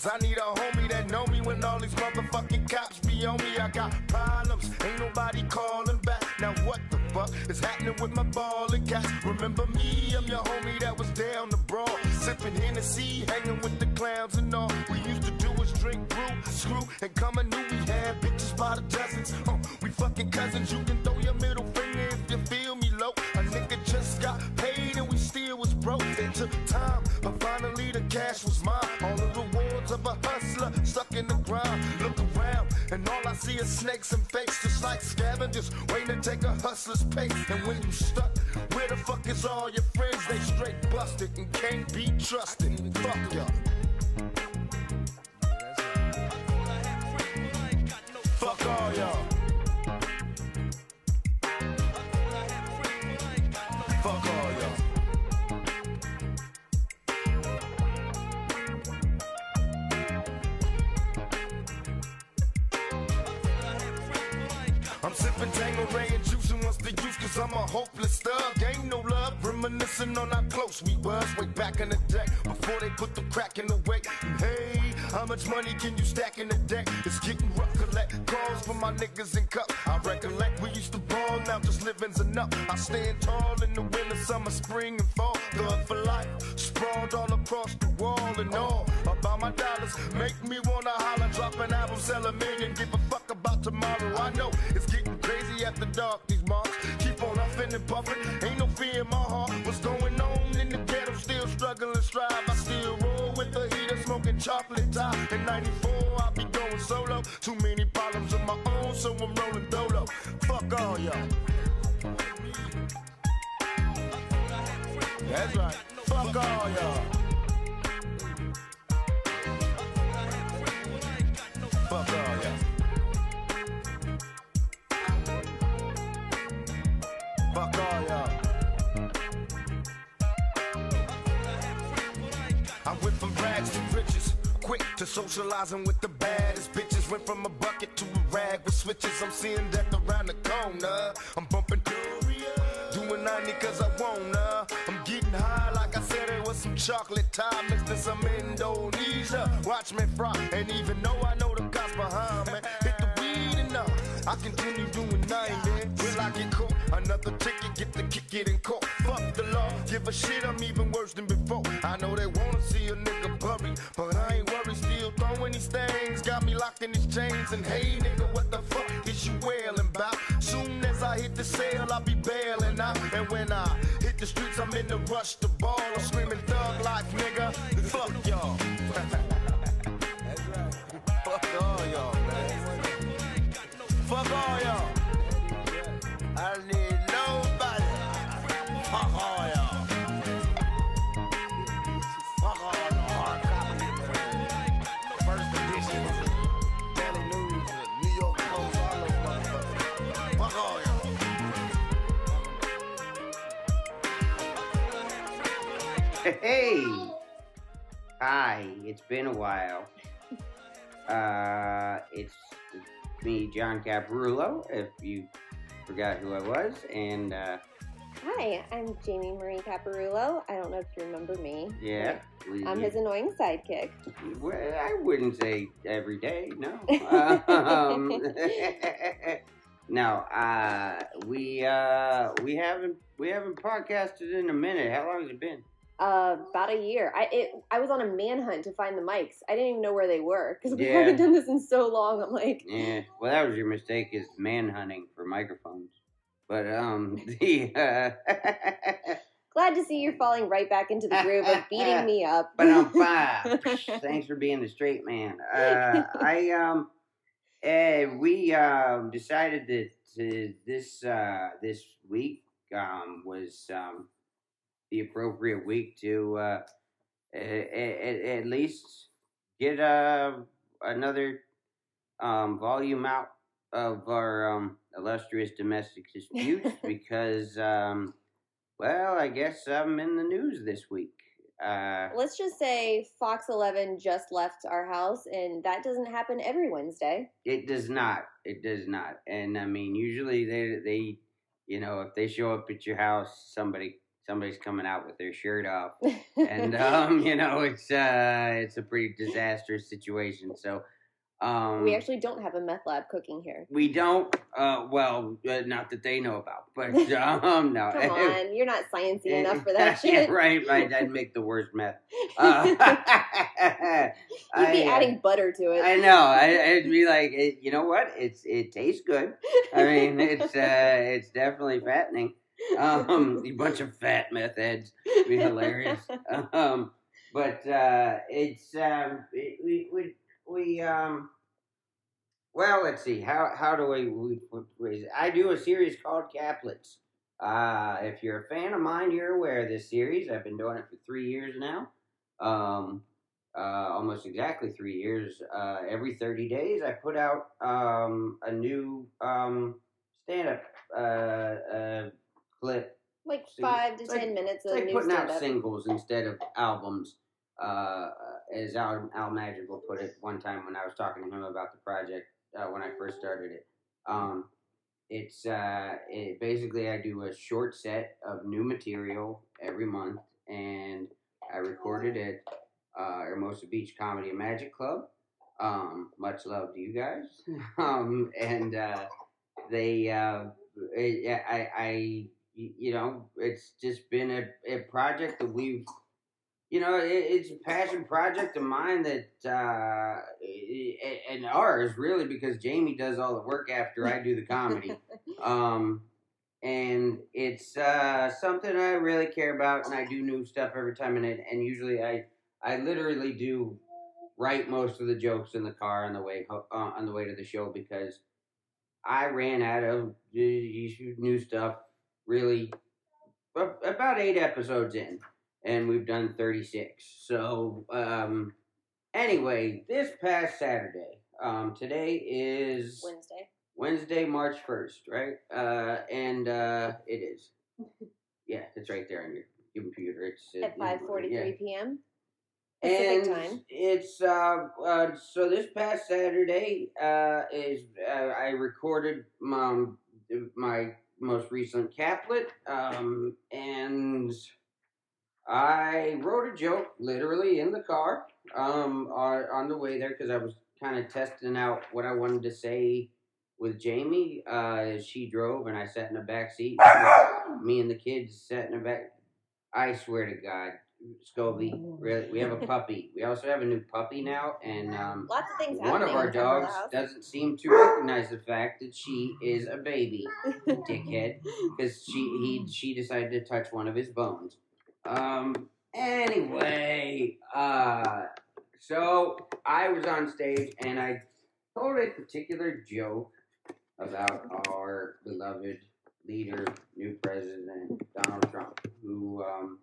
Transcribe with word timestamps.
problems. 0.00 0.06
I 0.06 0.26
need 0.26 0.36
a 0.36 0.40
homie 0.40 0.88
that 0.90 1.10
know 1.10 1.24
me 1.26 1.40
when 1.40 1.62
all 1.64 1.78
these 1.78 1.94
motherfucking 1.94 2.70
cops 2.70 2.98
be 3.00 3.24
on 3.26 3.36
me. 3.38 3.58
I 3.58 3.68
got 3.68 3.94
problems, 4.08 4.70
ain't 4.84 4.98
nobody 4.98 5.42
calling 5.44 5.98
back. 5.98 6.24
Now 6.40 6.54
what 6.64 6.80
the 6.90 6.98
fuck 7.12 7.30
is 7.48 7.60
happening 7.60 7.94
with 8.00 8.14
my 8.14 8.22
ball 8.22 8.72
and 8.72 8.88
cats? 8.88 9.08
Remember 9.24 9.66
me, 9.66 10.14
I'm 10.16 10.26
your 10.26 10.42
homie 10.42 10.78
that 10.80 10.96
was 10.96 11.08
down 11.10 11.50
the 11.50 11.56
broad, 11.56 11.90
sipping 12.12 12.54
Hennessy, 12.54 13.24
hanging 13.26 13.60
with 13.60 13.78
the 13.78 13.86
clowns 13.98 14.36
and 14.36 14.54
all. 14.54 14.72
We 14.90 14.98
used 15.00 15.22
to 15.22 15.30
do 15.32 15.50
was 15.52 15.72
drink, 15.72 16.08
brew, 16.08 16.52
screw, 16.52 16.82
and 17.02 17.14
come 17.14 17.38
and 17.38 17.50
knew 17.50 17.64
we 17.70 17.76
had 17.90 18.20
bitches 18.20 18.56
by 18.56 18.76
the 18.76 18.82
dozens. 18.82 19.34
Uh, 19.46 19.56
we 19.82 19.90
fucking 19.90 20.30
cousins, 20.30 20.72
you 20.72 20.79
see 33.40 33.54
is 33.54 33.68
snakes 33.68 34.12
and 34.12 34.22
fakes, 34.30 34.62
just 34.62 34.84
like 34.84 35.00
scavengers 35.00 35.70
waiting 35.92 36.20
to 36.20 36.30
take 36.30 36.44
a 36.44 36.52
hustler's 36.56 37.02
pace. 37.04 37.32
And 37.48 37.66
when 37.66 37.82
you 37.82 37.92
stuck, 37.92 38.36
where 38.74 38.86
the 38.88 38.96
fuck 38.96 39.26
is 39.26 39.44
all 39.46 39.70
your 39.70 39.82
friends? 39.94 40.26
They 40.28 40.38
straight 40.38 40.90
busted 40.90 41.36
and 41.38 41.50
can't 41.52 41.92
be 41.94 42.12
trusted. 42.18 42.78
Fuck 42.98 43.34
y'all. 43.34 43.50
Fuck 48.38 48.66
all 48.66 48.94
y'all. 48.94 49.39
Cause 67.30 67.38
I'm 67.38 67.52
a 67.52 67.66
hopeless 67.66 68.18
thug. 68.20 68.62
Ain't 68.62 68.84
no 68.84 69.00
love, 69.00 69.34
reminiscing 69.44 70.16
on 70.18 70.30
how 70.30 70.42
close 70.50 70.82
we 70.82 70.96
was 70.96 71.24
way 71.36 71.46
back 71.46 71.80
in 71.80 71.90
the 71.90 71.98
day 72.08 72.24
before 72.44 72.80
they 72.80 72.90
put 72.90 73.14
the 73.14 73.22
crack 73.22 73.58
in 73.58 73.66
the 73.66 73.76
way. 73.88 74.00
Hey, 74.38 74.80
how 75.12 75.26
much 75.26 75.46
money 75.48 75.74
can 75.74 75.96
you 75.96 76.04
stack 76.04 76.38
in 76.38 76.48
the 76.48 76.56
deck? 76.66 76.88
It's 77.04 77.18
getting 77.20 77.52
rough, 77.54 77.72
collect 77.74 78.26
calls 78.26 78.62
for 78.66 78.74
my 78.74 78.92
niggas 78.94 79.36
in 79.36 79.46
cup. 79.46 79.70
I 79.86 79.98
recollect 79.98 80.60
we 80.62 80.70
used 80.70 80.92
to 80.92 80.98
ball, 80.98 81.40
now 81.46 81.60
just 81.60 81.84
living's 81.84 82.20
enough. 82.20 82.50
I 82.68 82.76
stand 82.76 83.20
tall 83.20 83.54
in 83.62 83.74
the 83.74 83.82
winter, 83.82 84.16
summer, 84.16 84.50
spring, 84.50 84.94
and 84.98 85.08
fall. 85.10 85.36
Thug 85.52 85.86
for 85.86 86.02
life, 86.02 86.28
sprawled 86.56 87.14
all 87.14 87.32
across 87.32 87.74
the 87.76 87.88
wall 87.98 88.34
and 88.38 88.54
all. 88.54 88.86
About 89.02 89.40
my 89.40 89.50
dollars, 89.52 89.96
make 90.14 90.36
me 90.48 90.58
wanna 90.64 90.90
holler, 90.90 91.28
drop 91.32 91.58
an 91.60 91.72
album, 91.72 91.98
sell 91.98 92.26
a 92.26 92.32
million, 92.32 92.72
give 92.74 92.92
a 92.92 92.98
fuck 93.10 93.30
about 93.30 93.62
tomorrow. 93.62 94.16
I 94.16 94.30
know 94.30 94.50
it's 94.74 94.86
getting 94.86 95.09
crazy 95.22 95.64
after 95.64 95.86
dark, 95.86 96.26
these 96.26 96.44
marks 96.46 96.76
keep 96.98 97.22
on 97.22 97.36
huffing 97.36 97.72
and 97.74 97.86
puffing. 97.86 98.16
Ain't 98.42 98.58
no 98.58 98.66
fear 98.66 99.02
in 99.02 99.08
my 99.08 99.16
heart. 99.16 99.52
What's 99.64 99.78
going 99.78 100.20
on 100.20 100.58
in 100.58 100.68
the 100.68 100.78
ghetto? 100.78 101.14
Still 101.14 101.46
struggling, 101.48 102.00
strive. 102.00 102.48
I 102.48 102.54
still 102.54 102.96
roll 102.98 103.32
with 103.36 103.52
the 103.52 103.74
heater, 103.74 103.96
smoking 104.02 104.38
chocolate 104.38 104.92
top. 104.92 105.14
In 105.32 105.44
94, 105.44 105.90
I'll 106.18 106.32
be 106.32 106.44
going 106.44 106.78
solo. 106.78 107.22
Too 107.40 107.56
many 107.56 107.84
problems 107.84 108.32
of 108.32 108.42
my 108.44 108.58
own, 108.82 108.94
so 108.94 109.14
I'm 109.14 109.34
rolling 109.34 109.68
dolo. 109.70 110.06
Fuck 110.42 110.80
all 110.80 110.98
y'all. 110.98 111.28
That's 115.28 115.56
right. 115.56 115.74
Fuck 116.04 116.36
all 116.36 116.70
y'all. 116.70 117.19
To 135.00 135.06
socializing 135.06 135.82
with 135.84 135.98
the 136.02 136.08
baddest 136.08 136.70
bitches. 136.74 137.10
Went 137.10 137.24
from 137.24 137.46
a 137.46 137.48
bucket 137.48 137.96
to 137.96 138.04
a 138.04 138.34
rag 138.36 138.60
with 138.66 138.74
switches. 138.74 139.10
I'm 139.22 139.30
seeing 139.30 139.70
death 139.70 139.90
around 139.94 140.26
the 140.26 140.34
corner. 140.34 141.14
I'm 141.38 141.46
bumping 141.46 141.80
doing 142.92 143.24
90 143.24 143.52
cause 143.52 143.80
I 143.80 143.88
wanna. 143.98 144.66
I'm 144.88 145.02
getting 145.04 145.32
high 145.32 145.70
like 145.74 145.96
I 145.96 146.02
said 146.02 146.28
it 146.28 146.46
was 146.46 146.58
some 146.58 146.76
chocolate 146.76 147.32
time 147.32 147.70
mixed 147.70 147.88
in 147.88 147.96
some 147.96 148.20
Indonesia. 148.40 149.50
Watch 149.64 149.94
me 149.94 150.04
fry, 150.16 150.36
and 150.52 150.70
even 150.70 151.00
though 151.02 151.18
I 151.22 151.34
know 151.36 151.54
the 151.54 151.62
cops 151.70 151.96
behind 151.96 152.52
me, 152.52 152.60
hit 152.82 152.96
the 152.98 153.08
weed 153.20 153.58
enough. 153.58 154.28
I 154.28 154.34
continue 154.36 154.86
doing 154.88 155.24
90. 155.28 155.70
Will 156.02 156.20
I 156.20 156.30
get 156.30 156.50
caught? 156.50 156.74
Another 156.92 157.32
ticket, 157.38 157.74
get 157.74 157.92
the 157.94 158.02
kick 158.02 158.34
it 158.34 158.48
in 158.48 158.58
court. 158.58 158.84
Fuck 159.04 159.34
the 159.34 159.44
law, 159.44 159.70
give 159.86 160.06
a 160.06 160.12
shit, 160.12 160.46
I'm 160.46 160.62
even 160.62 160.92
worse 160.92 161.14
than 161.14 161.26
before. 161.26 161.62
I 161.82 161.96
know 161.96 162.14
they 162.14 162.26
chains, 167.20 167.52
and 167.52 167.66
hey 167.66 167.98
nigga, 167.98 168.32
what 168.34 168.50
the 168.50 168.58
fuck 168.72 169.08
is 169.08 169.26
you 169.26 169.34
wailing 169.46 169.88
about? 169.94 170.16
Soon 170.40 170.84
as 170.84 171.02
I 171.02 171.18
hit 171.20 171.34
the 171.34 171.44
sale, 171.44 171.86
I'll 171.90 172.00
be 172.00 172.14
bailing 172.14 172.80
out. 172.80 172.98
And 173.14 173.28
when 173.28 173.52
I 173.52 173.66
hit 174.00 174.16
the 174.18 174.26
streets, 174.26 174.58
I'm 174.58 174.72
in 174.74 174.86
the 174.86 174.98
rush 175.12 175.34
to 175.36 175.48
ball. 175.62 175.82
I'm 175.94 176.00
screaming 176.00 176.38
thug 176.46 176.84
life, 176.84 177.10
nigga. 177.20 177.54
Fuck 177.94 178.12
y'all. 178.26 178.56
Fuck 181.24 181.46
all 181.62 181.86
y'all, 181.94 182.14
man. 182.28 183.52
Fuck 184.10 184.30
all 184.40 184.58
y'all. 184.66 184.88
I 186.36 186.56
need 186.68 186.79
Hey! 206.30 206.84
Hi, 208.20 208.68
it's 208.84 209.00
been 209.00 209.26
a 209.26 209.32
while. 209.32 209.88
Uh, 211.08 211.98
it's 212.12 212.34
me, 213.24 213.50
John 213.52 213.80
Caparulo, 213.80 214.64
if 214.70 214.90
you 215.02 215.26
forgot 215.84 216.18
who 216.18 216.34
I 216.34 216.40
was, 216.40 216.74
and 216.94 217.34
uh, 217.34 217.58
Hi, 218.24 218.64
I'm 218.70 218.96
Jamie 219.04 219.32
Marie 219.32 219.58
Caparulo. 219.58 220.44
I 220.48 220.54
don't 220.54 220.70
know 220.70 220.78
if 220.78 220.86
you 220.96 221.02
remember 221.02 221.34
me. 221.38 221.68
yeah, 221.82 222.20
we, 222.48 222.64
I'm 222.64 222.78
his 222.78 222.94
annoying 222.94 223.32
sidekick. 223.32 223.90
well, 224.40 224.54
I 224.54 224.98
wouldn't 225.02 225.40
say 225.40 225.66
every 225.84 226.18
day, 226.20 226.52
no. 226.56 226.78
um, 227.48 228.08
no, 229.88 230.18
uh, 230.32 231.00
we 231.26 231.66
uh, 231.66 232.30
we 232.44 232.54
haven't 232.54 232.94
we 233.18 233.30
haven't 233.30 233.60
podcasted 233.60 234.32
in 234.32 234.48
a 234.48 234.54
minute. 234.54 234.92
How 234.92 235.08
long 235.08 235.22
has 235.22 235.30
it 235.30 235.40
been? 235.40 235.64
Uh, 236.00 236.36
about 236.48 236.70
a 236.70 236.80
year. 236.80 237.12
I 237.14 237.28
it, 237.30 237.50
I 237.70 237.78
was 237.78 237.90
on 237.90 238.00
a 238.00 238.06
manhunt 238.06 238.64
to 238.64 238.72
find 238.72 238.96
the 238.96 239.02
mics. 239.02 239.36
I 239.48 239.52
didn't 239.52 239.68
even 239.68 239.82
know 239.82 239.92
where 239.92 240.06
they 240.06 240.20
were 240.20 240.58
because 240.58 240.78
we 240.78 240.86
Yeah. 240.86 241.00
haven't 241.00 241.16
done 241.16 241.32
this 241.32 241.46
in 241.46 241.60
so 241.60 241.88
long. 241.88 242.22
I'm 242.22 242.32
like, 242.32 242.64
Yeah, 242.66 243.02
well, 243.20 243.30
that 243.30 243.46
was 243.46 243.56
your 243.56 243.66
mistake 243.66 244.08
is 244.12 244.26
manhunting 244.38 245.04
for 245.14 245.26
microphones. 245.26 245.90
But 246.48 246.66
um, 246.66 247.20
the 247.40 247.72
uh, 247.76 248.10
glad 249.52 249.74
to 249.74 249.84
see 249.84 250.00
you're 250.00 250.14
falling 250.14 250.48
right 250.48 250.70
back 250.70 250.90
into 250.90 251.06
the 251.06 251.16
groove 251.16 251.46
of 251.46 251.64
beating 251.68 252.06
me 252.06 252.24
up. 252.24 252.52
but 252.56 252.68
I'm 252.68 252.90
fine. 252.92 253.60
Thanks 254.00 254.26
for 254.26 254.36
being 254.36 254.62
the 254.62 254.68
straight 254.68 255.04
man. 255.04 255.36
Uh, 255.54 256.04
I 256.18 256.50
um, 256.52 256.88
eh, 257.62 258.06
we 258.06 258.54
um 258.54 259.10
decided 259.10 259.66
that 259.66 259.90
this 260.66 261.04
uh 261.04 261.50
this 261.62 261.84
week 262.08 262.42
um 262.74 263.22
was 263.26 263.70
um 263.72 264.08
the 264.90 265.00
appropriate 265.00 265.64
week 265.64 265.98
to 266.00 266.36
uh 266.38 266.60
at, 267.34 267.42
at 267.42 268.46
least 268.46 269.08
get 269.58 269.78
uh 269.78 270.32
another 270.82 271.40
um 272.20 272.58
volume 272.58 273.06
out 273.06 273.28
of 273.72 274.08
our 274.08 274.56
um 274.56 274.76
illustrious 274.96 275.50
domestic 275.56 276.12
disputes 276.12 276.68
because 276.84 277.56
um 277.58 278.14
well 278.78 279.14
I 279.18 279.28
guess 279.28 279.68
I'm 279.68 280.00
in 280.00 280.16
the 280.16 280.24
news 280.24 280.64
this 280.64 280.90
week. 280.90 281.12
Uh 281.64 282.08
Let's 282.16 282.36
just 282.38 282.58
say 282.58 283.06
Fox 283.18 283.46
11 283.48 283.98
just 284.00 284.32
left 284.32 284.64
our 284.68 284.86
house, 284.86 285.26
and 285.30 285.62
that 285.62 285.84
doesn't 285.84 286.06
happen 286.06 286.40
every 286.40 286.70
Wednesday. 286.70 287.30
It 287.44 287.68
does 287.68 287.90
not. 287.90 288.24
It 288.44 288.62
does 288.62 288.88
not. 288.88 289.20
And 289.26 289.58
I 289.58 289.66
mean, 289.66 289.94
usually 289.94 290.46
they 290.46 290.80
they, 290.82 291.18
you 291.66 291.78
know, 291.80 292.00
if 292.00 292.14
they 292.14 292.26
show 292.28 292.54
up 292.54 292.66
at 292.70 292.86
your 292.86 292.96
house, 292.96 293.52
somebody 293.54 293.96
somebody's 294.30 294.58
coming 294.58 294.86
out 294.86 295.04
with 295.04 295.18
their 295.18 295.32
shirt 295.32 295.66
off, 295.66 295.92
and 296.36 296.74
um, 296.76 297.20
you 297.26 297.34
know 297.34 297.60
it's 297.60 297.90
uh, 297.90 298.52
it's 298.54 298.76
a 298.76 298.82
pretty 298.82 299.12
disastrous 299.18 299.90
situation. 299.90 300.56
So 300.56 300.82
um, 301.40 301.82
we 301.82 301.96
actually 301.96 302.20
don't 302.20 302.40
have 302.40 302.54
a 302.54 302.60
meth 302.60 302.82
lab 302.86 303.08
cooking 303.10 303.42
here. 303.42 303.66
we 303.70 303.92
don't. 303.92 304.34
Uh, 304.56 304.86
well, 304.90 305.36
uh, 305.48 305.62
not 305.66 305.90
that 305.90 306.04
they 306.04 306.20
know 306.20 306.36
about, 306.36 306.66
but 306.76 306.90
um, 307.12 307.72
no. 307.72 307.90
Come 307.92 308.10
on, 308.10 308.54
you're 308.54 308.66
not 308.66 308.84
sciencey 308.94 309.26
enough 309.26 309.64
for 309.64 309.72
that 309.72 310.04
yeah, 310.04 310.10
shit. 310.10 310.30
right, 310.30 310.64
right. 310.68 310.92
I'd 310.92 311.10
make 311.10 311.34
the 311.34 311.40
worst 311.40 311.70
meth. 311.74 311.96
Uh, 312.36 312.66
You'd 312.66 312.76
be 314.72 314.84
I, 314.84 314.86
uh, 314.86 314.90
adding 314.90 315.20
butter 315.22 315.50
to 315.50 315.72
it. 315.72 315.82
I 315.82 315.96
know. 315.96 316.18
I, 316.18 316.76
I'd 316.76 316.90
be 316.90 317.04
like, 317.04 317.32
it, 317.32 317.58
you 317.62 317.72
know 317.72 317.84
what? 317.84 318.12
It's 318.16 318.42
it 318.44 318.70
tastes 318.70 319.02
good. 319.04 319.34
I 319.74 319.84
mean, 319.84 320.20
it's 320.20 320.54
uh, 320.54 320.96
it's 321.16 321.30
definitely 321.30 321.80
fattening. 321.80 322.34
Um, 322.78 323.42
a 323.46 323.50
bunch 323.52 323.80
of 323.80 323.96
fat 323.96 324.32
meth 324.32 324.56
heads 324.56 324.92
It'd 325.06 325.28
be 325.28 325.38
hilarious. 325.38 326.00
Um, 326.52 326.92
but 327.32 327.66
uh, 327.66 328.18
it's 328.28 328.74
um, 328.74 329.24
it, 329.32 329.58
we 329.64 329.88
we 329.92 330.14
we 330.46 330.80
um. 330.80 331.30
Well, 332.52 332.82
let's 332.82 333.02
see. 333.02 333.20
How 333.20 333.52
how 333.54 333.76
do 333.76 333.86
we, 333.86 334.08
we, 334.08 334.40
we 334.78 335.08
I 335.16 335.30
do 335.30 335.50
a 335.50 335.58
series 335.58 335.96
called 336.02 336.24
Caplets. 336.34 336.96
Uh, 337.40 337.98
if 338.02 338.22
you're 338.22 338.40
a 338.40 338.48
fan 338.48 338.74
of 338.74 338.80
mine, 338.80 339.10
you're 339.12 339.36
aware 339.36 339.62
of 339.62 339.68
this 339.68 339.88
series. 339.88 340.28
I've 340.28 340.44
been 340.44 340.58
doing 340.58 340.76
it 340.76 340.84
for 340.90 340.96
three 341.06 341.30
years 341.30 341.54
now. 341.58 341.88
Um, 342.40 343.02
uh, 343.56 343.88
almost 343.92 344.26
exactly 344.26 344.70
three 344.70 344.96
years. 344.96 345.40
Uh, 345.54 345.78
every 345.88 346.16
30 346.16 346.48
days, 346.48 346.82
I 346.82 346.92
put 346.92 347.16
out 347.16 347.48
um, 347.60 348.38
a 348.46 348.52
new 348.52 349.06
um, 349.20 349.76
stand 350.24 350.48
up 350.48 350.62
uh, 350.96 351.00
uh, 351.00 352.10
clip. 352.60 352.96
like 353.26 353.44
five 353.60 353.96
to 353.98 354.04
like- 354.06 354.20
ten 354.20 354.34
minutes 354.34 354.64
of 354.64 354.72
like 354.72 354.86
new 354.86 354.92
putting 354.92 355.12
out 355.12 355.38
singles 355.38 355.86
instead 355.86 356.26
of 356.26 356.38
albums. 356.56 357.16
Uh, 357.62 358.10
as 358.54 358.74
Al, 358.74 359.10
Al 359.14 359.30
Madrigal 359.30 359.82
put 359.88 360.00
it 360.00 360.16
one 360.20 360.40
time 360.40 360.64
when 360.64 360.74
I 360.76 360.84
was 360.84 360.94
talking 360.96 361.22
to 361.22 361.28
him 361.28 361.44
about 361.44 361.72
the 361.72 361.78
project 361.84 362.26
uh, 362.58 362.64
when 362.64 362.82
I 362.82 362.88
first 362.98 363.18
started 363.18 363.52
it. 363.52 363.66
Um, 364.08 364.46
it's 365.10 365.44
uh, 365.44 365.94
it, 366.08 366.40
basically 366.40 366.88
I 366.88 367.00
do 367.00 367.24
a 367.24 367.34
short 367.34 367.74
set 367.76 368.16
of 368.26 368.46
new 368.46 368.64
material 368.64 369.42
every 369.62 369.86
month, 369.86 370.20
and 370.48 371.08
I 371.52 371.58
recorded 371.58 372.16
it 372.16 372.42
uh, 372.98 373.20
Hermosa 373.22 373.66
Beach 373.66 373.94
Comedy 373.98 374.30
and 374.30 374.38
Magic 374.38 374.74
Club. 374.74 375.02
Um, 375.60 376.10
much 376.18 376.46
love 376.46 376.74
to 376.74 376.80
you 376.80 376.94
guys. 376.94 377.24
um, 377.78 378.30
and 378.40 378.74
uh, 378.74 379.04
they, 379.70 380.10
uh, 380.10 380.44
it, 380.96 381.42
I, 381.48 381.68
I, 381.76 382.24
you 382.54 382.92
know, 382.92 383.26
it's 383.36 383.72
just 383.80 384.08
been 384.10 384.30
a, 384.30 384.44
a 384.66 384.80
project 384.90 385.40
that 385.40 385.52
we've, 385.52 385.84
you 386.70 386.80
know, 386.80 386.98
it, 386.98 387.08
it's 387.10 387.50
a 387.50 387.56
passion 387.64 388.04
project 388.04 388.56
of 388.56 388.62
mine 388.62 389.02
that, 389.02 389.28
uh, 389.44 390.20
and 391.30 391.46
ours 391.46 391.96
really 391.96 392.26
because 392.26 392.58
Jamie 392.58 392.96
does 392.96 393.18
all 393.18 393.34
the 393.34 393.42
work 393.42 393.70
after 393.70 394.06
I 394.06 394.22
do 394.22 394.36
the 394.36 394.46
comedy. 394.46 394.96
Um, 395.42 396.02
and 396.62 397.18
it's 397.32 397.76
uh, 397.78 398.30
something 398.30 398.76
I 398.76 398.90
really 398.92 399.26
care 399.26 399.54
about, 399.56 399.86
and 399.86 399.94
I 399.94 400.04
do 400.04 400.20
new 400.22 400.44
stuff 400.44 400.72
every 400.76 400.94
time. 400.94 401.16
And 401.16 401.24
it, 401.24 401.40
and 401.50 401.64
usually 401.64 402.02
I 402.02 402.26
I 402.62 402.76
literally 402.76 403.32
do 403.32 403.78
write 404.36 404.68
most 404.68 405.00
of 405.00 405.06
the 405.06 405.14
jokes 405.14 405.54
in 405.54 405.64
the 405.64 405.72
car 405.72 406.04
on 406.04 406.12
the 406.12 406.22
way 406.22 406.46
ho- 406.50 406.66
uh, 406.72 406.92
on 406.96 407.06
the 407.06 407.12
way 407.12 407.24
to 407.24 407.34
the 407.34 407.44
show 407.44 407.70
because 407.72 408.20
I 409.04 409.26
ran 409.28 409.62
out 409.62 409.84
of 409.84 410.14
new 410.32 411.38
stuff 411.38 411.76
really 412.30 412.72
about 413.84 414.20
eight 414.20 414.38
episodes 414.38 414.94
in, 414.94 415.18
and 415.64 415.88
we've 415.88 416.06
done 416.06 416.34
thirty 416.38 416.64
six. 416.64 417.04
So 417.26 417.84
um, 417.92 418.52
anyway, 419.12 419.84
this 419.88 420.10
past 420.22 420.58
Saturday, 420.58 421.18
um, 421.42 421.74
today 421.76 422.14
is 422.14 423.02
Wednesday. 423.04 423.48
Wednesday, 423.74 424.24
March 424.24 424.58
first, 424.64 425.02
right? 425.08 425.34
Uh, 425.54 425.98
and 426.10 426.48
uh, 426.48 426.92
it 427.06 427.16
is. 427.16 427.50
Yeah, 428.46 428.62
it's 428.74 428.90
right 428.90 429.04
there 429.08 429.24
on 429.24 429.32
your 429.32 429.44
computer. 429.84 430.24
It's 430.24 430.42
uh, 430.60 430.66
At 430.66 430.76
five 430.76 430.98
forty 431.06 431.28
yeah. 431.28 431.42
three 431.42 431.52
p.m. 431.52 432.00
And 432.82 433.22
Pacific 433.22 433.50
time. 433.50 433.60
it's 433.68 434.20
uh, 434.20 434.66
uh, 434.84 435.10
so 435.14 435.48
this 435.48 435.66
past 435.76 436.08
Saturday 436.08 436.90
uh, 437.00 437.42
is 437.52 437.82
uh, 438.08 438.32
I 438.36 438.48
recorded 438.48 439.26
my 439.40 439.84
my 440.56 440.96
most 441.20 441.50
recent 441.50 441.94
caplet, 441.94 442.48
um, 442.66 443.36
and 443.52 444.32
I 445.46 446.16
wrote 446.20 446.52
a 446.52 446.56
joke 446.56 446.88
literally 446.98 447.60
in 447.60 447.72
the 447.72 447.80
car 447.80 448.26
um, 448.56 449.08
on, 449.14 449.44
on 449.52 449.68
the 449.68 449.76
way 449.76 449.98
there 449.98 450.10
because 450.10 450.30
I 450.30 450.36
was 450.36 450.54
kind 450.82 450.98
of 450.98 451.12
testing 451.12 451.56
out 451.56 451.82
what 451.92 452.06
I 452.06 452.12
wanted 452.12 452.42
to 452.42 452.50
say 452.50 453.10
with 453.58 453.78
Jamie 453.78 454.42
uh, 454.50 454.98
she 454.98 455.30
drove, 455.30 455.66
and 455.66 455.76
I 455.76 455.86
sat 455.86 456.08
in 456.08 456.14
the 456.16 456.22
back 456.22 456.52
seat. 456.52 456.78
Me 457.62 457.80
and 457.80 457.90
the 457.90 457.94
kids 457.94 458.40
sat 458.40 458.66
in 458.66 458.72
the 458.72 458.78
back. 458.78 459.12
I 459.74 459.94
swear 459.94 460.26
to 460.26 460.34
God, 460.36 460.70
Scobie, 461.24 461.72
really, 461.98 462.30
we 462.30 462.40
have 462.40 462.52
a 462.52 462.66
puppy. 462.66 463.10
We 463.16 463.24
also 463.24 463.46
have 463.48 463.62
a 463.62 463.64
new 463.64 463.80
puppy 463.92 464.22
now, 464.22 464.56
and 464.62 464.94
um, 464.94 465.26
Lots 465.30 465.50
of 465.52 465.66
things 465.66 465.78
one 465.80 466.02
of 466.02 466.10
our 466.10 466.30
dogs 466.30 466.72
doesn't 466.92 467.24
seem 467.24 467.56
to 467.58 467.70
recognize 467.70 468.30
the 468.30 468.38
fact 468.38 468.80
that 468.80 468.94
she 468.94 469.34
is 469.42 469.66
a 469.66 469.78
baby, 469.78 470.26
dickhead, 470.66 471.40
because 471.76 472.04
she 472.04 472.12
he 472.12 472.66
she 472.70 472.94
decided 472.94 473.30
to 473.32 473.44
touch 473.44 473.68
one 473.72 473.88
of 473.88 473.94
his 473.94 474.08
bones. 474.08 474.56
Um. 475.06 475.68
Anyway, 475.92 477.36
uh, 477.52 478.22
so 478.78 479.36
I 479.66 479.88
was 479.88 480.04
on 480.04 480.30
stage 480.30 480.72
and 480.78 481.00
I 481.00 481.22
told 481.76 481.96
a 481.98 482.10
particular 482.10 482.84
joke 482.88 483.32
about 483.98 484.46
our 484.68 485.16
beloved 485.24 485.78
leader, 486.26 486.64
new 486.96 487.16
president 487.22 488.02
Donald 488.22 488.50
Trump, 488.50 488.80
who 489.02 489.42
um, 489.42 489.78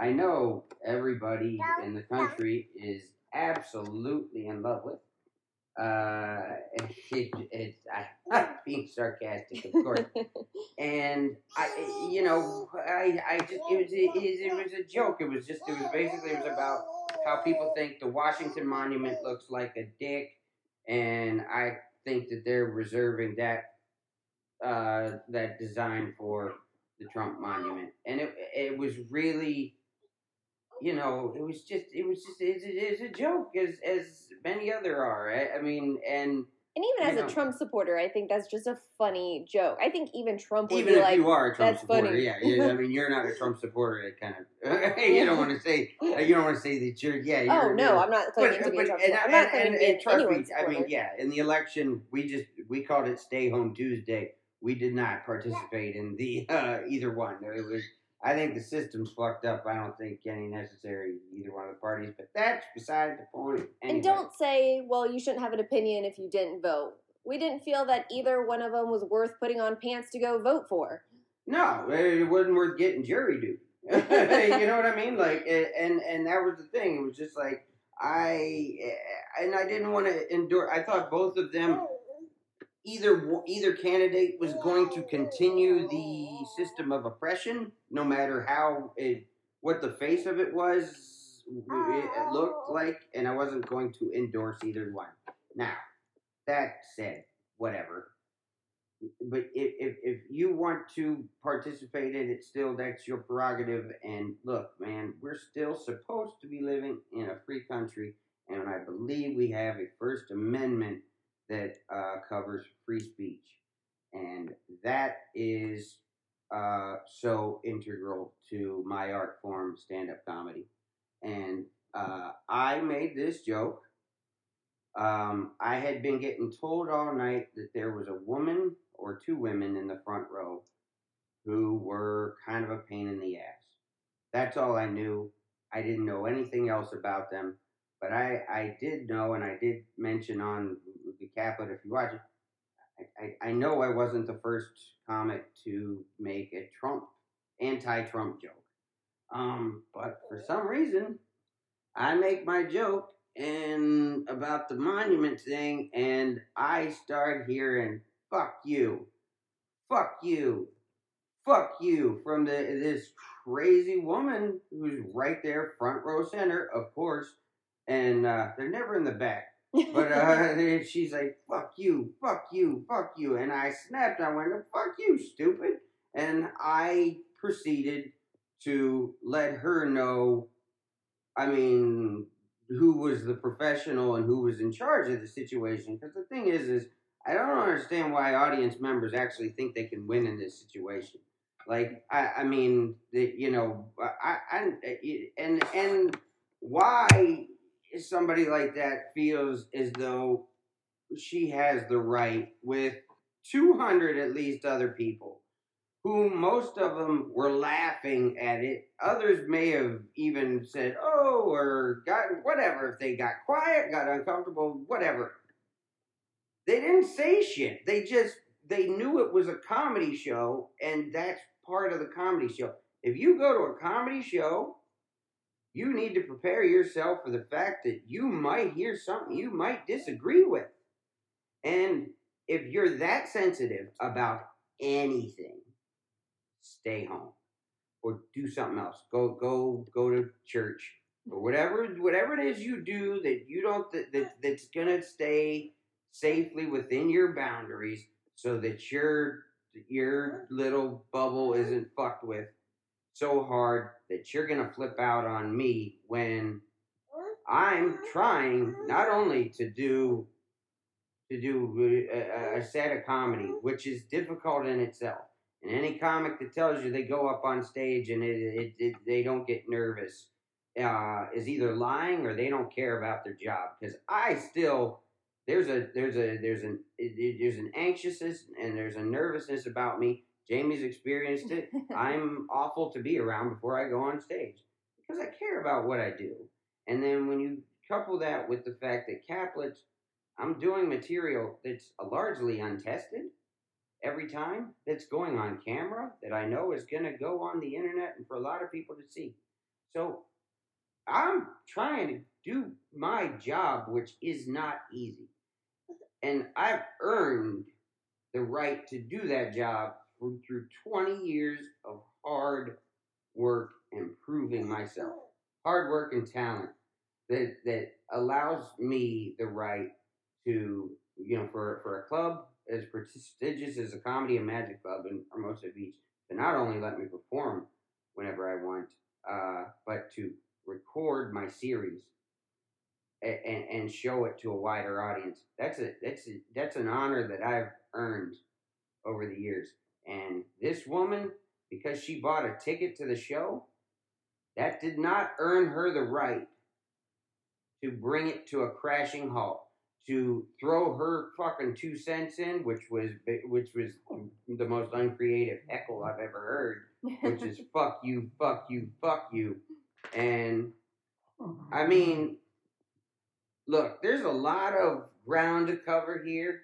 I 0.00 0.12
know 0.12 0.64
everybody 0.84 1.58
in 1.84 1.94
the 1.94 2.02
country 2.02 2.68
is 2.74 3.02
absolutely 3.34 4.46
in 4.46 4.62
love 4.62 4.82
with. 4.84 4.98
Uh, 5.78 6.40
it, 7.12 7.30
it, 7.52 7.74
I, 7.94 8.06
I'm 8.32 8.46
being 8.64 8.88
sarcastic, 8.92 9.66
of 9.66 9.72
course. 9.72 10.00
And 10.78 11.36
I, 11.58 12.08
you 12.10 12.22
know, 12.22 12.70
I, 12.74 13.18
I 13.28 13.38
just, 13.40 13.52
it 13.52 13.76
was, 13.76 13.92
it, 13.92 14.10
it 14.16 14.54
was 14.54 14.72
a 14.72 14.82
joke. 14.84 15.18
It 15.20 15.28
was 15.28 15.46
just, 15.46 15.60
it 15.68 15.78
was 15.78 15.90
basically, 15.92 16.30
it 16.30 16.38
was 16.38 16.52
about 16.52 16.84
how 17.26 17.42
people 17.42 17.74
think 17.76 18.00
the 18.00 18.06
Washington 18.06 18.66
Monument 18.66 19.18
looks 19.22 19.44
like 19.50 19.74
a 19.76 19.92
dick, 20.00 20.30
and 20.88 21.42
I 21.52 21.72
think 22.06 22.30
that 22.30 22.44
they're 22.46 22.64
reserving 22.64 23.36
that, 23.36 23.64
uh, 24.64 25.18
that 25.28 25.58
design 25.58 26.14
for 26.16 26.54
the 26.98 27.06
Trump 27.12 27.38
Monument, 27.40 27.90
and 28.06 28.20
it, 28.20 28.34
it 28.56 28.78
was 28.78 28.94
really, 29.10 29.74
you 30.80 30.94
know, 30.94 31.34
it 31.36 31.42
was 31.42 31.62
just, 31.62 31.86
it 31.94 32.06
was 32.06 32.18
just, 32.24 32.40
it's, 32.40 32.64
it's 32.66 33.00
a 33.02 33.08
joke, 33.08 33.52
as 33.56 33.76
as 33.86 34.28
many 34.44 34.72
other 34.72 34.96
are. 35.02 35.32
I, 35.32 35.58
I 35.58 35.62
mean, 35.62 35.98
and 36.08 36.44
And 36.76 36.84
even 36.84 37.08
as 37.12 37.18
you 37.18 37.26
a. 37.26 37.28
Trump 37.28 37.56
supporter, 37.56 37.98
I 37.98 38.08
think 38.08 38.28
that's 38.28 38.46
just 38.48 38.66
a 38.66 38.78
funny 38.96 39.44
joke. 39.50 39.78
I 39.82 39.90
think 39.90 40.10
even 40.14 40.38
Trump 40.38 40.70
would 40.70 40.78
even 40.78 40.94
be 40.94 40.98
if 41.00 41.04
like, 41.04 41.16
you 41.16 41.28
are 41.28 41.48
a 41.52 41.56
Trump 41.56 41.78
supporter, 41.78 42.06
funny." 42.06 42.24
yeah, 42.24 42.36
yeah, 42.42 42.66
I 42.68 42.72
mean, 42.74 42.92
you're 42.92 43.10
not 43.10 43.26
a 43.26 43.34
Trump 43.34 43.58
supporter. 43.58 44.00
It 44.02 44.20
kind 44.20 44.34
of, 44.38 44.98
you 44.98 45.26
don't 45.26 45.36
want 45.36 45.50
to 45.50 45.60
say, 45.60 45.94
uh, 46.02 46.18
you 46.18 46.34
don't 46.34 46.44
want 46.44 46.56
to 46.56 46.62
say 46.62 46.78
that 46.78 47.02
you're, 47.02 47.20
yeah. 47.20 47.40
Oh, 47.40 47.42
you're, 47.44 47.72
"Oh 47.72 47.74
no, 47.74 47.98
I'm 47.98 48.10
not 48.10 48.32
claiming 48.34 48.60
to 48.60 48.68
uh, 48.68 48.70
be 48.70 48.78
a 48.78 48.86
Trump 48.86 49.02
and, 49.02 49.12
supporter. 49.12 49.24
I'm 49.24 49.30
not 49.32 49.50
claiming 49.50 49.66
and, 49.74 50.00
to 50.00 50.28
be 50.28 50.38
me, 50.38 50.46
I 50.56 50.66
mean, 50.68 50.84
yeah, 50.88 51.08
in 51.18 51.28
the 51.28 51.38
election, 51.38 52.02
we 52.12 52.28
just 52.28 52.46
we 52.68 52.82
called 52.84 53.08
it 53.08 53.18
Stay 53.18 53.50
Home 53.50 53.74
Tuesday. 53.74 54.34
We 54.62 54.74
did 54.74 54.94
not 54.94 55.24
participate 55.26 55.96
in 55.96 56.16
the 56.16 56.46
uh, 56.48 56.78
either 56.86 57.12
one. 57.12 57.36
It 57.42 57.64
was, 57.64 57.82
I 58.22 58.34
think 58.34 58.54
the 58.54 58.60
system's 58.60 59.10
fucked 59.12 59.46
up. 59.46 59.64
I 59.66 59.74
don't 59.74 59.96
think 59.96 60.20
any 60.26 60.46
necessary 60.46 61.16
either 61.34 61.54
one 61.54 61.68
of 61.68 61.74
the 61.74 61.80
parties, 61.80 62.12
but 62.16 62.28
that's 62.34 62.64
beside 62.74 63.18
the 63.18 63.26
point. 63.34 63.64
Anyway. 63.82 63.96
And 63.96 64.02
don't 64.02 64.32
say, 64.34 64.82
well, 64.86 65.10
you 65.10 65.18
shouldn't 65.18 65.42
have 65.42 65.54
an 65.54 65.60
opinion 65.60 66.04
if 66.04 66.18
you 66.18 66.28
didn't 66.30 66.60
vote. 66.60 66.94
We 67.24 67.38
didn't 67.38 67.62
feel 67.62 67.84
that 67.86 68.06
either 68.10 68.44
one 68.44 68.60
of 68.60 68.72
them 68.72 68.90
was 68.90 69.04
worth 69.04 69.32
putting 69.40 69.60
on 69.60 69.76
pants 69.82 70.10
to 70.10 70.18
go 70.18 70.40
vote 70.42 70.66
for. 70.68 71.02
No, 71.46 71.86
it 71.90 72.28
wasn't 72.28 72.54
worth 72.54 72.78
getting 72.78 73.04
jury 73.04 73.40
duty. 73.40 73.58
you 73.90 74.66
know 74.66 74.76
what 74.76 74.86
I 74.86 74.94
mean? 74.94 75.16
Like, 75.16 75.46
and 75.48 76.00
and 76.02 76.26
that 76.26 76.42
was 76.44 76.56
the 76.58 76.78
thing. 76.78 76.98
It 76.98 77.06
was 77.06 77.16
just 77.16 77.36
like 77.36 77.66
I 78.00 78.76
eh, 78.82 79.44
and 79.44 79.54
I 79.54 79.64
didn't 79.64 79.92
want 79.92 80.06
to 80.06 80.32
endure. 80.32 80.70
I 80.70 80.82
thought 80.82 81.10
both 81.10 81.36
of 81.36 81.52
them, 81.52 81.80
either 82.84 83.42
either 83.46 83.74
candidate 83.74 84.36
was 84.40 84.54
going 84.62 84.90
to 84.90 85.02
continue 85.02 85.88
the 85.88 86.28
system 86.56 86.92
of 86.92 87.04
oppression, 87.06 87.72
no 87.90 88.04
matter 88.04 88.42
how 88.48 88.92
it, 88.96 89.26
what 89.60 89.82
the 89.82 89.92
face 89.92 90.26
of 90.26 90.38
it 90.40 90.54
was, 90.54 91.42
it 91.46 92.32
looked 92.32 92.70
like, 92.70 93.00
and 93.14 93.28
I 93.28 93.34
wasn't 93.34 93.66
going 93.68 93.92
to 93.94 94.12
endorse 94.16 94.58
either 94.64 94.90
one. 94.92 95.08
Now, 95.56 95.72
that 96.46 96.76
said, 96.96 97.24
whatever. 97.58 98.08
but 99.30 99.44
if, 99.54 99.74
if 99.78 99.96
if 100.02 100.20
you 100.30 100.54
want 100.54 100.80
to 100.96 101.24
participate 101.42 102.14
in 102.14 102.30
it, 102.30 102.44
still 102.44 102.76
that's 102.76 103.06
your 103.08 103.18
prerogative. 103.18 103.92
And 104.02 104.34
look, 104.44 104.70
man, 104.78 105.14
we're 105.22 105.38
still 105.38 105.76
supposed 105.76 106.34
to 106.42 106.48
be 106.48 106.60
living 106.62 106.98
in 107.12 107.30
a 107.30 107.38
free 107.46 107.62
country, 107.70 108.14
and 108.48 108.68
I 108.68 108.78
believe 108.84 109.36
we 109.36 109.50
have 109.52 109.76
a 109.76 109.88
First 109.98 110.30
Amendment 110.30 111.02
that 111.50 111.74
uh, 111.94 112.16
covers 112.28 112.64
free 112.86 113.00
speech, 113.00 113.44
and 114.14 114.54
that 114.82 115.16
is 115.34 115.98
uh, 116.54 116.96
so 117.20 117.60
integral 117.64 118.32
to 118.48 118.82
my 118.86 119.12
art 119.12 119.38
form, 119.42 119.76
stand-up 119.76 120.24
comedy. 120.26 120.66
And 121.22 121.64
uh, 121.92 122.30
I 122.48 122.80
made 122.80 123.16
this 123.16 123.42
joke. 123.42 123.82
Um, 124.98 125.52
I 125.60 125.76
had 125.76 126.02
been 126.02 126.18
getting 126.18 126.52
told 126.60 126.88
all 126.88 127.14
night 127.14 127.48
that 127.56 127.70
there 127.74 127.92
was 127.94 128.08
a 128.08 128.24
woman 128.24 128.74
or 128.94 129.20
two 129.24 129.36
women 129.36 129.76
in 129.76 129.86
the 129.86 130.00
front 130.04 130.26
row 130.32 130.62
who 131.44 131.78
were 131.78 132.36
kind 132.46 132.64
of 132.64 132.70
a 132.70 132.78
pain 132.78 133.08
in 133.08 133.20
the 133.20 133.36
ass. 133.36 133.44
That's 134.32 134.56
all 134.56 134.76
I 134.76 134.86
knew. 134.86 135.30
I 135.72 135.82
didn't 135.82 136.06
know 136.06 136.26
anything 136.26 136.68
else 136.68 136.92
about 136.92 137.30
them, 137.30 137.56
but 138.00 138.12
I, 138.12 138.42
I 138.50 138.76
did 138.80 139.08
know, 139.08 139.34
and 139.34 139.44
I 139.44 139.56
did 139.60 139.84
mention 139.96 140.40
on 140.40 140.76
the 141.20 141.72
if 141.72 141.84
you 141.84 141.92
watch 141.92 142.12
it, 142.14 142.20
I, 143.20 143.46
I, 143.46 143.50
I 143.50 143.52
know 143.52 143.82
I 143.82 143.88
wasn't 143.88 144.26
the 144.26 144.40
first 144.42 144.70
comic 145.08 145.44
to 145.64 146.04
make 146.18 146.52
a 146.52 146.70
Trump, 146.78 147.04
anti-Trump 147.60 148.40
joke. 148.40 148.52
Um, 149.32 149.84
but 149.94 150.20
for 150.28 150.42
some 150.46 150.66
reason, 150.66 151.18
I 151.94 152.14
make 152.14 152.46
my 152.46 152.64
joke 152.64 153.08
and 153.36 154.28
about 154.28 154.68
the 154.68 154.74
monument 154.74 155.40
thing, 155.40 155.90
and 155.94 156.40
I 156.56 156.90
start 156.90 157.48
hearing 157.48 158.00
"fuck 158.28 158.54
you, 158.64 159.06
fuck 159.88 160.18
you, 160.22 160.68
fuck 161.46 161.74
you" 161.80 162.20
from 162.24 162.44
the 162.44 162.52
this 162.52 163.12
crazy 163.44 164.00
woman 164.00 164.60
who's 164.70 165.04
right 165.12 165.42
there, 165.42 165.74
front 165.78 166.04
row 166.04 166.24
center, 166.24 166.68
of 166.74 166.94
course, 166.94 167.28
and 167.86 168.26
uh, 168.26 168.48
they're 168.56 168.70
never 168.70 168.96
in 168.96 169.04
the 169.04 169.12
back. 169.12 169.46
But 169.72 170.12
uh, 170.12 170.84
she's 170.84 171.12
like, 171.12 171.38
"Fuck 171.48 171.74
you, 171.76 172.12
fuck 172.20 172.46
you, 172.52 172.84
fuck 172.88 173.12
you," 173.16 173.36
and 173.36 173.52
I 173.52 173.70
snapped. 173.70 174.20
I 174.20 174.34
went, 174.34 174.52
"Fuck 174.72 174.94
you, 174.98 175.18
stupid!" 175.18 175.78
And 176.14 176.48
I 176.58 177.18
proceeded 177.38 178.12
to 178.64 179.14
let 179.24 179.54
her 179.54 179.88
know. 179.88 180.48
I 181.36 181.46
mean, 181.46 182.26
who 182.68 182.98
was 182.98 183.24
the 183.24 183.34
professional 183.34 184.16
and 184.16 184.26
who 184.26 184.42
was 184.42 184.60
in 184.60 184.72
charge 184.72 185.10
of 185.10 185.20
the 185.20 185.28
situation? 185.28 185.96
Because 185.96 186.14
the 186.14 186.24
thing 186.24 186.48
is, 186.48 186.68
is 186.68 186.86
I 187.26 187.34
don't 187.34 187.58
understand 187.58 188.12
why 188.12 188.34
audience 188.34 188.76
members 188.80 189.14
actually 189.14 189.50
think 189.50 189.74
they 189.74 189.84
can 189.84 190.06
win 190.06 190.26
in 190.26 190.38
this 190.38 190.58
situation. 190.60 191.20
Like, 191.68 192.02
I, 192.10 192.30
I 192.38 192.44
mean, 192.44 192.96
the, 193.12 193.32
you 193.36 193.50
know, 193.50 193.86
I, 194.00 194.38
I, 194.50 194.70
and 195.38 195.62
and 195.74 196.18
why 196.60 197.46
somebody 197.98 198.46
like 198.46 198.74
that 198.74 199.12
feels 199.14 199.66
as 199.74 199.90
though 199.92 200.46
she 201.16 201.50
has 201.50 201.82
the 201.88 201.98
right 201.98 202.50
with 202.62 202.94
200 203.50 204.16
at 204.16 204.34
least 204.34 204.64
other 204.64 204.88
people 204.88 205.40
who 206.02 206.30
most 206.30 206.78
of 206.78 206.96
them 206.96 207.30
were 207.34 207.50
laughing 207.50 208.38
at 208.38 208.60
it. 208.60 208.88
Others 209.02 209.48
may 209.48 209.70
have 209.70 210.00
even 210.16 210.64
said 210.64 210.96
oh 211.02 211.44
or 211.46 212.02
got 212.06 212.24
whatever 212.42 212.92
if 212.92 212.98
they 212.98 213.16
got 213.16 213.44
quiet 213.44 213.90
got 213.90 214.08
uncomfortable 214.08 214.82
whatever. 214.86 215.32
They 216.66 216.80
didn't 216.80 217.08
say 217.08 217.42
shit. 217.42 217.84
They 217.86 218.04
just 218.04 218.36
they 218.66 218.86
knew 218.86 219.20
it 219.20 219.32
was 219.32 219.48
a 219.48 219.56
comedy 219.56 220.16
show 220.16 220.70
and 220.80 221.12
that's 221.12 221.40
part 221.66 221.92
of 221.92 221.98
the 221.98 222.06
comedy 222.06 222.52
show. 222.52 222.72
If 223.02 223.16
you 223.16 223.38
go 223.38 223.52
to 223.52 223.72
a 223.72 223.78
comedy 223.78 224.22
show 224.22 224.76
you 225.72 225.94
need 225.94 226.14
to 226.14 226.22
prepare 226.22 226.64
yourself 226.64 227.20
for 227.24 227.30
the 227.30 227.46
fact 227.50 227.84
that 227.84 228.02
you 228.06 228.26
might 228.26 228.72
hear 228.72 228.96
something 228.96 229.36
you 229.36 229.50
might 229.50 229.86
disagree 229.86 230.44
with. 230.44 230.66
And 231.62 232.08
if 232.48 232.66
you're 232.66 232.98
that 232.98 233.28
sensitive 233.28 233.88
about 234.00 234.40
anything, 234.80 235.60
stay 236.62 237.04
home 237.04 237.32
or 238.02 238.20
do 238.34 238.50
something 238.50 238.78
else. 238.78 238.96
Go 239.12 239.36
go 239.40 239.86
go 239.94 240.10
to 240.10 240.30
church 240.46 240.92
or 241.30 241.40
whatever 241.40 241.86
whatever 241.98 242.38
it 242.38 242.46
is 242.46 242.60
you 242.60 242.82
do 242.82 243.20
that 243.22 243.44
you 243.46 243.62
don't 243.62 243.90
that, 243.92 244.12
that 244.12 244.36
that's 244.42 244.68
gonna 244.68 245.02
stay 245.02 245.72
safely 246.12 246.66
within 246.66 247.08
your 247.08 247.34
boundaries 247.34 248.04
so 248.34 248.58
that 248.58 248.90
your 248.90 249.44
your 249.88 250.46
little 250.50 251.04
bubble 251.12 251.54
isn't 251.54 251.88
fucked 251.96 252.24
with 252.24 252.48
so 253.12 253.44
hard 253.44 253.90
that 254.08 254.32
you're 254.32 254.46
going 254.46 254.64
to 254.64 254.72
flip 254.72 254.98
out 254.98 255.26
on 255.26 255.56
me 255.56 255.96
when 256.06 256.60
I'm 257.48 257.98
trying 258.12 258.74
not 258.86 259.08
only 259.08 259.48
to 259.50 259.70
do 259.70 260.26
to 261.30 261.40
do 261.40 262.08
a, 262.12 262.58
a 262.58 262.64
set 262.64 262.96
of 262.96 263.06
comedy, 263.06 263.52
which 263.62 263.86
is 263.86 264.02
difficult 264.04 264.66
in 264.66 264.80
itself. 264.80 265.20
And 265.62 265.70
any 265.70 265.94
comic 265.94 266.40
that 266.40 266.52
tells 266.54 266.82
you 266.82 266.90
they 266.90 267.02
go 267.02 267.28
up 267.28 267.42
on 267.44 267.62
stage 267.62 268.10
and 268.10 268.22
it, 268.22 268.36
it, 268.36 268.74
it 268.78 268.96
they 269.06 269.22
don't 269.22 269.46
get 269.46 269.64
nervous 269.68 270.26
uh, 270.80 271.26
is 271.34 271.48
either 271.48 271.76
lying 271.76 272.26
or 272.26 272.34
they 272.34 272.48
don't 272.48 272.74
care 272.74 272.98
about 272.98 273.24
their 273.24 273.34
job. 273.34 273.70
Because 273.80 273.96
I 274.08 274.36
still 274.36 275.02
there's 275.46 275.68
a 275.68 275.88
there's 275.94 276.16
a 276.16 276.38
there's 276.38 276.62
an 276.62 276.80
there's 276.98 277.58
an 277.58 277.72
anxiousness 277.76 278.44
and 278.60 278.76
there's 278.76 278.96
a 278.96 279.02
nervousness 279.02 279.66
about 279.66 280.00
me 280.00 280.24
Jamie's 280.50 280.82
experienced 280.82 281.50
it. 281.50 281.70
I'm 281.96 282.48
awful 282.50 282.90
to 282.90 283.00
be 283.00 283.18
around 283.18 283.50
before 283.50 283.80
I 283.80 283.88
go 283.88 284.00
on 284.00 284.20
stage 284.20 284.56
because 284.98 285.22
I 285.22 285.26
care 285.26 285.60
about 285.60 285.86
what 285.86 286.00
I 286.00 286.10
do. 286.10 286.34
And 286.88 287.02
then 287.02 287.28
when 287.28 287.38
you 287.38 287.58
couple 287.88 288.18
that 288.18 288.48
with 288.48 288.64
the 288.64 288.76
fact 288.80 289.08
that 289.08 289.26
Caplet, 289.26 289.76
I'm 290.38 290.58
doing 290.58 290.88
material 290.88 291.58
that's 291.64 291.90
largely 292.10 292.60
untested 292.60 293.22
every 294.02 294.28
time, 294.28 294.70
that's 294.86 295.06
going 295.06 295.38
on 295.38 295.60
camera, 295.64 296.12
that 296.22 296.32
I 296.32 296.46
know 296.46 296.72
is 296.72 296.84
going 296.84 297.02
to 297.04 297.12
go 297.12 297.42
on 297.42 297.60
the 297.60 297.74
internet 297.74 298.14
and 298.16 298.26
for 298.26 298.36
a 298.36 298.40
lot 298.40 298.62
of 298.62 298.72
people 298.72 298.94
to 298.94 299.02
see. 299.08 299.34
So 299.94 300.20
I'm 301.06 301.48
trying 301.68 302.08
to 302.08 302.20
do 302.44 302.72
my 302.96 303.28
job, 303.40 303.84
which 303.88 304.12
is 304.22 304.46
not 304.46 304.76
easy. 304.92 305.28
And 306.22 306.46
I've 306.56 306.82
earned 307.00 307.64
the 308.32 308.40
right 308.40 308.86
to 308.88 309.00
do 309.00 309.28
that 309.28 309.54
job 309.54 309.94
through 310.46 310.66
20 310.86 311.26
years 311.26 311.60
of 311.84 312.02
hard 312.24 312.76
work 313.34 313.70
and 313.92 314.10
proving 314.24 314.68
myself. 314.68 315.14
Hard 315.64 315.90
work 315.90 316.12
and 316.12 316.30
talent 316.30 316.70
that 317.28 317.56
that 317.64 317.92
allows 318.12 318.64
me 318.78 319.34
the 319.38 319.46
right 319.46 319.90
to, 320.44 320.90
you 321.16 321.38
know, 321.38 321.48
for, 321.52 321.80
for 321.82 322.00
a 322.00 322.08
club 322.08 322.46
as 322.70 322.84
prestigious 322.86 323.78
as 323.78 323.94
a 323.94 323.98
comedy 323.98 324.36
and 324.36 324.46
magic 324.46 324.82
club 324.82 325.04
in 325.08 325.22
Hermosa 325.32 325.68
Beach 325.74 325.94
to 326.30 326.36
not 326.36 326.56
only 326.56 326.80
let 326.80 326.98
me 326.98 327.06
perform 327.06 327.66
whenever 328.14 328.50
I 328.50 328.64
want, 328.64 328.86
uh, 329.30 329.64
but 329.86 330.12
to 330.14 330.30
record 330.66 331.32
my 331.32 331.48
series 331.48 332.02
and, 333.22 333.38
and, 333.46 333.64
and 333.70 333.92
show 333.92 334.24
it 334.24 334.38
to 334.40 334.52
a 334.52 334.56
wider 334.56 335.02
audience. 335.02 335.40
That's 335.58 335.78
a 335.78 335.92
that's 336.02 336.26
a, 336.28 336.40
that's 336.54 336.76
an 336.76 336.88
honor 336.88 337.28
that 337.28 337.42
I've 337.42 337.70
earned 337.94 338.34
over 339.04 339.26
the 339.26 339.38
years. 339.38 339.68
And 340.06 340.44
this 340.60 340.86
woman, 340.86 341.30
because 341.70 342.02
she 342.02 342.20
bought 342.20 342.44
a 342.44 342.56
ticket 342.62 342.96
to 342.98 343.06
the 343.06 343.16
show, 343.16 343.64
that 344.56 344.80
did 344.80 344.98
not 344.98 345.32
earn 345.38 345.68
her 345.68 345.92
the 345.92 346.02
right 346.02 346.46
to 347.82 347.90
bring 347.90 348.28
it 348.28 348.46
to 348.48 348.62
a 348.62 348.70
crashing 348.70 349.30
halt. 349.30 349.62
To 350.06 350.46
throw 350.58 350.96
her 350.96 351.28
fucking 351.36 351.76
two 351.76 351.96
cents 351.96 352.38
in, 352.38 352.64
which 352.64 352.90
was 352.90 353.10
which 353.44 353.68
was 353.74 353.92
the 354.48 354.64
most 354.64 354.92
uncreative 354.92 355.58
heckle 355.68 356.02
I've 356.02 356.18
ever 356.18 356.40
heard, 356.40 357.18
which 357.22 357.42
is 357.42 357.60
"fuck 357.72 358.00
you, 358.02 358.30
fuck 358.38 358.66
you, 358.70 358.88
fuck 359.00 359.28
you," 359.30 359.56
and 360.16 360.72
oh, 361.38 361.60
I 361.70 361.86
mean, 361.86 362.38
look, 363.68 364.02
there's 364.02 364.22
a 364.22 364.30
lot 364.30 364.72
of 364.72 365.04
ground 365.24 365.68
to 365.68 365.76
cover 365.76 366.22
here. 366.24 366.62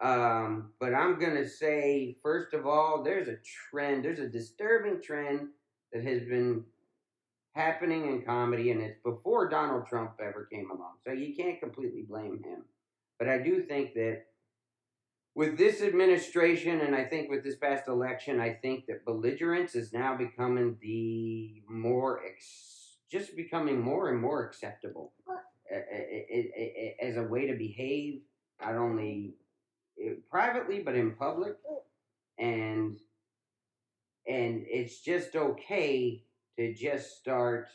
Um, 0.00 0.70
but 0.78 0.94
I'm 0.94 1.18
going 1.18 1.34
to 1.36 1.48
say, 1.48 2.16
first 2.22 2.54
of 2.54 2.66
all, 2.66 3.02
there's 3.02 3.28
a 3.28 3.36
trend, 3.70 4.04
there's 4.04 4.20
a 4.20 4.28
disturbing 4.28 5.02
trend 5.02 5.48
that 5.92 6.04
has 6.04 6.20
been 6.22 6.64
happening 7.54 8.06
in 8.06 8.22
comedy, 8.22 8.70
and 8.70 8.80
it's 8.80 8.98
before 9.04 9.48
Donald 9.48 9.86
Trump 9.88 10.12
ever 10.20 10.48
came 10.52 10.70
along. 10.70 10.94
So 11.04 11.12
you 11.12 11.34
can't 11.34 11.60
completely 11.60 12.04
blame 12.08 12.40
him. 12.44 12.64
But 13.18 13.28
I 13.28 13.38
do 13.38 13.64
think 13.64 13.94
that 13.94 14.26
with 15.34 15.58
this 15.58 15.82
administration, 15.82 16.80
and 16.80 16.94
I 16.94 17.04
think 17.04 17.30
with 17.30 17.42
this 17.42 17.56
past 17.56 17.88
election, 17.88 18.40
I 18.40 18.54
think 18.54 18.86
that 18.86 19.04
belligerence 19.04 19.74
is 19.74 19.92
now 19.92 20.16
becoming 20.16 20.76
the 20.80 21.62
more, 21.68 22.22
ex- 22.24 22.96
just 23.10 23.34
becoming 23.36 23.80
more 23.80 24.10
and 24.10 24.20
more 24.20 24.44
acceptable 24.44 25.12
as 27.00 27.16
a 27.16 27.22
way 27.22 27.46
to 27.46 27.54
behave, 27.56 28.20
not 28.60 28.74
only 28.74 29.34
privately, 30.30 30.80
but 30.80 30.94
in 30.94 31.12
public, 31.12 31.54
and 32.38 32.98
and 34.26 34.64
it's 34.68 35.00
just 35.00 35.34
okay 35.36 36.22
to 36.58 36.74
just 36.74 37.18
start 37.18 37.68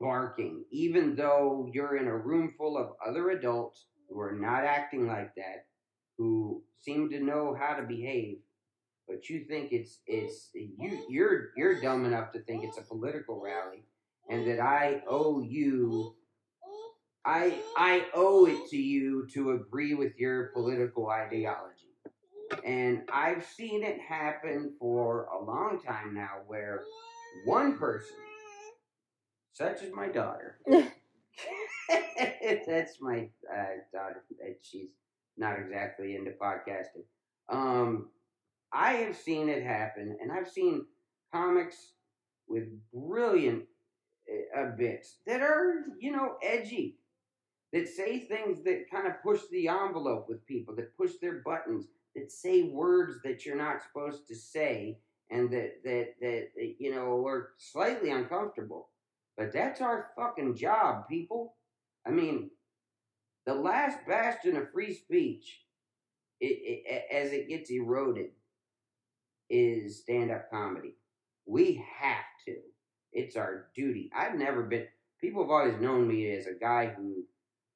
barking, 0.00 0.64
even 0.70 1.14
though 1.14 1.68
you're 1.72 1.96
in 1.96 2.06
a 2.06 2.16
room 2.16 2.54
full 2.56 2.76
of 2.78 2.92
other 3.06 3.30
adults 3.30 3.86
who 4.08 4.18
are 4.20 4.32
not 4.32 4.64
acting 4.64 5.06
like 5.06 5.34
that, 5.34 5.66
who 6.16 6.62
seem 6.80 7.10
to 7.10 7.20
know 7.20 7.56
how 7.58 7.74
to 7.74 7.82
behave, 7.86 8.38
but 9.08 9.28
you 9.28 9.44
think 9.48 9.72
it's 9.72 10.00
it's 10.06 10.50
you 10.54 11.04
you're 11.08 11.50
you're 11.56 11.80
dumb 11.80 12.04
enough 12.04 12.32
to 12.32 12.40
think 12.40 12.64
it's 12.64 12.78
a 12.78 12.82
political 12.82 13.40
rally, 13.40 13.84
and 14.28 14.46
that 14.46 14.60
I 14.60 15.02
owe 15.08 15.40
you. 15.40 16.16
I 17.26 17.58
I 17.76 18.06
owe 18.14 18.46
it 18.46 18.68
to 18.70 18.76
you 18.76 19.26
to 19.32 19.52
agree 19.52 19.94
with 19.94 20.18
your 20.18 20.48
political 20.48 21.08
ideology. 21.08 21.70
And 22.64 23.02
I've 23.12 23.44
seen 23.44 23.82
it 23.82 24.00
happen 24.00 24.74
for 24.78 25.26
a 25.26 25.42
long 25.42 25.80
time 25.84 26.14
now 26.14 26.42
where 26.46 26.84
one 27.44 27.78
person, 27.78 28.16
such 29.52 29.82
as 29.82 29.92
my 29.92 30.08
daughter, 30.08 30.58
that's 32.66 33.00
my 33.00 33.28
uh, 33.52 33.66
daughter, 33.92 34.24
that 34.40 34.56
she's 34.62 34.88
not 35.36 35.58
exactly 35.58 36.16
into 36.16 36.32
podcasting. 36.32 37.04
Um, 37.50 38.08
I 38.72 38.92
have 38.94 39.16
seen 39.16 39.48
it 39.48 39.62
happen, 39.62 40.16
and 40.20 40.32
I've 40.32 40.48
seen 40.48 40.86
comics 41.32 41.92
with 42.48 42.64
brilliant 42.92 43.64
uh, 44.56 44.70
bits 44.76 45.18
that 45.26 45.40
are, 45.40 45.84
you 45.98 46.12
know, 46.12 46.34
edgy, 46.42 46.96
that 47.74 47.88
say 47.88 48.20
things 48.20 48.62
that 48.62 48.88
kind 48.88 49.08
of 49.08 49.20
push 49.20 49.40
the 49.50 49.66
envelope 49.66 50.28
with 50.28 50.46
people, 50.46 50.76
that 50.76 50.96
push 50.96 51.14
their 51.20 51.42
buttons, 51.44 51.86
that 52.14 52.30
say 52.30 52.62
words 52.62 53.16
that 53.24 53.44
you're 53.44 53.56
not 53.56 53.82
supposed 53.82 54.28
to 54.28 54.36
say, 54.36 54.96
and 55.30 55.50
that 55.50 55.82
that 55.82 56.14
that, 56.20 56.50
that 56.54 56.74
you 56.78 56.94
know 56.94 57.26
are 57.26 57.50
slightly 57.58 58.10
uncomfortable. 58.10 58.90
But 59.36 59.52
that's 59.52 59.80
our 59.80 60.10
fucking 60.16 60.54
job, 60.54 61.08
people. 61.08 61.56
I 62.06 62.10
mean, 62.10 62.50
the 63.44 63.54
last 63.54 63.98
bastion 64.06 64.56
of 64.56 64.70
free 64.70 64.94
speech, 64.94 65.62
it, 66.40 66.84
it, 66.86 67.04
as 67.12 67.32
it 67.32 67.48
gets 67.48 67.70
eroded, 67.70 68.30
is 69.50 70.02
stand 70.02 70.30
up 70.30 70.48
comedy. 70.48 70.94
We 71.44 71.84
have 71.98 72.24
to. 72.46 72.54
It's 73.12 73.34
our 73.34 73.66
duty. 73.74 74.12
I've 74.16 74.36
never 74.36 74.62
been. 74.62 74.86
People 75.20 75.42
have 75.42 75.50
always 75.50 75.80
known 75.80 76.06
me 76.06 76.30
as 76.30 76.46
a 76.46 76.54
guy 76.54 76.94
who 76.96 77.24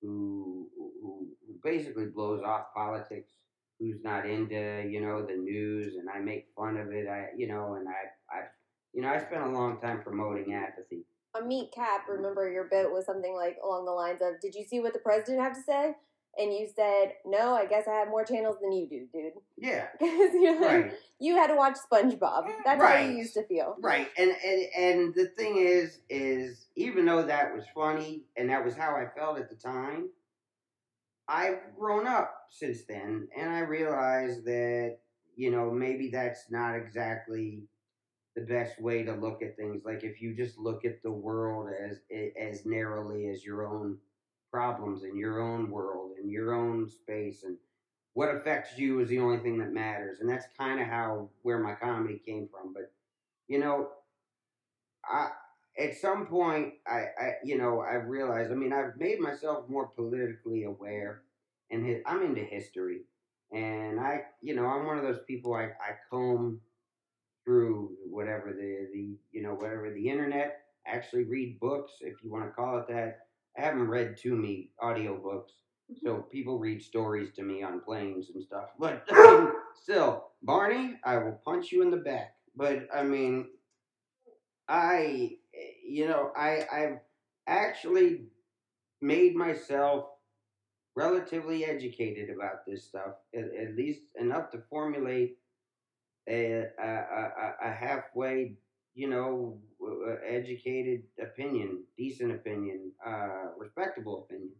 who 0.02 0.68
who, 0.76 1.28
basically 1.62 2.06
blows 2.06 2.40
off 2.44 2.66
politics, 2.74 3.32
who's 3.78 4.02
not 4.02 4.28
into 4.28 4.88
you 4.88 5.00
know 5.00 5.24
the 5.26 5.36
news, 5.36 5.94
and 5.96 6.08
I 6.08 6.20
make 6.20 6.46
fun 6.56 6.76
of 6.76 6.92
it. 6.92 7.06
I 7.08 7.26
you 7.36 7.48
know, 7.48 7.74
and 7.74 7.88
I 7.88 8.36
I 8.36 8.42
you 8.92 9.02
know 9.02 9.08
I 9.08 9.18
spent 9.18 9.44
a 9.44 9.50
long 9.50 9.80
time 9.80 10.02
promoting 10.02 10.54
apathy. 10.54 11.04
On 11.34 11.46
Meet 11.46 11.72
Cap, 11.74 12.06
mm. 12.08 12.16
remember 12.16 12.50
your 12.50 12.68
bit 12.70 12.90
was 12.90 13.06
something 13.06 13.34
like 13.34 13.56
along 13.64 13.84
the 13.84 13.92
lines 13.92 14.20
of, 14.22 14.40
"Did 14.40 14.54
you 14.54 14.64
see 14.64 14.80
what 14.80 14.92
the 14.92 15.00
president 15.00 15.42
had 15.42 15.54
to 15.54 15.62
say?" 15.62 15.94
And 16.38 16.52
you 16.52 16.68
said, 16.74 17.14
"No, 17.26 17.54
I 17.54 17.66
guess 17.66 17.88
I 17.88 17.94
have 17.94 18.08
more 18.08 18.24
channels 18.24 18.56
than 18.62 18.72
you 18.72 18.88
do, 18.88 19.06
dude." 19.12 19.32
Yeah, 19.56 19.88
Because 19.98 20.30
you're 20.34 20.60
like, 20.60 20.84
right. 20.84 20.92
you 21.18 21.34
had 21.36 21.48
to 21.48 21.56
watch 21.56 21.76
SpongeBob. 21.90 22.48
That's 22.64 22.80
how 22.80 22.98
you 22.98 23.16
used 23.16 23.34
to 23.34 23.44
feel. 23.46 23.76
Right, 23.80 24.08
and, 24.16 24.30
and 24.44 24.66
and 24.76 25.14
the 25.14 25.26
thing 25.36 25.56
is, 25.56 25.98
is 26.08 26.66
even 26.76 27.04
though 27.06 27.24
that 27.24 27.54
was 27.54 27.64
funny 27.74 28.24
and 28.36 28.48
that 28.50 28.64
was 28.64 28.74
how 28.74 28.94
I 28.94 29.06
felt 29.18 29.38
at 29.38 29.50
the 29.50 29.56
time, 29.56 30.10
I've 31.28 31.58
grown 31.78 32.06
up 32.06 32.34
since 32.50 32.84
then, 32.84 33.28
and 33.36 33.50
I 33.50 33.60
realized 33.60 34.44
that 34.44 34.98
you 35.36 35.50
know 35.50 35.70
maybe 35.70 36.08
that's 36.08 36.50
not 36.50 36.76
exactly 36.76 37.64
the 38.36 38.42
best 38.42 38.80
way 38.80 39.02
to 39.02 39.14
look 39.14 39.42
at 39.42 39.56
things. 39.56 39.82
Like 39.84 40.04
if 40.04 40.22
you 40.22 40.34
just 40.34 40.58
look 40.58 40.84
at 40.84 41.02
the 41.02 41.10
world 41.10 41.68
as 41.82 41.98
as 42.40 42.64
narrowly 42.64 43.28
as 43.28 43.44
your 43.44 43.66
own 43.66 43.98
problems 44.50 45.02
in 45.04 45.16
your 45.16 45.40
own 45.40 45.70
world 45.70 46.12
in 46.22 46.30
your 46.30 46.54
own 46.54 46.88
space 46.88 47.42
and 47.44 47.56
what 48.14 48.34
affects 48.34 48.78
you 48.78 49.00
is 49.00 49.08
the 49.08 49.18
only 49.18 49.38
thing 49.38 49.58
that 49.58 49.72
matters 49.72 50.20
and 50.20 50.28
that's 50.28 50.46
kind 50.58 50.80
of 50.80 50.86
how 50.86 51.28
where 51.42 51.58
my 51.58 51.74
comedy 51.74 52.20
came 52.24 52.48
from 52.50 52.72
but 52.72 52.92
you 53.48 53.58
know 53.58 53.88
i 55.04 55.28
at 55.78 55.96
some 55.96 56.26
point 56.26 56.74
I, 56.86 56.98
I 57.20 57.32
you 57.44 57.58
know 57.58 57.80
i've 57.80 58.08
realized 58.08 58.50
i 58.50 58.54
mean 58.54 58.72
i've 58.72 58.96
made 58.98 59.20
myself 59.20 59.68
more 59.68 59.86
politically 59.88 60.64
aware 60.64 61.22
and 61.70 61.84
hi- 61.86 62.02
i'm 62.06 62.22
into 62.22 62.42
history 62.42 63.02
and 63.52 64.00
i 64.00 64.22
you 64.42 64.54
know 64.54 64.66
i'm 64.66 64.86
one 64.86 64.98
of 64.98 65.04
those 65.04 65.20
people 65.26 65.54
i, 65.54 65.64
I 65.64 65.94
comb 66.10 66.60
through 67.44 67.92
whatever 68.10 68.52
the, 68.52 68.88
the 68.92 69.16
you 69.32 69.42
know 69.42 69.54
whatever 69.54 69.92
the 69.92 70.08
internet 70.08 70.62
actually 70.86 71.24
read 71.24 71.60
books 71.60 71.92
if 72.02 72.14
you 72.22 72.30
want 72.32 72.44
to 72.46 72.52
call 72.52 72.78
it 72.78 72.88
that 72.88 73.27
i 73.58 73.60
haven't 73.60 73.88
read 73.88 74.16
too 74.16 74.34
many 74.36 74.70
audiobooks 74.82 75.52
mm-hmm. 75.90 76.06
so 76.06 76.26
people 76.30 76.58
read 76.58 76.82
stories 76.82 77.30
to 77.36 77.42
me 77.42 77.62
on 77.62 77.80
planes 77.80 78.30
and 78.34 78.42
stuff. 78.42 78.70
But 78.78 79.04
mean, 79.10 79.52
still, 79.82 80.28
Barney, 80.42 80.98
I 81.04 81.16
will 81.18 81.40
punch 81.44 81.72
you 81.72 81.82
in 81.82 81.90
the 81.90 81.98
back. 81.98 82.34
But 82.56 82.88
I 82.94 83.02
mean, 83.02 83.46
I, 84.68 85.30
you 85.86 86.06
know, 86.08 86.32
I 86.36 86.66
I've 86.72 86.98
actually 87.46 88.26
made 89.00 89.34
myself 89.34 90.06
relatively 90.96 91.64
educated 91.64 92.28
about 92.28 92.66
this 92.66 92.84
stuff, 92.84 93.14
at, 93.34 93.44
at 93.54 93.76
least 93.76 94.00
enough 94.20 94.50
to 94.50 94.62
formulate 94.68 95.38
a 96.28 96.64
a, 96.78 96.88
a, 96.88 97.54
a 97.64 97.72
halfway, 97.72 98.54
you 98.94 99.08
know, 99.08 99.58
educated 100.26 101.02
opinion, 101.20 101.84
decent 101.96 102.32
opinion, 102.32 102.92
uh, 103.06 103.52
respectable 103.56 104.24
opinion 104.24 104.52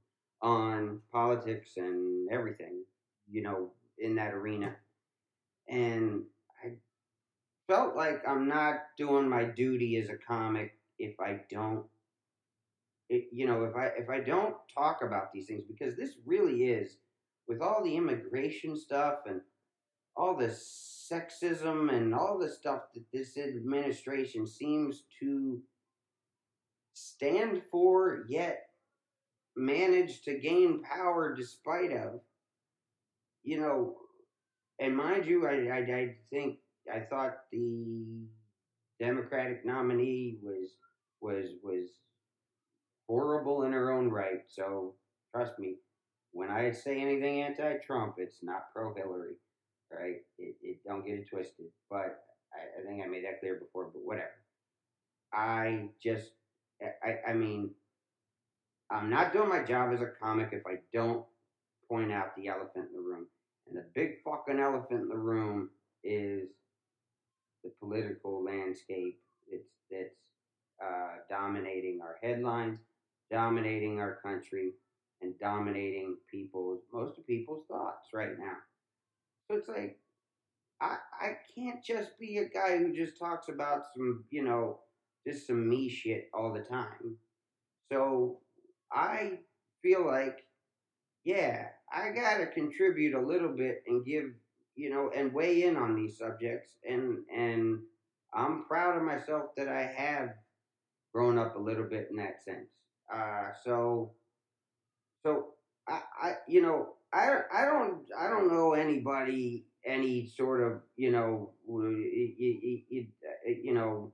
on 0.42 1.00
politics 1.12 1.72
and 1.76 2.28
everything, 2.30 2.84
you 3.30 3.42
know, 3.42 3.70
in 3.98 4.14
that 4.16 4.34
arena. 4.34 4.76
And 5.68 6.22
I 6.64 6.72
felt 7.66 7.96
like 7.96 8.22
I'm 8.26 8.48
not 8.48 8.76
doing 8.96 9.28
my 9.28 9.44
duty 9.44 9.96
as 9.96 10.08
a 10.08 10.16
comic 10.16 10.74
if 10.98 11.18
I 11.20 11.40
don't 11.50 11.84
you 13.10 13.46
know, 13.46 13.64
if 13.64 13.74
I 13.74 13.86
if 13.98 14.08
I 14.10 14.20
don't 14.20 14.54
talk 14.72 15.00
about 15.02 15.32
these 15.32 15.46
things 15.46 15.64
because 15.66 15.96
this 15.96 16.16
really 16.26 16.64
is 16.64 16.98
with 17.46 17.62
all 17.62 17.82
the 17.82 17.96
immigration 17.96 18.76
stuff 18.76 19.20
and 19.26 19.40
all 20.18 20.36
the 20.36 20.48
sexism 20.48 21.94
and 21.94 22.14
all 22.14 22.38
the 22.38 22.50
stuff 22.50 22.82
that 22.94 23.04
this 23.12 23.38
administration 23.38 24.46
seems 24.46 25.04
to 25.20 25.60
stand 26.92 27.62
for 27.70 28.24
yet 28.28 28.64
manage 29.56 30.22
to 30.22 30.38
gain 30.38 30.82
power 30.82 31.34
despite 31.34 31.92
of 31.92 32.20
you 33.44 33.60
know? 33.60 33.94
And 34.80 34.96
mind 34.96 35.26
you 35.26 35.46
i 35.46 35.76
i, 35.76 35.78
I 35.78 36.14
think 36.30 36.58
i 36.92 37.00
thought 37.00 37.38
the 37.50 38.26
democratic 39.00 39.64
nominee 39.64 40.38
was 40.42 40.76
was 41.20 41.46
was 41.62 41.88
horrible 43.08 43.62
in 43.64 43.72
her 43.72 43.92
own 43.92 44.10
right. 44.10 44.42
So 44.46 44.94
trust 45.34 45.58
me 45.58 45.76
when 46.32 46.50
i 46.50 46.70
say 46.70 47.00
anything 47.00 47.42
anti-trump 47.42 48.16
it's 48.18 48.38
not 48.42 48.70
pro-hillary 48.72 49.36
right 49.92 50.16
it, 50.38 50.56
it 50.62 50.78
don't 50.86 51.06
get 51.06 51.18
it 51.18 51.28
twisted 51.28 51.66
but 51.90 52.20
I, 52.54 52.80
I 52.80 52.86
think 52.86 53.02
i 53.04 53.08
made 53.08 53.24
that 53.24 53.40
clear 53.40 53.56
before 53.56 53.90
but 53.92 54.02
whatever 54.04 54.30
i 55.32 55.88
just 56.02 56.32
i 57.04 57.30
i 57.30 57.32
mean 57.32 57.70
I'm 58.90 59.10
not 59.10 59.32
doing 59.32 59.48
my 59.48 59.62
job 59.62 59.92
as 59.92 60.00
a 60.00 60.12
comic 60.22 60.50
if 60.52 60.62
I 60.66 60.76
don't 60.92 61.24
point 61.88 62.12
out 62.12 62.34
the 62.36 62.48
elephant 62.48 62.86
in 62.88 62.94
the 62.94 63.00
room. 63.00 63.26
And 63.68 63.76
the 63.76 63.84
big 63.94 64.22
fucking 64.24 64.60
elephant 64.60 65.02
in 65.02 65.08
the 65.08 65.16
room 65.16 65.70
is 66.04 66.48
the 67.64 67.70
political 67.80 68.42
landscape. 68.42 69.20
It's 69.48 69.68
that's 69.90 70.14
uh, 70.82 71.16
dominating 71.28 72.00
our 72.02 72.16
headlines, 72.22 72.78
dominating 73.30 74.00
our 74.00 74.18
country, 74.24 74.72
and 75.20 75.34
dominating 75.40 76.16
people's 76.30 76.80
most 76.92 77.18
of 77.18 77.26
people's 77.26 77.64
thoughts 77.68 78.08
right 78.14 78.38
now. 78.38 78.56
So 79.50 79.56
it's 79.56 79.68
like 79.68 79.98
I 80.80 80.96
I 81.20 81.36
can't 81.54 81.82
just 81.82 82.18
be 82.18 82.38
a 82.38 82.48
guy 82.48 82.78
who 82.78 82.94
just 82.94 83.18
talks 83.18 83.48
about 83.48 83.82
some 83.94 84.24
you 84.30 84.44
know 84.44 84.80
just 85.26 85.46
some 85.46 85.68
me 85.68 85.88
shit 85.88 86.28
all 86.32 86.52
the 86.52 86.60
time. 86.60 87.16
So 87.90 88.38
I 88.92 89.38
feel 89.82 90.06
like, 90.06 90.44
yeah, 91.24 91.68
I 91.92 92.10
gotta 92.10 92.46
contribute 92.46 93.14
a 93.14 93.26
little 93.26 93.54
bit 93.54 93.82
and 93.86 94.04
give, 94.04 94.24
you 94.76 94.90
know, 94.90 95.10
and 95.14 95.32
weigh 95.32 95.64
in 95.64 95.76
on 95.76 95.94
these 95.94 96.18
subjects, 96.18 96.72
and 96.88 97.18
and 97.34 97.80
I'm 98.34 98.64
proud 98.64 98.96
of 98.96 99.02
myself 99.02 99.54
that 99.56 99.68
I 99.68 99.82
have 99.82 100.30
grown 101.14 101.38
up 101.38 101.56
a 101.56 101.60
little 101.60 101.84
bit 101.88 102.08
in 102.10 102.16
that 102.16 102.44
sense. 102.44 102.68
Uh, 103.12 103.48
so, 103.64 104.12
so 105.24 105.54
I, 105.88 106.02
I, 106.20 106.32
you 106.46 106.60
know, 106.60 106.94
I 107.12 107.40
I 107.52 107.64
don't 107.64 108.02
I 108.18 108.28
don't 108.28 108.52
know 108.52 108.74
anybody 108.74 109.64
any 109.86 110.26
sort 110.26 110.60
of 110.60 110.80
you 110.96 111.10
know 111.10 111.52
you, 111.68 111.84
uh, 111.84 111.88
you, 112.88 113.06
you 113.62 113.74
know 113.74 114.12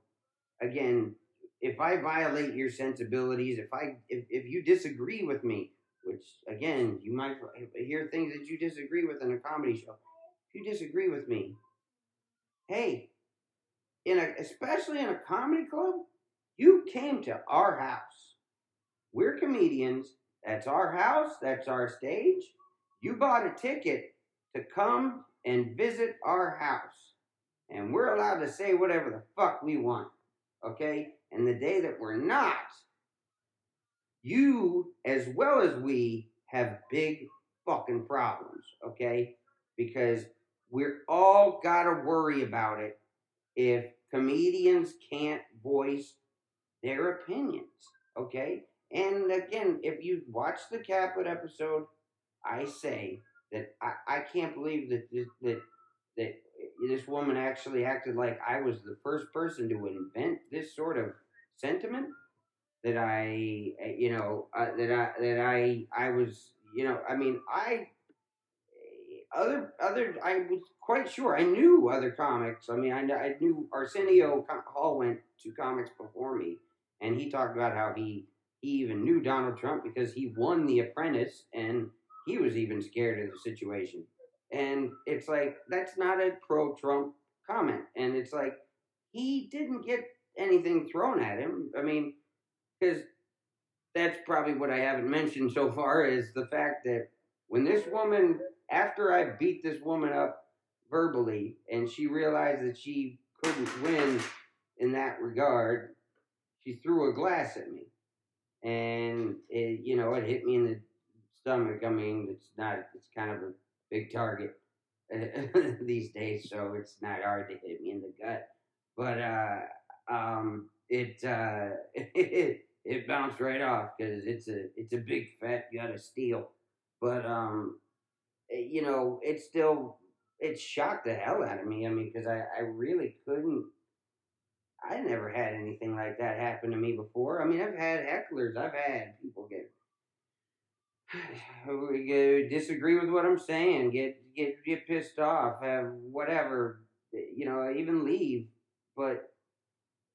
again 0.61 1.15
if 1.61 1.79
I 1.79 1.97
violate 1.97 2.53
your 2.53 2.69
sensibilities 2.69 3.59
if 3.59 3.73
I 3.73 3.97
if, 4.09 4.25
if 4.29 4.45
you 4.45 4.63
disagree 4.63 5.23
with 5.23 5.43
me 5.43 5.71
which 6.03 6.23
again 6.47 6.99
you 7.03 7.15
might 7.15 7.37
hear 7.75 8.07
things 8.11 8.33
that 8.33 8.45
you 8.47 8.57
disagree 8.57 9.05
with 9.05 9.21
in 9.21 9.31
a 9.33 9.37
comedy 9.37 9.83
show 9.85 9.95
if 10.53 10.61
you 10.61 10.71
disagree 10.71 11.09
with 11.09 11.27
me 11.27 11.55
hey 12.67 13.09
in 14.05 14.19
a 14.19 14.33
especially 14.39 14.99
in 14.99 15.09
a 15.09 15.19
comedy 15.27 15.65
club 15.65 15.95
you 16.57 16.85
came 16.91 17.21
to 17.23 17.41
our 17.47 17.77
house. 17.77 18.35
We're 19.11 19.37
comedians. 19.37 20.07
That's 20.45 20.67
our 20.67 20.91
house. 20.91 21.33
That's 21.41 21.67
our 21.67 21.89
stage 21.89 22.43
you 23.01 23.15
bought 23.15 23.45
a 23.45 23.53
ticket 23.53 24.15
to 24.55 24.63
come 24.63 25.25
and 25.45 25.77
visit 25.77 26.15
our 26.25 26.57
house. 26.59 26.81
And 27.69 27.93
we're 27.93 28.15
allowed 28.15 28.39
to 28.39 28.51
say 28.51 28.73
whatever 28.73 29.09
the 29.09 29.23
fuck 29.35 29.61
we 29.63 29.77
want. 29.77 30.07
Okay? 30.65 31.09
And 31.31 31.47
the 31.47 31.53
day 31.53 31.81
that 31.81 31.99
we're 31.99 32.17
not, 32.17 32.55
you 34.23 34.93
as 35.03 35.27
well 35.35 35.61
as 35.61 35.75
we 35.75 36.29
have 36.47 36.79
big 36.91 37.27
fucking 37.65 38.05
problems. 38.05 38.63
Okay? 38.87 39.35
Because 39.77 40.25
we're 40.69 41.01
all 41.07 41.59
got 41.63 41.83
to 41.83 42.01
worry 42.05 42.43
about 42.43 42.79
it 42.79 42.99
if 43.55 43.85
comedians 44.11 44.93
can't 45.09 45.41
voice 45.63 46.13
their 46.83 47.11
opinions. 47.11 47.65
Okay? 48.17 48.63
And 48.91 49.31
again, 49.31 49.79
if 49.83 50.03
you 50.03 50.21
watch 50.31 50.59
the 50.71 50.77
Caplet 50.77 51.27
episode, 51.27 51.85
I 52.45 52.65
say 52.65 53.21
that 53.51 53.75
I, 53.81 53.93
I 54.07 54.19
can't 54.19 54.53
believe 54.53 54.89
that 54.89 55.09
this, 55.11 55.27
that 55.41 55.61
that 56.17 56.33
this 56.87 57.07
woman 57.07 57.37
actually 57.37 57.85
acted 57.85 58.15
like 58.15 58.39
I 58.47 58.61
was 58.61 58.81
the 58.83 58.97
first 59.03 59.31
person 59.33 59.69
to 59.69 59.87
invent 59.87 60.39
this 60.51 60.75
sort 60.75 60.97
of 60.97 61.13
sentiment. 61.55 62.07
That 62.83 62.97
I, 62.97 63.73
eh, 63.79 63.95
you 63.97 64.11
know, 64.11 64.47
uh, 64.55 64.67
that 64.77 64.91
I 64.91 65.09
that 65.19 65.39
I 65.39 65.85
I 65.95 66.11
was, 66.11 66.51
you 66.75 66.83
know, 66.83 66.99
I 67.09 67.15
mean, 67.15 67.39
I 67.51 67.87
other 69.35 69.73
other 69.81 70.15
I 70.23 70.45
was 70.49 70.61
quite 70.81 71.11
sure 71.11 71.37
I 71.37 71.43
knew 71.43 71.89
other 71.89 72.11
comics. 72.11 72.69
I 72.69 72.75
mean, 72.75 72.93
I, 72.93 73.01
I 73.11 73.35
knew 73.39 73.67
Arsenio 73.73 74.45
Hall 74.67 74.97
went 74.97 75.19
to 75.43 75.51
comics 75.51 75.89
before 75.97 76.35
me, 76.35 76.57
and 77.01 77.19
he 77.19 77.29
talked 77.29 77.55
about 77.55 77.73
how 77.73 77.93
he 77.95 78.25
he 78.61 78.69
even 78.69 79.03
knew 79.03 79.21
Donald 79.21 79.57
Trump 79.57 79.83
because 79.83 80.13
he 80.13 80.33
won 80.35 80.65
The 80.65 80.79
Apprentice 80.79 81.43
and 81.53 81.89
he 82.25 82.37
was 82.37 82.55
even 82.55 82.81
scared 82.81 83.27
of 83.27 83.33
the 83.33 83.39
situation. 83.39 84.03
And 84.51 84.91
it's 85.05 85.27
like, 85.27 85.57
that's 85.69 85.97
not 85.97 86.21
a 86.21 86.31
pro 86.45 86.75
Trump 86.75 87.13
comment. 87.49 87.81
And 87.95 88.15
it's 88.15 88.33
like, 88.33 88.55
he 89.11 89.47
didn't 89.51 89.85
get 89.85 90.03
anything 90.37 90.89
thrown 90.91 91.21
at 91.21 91.39
him. 91.39 91.71
I 91.77 91.81
mean, 91.81 92.13
because 92.79 93.01
that's 93.93 94.17
probably 94.25 94.55
what 94.55 94.69
I 94.69 94.77
haven't 94.77 95.09
mentioned 95.09 95.51
so 95.53 95.71
far 95.71 96.05
is 96.05 96.33
the 96.33 96.47
fact 96.47 96.83
that 96.85 97.07
when 97.47 97.63
this 97.63 97.85
woman, 97.91 98.39
after 98.69 99.13
I 99.13 99.37
beat 99.37 99.63
this 99.63 99.81
woman 99.81 100.11
up 100.11 100.43
verbally 100.91 101.55
and 101.71 101.89
she 101.89 102.07
realized 102.07 102.61
that 102.63 102.77
she 102.77 103.19
couldn't 103.43 103.81
win 103.81 104.19
in 104.79 104.91
that 104.91 105.21
regard, 105.21 105.95
she 106.63 106.75
threw 106.75 107.09
a 107.09 107.13
glass 107.13 107.57
at 107.57 107.71
me. 107.71 107.83
And 108.63 109.35
it, 109.49 109.81
you 109.83 109.95
know, 109.95 110.15
it 110.15 110.25
hit 110.25 110.43
me 110.43 110.55
in 110.55 110.65
the 110.65 110.79
stomach. 111.45 111.83
I 111.85 111.89
mean, 111.89 112.27
it's 112.29 112.49
not. 112.57 112.79
It's 112.95 113.09
kind 113.15 113.31
of 113.31 113.37
a 113.37 113.51
big 113.91 114.11
target 114.11 114.55
these 115.81 116.11
days, 116.11 116.49
so 116.49 116.73
it's 116.77 116.95
not 117.01 117.21
hard 117.23 117.49
to 117.49 117.67
hit 117.67 117.81
me 117.81 117.91
in 117.91 118.01
the 118.01 118.13
gut. 118.23 118.47
But 118.97 119.19
uh, 119.19 119.59
um, 120.11 120.69
it, 120.89 121.23
uh, 121.23 121.75
it 121.93 122.61
it 122.83 123.07
bounced 123.07 123.39
right 123.39 123.61
off 123.61 123.91
because 123.97 124.25
it's 124.25 124.47
a 124.47 124.65
it's 124.75 124.93
a 124.93 124.97
big 124.97 125.27
fat 125.39 125.65
gut 125.73 125.91
of 125.91 126.01
steel. 126.01 126.49
But 126.99 127.25
um, 127.25 127.79
it, 128.49 128.71
you 128.71 128.81
know, 128.81 129.19
it 129.23 129.41
still 129.41 129.97
it 130.39 130.59
shocked 130.59 131.05
the 131.05 131.13
hell 131.13 131.43
out 131.43 131.59
of 131.59 131.67
me. 131.67 131.85
I 131.85 131.89
mean, 131.89 132.11
because 132.11 132.27
I 132.27 132.43
I 132.57 132.61
really 132.61 133.17
couldn't. 133.27 133.65
I 134.87 134.99
never 135.01 135.29
had 135.29 135.55
anything 135.55 135.95
like 135.95 136.19
that 136.19 136.39
happen 136.39 136.69
to 136.71 136.77
me 136.77 136.95
before. 136.95 137.41
I 137.41 137.45
mean, 137.45 137.59
I've 137.61 137.75
had 137.75 138.05
hecklers. 138.05 138.55
I've 138.55 138.73
had 138.73 139.19
people 139.19 139.47
get 139.49 139.71
disagree 142.49 142.99
with 142.99 143.09
what 143.09 143.25
I'm 143.25 143.39
saying, 143.39 143.91
get 143.91 144.17
get 144.35 144.63
get 144.63 144.87
pissed 144.87 145.19
off, 145.19 145.61
have 145.61 145.91
whatever, 146.11 146.81
you 147.11 147.45
know, 147.45 147.71
even 147.75 148.05
leave. 148.05 148.47
But 148.95 149.31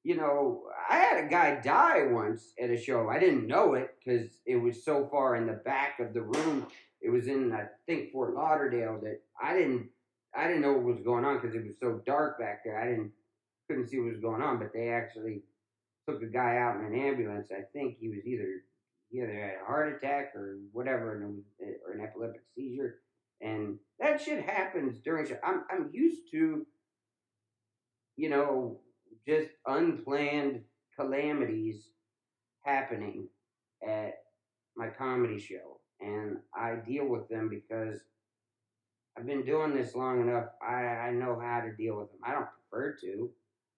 you 0.03 0.15
know, 0.15 0.63
I 0.89 0.97
had 0.97 1.23
a 1.23 1.29
guy 1.29 1.61
die 1.61 2.07
once 2.07 2.53
at 2.61 2.71
a 2.71 2.77
show. 2.77 3.09
I 3.09 3.19
didn't 3.19 3.47
know 3.47 3.75
it 3.75 3.95
because 4.03 4.29
it 4.45 4.55
was 4.55 4.83
so 4.83 5.07
far 5.11 5.35
in 5.35 5.45
the 5.45 5.53
back 5.53 5.99
of 5.99 6.13
the 6.13 6.21
room. 6.21 6.67
It 7.01 7.09
was 7.09 7.27
in 7.27 7.51
I 7.53 7.65
think 7.85 8.11
Fort 8.11 8.33
Lauderdale 8.33 8.99
that 9.03 9.21
I 9.41 9.53
didn't 9.53 9.89
I 10.35 10.47
didn't 10.47 10.61
know 10.61 10.73
what 10.73 10.83
was 10.83 11.03
going 11.03 11.25
on 11.25 11.39
because 11.39 11.55
it 11.55 11.65
was 11.65 11.75
so 11.79 12.01
dark 12.05 12.39
back 12.39 12.63
there. 12.63 12.79
I 12.79 12.87
didn't 12.87 13.11
couldn't 13.67 13.89
see 13.89 13.99
what 13.99 14.11
was 14.11 14.21
going 14.21 14.41
on, 14.41 14.59
but 14.59 14.73
they 14.73 14.89
actually 14.89 15.43
took 16.07 16.21
a 16.21 16.27
guy 16.27 16.57
out 16.57 16.77
in 16.77 16.85
an 16.85 16.95
ambulance. 16.95 17.49
I 17.51 17.61
think 17.73 17.97
he 17.99 18.09
was 18.09 18.25
either 18.25 18.63
he 18.69 18.70
either 19.13 19.31
had 19.33 19.61
a 19.61 19.65
heart 19.65 19.95
attack 19.95 20.35
or 20.35 20.57
whatever, 20.71 21.11
or 21.11 21.93
an 21.93 22.01
epileptic 22.01 22.41
seizure, 22.55 22.99
and 23.41 23.77
that 23.99 24.21
shit 24.21 24.43
happens 24.43 24.99
during 25.03 25.27
show. 25.27 25.37
I'm 25.43 25.63
I'm 25.69 25.89
used 25.91 26.31
to, 26.31 26.65
you 28.15 28.29
know, 28.29 28.79
just 29.27 29.49
unplanned 29.65 30.61
calamities 30.97 31.89
happening 32.63 33.27
at 33.85 34.19
my 34.75 34.87
comedy 34.87 35.39
show, 35.39 35.79
and 35.99 36.37
I 36.55 36.75
deal 36.75 37.05
with 37.07 37.27
them 37.29 37.49
because 37.49 37.99
I've 39.17 39.25
been 39.25 39.45
doing 39.45 39.75
this 39.75 39.95
long 39.95 40.21
enough. 40.21 40.45
I, 40.61 40.83
I 40.83 41.11
know 41.11 41.39
how 41.39 41.61
to 41.61 41.75
deal 41.75 41.97
with 41.97 42.11
them. 42.11 42.21
I 42.23 42.31
don't 42.31 42.47
prefer 42.69 42.95
to. 43.01 43.29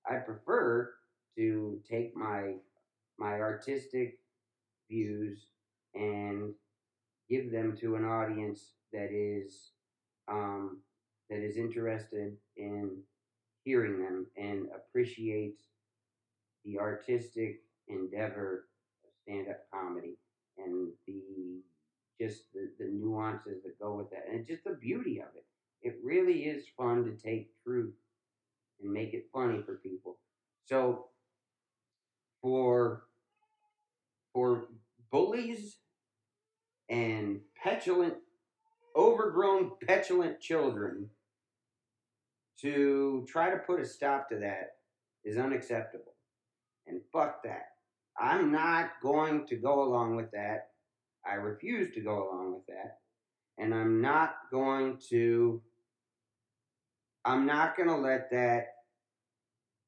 I 0.10 0.16
prefer 0.18 0.94
to 1.38 1.80
take 1.90 2.16
my 2.16 2.56
my 3.18 3.40
artistic 3.40 4.20
views 4.94 5.48
and 5.96 6.54
give 7.30 7.52
them 7.52 7.76
to 7.82 7.96
an 7.96 8.06
audience 8.06 8.74
that 8.92 9.10
is 9.12 9.72
um, 10.28 10.82
that 11.30 11.40
is 11.40 11.58
interested 11.58 12.34
in 12.58 12.98
hearing 13.64 14.00
them 14.00 14.28
and 14.38 14.68
appreciates 14.76 15.64
the 16.66 16.78
artistic 16.80 17.62
endeavor 17.88 18.68
of 19.04 19.12
stand-up 19.24 19.62
comedy 19.74 20.16
and 20.58 20.90
the 21.08 21.62
just 22.22 22.54
the, 22.54 22.70
the 22.80 22.86
nuances 22.86 23.64
that 23.64 23.80
go 23.80 23.96
with 23.96 24.10
that 24.12 24.26
and 24.32 24.46
just 24.46 24.64
the 24.64 24.78
beauty 24.80 25.20
of 25.20 25.30
it. 25.36 25.46
It 25.82 25.98
really 26.04 26.44
is 26.44 26.66
fun 26.78 27.04
to 27.06 27.12
take 27.12 27.50
truth 27.64 27.96
and 28.82 28.94
make 28.94 29.14
it 29.14 29.26
funny 29.34 29.62
for 29.66 29.76
people. 29.76 30.18
So 30.66 31.08
for 32.42 33.04
for 34.34 34.66
bullies 35.14 35.78
and 36.90 37.40
petulant, 37.64 38.16
overgrown, 38.96 39.72
petulant 39.88 40.42
children 40.42 41.08
to 42.60 43.24
try 43.30 43.52
to 43.52 43.58
put 43.58 43.80
a 43.80 43.86
stop 43.86 44.28
to 44.28 44.40
that 44.40 44.72
is 45.24 45.38
unacceptable. 45.38 46.16
And 46.88 47.00
fuck 47.14 47.44
that. 47.44 47.68
I'm 48.20 48.52
not 48.52 48.94
going 49.02 49.46
to 49.48 49.56
go 49.56 49.84
along 49.84 50.16
with 50.16 50.32
that. 50.32 50.70
I 51.26 51.36
refuse 51.36 51.94
to 51.94 52.02
go 52.02 52.30
along 52.30 52.56
with 52.56 52.66
that. 52.68 52.98
And 53.58 53.74
I'm 53.74 54.02
not 54.02 54.34
going 54.52 54.98
to, 55.10 55.62
I'm 57.24 57.46
not 57.46 57.78
going 57.78 57.90
to 57.90 57.96
let 57.96 58.32
that 58.32 58.66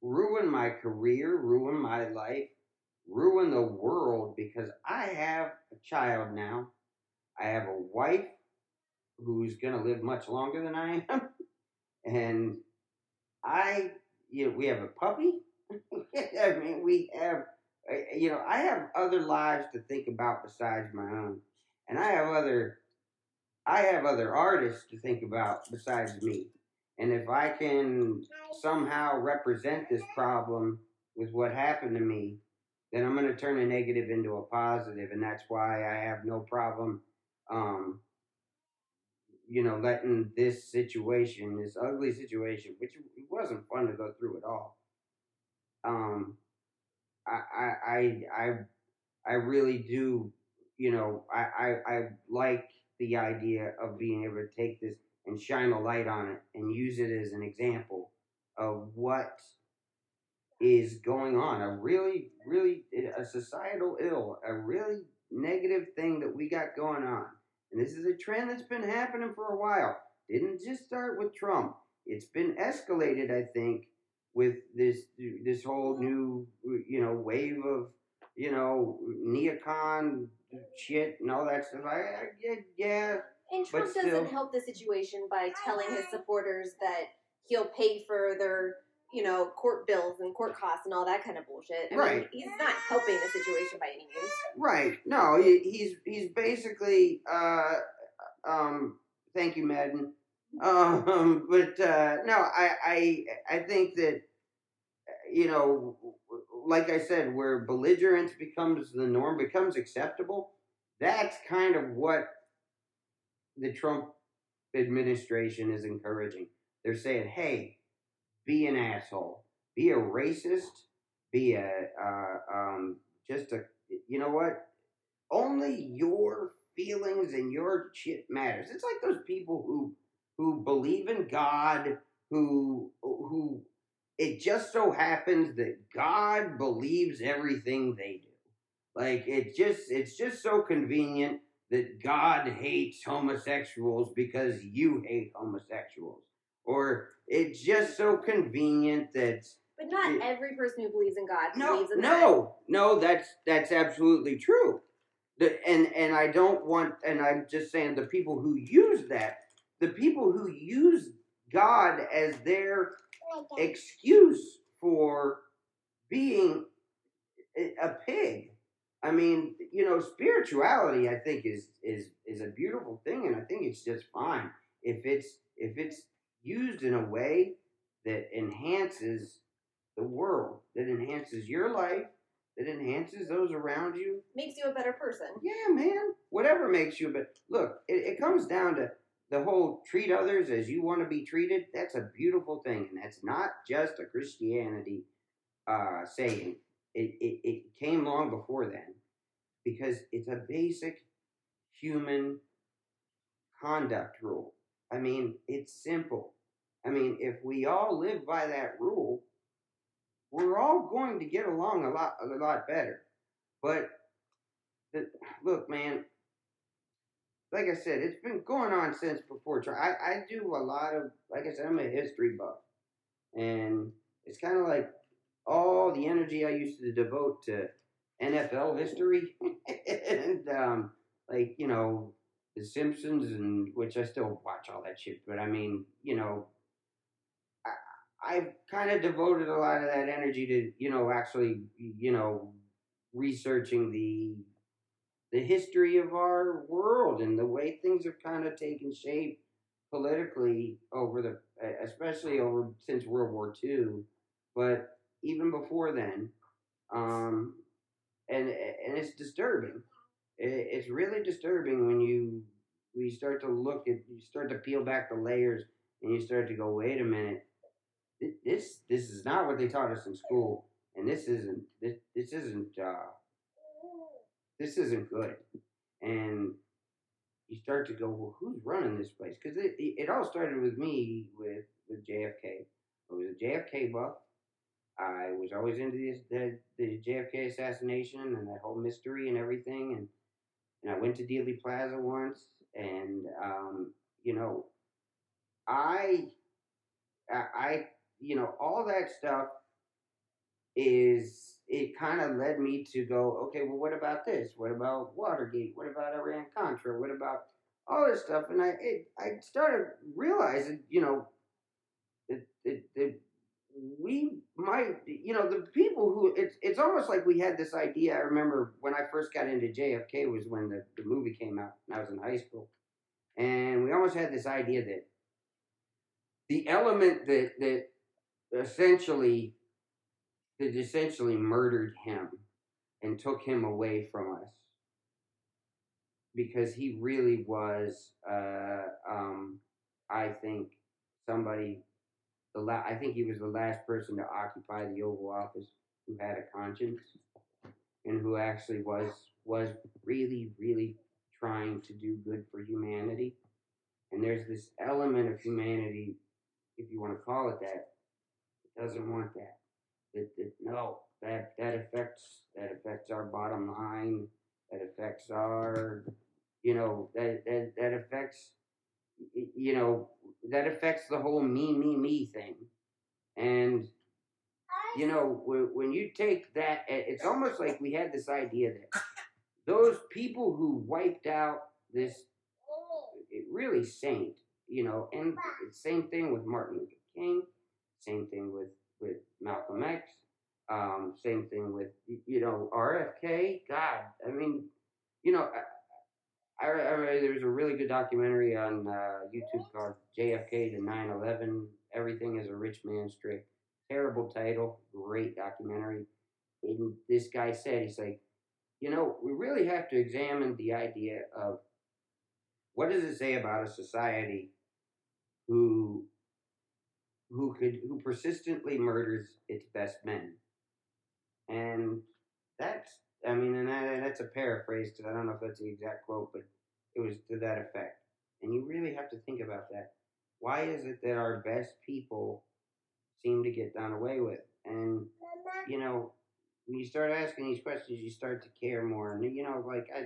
ruin 0.03 0.47
my 0.47 0.69
career, 0.69 1.35
ruin 1.35 1.81
my 1.81 2.09
life, 2.09 2.49
ruin 3.07 3.51
the 3.51 3.61
world 3.61 4.35
because 4.35 4.69
I 4.87 5.03
have 5.03 5.51
a 5.71 5.75
child 5.83 6.33
now. 6.33 6.69
I 7.39 7.47
have 7.47 7.67
a 7.67 7.77
wife 7.93 8.25
who's 9.23 9.55
going 9.55 9.77
to 9.77 9.83
live 9.83 10.01
much 10.01 10.27
longer 10.27 10.61
than 10.63 10.75
I 10.75 11.03
am. 11.09 11.21
And 12.07 12.57
I, 13.43 13.89
you 14.29 14.45
know, 14.45 14.55
we 14.55 14.67
have 14.67 14.83
a 14.83 14.87
puppy. 14.87 15.39
I 16.15 16.51
mean, 16.51 16.83
we 16.83 17.09
have, 17.19 17.45
you 18.15 18.29
know, 18.29 18.43
I 18.47 18.57
have 18.59 18.89
other 18.95 19.21
lives 19.21 19.65
to 19.73 19.79
think 19.79 20.07
about 20.07 20.43
besides 20.43 20.93
my 20.93 21.01
own. 21.01 21.39
And 21.89 21.97
I 21.97 22.11
have 22.11 22.27
other, 22.27 22.77
I 23.65 23.81
have 23.81 24.05
other 24.05 24.35
artists 24.35 24.85
to 24.91 24.99
think 24.99 25.23
about 25.23 25.67
besides 25.71 26.21
me. 26.21 26.45
And 26.99 27.11
if 27.11 27.27
I 27.27 27.49
can 27.49 28.23
somehow 28.61 29.19
represent 29.19 29.89
this 29.89 30.03
problem 30.13 30.79
with 31.15 31.31
what 31.31 31.51
happened 31.53 31.95
to 31.97 32.03
me, 32.03 32.37
then 32.95 33.05
I'm 33.05 33.15
going 33.15 33.27
to 33.27 33.35
turn 33.35 33.59
a 33.59 33.65
negative 33.65 34.09
into 34.09 34.37
a 34.37 34.43
positive, 34.43 35.11
and 35.11 35.21
that's 35.21 35.43
why 35.49 35.83
I 35.83 36.05
have 36.05 36.23
no 36.23 36.39
problem 36.39 37.01
um, 37.51 37.99
you 39.47 39.63
know, 39.63 39.77
letting 39.77 40.31
this 40.35 40.71
situation, 40.71 41.61
this 41.61 41.77
ugly 41.81 42.13
situation, 42.13 42.75
which 42.79 42.91
it 42.95 43.25
wasn't 43.29 43.67
fun 43.67 43.87
to 43.87 43.93
go 43.93 44.11
through 44.17 44.37
at 44.37 44.43
all. 44.43 44.77
Um, 45.83 46.37
I, 47.27 47.41
I, 47.87 48.21
I, 48.35 48.49
I, 49.27 49.33
really 49.33 49.79
do, 49.79 50.31
you 50.77 50.91
know, 50.91 51.25
I, 51.33 51.41
I, 51.63 51.95
I 51.95 52.01
like 52.29 52.65
the 52.99 53.17
idea 53.17 53.73
of 53.81 53.99
being 53.99 54.23
able 54.23 54.35
to 54.35 54.47
take 54.57 54.81
this 54.81 54.95
and 55.27 55.39
shine 55.39 55.71
a 55.71 55.79
light 55.79 56.07
on 56.07 56.29
it 56.29 56.41
and 56.55 56.75
use 56.75 56.97
it 56.99 57.11
as 57.11 57.33
an 57.33 57.43
example 57.43 58.11
of 58.57 58.89
what 58.95 59.39
is 60.59 60.95
going 61.05 61.37
on. 61.37 61.61
A 61.61 61.69
really, 61.69 62.29
really, 62.45 62.83
a 63.17 63.25
societal 63.25 63.97
ill, 64.01 64.39
a 64.47 64.53
really 64.53 65.01
negative 65.31 65.87
thing 65.95 66.19
that 66.19 66.35
we 66.35 66.49
got 66.49 66.75
going 66.75 67.03
on. 67.03 67.25
And 67.71 67.83
this 67.83 67.93
is 67.93 68.05
a 68.05 68.15
trend 68.15 68.49
that's 68.49 68.63
been 68.63 68.87
happening 68.87 69.33
for 69.35 69.47
a 69.53 69.57
while. 69.57 69.97
Didn't 70.29 70.61
just 70.61 70.85
start 70.85 71.19
with 71.19 71.35
Trump. 71.35 71.75
It's 72.05 72.25
been 72.25 72.55
escalated, 72.55 73.31
I 73.31 73.47
think, 73.53 73.87
with 74.33 74.55
this 74.75 74.97
this 75.43 75.63
whole 75.63 75.97
new 75.97 76.47
you 76.63 77.01
know 77.01 77.13
wave 77.13 77.57
of 77.65 77.87
you 78.35 78.51
know 78.51 78.99
neocon 79.25 80.27
shit 80.77 81.17
and 81.21 81.31
all 81.31 81.45
that 81.45 81.65
stuff. 81.65 81.81
I, 81.85 81.95
I 81.95 82.57
yeah. 82.77 83.17
And 83.51 83.65
Trump 83.65 83.85
doesn't 83.93 84.09
still, 84.09 84.25
help 84.25 84.51
the 84.51 84.59
situation 84.59 85.27
by 85.29 85.51
telling 85.63 85.87
his 85.89 86.05
supporters 86.09 86.71
that 86.81 87.05
he'll 87.47 87.69
pay 87.77 88.03
for 88.07 88.35
their 88.39 88.77
you 89.15 89.23
know, 89.23 89.45
court 89.55 89.87
bills 89.87 90.19
and 90.19 90.35
court 90.35 90.59
costs 90.59 90.81
and 90.83 90.93
all 90.93 91.05
that 91.05 91.23
kind 91.23 91.37
of 91.37 91.47
bullshit. 91.47 91.89
I 91.89 91.95
right. 91.95 92.17
Mean, 92.17 92.27
he's 92.33 92.59
not 92.59 92.73
helping 92.89 93.15
the 93.15 93.29
situation 93.29 93.79
by 93.79 93.87
any 93.87 93.99
means. 93.99 94.31
Right. 94.57 94.97
No, 95.05 95.41
he, 95.41 95.59
he's 95.59 95.95
he's 96.03 96.29
basically. 96.35 97.21
Uh, 97.31 97.75
um, 98.45 98.99
thank 99.33 99.55
you, 99.55 99.65
Madden. 99.65 100.11
Um, 100.61 101.47
but 101.49 101.79
uh, 101.79 102.17
no, 102.25 102.33
I, 102.33 102.71
I 102.85 103.25
I 103.49 103.59
think 103.59 103.95
that 103.95 104.23
you 105.31 105.47
know, 105.47 105.95
like 106.67 106.89
I 106.89 106.99
said, 106.99 107.33
where 107.33 107.59
belligerence 107.59 108.31
becomes 108.37 108.91
the 108.91 109.07
norm, 109.07 109.37
becomes 109.37 109.77
acceptable. 109.77 110.51
That's 110.99 111.37
kind 111.47 111.77
of 111.77 111.91
what 111.91 112.27
the 113.55 113.71
Trump 113.71 114.09
administration 114.75 115.71
is 115.71 115.85
encouraging. 115.85 116.47
They're 116.83 116.97
saying, 116.97 117.29
"Hey, 117.29 117.77
be 118.45 118.67
an 118.67 118.75
asshole, 118.75 119.43
be 119.75 119.91
a 119.91 119.95
racist, 119.95 120.83
be 121.31 121.53
a 121.53 121.69
uh, 122.01 122.37
um, 122.53 122.97
just 123.29 123.51
a 123.51 123.63
you 124.07 124.19
know 124.19 124.29
what? 124.29 124.67
Only 125.31 125.89
your 125.91 126.51
feelings 126.75 127.33
and 127.33 127.51
your 127.51 127.91
shit 127.93 128.25
matters. 128.29 128.69
It's 128.71 128.83
like 128.83 129.01
those 129.01 129.23
people 129.25 129.63
who 129.65 129.93
who 130.37 130.63
believe 130.63 131.07
in 131.07 131.27
God, 131.27 131.97
who 132.29 132.91
who 133.01 133.61
it 134.17 134.39
just 134.39 134.71
so 134.71 134.91
happens 134.91 135.55
that 135.57 135.77
God 135.93 136.57
believes 136.57 137.21
everything 137.21 137.95
they 137.95 138.21
do. 138.23 138.29
Like 138.95 139.25
it 139.27 139.55
just 139.55 139.91
it's 139.91 140.17
just 140.17 140.41
so 140.41 140.61
convenient 140.61 141.39
that 141.71 142.01
God 142.01 142.47
hates 142.47 143.03
homosexuals 143.03 144.13
because 144.15 144.63
you 144.63 145.03
hate 145.05 145.31
homosexuals. 145.35 146.21
Or 146.63 147.09
it's 147.27 147.61
just 147.61 147.97
so 147.97 148.17
convenient 148.17 149.13
that. 149.13 149.45
But 149.77 149.87
not 149.89 150.11
it, 150.11 150.21
every 150.21 150.55
person 150.55 150.83
who 150.83 150.91
believes 150.91 151.17
in 151.17 151.27
God 151.27 151.49
no, 151.57 151.73
believes 151.73 151.91
in 151.91 152.01
no, 152.01 152.55
that. 152.67 152.71
No, 152.71 152.99
that's 152.99 153.27
that's 153.45 153.71
absolutely 153.71 154.37
true. 154.37 154.81
The, 155.37 155.57
and 155.67 155.93
and 155.93 156.15
I 156.15 156.27
don't 156.27 156.65
want, 156.65 156.93
and 157.05 157.21
I'm 157.21 157.45
just 157.49 157.71
saying 157.71 157.95
the 157.95 158.03
people 158.03 158.39
who 158.39 158.55
use 158.55 159.09
that, 159.09 159.39
the 159.81 159.89
people 159.89 160.31
who 160.31 160.49
use 160.49 161.09
God 161.51 161.99
as 162.13 162.37
their 162.39 162.93
um, 163.35 163.45
excuse 163.57 164.59
for 164.79 165.39
being 166.09 166.63
a 167.81 167.89
pig. 168.05 168.51
I 169.03 169.11
mean, 169.11 169.55
you 169.71 169.87
know, 169.87 169.99
spirituality. 169.99 171.09
I 171.09 171.19
think 171.19 171.45
is 171.45 171.67
is 171.83 172.05
is 172.25 172.41
a 172.41 172.47
beautiful 172.47 173.01
thing, 173.03 173.27
and 173.27 173.35
I 173.35 173.41
think 173.41 173.63
it's 173.63 173.83
just 173.83 174.05
fine 174.13 174.49
if 174.83 175.05
it's 175.05 175.27
if 175.57 175.77
it's 175.77 176.01
used 176.45 176.83
in 176.83 176.93
a 176.93 177.05
way 177.05 177.53
that 178.05 178.29
enhances 178.37 179.39
the 179.97 180.03
world, 180.03 180.59
that 180.75 180.87
enhances 180.87 181.47
your 181.47 181.73
life, 181.73 182.05
that 182.57 182.67
enhances 182.67 183.27
those 183.27 183.51
around 183.51 183.95
you. 183.95 184.21
Makes 184.35 184.57
you 184.57 184.69
a 184.69 184.73
better 184.73 184.93
person. 184.93 185.27
Yeah, 185.41 185.73
man. 185.73 186.13
Whatever 186.29 186.69
makes 186.69 186.99
you, 186.99 187.09
a 187.09 187.11
but 187.11 187.33
look, 187.49 187.79
it, 187.87 188.13
it 188.13 188.19
comes 188.19 188.45
down 188.45 188.75
to 188.75 188.91
the 189.31 189.43
whole 189.43 189.83
treat 189.89 190.11
others 190.11 190.49
as 190.49 190.69
you 190.69 190.83
want 190.83 191.01
to 191.01 191.07
be 191.07 191.25
treated. 191.25 191.65
That's 191.73 191.95
a 191.95 192.09
beautiful 192.15 192.61
thing, 192.65 192.87
and 192.91 193.03
that's 193.03 193.23
not 193.23 193.51
just 193.67 193.99
a 193.99 194.05
Christianity 194.05 195.05
uh, 195.67 196.05
saying. 196.05 196.57
It, 196.93 197.15
it, 197.19 197.41
it 197.43 197.63
came 197.77 198.05
long 198.05 198.29
before 198.29 198.67
then 198.67 198.93
because 199.65 199.97
it's 200.13 200.29
a 200.29 200.39
basic 200.47 201.03
human 201.73 202.39
conduct 203.61 204.21
rule. 204.21 204.53
I 204.93 204.99
mean, 204.99 205.35
it's 205.49 205.73
simple. 205.73 206.34
I 206.85 206.89
mean, 206.89 207.17
if 207.19 207.37
we 207.43 207.65
all 207.65 207.99
live 207.99 208.25
by 208.25 208.47
that 208.47 208.75
rule, 208.79 209.23
we're 210.31 210.59
all 210.59 210.87
going 210.91 211.19
to 211.19 211.25
get 211.25 211.47
along 211.47 211.85
a 211.85 211.89
lot 211.89 212.15
a 212.21 212.27
lot 212.27 212.67
better. 212.67 213.01
But 213.61 213.89
the, 214.93 215.07
look, 215.43 215.69
man, 215.69 216.05
like 217.51 217.65
I 217.71 217.75
said, 217.75 217.99
it's 217.99 218.21
been 218.21 218.41
going 218.45 218.73
on 218.73 218.93
since 218.93 219.21
before. 219.29 219.63
I 219.75 219.91
I 219.91 220.23
do 220.29 220.55
a 220.55 220.63
lot 220.63 220.93
of 220.93 221.03
like 221.31 221.47
I 221.47 221.51
said, 221.51 221.65
I'm 221.65 221.79
a 221.79 221.83
history 221.83 222.35
buff, 222.37 222.57
and 223.33 223.91
it's 224.25 224.39
kind 224.39 224.57
of 224.57 224.67
like 224.67 224.89
all 225.47 225.93
the 225.93 226.07
energy 226.07 226.45
I 226.45 226.49
used 226.49 226.81
to 226.81 226.91
devote 226.91 227.43
to 227.45 227.67
NFL 228.21 228.77
history 228.79 229.35
and 229.87 230.47
um, 230.49 230.91
like 231.29 231.55
you 231.57 231.67
know 231.67 232.13
the 232.55 232.63
Simpsons 232.63 233.31
and 233.31 233.69
which 233.73 233.97
I 233.97 234.03
still 234.03 234.41
watch 234.45 234.67
all 234.73 234.83
that 234.85 234.99
shit. 234.99 235.21
But 235.27 235.39
I 235.39 235.45
mean, 235.45 235.85
you 236.03 236.15
know, 236.15 236.47
I've 238.25 238.53
kind 238.69 238.89
of 238.91 239.01
devoted 239.01 239.47
a 239.47 239.57
lot 239.57 239.77
of 239.77 239.83
that 239.83 240.09
energy 240.09 240.47
to, 240.47 240.71
you 240.83 240.89
know, 240.89 241.11
actually, 241.11 241.61
you 241.77 242.11
know, 242.11 242.53
researching 243.13 243.91
the 243.91 244.35
the 245.31 245.43
history 245.43 245.97
of 245.97 246.13
our 246.13 246.63
world 246.67 247.21
and 247.21 247.37
the 247.37 247.45
way 247.45 247.79
things 247.81 248.05
have 248.05 248.21
kind 248.23 248.47
of 248.47 248.55
taken 248.57 248.93
shape 248.93 249.41
politically 249.91 250.77
over 250.93 251.21
the, 251.21 251.39
especially 251.83 252.39
over 252.39 252.69
since 252.79 253.05
World 253.05 253.33
War 253.33 253.53
II, 253.63 254.03
but 254.55 254.97
even 255.23 255.51
before 255.51 255.91
then, 255.91 256.29
um, 256.93 257.55
and 258.29 258.49
and 258.49 258.97
it's 258.97 259.15
disturbing. 259.15 259.81
It's 260.37 260.89
really 260.89 261.23
disturbing 261.23 261.87
when 261.87 262.01
you 262.01 262.43
you 262.93 263.11
start 263.11 263.41
to 263.41 263.49
look 263.49 263.87
at 263.87 263.97
you 264.09 264.19
start 264.21 264.49
to 264.49 264.57
peel 264.57 264.83
back 264.83 265.09
the 265.09 265.15
layers 265.15 265.63
and 266.01 266.13
you 266.13 266.21
start 266.21 266.47
to 266.49 266.55
go, 266.55 266.71
wait 266.71 267.01
a 267.01 267.03
minute 267.03 267.45
this 268.43 268.79
this 268.89 269.09
is 269.09 269.25
not 269.25 269.45
what 269.45 269.57
they 269.57 269.67
taught 269.67 269.91
us 269.91 270.05
in 270.05 270.15
school, 270.15 270.65
and 270.95 271.07
this 271.07 271.27
isn't 271.27 271.61
this 271.81 271.95
this 272.15 272.31
isn't 272.31 272.77
uh, 272.81 273.07
this 274.59 274.77
isn't 274.77 275.09
good. 275.09 275.35
And 276.01 276.53
you 277.47 277.57
start 277.57 277.87
to 277.87 277.93
go, 277.93 278.09
well, 278.09 278.35
who's 278.39 278.59
running 278.63 278.97
this 278.97 279.09
place? 279.09 279.35
Because 279.41 279.57
it, 279.57 279.75
it 279.77 280.09
all 280.09 280.23
started 280.23 280.61
with 280.61 280.77
me 280.77 281.25
with 281.37 281.65
with 281.89 282.07
JFK. 282.07 282.65
I 283.11 283.13
was 283.13 283.27
a 283.29 283.43
JFK 283.43 283.91
buff. 283.91 284.13
I 284.97 285.31
was 285.37 285.51
always 285.53 285.77
into 285.79 285.97
this, 285.97 286.19
the 286.31 286.57
the 286.77 287.01
JFK 287.05 287.47
assassination 287.47 288.21
and 288.21 288.47
that 288.47 288.61
whole 288.63 288.75
mystery 288.75 289.29
and 289.29 289.37
everything. 289.37 289.95
And 289.97 290.07
and 290.83 290.95
I 290.95 290.99
went 290.99 291.15
to 291.17 291.23
Dealey 291.23 291.59
Plaza 291.59 291.97
once, 291.97 292.45
and 292.75 293.25
um, 293.43 293.91
you 294.23 294.33
know, 294.33 294.65
I 295.67 296.29
I 297.29 297.87
you 298.19 298.35
know, 298.35 298.53
all 298.59 298.85
that 298.85 299.11
stuff 299.11 299.47
is 300.75 301.55
it 301.67 301.97
kind 301.97 302.21
of 302.21 302.37
led 302.37 302.59
me 302.59 302.85
to 302.93 303.05
go, 303.05 303.47
okay, 303.47 303.63
well, 303.67 303.77
what 303.77 303.93
about 303.93 304.25
this? 304.25 304.51
What 304.57 304.71
about 304.71 305.15
Watergate? 305.15 305.73
What 305.75 305.87
about 305.89 306.13
Iran 306.13 306.45
Contra? 306.55 306.99
What 306.99 307.11
about 307.11 307.43
all 307.87 308.05
this 308.05 308.23
stuff? 308.23 308.45
And 308.49 308.61
I 308.61 308.73
it, 308.79 309.05
I 309.17 309.39
started 309.39 309.87
realizing, 310.15 310.81
you 310.89 311.01
know, 311.01 311.27
that, 312.29 312.41
that, 312.95 313.19
we 314.01 314.39
might, 314.55 314.95
you 315.05 315.33
know, 315.33 315.49
the 315.49 315.67
people 315.73 316.05
who 316.13 316.33
it's 316.37 316.55
it's 316.61 316.79
almost 316.79 317.09
like 317.09 317.25
we 317.25 317.39
had 317.39 317.57
this 317.57 317.73
idea. 317.73 318.15
I 318.15 318.19
remember 318.19 318.73
when 318.79 318.93
I 318.93 319.01
first 319.11 319.33
got 319.33 319.47
into 319.47 319.67
JFK 319.67 320.31
was 320.31 320.45
when 320.47 320.69
the, 320.69 320.85
the 320.95 321.03
movie 321.03 321.35
came 321.37 321.59
out, 321.59 321.73
and 321.87 321.95
I 321.95 321.99
was 321.99 322.09
in 322.09 322.17
high 322.17 322.37
school, 322.37 322.69
and 323.37 323.83
we 323.83 323.91
almost 323.91 324.15
had 324.15 324.31
this 324.31 324.45
idea 324.45 324.85
that 324.85 325.07
the 326.47 326.67
element 326.69 327.27
that 327.27 327.51
that 327.59 327.87
essentially 328.53 329.55
that 330.59 330.75
essentially 330.75 331.35
murdered 331.35 331.95
him 332.03 332.29
and 333.01 333.19
took 333.19 333.41
him 333.43 333.63
away 333.63 334.09
from 334.11 334.33
us 334.33 334.49
because 336.35 336.73
he 336.73 336.97
really 336.99 337.43
was, 337.47 338.11
uh, 338.29 338.83
um, 339.09 339.59
I 340.09 340.29
think, 340.29 340.73
somebody. 341.25 341.83
The 342.53 342.61
la- 342.61 342.83
I 342.87 342.95
think 342.95 343.15
he 343.15 343.23
was 343.23 343.39
the 343.39 343.47
last 343.47 343.85
person 343.85 344.15
to 344.17 344.23
occupy 344.23 344.85
the 344.85 345.01
Oval 345.01 345.29
Office 345.29 345.67
who 346.07 346.17
had 346.19 346.37
a 346.37 346.57
conscience 346.57 347.01
and 348.05 348.21
who 348.21 348.37
actually 348.37 348.81
was 348.81 349.11
was 349.45 349.69
really, 350.03 350.51
really 350.57 350.95
trying 351.37 351.81
to 351.81 351.93
do 351.93 352.17
good 352.25 352.45
for 352.51 352.63
humanity. 352.63 353.35
And 354.11 354.23
there's 354.23 354.47
this 354.47 354.69
element 354.79 355.31
of 355.31 355.39
humanity, 355.39 356.15
if 356.77 356.89
you 356.89 356.99
want 356.99 357.13
to 357.13 357.23
call 357.23 357.49
it 357.49 357.59
that, 357.59 357.87
that 357.87 357.94
doesn't 358.79 359.11
want 359.11 359.33
that. 359.33 359.57
That, 360.13 360.29
that 360.37 360.51
no, 360.61 360.99
that 361.21 361.53
that 361.57 361.75
affects 361.75 362.41
that 362.55 362.71
affects 362.71 363.11
our 363.11 363.25
bottom 363.25 363.71
line. 363.71 364.27
That 364.71 364.81
affects 364.81 365.29
our, 365.29 366.03
you 366.63 366.73
know, 366.73 367.09
that 367.15 367.43
that 367.45 367.73
that 367.77 367.93
affects, 367.93 368.51
you 369.33 369.75
know, 369.75 370.09
that 370.49 370.67
affects 370.67 371.07
the 371.07 371.19
whole 371.19 371.41
me 371.41 371.73
me 371.73 371.95
me 371.95 372.31
thing. 372.33 372.55
And 373.37 373.87
you 374.97 375.07
know, 375.07 375.41
when 375.45 375.91
you 375.91 376.11
take 376.15 376.53
that, 376.53 376.85
it's 376.87 377.25
almost 377.25 377.59
like 377.59 377.81
we 377.81 377.91
had 377.91 378.13
this 378.13 378.29
idea 378.29 378.71
that 378.71 379.01
those 379.65 379.97
people 380.11 380.55
who 380.55 380.83
wiped 380.87 381.27
out 381.27 381.59
this 381.93 382.23
really 383.51 383.83
saint, 383.83 384.35
you 384.67 384.83
know, 384.83 385.09
and 385.11 385.35
same 385.71 386.03
thing 386.03 386.31
with 386.31 386.45
Martin 386.45 386.77
Luther 386.79 386.95
King, 387.13 387.41
same 388.05 388.27
thing 388.27 388.53
with 388.53 388.69
with 389.01 389.17
Malcolm 389.41 389.83
X, 389.83 390.11
um, 390.71 391.13
same 391.23 391.47
thing 391.47 391.73
with 391.73 391.89
you 392.07 392.39
know 392.41 392.69
RFK. 392.73 393.61
God, 393.69 394.01
I 394.25 394.31
mean, 394.31 394.65
you 395.23 395.31
know, 395.31 395.49
I, 396.59 396.65
I, 396.65 396.71
I 396.71 397.19
there's 397.19 397.43
a 397.43 397.47
really 397.47 397.77
good 397.77 397.89
documentary 397.89 398.55
on 398.55 398.87
uh, 398.87 399.27
YouTube 399.33 399.65
called 399.73 399.93
JFK 400.17 400.71
to 400.71 400.79
9/11. 400.79 401.65
Everything 401.93 402.37
is 402.37 402.47
a 402.47 402.55
rich 402.55 402.81
man's 402.83 403.15
trick. 403.15 403.45
Terrible 403.89 404.29
title, 404.29 404.79
great 404.93 405.35
documentary. 405.35 406.05
And 406.63 406.93
this 407.07 407.27
guy 407.27 407.51
said, 407.51 407.83
he's 407.83 407.99
like, 407.99 408.19
you 408.81 408.89
know, 408.89 409.17
we 409.23 409.31
really 409.33 409.67
have 409.67 409.87
to 409.89 409.97
examine 409.97 410.55
the 410.55 410.73
idea 410.73 411.21
of 411.39 411.59
what 412.73 412.89
does 412.89 413.03
it 413.03 413.17
say 413.17 413.35
about 413.35 413.65
a 413.65 413.69
society 413.69 414.49
who 415.47 416.05
who 417.29 417.55
could 417.59 417.79
who 417.87 417.99
persistently 418.01 418.77
murders 418.77 419.27
its 419.47 419.65
best 419.73 419.97
men, 420.05 420.33
and 421.49 422.01
that's 422.59 422.89
I 423.27 423.33
mean, 423.33 423.55
and 423.55 423.67
that, 423.67 424.01
that's 424.01 424.19
a 424.19 424.25
paraphrase 424.25 424.91
because 424.91 425.09
I 425.09 425.13
don't 425.13 425.25
know 425.25 425.33
if 425.33 425.41
that's 425.41 425.59
the 425.59 425.69
exact 425.69 426.05
quote, 426.05 426.31
but 426.31 426.43
it 426.95 427.01
was 427.01 427.15
to 427.29 427.39
that 427.39 427.57
effect. 427.57 428.01
And 428.41 428.53
you 428.53 428.65
really 428.67 428.93
have 428.93 429.09
to 429.09 429.17
think 429.25 429.41
about 429.41 429.69
that. 429.71 429.93
Why 430.39 430.63
is 430.63 430.85
it 430.85 430.99
that 431.01 431.17
our 431.17 431.41
best 431.41 431.73
people 431.85 432.43
seem 433.23 433.43
to 433.43 433.51
get 433.51 433.73
done 433.73 433.93
away 433.93 434.19
with? 434.19 434.41
And 434.65 435.05
you 435.67 435.79
know, 435.79 436.11
when 436.67 436.79
you 436.79 436.85
start 436.85 437.11
asking 437.11 437.45
these 437.45 437.63
questions, 437.63 437.99
you 437.99 438.09
start 438.09 438.43
to 438.43 438.49
care 438.59 438.83
more. 438.83 439.13
And 439.13 439.35
you 439.35 439.43
know, 439.43 439.63
like 439.65 439.87
I, 439.95 440.01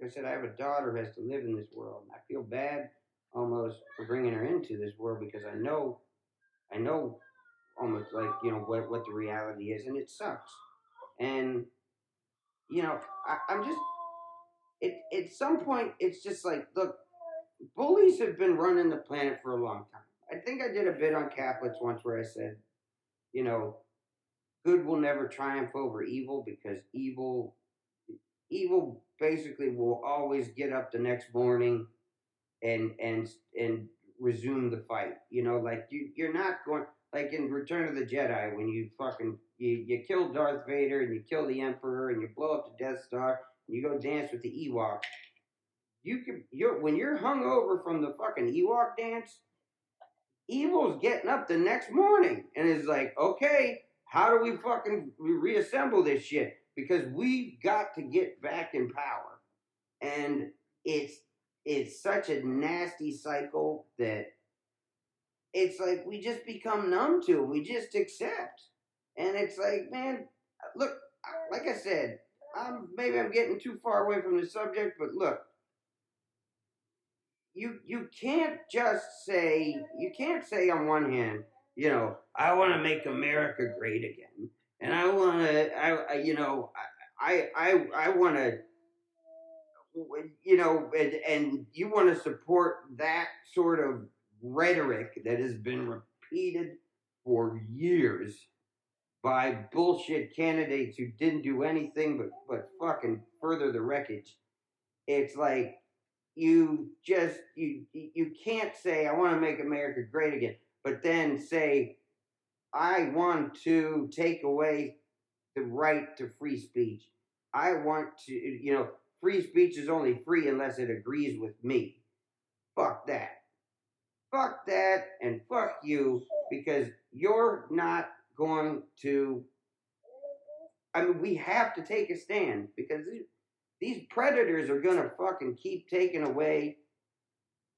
like 0.00 0.10
I 0.10 0.14
said, 0.14 0.24
I 0.24 0.30
have 0.30 0.44
a 0.44 0.56
daughter 0.56 0.92
who 0.92 0.98
has 0.98 1.14
to 1.14 1.22
live 1.22 1.44
in 1.44 1.56
this 1.56 1.70
world. 1.74 2.02
And 2.04 2.12
I 2.12 2.20
feel 2.28 2.42
bad 2.42 2.90
almost 3.32 3.78
for 3.96 4.06
bringing 4.06 4.32
her 4.32 4.44
into 4.44 4.76
this 4.76 4.94
world 4.98 5.20
because 5.20 5.42
I 5.50 5.56
know, 5.56 6.00
I 6.72 6.78
know, 6.78 7.18
almost 7.78 8.12
like 8.12 8.30
you 8.42 8.50
know 8.52 8.58
what 8.58 8.90
what 8.90 9.04
the 9.06 9.12
reality 9.12 9.72
is, 9.72 9.86
and 9.86 9.96
it 9.96 10.10
sucks. 10.10 10.50
And 11.18 11.66
you 12.70 12.82
know, 12.82 12.98
I, 13.26 13.52
I'm 13.52 13.64
just, 13.64 13.78
it 14.80 14.94
at 15.16 15.32
some 15.32 15.64
point, 15.64 15.92
it's 15.98 16.22
just 16.22 16.44
like, 16.44 16.68
look, 16.76 16.96
bullies 17.76 18.18
have 18.20 18.38
been 18.38 18.56
running 18.56 18.88
the 18.88 18.96
planet 18.96 19.40
for 19.42 19.58
a 19.58 19.62
long 19.64 19.84
time. 19.92 20.02
I 20.32 20.36
think 20.44 20.62
I 20.62 20.72
did 20.72 20.86
a 20.86 20.92
bit 20.92 21.14
on 21.14 21.30
Catholics 21.36 21.78
once 21.80 22.00
where 22.04 22.18
I 22.18 22.24
said, 22.24 22.56
you 23.32 23.42
know, 23.42 23.78
good 24.64 24.84
will 24.84 25.00
never 25.00 25.26
triumph 25.26 25.70
over 25.74 26.02
evil 26.02 26.44
because 26.46 26.78
evil 26.92 27.56
evil 28.50 29.04
basically 29.18 29.70
will 29.70 30.00
always 30.04 30.48
get 30.48 30.72
up 30.72 30.90
the 30.90 30.98
next 30.98 31.32
morning 31.34 31.86
and 32.62 32.92
and 33.00 33.28
and 33.58 33.88
resume 34.20 34.70
the 34.70 34.84
fight. 34.88 35.14
You 35.30 35.42
know, 35.42 35.58
like 35.58 35.86
you 35.90 36.10
you're 36.14 36.32
not 36.32 36.58
going 36.66 36.84
like 37.12 37.32
in 37.32 37.50
Return 37.50 37.88
of 37.88 37.94
the 37.94 38.06
Jedi 38.06 38.56
when 38.56 38.68
you 38.68 38.90
fucking 38.98 39.38
you, 39.58 39.84
you 39.86 40.02
kill 40.06 40.32
Darth 40.32 40.66
Vader 40.66 41.00
and 41.00 41.14
you 41.14 41.22
kill 41.28 41.46
the 41.46 41.60
Emperor 41.60 42.10
and 42.10 42.22
you 42.22 42.28
blow 42.36 42.54
up 42.54 42.66
the 42.66 42.84
Death 42.84 43.02
Star 43.04 43.40
and 43.66 43.76
you 43.76 43.82
go 43.82 43.98
dance 43.98 44.30
with 44.32 44.42
the 44.42 44.48
Ewok. 44.48 45.00
You 46.02 46.22
can 46.22 46.44
you're 46.50 46.80
when 46.80 46.96
you're 46.96 47.16
hung 47.16 47.44
over 47.44 47.82
from 47.82 48.02
the 48.02 48.14
fucking 48.18 48.52
Ewok 48.54 48.96
dance, 48.96 49.40
evil's 50.48 51.00
getting 51.00 51.30
up 51.30 51.48
the 51.48 51.56
next 51.56 51.90
morning 51.90 52.44
and 52.56 52.68
is 52.68 52.86
like, 52.86 53.14
okay, 53.18 53.80
how 54.04 54.30
do 54.30 54.42
we 54.42 54.56
fucking 54.56 55.12
reassemble 55.18 56.02
this 56.02 56.24
shit? 56.24 56.54
Because 56.76 57.06
we've 57.14 57.60
got 57.62 57.94
to 57.94 58.02
get 58.02 58.40
back 58.42 58.70
in 58.74 58.90
power. 58.90 59.40
And 60.00 60.50
it's 60.84 61.14
it's 61.64 62.02
such 62.02 62.28
a 62.28 62.46
nasty 62.46 63.12
cycle 63.12 63.86
that 63.98 64.26
it's 65.52 65.80
like 65.80 66.04
we 66.06 66.20
just 66.20 66.46
become 66.46 66.90
numb 66.90 67.22
to. 67.26 67.42
it. 67.42 67.48
We 67.48 67.62
just 67.62 67.94
accept. 67.94 68.62
And 69.16 69.36
it's 69.36 69.58
like, 69.58 69.90
man, 69.90 70.26
look, 70.76 70.92
like 71.50 71.66
I 71.68 71.74
said, 71.74 72.18
I'm 72.56 72.88
maybe 72.96 73.18
I'm 73.18 73.30
getting 73.30 73.60
too 73.60 73.78
far 73.82 74.06
away 74.06 74.22
from 74.22 74.40
the 74.40 74.46
subject, 74.46 74.96
but 74.98 75.12
look, 75.14 75.40
you 77.54 77.78
you 77.86 78.08
can't 78.18 78.58
just 78.72 79.04
say 79.26 79.76
you 79.98 80.12
can't 80.16 80.44
say 80.44 80.70
on 80.70 80.86
one 80.86 81.12
hand 81.12 81.44
you 81.80 81.88
know, 81.88 82.16
I 82.36 82.52
want 82.52 82.74
to 82.74 82.82
make 82.82 83.06
America 83.06 83.72
great 83.78 84.04
again, 84.04 84.50
and 84.80 84.92
I 84.92 85.08
want 85.08 85.38
to, 85.38 85.78
I, 85.78 85.90
I, 85.92 86.14
you 86.16 86.34
know, 86.34 86.72
I, 87.18 87.48
I, 87.56 87.86
I 87.96 88.08
want 88.10 88.36
to, 88.36 88.58
you 90.42 90.56
know, 90.56 90.90
and, 90.98 91.14
and 91.28 91.66
you 91.72 91.90
want 91.90 92.08
to 92.08 92.20
support 92.20 92.76
that 92.96 93.28
sort 93.52 93.80
of 93.80 94.02
rhetoric 94.42 95.22
that 95.24 95.38
has 95.40 95.54
been 95.54 95.88
repeated 95.88 96.76
for 97.24 97.60
years 97.68 98.46
by 99.22 99.66
bullshit 99.72 100.34
candidates 100.34 100.96
who 100.96 101.08
didn't 101.18 101.42
do 101.42 101.62
anything 101.62 102.16
but 102.16 102.30
but 102.48 102.70
fucking 102.80 103.20
further 103.40 103.70
the 103.72 103.80
wreckage. 103.80 104.36
It's 105.06 105.36
like 105.36 105.76
you 106.36 106.90
just 107.04 107.38
you 107.56 107.82
you 107.92 108.32
can't 108.42 108.74
say 108.74 109.06
I 109.06 109.12
want 109.12 109.34
to 109.34 109.40
make 109.40 109.60
America 109.60 110.02
great 110.10 110.34
again 110.34 110.56
but 110.82 111.02
then 111.02 111.38
say, 111.38 111.96
I 112.72 113.10
want 113.14 113.54
to 113.62 114.08
take 114.12 114.44
away 114.44 114.96
the 115.56 115.62
right 115.62 116.16
to 116.16 116.30
free 116.38 116.58
speech. 116.58 117.02
I 117.52 117.74
want 117.74 118.16
to, 118.26 118.32
you 118.32 118.72
know, 118.72 118.88
free 119.20 119.42
speech 119.42 119.78
is 119.78 119.88
only 119.88 120.20
free 120.24 120.48
unless 120.48 120.78
it 120.78 120.90
agrees 120.90 121.38
with 121.40 121.54
me. 121.62 121.96
Fuck 122.76 123.06
that. 123.06 123.42
Fuck 124.30 124.66
that 124.66 125.06
and 125.22 125.40
fuck 125.48 125.78
you 125.82 126.22
because 126.50 126.88
you're 127.12 127.66
not 127.70 128.10
going 128.36 128.82
to. 129.02 129.44
I 130.94 131.02
mean, 131.02 131.20
we 131.20 131.34
have 131.36 131.74
to 131.74 131.82
take 131.82 132.10
a 132.10 132.16
stand 132.16 132.68
because 132.76 133.04
these 133.80 134.02
predators 134.10 134.70
are 134.70 134.80
going 134.80 134.96
to 134.96 135.10
fucking 135.18 135.56
keep 135.56 135.88
taking 135.88 136.22
away 136.22 136.78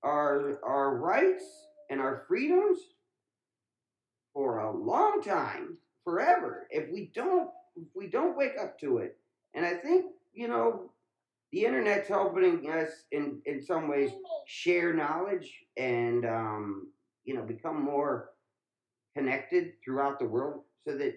our 0.03 0.59
our 0.65 0.97
rights 0.97 1.45
and 1.91 2.01
our 2.01 2.25
freedoms 2.29 2.79
for 4.35 4.61
a 4.61 4.77
long 4.77 5.23
time, 5.23 5.77
forever, 6.05 6.67
if 6.71 6.91
we 6.91 7.11
don't 7.15 7.51
if 7.77 7.89
we 7.95 8.09
don't 8.09 8.37
wake 8.37 8.59
up 8.61 8.79
to 8.81 8.99
it. 8.99 9.17
And 9.55 9.65
I 9.65 9.75
think, 9.75 10.07
you 10.33 10.49
know, 10.49 10.92
the 11.53 11.65
internet's 11.65 12.09
helping 12.09 12.71
us 12.71 12.89
in, 13.13 13.41
in 13.45 13.63
some 13.63 13.89
ways 13.89 14.11
share 14.47 14.95
knowledge 14.95 15.53
and 15.77 16.25
um, 16.25 16.89
you 17.25 17.35
know, 17.35 17.43
become 17.43 17.83
more 17.83 18.31
connected 19.17 19.73
throughout 19.85 20.19
the 20.19 20.27
world 20.27 20.63
so 20.87 20.97
that 20.97 21.15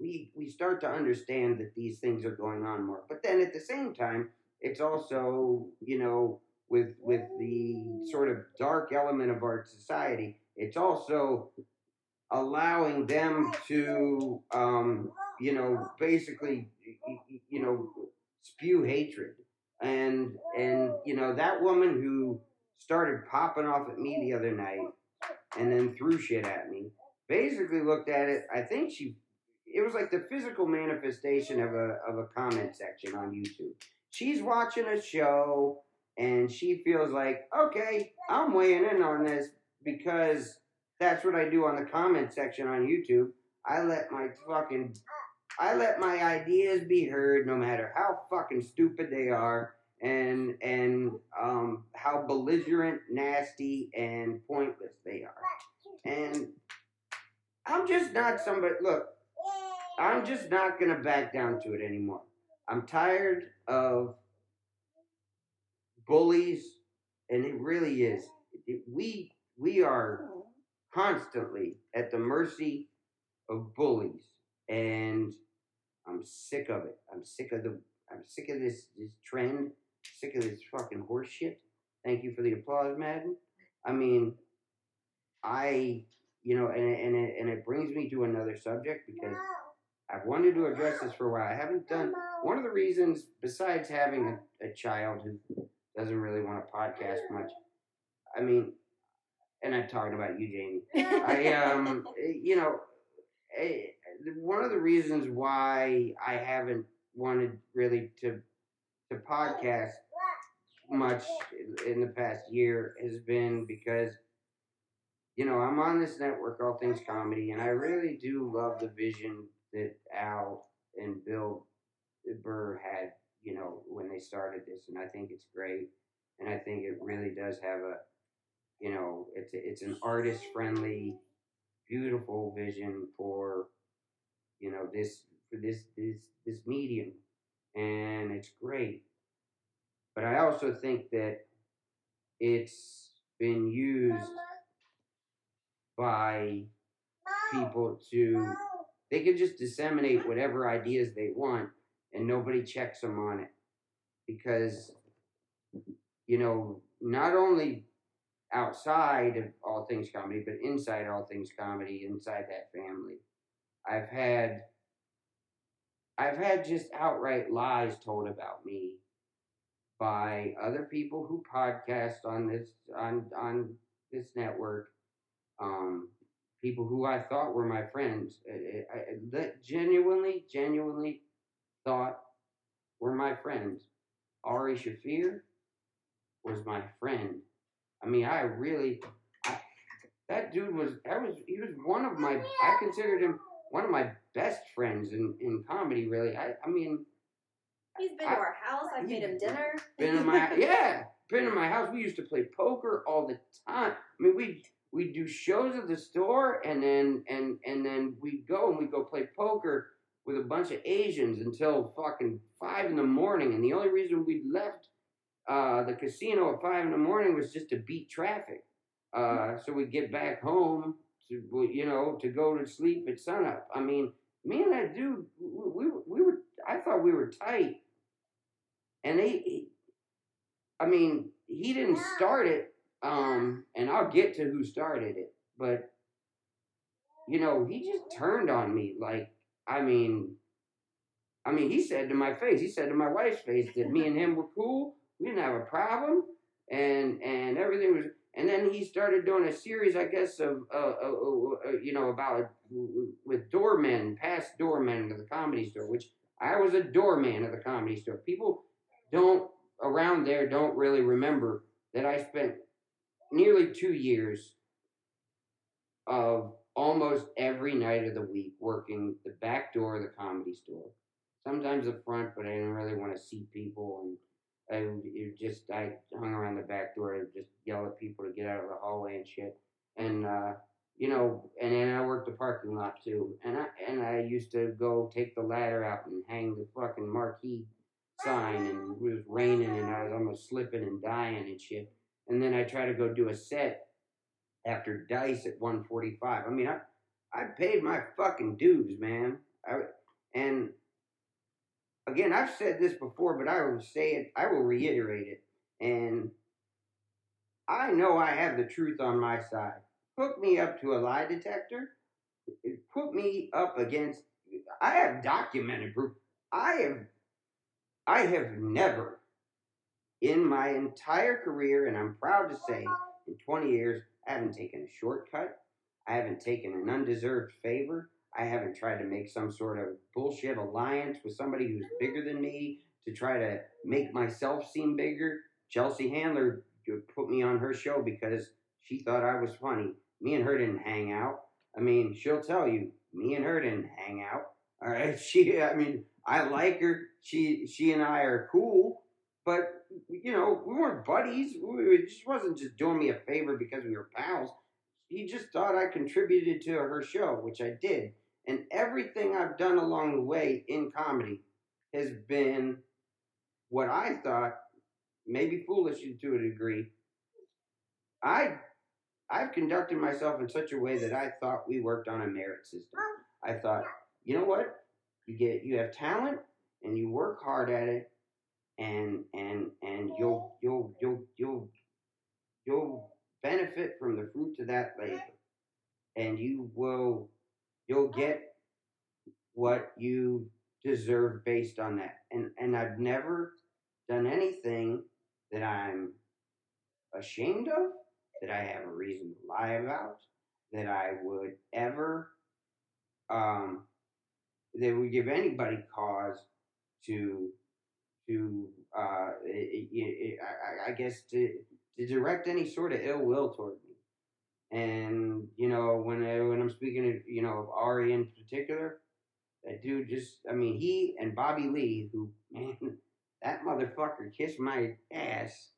we 0.00 0.32
we 0.34 0.48
start 0.48 0.80
to 0.80 0.88
understand 0.88 1.58
that 1.58 1.74
these 1.76 1.98
things 2.00 2.24
are 2.24 2.34
going 2.34 2.64
on 2.64 2.84
more. 2.84 3.04
But 3.08 3.22
then 3.22 3.40
at 3.40 3.52
the 3.52 3.60
same 3.60 3.94
time, 3.94 4.30
it's 4.60 4.80
also, 4.80 5.66
you 5.80 5.98
know, 5.98 6.40
with 6.68 6.94
with 7.00 7.22
the 7.38 7.76
sort 8.10 8.28
of 8.28 8.38
dark 8.58 8.92
element 8.92 9.30
of 9.30 9.42
our 9.42 9.64
society, 9.64 10.36
it's 10.56 10.76
also 10.76 11.50
allowing 12.32 13.06
them 13.06 13.52
to, 13.68 14.42
um, 14.52 15.12
you 15.38 15.52
know, 15.52 15.88
basically, 16.00 16.68
you 17.48 17.62
know, 17.62 17.88
spew 18.42 18.82
hatred. 18.82 19.34
And 19.82 20.36
and 20.56 20.92
you 21.04 21.16
know 21.16 21.34
that 21.34 21.62
woman 21.62 22.02
who 22.02 22.40
started 22.78 23.26
popping 23.30 23.66
off 23.66 23.88
at 23.88 23.98
me 23.98 24.18
the 24.20 24.36
other 24.36 24.52
night 24.52 24.86
and 25.58 25.72
then 25.72 25.94
threw 25.94 26.18
shit 26.18 26.46
at 26.46 26.70
me 26.70 26.90
basically 27.28 27.80
looked 27.80 28.08
at 28.08 28.28
it. 28.28 28.46
I 28.54 28.60
think 28.60 28.92
she 28.92 29.16
it 29.66 29.84
was 29.84 29.94
like 29.94 30.10
the 30.10 30.26
physical 30.30 30.66
manifestation 30.66 31.60
of 31.60 31.74
a 31.74 31.98
of 32.08 32.18
a 32.18 32.26
comment 32.36 32.76
section 32.76 33.16
on 33.16 33.32
YouTube. 33.32 33.72
She's 34.10 34.42
watching 34.42 34.86
a 34.86 35.00
show 35.00 35.80
and 36.16 36.50
she 36.50 36.82
feels 36.84 37.10
like, 37.10 37.48
okay, 37.58 38.12
I'm 38.30 38.54
weighing 38.54 38.88
in 38.88 39.02
on 39.02 39.24
this 39.24 39.48
because 39.82 40.58
that's 41.00 41.24
what 41.24 41.34
I 41.34 41.48
do 41.48 41.64
on 41.64 41.76
the 41.76 41.90
comment 41.90 42.32
section 42.32 42.68
on 42.68 42.86
YouTube. 42.86 43.30
I 43.66 43.82
let 43.82 44.12
my 44.12 44.28
fucking 44.46 44.94
I 45.58 45.74
let 45.74 46.00
my 46.00 46.22
ideas 46.22 46.82
be 46.84 47.06
heard 47.06 47.46
no 47.46 47.56
matter 47.56 47.92
how 47.94 48.20
fucking 48.30 48.62
stupid 48.62 49.08
they 49.10 49.28
are 49.28 49.74
and 50.02 50.56
and 50.62 51.12
um, 51.40 51.84
how 51.94 52.22
belligerent, 52.26 53.00
nasty, 53.10 53.90
and 53.96 54.46
pointless 54.46 54.92
they 55.04 55.22
are. 55.24 55.34
And 56.04 56.48
I'm 57.66 57.86
just 57.86 58.12
not 58.12 58.40
somebody. 58.40 58.74
Look, 58.82 59.06
I'm 59.98 60.26
just 60.26 60.50
not 60.50 60.78
gonna 60.78 60.98
back 60.98 61.32
down 61.32 61.60
to 61.62 61.72
it 61.72 61.82
anymore. 61.82 62.22
I'm 62.68 62.86
tired 62.86 63.44
of 63.68 64.16
bullies, 66.06 66.64
and 67.30 67.44
it 67.44 67.58
really 67.60 68.04
is. 68.04 68.24
We 68.86 69.32
we 69.56 69.82
are 69.82 70.28
constantly 70.92 71.76
at 71.94 72.10
the 72.10 72.18
mercy 72.18 72.88
of 73.48 73.74
bullies, 73.74 74.22
and 74.68 75.34
I'm 76.06 76.24
sick 76.24 76.68
of 76.68 76.84
it. 76.84 76.96
I'm 77.12 77.24
sick 77.24 77.52
of 77.52 77.62
the. 77.62 77.78
I'm 78.10 78.22
sick 78.26 78.48
of 78.48 78.60
this 78.60 78.86
this 78.96 79.10
trend. 79.24 79.72
Sick 80.18 80.34
of 80.36 80.42
this 80.42 80.60
fucking 80.70 81.00
horse 81.00 81.30
shit. 81.30 81.60
Thank 82.04 82.24
you 82.24 82.34
for 82.34 82.42
the 82.42 82.52
applause, 82.52 82.96
Madden. 82.98 83.36
I 83.84 83.92
mean, 83.92 84.34
I 85.42 86.04
you 86.42 86.58
know, 86.58 86.68
and 86.68 86.84
and 86.84 87.16
it, 87.16 87.36
and 87.40 87.48
it 87.48 87.64
brings 87.64 87.94
me 87.94 88.08
to 88.10 88.24
another 88.24 88.56
subject 88.56 89.06
because 89.06 89.36
I've 90.10 90.26
wanted 90.26 90.54
to 90.54 90.66
address 90.66 91.00
this 91.00 91.14
for 91.14 91.28
a 91.28 91.32
while. 91.32 91.50
I 91.50 91.54
haven't 91.54 91.88
done 91.88 92.12
one 92.42 92.58
of 92.58 92.64
the 92.64 92.70
reasons, 92.70 93.24
besides 93.40 93.88
having 93.88 94.38
a, 94.62 94.66
a 94.66 94.72
child 94.74 95.22
who 95.24 95.66
doesn't 95.96 96.14
really 96.14 96.42
want 96.42 96.62
to 96.64 96.76
podcast 96.76 97.20
much. 97.30 97.50
I 98.36 98.42
mean, 98.42 98.72
and 99.62 99.74
I'm 99.74 99.88
talking 99.88 100.14
about 100.14 100.38
you, 100.38 100.48
Jamie. 100.48 100.82
I 101.26 101.52
um, 101.54 102.06
you 102.42 102.56
know, 102.56 102.80
eh, 103.58 103.86
one 104.36 104.64
of 104.64 104.70
the 104.70 104.78
reasons 104.78 105.28
why 105.28 106.12
I 106.24 106.34
haven't 106.34 106.86
wanted 107.14 107.58
really 107.74 108.10
to 108.20 108.40
to 109.10 109.16
podcast 109.16 109.92
much 110.90 111.24
in 111.86 112.00
the 112.00 112.08
past 112.08 112.50
year 112.50 112.94
has 113.02 113.18
been 113.18 113.66
because 113.66 114.12
you 115.36 115.44
know 115.44 115.58
I'm 115.58 115.78
on 115.78 116.00
this 116.00 116.18
network, 116.18 116.60
All 116.60 116.78
Things 116.78 117.00
Comedy, 117.06 117.50
and 117.50 117.60
I 117.60 117.66
really 117.66 118.18
do 118.20 118.50
love 118.54 118.80
the 118.80 118.88
vision 118.88 119.46
that 119.72 119.96
Al 120.16 120.66
and 120.96 121.24
Bill 121.24 121.66
Burr 122.42 122.80
had, 122.82 123.12
you 123.42 123.54
know, 123.54 123.82
when 123.86 124.08
they 124.08 124.18
started 124.18 124.62
this, 124.66 124.88
and 124.88 124.98
I 124.98 125.06
think 125.06 125.30
it's 125.30 125.46
great, 125.54 125.88
and 126.40 126.48
I 126.48 126.58
think 126.58 126.84
it 126.84 126.98
really 127.00 127.34
does 127.34 127.58
have 127.62 127.80
a, 127.80 127.96
you 128.80 128.90
know, 128.90 129.26
it's 129.34 129.52
a, 129.54 129.68
it's 129.68 129.82
an 129.82 129.96
artist 130.02 130.42
friendly, 130.52 131.14
beautiful 131.88 132.54
vision 132.56 133.08
for, 133.16 133.66
you 134.64 134.70
know, 134.70 134.88
this 134.90 135.24
for 135.50 135.58
this 135.60 135.84
this 135.94 136.16
this 136.46 136.60
medium, 136.66 137.12
and 137.76 138.32
it's 138.32 138.50
great. 138.62 139.02
But 140.14 140.24
I 140.24 140.38
also 140.38 140.74
think 140.80 141.10
that 141.10 141.40
it's 142.40 143.10
been 143.38 143.68
used 143.68 144.30
by 145.98 146.62
people 147.52 148.00
to 148.10 148.54
they 149.10 149.20
can 149.20 149.36
just 149.36 149.58
disseminate 149.58 150.26
whatever 150.26 150.68
ideas 150.68 151.14
they 151.14 151.30
want 151.36 151.68
and 152.14 152.26
nobody 152.26 152.62
checks 152.62 153.00
them 153.00 153.18
on 153.18 153.40
it 153.40 153.50
because 154.26 154.92
you 156.26 156.38
know 156.38 156.80
not 157.00 157.36
only 157.36 157.84
outside 158.52 159.36
of 159.36 159.44
all 159.62 159.84
things 159.84 160.08
comedy 160.12 160.42
but 160.44 160.54
inside 160.62 161.06
all 161.06 161.24
things 161.24 161.50
comedy 161.56 162.06
inside 162.08 162.46
that 162.48 162.70
family 162.72 163.18
i've 163.88 164.08
had 164.08 164.62
i've 166.18 166.38
had 166.38 166.64
just 166.64 166.86
outright 166.98 167.52
lies 167.52 167.96
told 168.04 168.28
about 168.28 168.64
me 168.64 168.92
by 169.98 170.54
other 170.62 170.88
people 170.90 171.26
who 171.26 171.42
podcast 171.52 172.24
on 172.24 172.46
this 172.46 172.70
on 172.96 173.26
on 173.36 173.74
this 174.12 174.26
network 174.34 174.90
um 175.60 176.08
people 176.64 176.88
who 176.88 177.04
I 177.04 177.20
thought 177.20 177.54
were 177.54 177.66
my 177.66 177.84
friends, 177.92 178.38
I, 178.50 179.36
I, 179.36 179.50
genuinely, 179.62 180.46
genuinely 180.50 181.20
thought 181.84 182.20
were 183.00 183.14
my 183.14 183.36
friends. 183.36 183.82
Ari 184.44 184.74
Shaffir 184.76 185.40
was 186.42 186.64
my 186.64 186.80
friend. 186.98 187.34
I 188.02 188.06
mean, 188.06 188.24
I 188.24 188.40
really, 188.40 189.02
I, 189.44 189.58
that 190.30 190.54
dude 190.54 190.74
was, 190.74 190.92
that 191.04 191.20
was, 191.20 191.34
he 191.46 191.60
was 191.60 191.68
one 191.84 192.06
of 192.06 192.18
my, 192.18 192.40
I 192.62 192.76
considered 192.78 193.20
him 193.20 193.38
one 193.74 193.84
of 193.84 193.90
my 193.90 194.08
best 194.36 194.60
friends 194.72 195.12
in, 195.12 195.34
in 195.40 195.64
comedy, 195.68 196.06
really. 196.08 196.36
I, 196.36 196.52
I 196.64 196.70
mean, 196.70 197.04
He's 197.98 198.12
been 198.16 198.28
I, 198.28 198.34
to 198.34 198.40
our 198.40 198.56
house. 198.64 198.88
I've 198.96 199.08
made 199.08 199.22
him 199.22 199.36
dinner. 199.36 199.74
Been 199.98 200.16
in 200.16 200.24
my 200.24 200.54
yeah, 200.58 201.02
been 201.28 201.48
in 201.48 201.54
my 201.54 201.66
house. 201.66 201.88
We 201.92 202.00
used 202.00 202.14
to 202.16 202.22
play 202.22 202.44
poker 202.56 203.02
all 203.08 203.26
the 203.26 203.34
time. 203.68 203.92
I 203.92 204.22
mean, 204.22 204.36
we 204.36 204.62
we 204.92 205.12
do 205.12 205.26
shows 205.26 205.74
at 205.74 205.88
the 205.88 205.96
store 205.96 206.60
and 206.64 206.80
then 206.80 207.24
and 207.28 207.58
and 207.66 207.84
then 207.84 208.16
we 208.20 208.44
go 208.48 208.70
and 208.70 208.78
we 208.78 208.86
go 208.86 209.02
play 209.02 209.26
poker 209.36 209.88
with 210.24 210.36
a 210.36 210.44
bunch 210.44 210.70
of 210.70 210.78
Asians 210.84 211.40
until 211.40 211.92
fucking 211.96 212.38
five 212.60 212.86
in 212.86 212.94
the 212.94 213.02
morning. 213.02 213.54
And 213.54 213.64
the 213.64 213.72
only 213.72 213.88
reason 213.88 214.24
we 214.24 214.44
left 214.52 214.88
uh, 215.48 215.82
the 215.82 215.94
casino 215.94 216.54
at 216.54 216.62
five 216.62 216.84
in 216.84 216.92
the 216.92 216.98
morning 216.98 217.34
was 217.34 217.52
just 217.52 217.70
to 217.70 217.76
beat 217.76 218.08
traffic. 218.08 218.62
Uh, 219.16 219.56
so 219.64 219.72
we'd 219.72 219.90
get 219.90 220.12
back 220.12 220.42
home 220.42 220.94
to 221.28 221.68
you 221.72 221.86
know 221.86 222.18
to 222.20 222.28
go 222.28 222.56
to 222.56 222.66
sleep 222.66 223.06
at 223.08 223.20
sunup. 223.20 223.68
I 223.74 223.80
mean, 223.80 224.12
me 224.44 224.62
and 224.62 224.72
that 224.72 224.94
dude, 224.94 225.26
we, 225.40 225.86
we, 225.86 225.90
we 226.06 226.22
were. 226.22 226.38
I 226.66 226.78
thought 226.78 227.02
we 227.02 227.12
were 227.12 227.30
tight, 227.30 227.76
and 229.02 229.18
they. 229.18 229.64
I 230.80 230.86
mean, 230.86 231.30
he 231.48 231.72
didn't 231.72 231.98
start 232.16 232.46
it 232.48 232.74
um, 233.04 233.64
and 233.76 233.90
I'll 233.90 234.10
get 234.10 234.34
to 234.36 234.44
who 234.44 234.64
started 234.64 235.16
it, 235.18 235.34
but 235.58 235.92
you 237.28 237.38
know, 237.38 237.66
he 237.66 237.90
just 237.90 238.16
turned 238.16 238.50
on 238.50 238.74
me. 238.74 238.94
Like, 238.98 239.30
I 239.68 239.82
mean, 239.82 240.36
I 241.44 241.52
mean, 241.52 241.70
he 241.70 241.82
said 241.82 242.08
to 242.08 242.14
my 242.14 242.34
face, 242.34 242.60
he 242.60 242.68
said 242.68 242.88
to 242.88 242.94
my 242.94 243.08
wife's 243.08 243.42
face 243.42 243.68
that 243.76 243.90
me 243.90 244.06
and 244.06 244.16
him 244.16 244.36
were 244.36 244.46
cool. 244.54 244.96
We 245.20 245.26
didn't 245.28 245.42
have 245.42 245.54
a 245.54 245.66
problem, 245.66 246.24
and 246.70 247.22
and 247.22 247.58
everything 247.58 247.94
was. 247.94 248.04
And 248.36 248.48
then 248.48 248.70
he 248.70 248.84
started 248.84 249.24
doing 249.24 249.48
a 249.48 249.52
series, 249.52 249.94
I 249.94 250.06
guess, 250.06 250.40
of 250.40 250.62
uh, 250.74 250.76
uh, 250.76 251.12
uh, 251.12 251.68
uh 251.68 251.72
you 251.82 251.92
know 251.92 252.10
about 252.10 252.50
with 253.24 253.50
doormen, 253.50 254.16
past 254.16 254.58
doormen 254.58 255.12
of 255.12 255.18
the 255.18 255.24
comedy 255.24 255.70
store, 255.70 255.88
which 255.88 256.10
I 256.40 256.56
was 256.56 256.74
a 256.74 256.82
doorman 256.82 257.44
of 257.44 257.52
the 257.52 257.58
comedy 257.58 258.00
store. 258.00 258.16
People 258.18 258.64
don't 259.12 259.50
around 259.82 260.24
there 260.26 260.48
don't 260.48 260.76
really 260.76 261.00
remember 261.00 261.64
that 261.92 262.04
I 262.04 262.22
spent 262.24 262.54
nearly 263.32 263.72
two 263.72 263.92
years 263.92 264.54
of 266.06 266.52
almost 266.76 267.26
every 267.36 267.74
night 267.74 268.04
of 268.04 268.14
the 268.14 268.22
week 268.22 268.54
working 268.60 269.14
the 269.24 269.34
back 269.40 269.72
door 269.72 269.96
of 269.96 270.02
the 270.02 270.08
comedy 270.08 270.54
store. 270.54 270.90
Sometimes 271.44 271.84
the 271.84 272.00
front, 272.04 272.30
but 272.36 272.46
I 272.46 272.50
didn't 272.50 272.72
really 272.72 272.96
want 272.96 273.14
to 273.14 273.22
see 273.22 273.46
people, 273.52 274.00
and 274.02 274.16
I 274.72 274.78
you 274.78 275.34
just 275.38 275.70
I 275.70 275.94
hung 276.12 276.32
around 276.32 276.56
the 276.56 276.62
back 276.62 276.94
door 276.96 277.14
and 277.14 277.28
just 277.34 277.50
yell 277.64 277.86
at 277.86 277.98
people 277.98 278.24
to 278.24 278.32
get 278.32 278.46
out 278.46 278.62
of 278.62 278.70
the 278.70 278.76
hallway 278.80 279.16
and 279.16 279.26
shit. 279.26 279.58
And 279.96 280.26
uh, 280.26 280.52
you 280.96 281.08
know, 281.08 281.50
and 281.60 281.72
then 281.72 281.96
I 281.96 282.04
worked 282.04 282.26
the 282.26 282.32
parking 282.32 282.74
lot 282.74 283.02
too, 283.02 283.34
and 283.44 283.56
I 283.56 283.66
and 283.86 284.02
I 284.02 284.20
used 284.20 284.52
to 284.52 284.74
go 284.78 285.10
take 285.14 285.34
the 285.34 285.42
ladder 285.42 285.84
out 285.84 286.06
and 286.06 286.24
hang 286.28 286.56
the 286.56 286.66
fucking 286.74 287.12
marquee 287.12 287.66
sign, 288.24 288.66
and 288.66 288.96
it 288.96 289.02
was 289.02 289.24
raining, 289.28 289.78
and 289.78 289.90
I 289.90 290.04
was 290.04 290.12
almost 290.12 290.48
slipping 290.48 290.82
and 290.82 291.02
dying 291.02 291.48
and 291.48 291.60
shit 291.60 291.92
and 292.28 292.42
then 292.42 292.54
I 292.54 292.64
try 292.64 292.86
to 292.86 292.94
go 292.94 293.12
do 293.12 293.28
a 293.28 293.36
set 293.36 293.86
after 294.66 295.06
Dice 295.08 295.46
at 295.46 295.60
145. 295.60 296.44
I 296.46 296.50
mean, 296.50 296.68
I 296.68 296.78
I 297.32 297.44
paid 297.44 297.82
my 297.82 298.00
fucking 298.16 298.56
dues, 298.56 298.98
man. 298.98 299.38
I, 299.66 299.80
and 300.34 300.70
again, 302.06 302.32
I've 302.32 302.54
said 302.54 302.78
this 302.78 302.94
before, 302.94 303.38
but 303.38 303.48
I 303.48 303.64
will 303.64 303.80
say 303.80 304.12
it. 304.12 304.32
I 304.36 304.46
will 304.46 304.62
reiterate 304.62 305.26
it. 305.28 305.42
And 305.80 306.30
I 307.68 307.90
know 307.90 308.18
I 308.18 308.30
have 308.30 308.56
the 308.56 308.64
truth 308.64 309.00
on 309.00 309.18
my 309.18 309.40
side. 309.50 309.80
Hook 310.18 310.40
me 310.40 310.58
up 310.58 310.80
to 310.80 310.94
a 310.94 310.98
lie 310.98 311.26
detector. 311.26 311.90
Put 312.92 313.14
me 313.14 313.50
up 313.52 313.78
against. 313.78 314.20
I 314.80 314.90
have 314.90 315.22
documented 315.22 315.94
proof. 315.94 316.12
I 316.52 316.72
have. 316.74 316.98
I 318.06 318.20
have 318.20 318.52
never 318.58 319.20
in 320.20 320.46
my 320.46 320.70
entire 320.70 321.38
career, 321.38 321.88
and 321.88 321.96
I'm 321.96 322.16
proud 322.20 322.48
to 322.48 322.56
say, 322.68 322.86
in 323.26 323.36
20 323.44 323.70
years, 323.70 324.02
I 324.26 324.32
haven't 324.32 324.54
taken 324.54 324.80
a 324.80 324.98
shortcut. 325.00 325.58
I 326.06 326.14
haven't 326.14 326.40
taken 326.40 326.72
an 326.72 326.88
undeserved 326.88 327.52
favor. 327.62 328.10
I 328.38 328.44
haven't 328.44 328.76
tried 328.76 328.98
to 328.98 329.04
make 329.04 329.30
some 329.30 329.52
sort 329.52 329.78
of 329.78 329.94
bullshit 330.14 330.56
alliance 330.58 331.18
with 331.24 331.36
somebody 331.36 331.68
who's 331.68 331.86
bigger 332.00 332.24
than 332.24 332.40
me 332.40 332.80
to 333.06 333.12
try 333.12 333.38
to 333.38 333.60
make 333.84 334.12
myself 334.12 334.70
seem 334.70 334.96
bigger. 334.96 335.40
Chelsea 335.70 336.08
Handler 336.08 336.62
uh, 336.90 336.96
put 337.14 337.30
me 337.30 337.42
on 337.42 337.58
her 337.58 337.72
show 337.72 338.02
because 338.02 338.50
she 338.82 338.98
thought 338.98 339.22
I 339.22 339.40
was 339.40 339.52
funny. 339.60 339.92
Me 340.20 340.34
and 340.34 340.44
her 340.44 340.58
didn't 340.58 340.78
hang 340.78 341.12
out. 341.12 341.40
I 341.76 341.80
mean, 341.80 342.14
she'll 342.14 342.40
tell 342.40 342.68
you, 342.68 342.92
me 343.12 343.34
and 343.34 343.44
her 343.44 343.60
didn't 343.60 343.88
hang 343.96 344.26
out. 344.30 344.42
All 344.82 344.90
right, 344.90 345.18
she. 345.20 345.60
I 345.60 345.74
mean, 345.74 346.04
I 346.26 346.44
like 346.44 346.80
her. 346.80 347.02
She 347.20 347.66
she 347.66 347.92
and 347.92 348.02
I 348.02 348.20
are 348.20 348.48
cool, 348.50 349.02
but 349.44 349.86
you 350.08 350.32
know, 350.32 350.62
we 350.66 350.74
weren't 350.74 351.06
buddies. 351.06 351.54
We, 351.62 352.08
she 352.08 352.22
wasn't 352.26 352.58
just 352.58 352.76
doing 352.76 352.98
me 352.98 353.10
a 353.10 353.14
favor 353.14 353.56
because 353.56 353.84
we 353.84 353.96
were 353.96 354.08
pals. 354.14 354.50
He 355.08 355.26
just 355.26 355.46
thought 355.52 355.76
I 355.76 355.86
contributed 355.92 356.62
to 356.62 356.72
her 356.72 357.02
show, 357.02 357.38
which 357.42 357.60
I 357.60 357.74
did. 357.80 358.12
And 358.46 358.60
everything 358.70 359.36
I've 359.36 359.56
done 359.56 359.78
along 359.78 360.14
the 360.14 360.20
way 360.20 360.64
in 360.68 360.90
comedy 360.90 361.40
has 361.94 362.10
been 362.28 362.78
what 363.70 363.88
I 363.88 364.16
thought, 364.22 364.54
maybe 365.26 365.64
foolish 365.66 366.00
to 366.20 366.34
a 366.34 366.38
degree. 366.38 366.86
I 368.22 368.54
I've 369.30 369.52
conducted 369.52 369.98
myself 369.98 370.40
in 370.40 370.48
such 370.48 370.72
a 370.72 370.78
way 370.78 370.98
that 370.98 371.12
I 371.12 371.32
thought 371.40 371.68
we 371.68 371.80
worked 371.80 372.08
on 372.08 372.22
a 372.22 372.26
merit 372.26 372.66
system. 372.66 373.00
I 373.42 373.54
thought, 373.54 373.84
you 374.24 374.38
know 374.38 374.44
what? 374.44 374.76
You 375.26 375.38
get 375.38 375.64
you 375.64 375.78
have 375.78 375.92
talent 375.92 376.38
and 376.82 376.96
you 376.98 377.08
work 377.08 377.42
hard 377.42 377.70
at 377.70 377.88
it 377.88 378.10
and 378.78 379.24
and 379.32 379.70
and 379.82 380.12
you'll 380.18 380.56
you'll 380.62 380.94
you'll 381.00 381.22
you'll 381.36 381.68
you'll 382.66 383.10
benefit 383.42 383.96
from 383.98 384.16
the 384.16 384.30
fruits 384.32 384.58
of 384.60 384.66
that 384.68 384.94
labor. 384.98 385.22
And 386.16 386.38
you 386.38 386.70
will 386.74 387.28
you'll 387.88 388.08
get 388.08 388.54
what 389.54 389.92
you 389.96 390.50
deserve 390.84 391.44
based 391.44 391.78
on 391.78 391.96
that. 391.96 392.16
And 392.30 392.50
and 392.58 392.76
I've 392.76 392.98
never 392.98 393.54
done 394.08 394.26
anything 394.26 395.02
that 395.52 395.62
I'm 395.62 396.12
ashamed 397.18 397.68
of, 397.68 397.92
that 398.42 398.50
I 398.50 398.62
have 398.64 398.84
a 398.84 398.94
reason 398.94 399.28
to 399.34 399.48
lie 399.48 399.74
about, 399.74 400.18
that 400.72 400.86
I 400.86 401.12
would 401.22 401.52
ever 401.72 402.30
um 403.30 403.84
that 404.74 404.94
would 404.94 405.12
give 405.12 405.28
anybody 405.28 405.78
cause 405.94 406.36
to 407.06 407.48
to 408.28 408.68
uh 408.98 409.30
it, 409.44 409.88
it, 409.92 409.96
it, 409.96 410.38
I, 410.42 410.90
I 410.90 410.94
guess 410.94 411.22
to 411.30 411.50
to 411.98 412.06
direct 412.06 412.48
any 412.48 412.68
sort 412.68 412.92
of 412.92 413.00
ill 413.02 413.24
will 413.24 413.54
toward 413.54 413.74
me. 413.74 413.93
And 414.74 415.46
you 415.56 415.68
know, 415.68 416.02
when 416.04 416.26
I, 416.26 416.40
when 416.40 416.60
I'm 416.60 416.70
speaking 416.70 417.08
of 417.08 417.16
you 417.28 417.42
know 417.42 417.58
of 417.58 417.68
Ari 417.70 418.12
in 418.12 418.26
particular, 418.26 418.98
that 419.62 419.82
dude 419.82 420.08
just 420.08 420.38
I 420.50 420.52
mean 420.52 420.80
he 420.80 421.14
and 421.20 421.34
Bobby 421.34 421.68
Lee, 421.68 422.10
who 422.12 422.30
man, 422.52 422.76
that 423.40 423.62
motherfucker 423.64 424.34
kissed 424.36 424.58
my 424.58 424.96
ass 425.12 425.68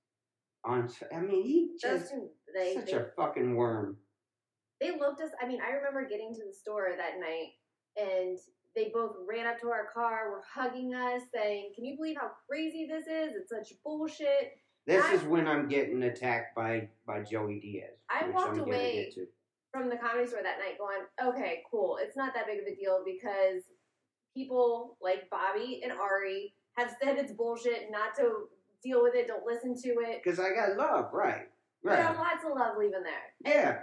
on. 0.64 0.88
I 1.14 1.20
mean 1.20 1.44
he 1.44 1.70
just 1.78 2.11
they, 2.55 2.74
such 2.74 2.86
they, 2.86 2.97
a 2.97 3.07
fucking 3.14 3.55
worm. 3.55 3.99
They 4.80 4.92
looked 4.92 5.20
us. 5.20 5.30
I 5.42 5.47
mean, 5.47 5.61
I 5.61 5.72
remember 5.72 6.09
getting 6.09 6.32
to 6.32 6.44
the 6.47 6.55
store 6.55 6.88
that 6.97 7.20
night 7.20 7.49
and 7.99 8.38
they 8.74 8.90
both 8.94 9.16
ran 9.28 9.47
up 9.47 9.61
to 9.61 9.68
our 9.68 9.88
car, 9.92 10.30
were 10.30 10.42
hugging 10.55 10.94
us, 10.94 11.22
saying, 11.34 11.72
"Can 11.74 11.84
you 11.84 11.97
believe 11.97 12.16
how 12.18 12.30
crazy 12.49 12.86
this 12.86 13.07
is? 13.07 13.34
It's 13.36 13.51
such 13.51 13.76
bullshit." 13.84 14.59
This 14.87 15.05
I, 15.05 15.14
is 15.14 15.22
when 15.22 15.49
I'm 15.49 15.68
getting 15.68 16.03
attacked 16.05 16.55
by 16.55 16.89
by 17.07 17.22
Joey 17.22 17.61
Diaz. 17.61 17.91
I 18.09 18.28
walked 18.30 18.59
away 18.59 19.12
from 19.72 19.91
the 19.91 19.97
comedy 19.97 20.26
store 20.26 20.41
that 20.43 20.59
night 20.59 20.78
going, 20.78 20.99
okay, 21.22 21.62
cool. 21.70 21.99
It's 22.01 22.16
not 22.16 22.32
that 22.34 22.47
big 22.47 22.61
of 22.61 22.66
a 22.66 22.74
deal 22.74 23.03
because 23.05 23.62
people 24.34 24.97
like 25.03 25.28
Bobby 25.30 25.80
and 25.82 25.93
Ari 25.93 26.55
have 26.76 26.95
said 27.03 27.18
it's 27.18 27.32
bullshit 27.32 27.89
not 27.91 28.14
to 28.16 28.49
deal 28.82 29.03
with 29.03 29.14
it, 29.14 29.26
don't 29.26 29.45
listen 29.45 29.74
to 29.82 29.89
it. 30.01 30.22
Because 30.22 30.39
I 30.39 30.51
got 30.55 30.76
love, 30.76 31.12
right? 31.12 31.49
Right. 31.82 31.97
There 31.97 32.14
lots 32.14 32.45
of 32.45 32.57
love 32.57 32.76
leaving 32.78 33.03
there. 33.03 33.34
Yeah, 33.45 33.78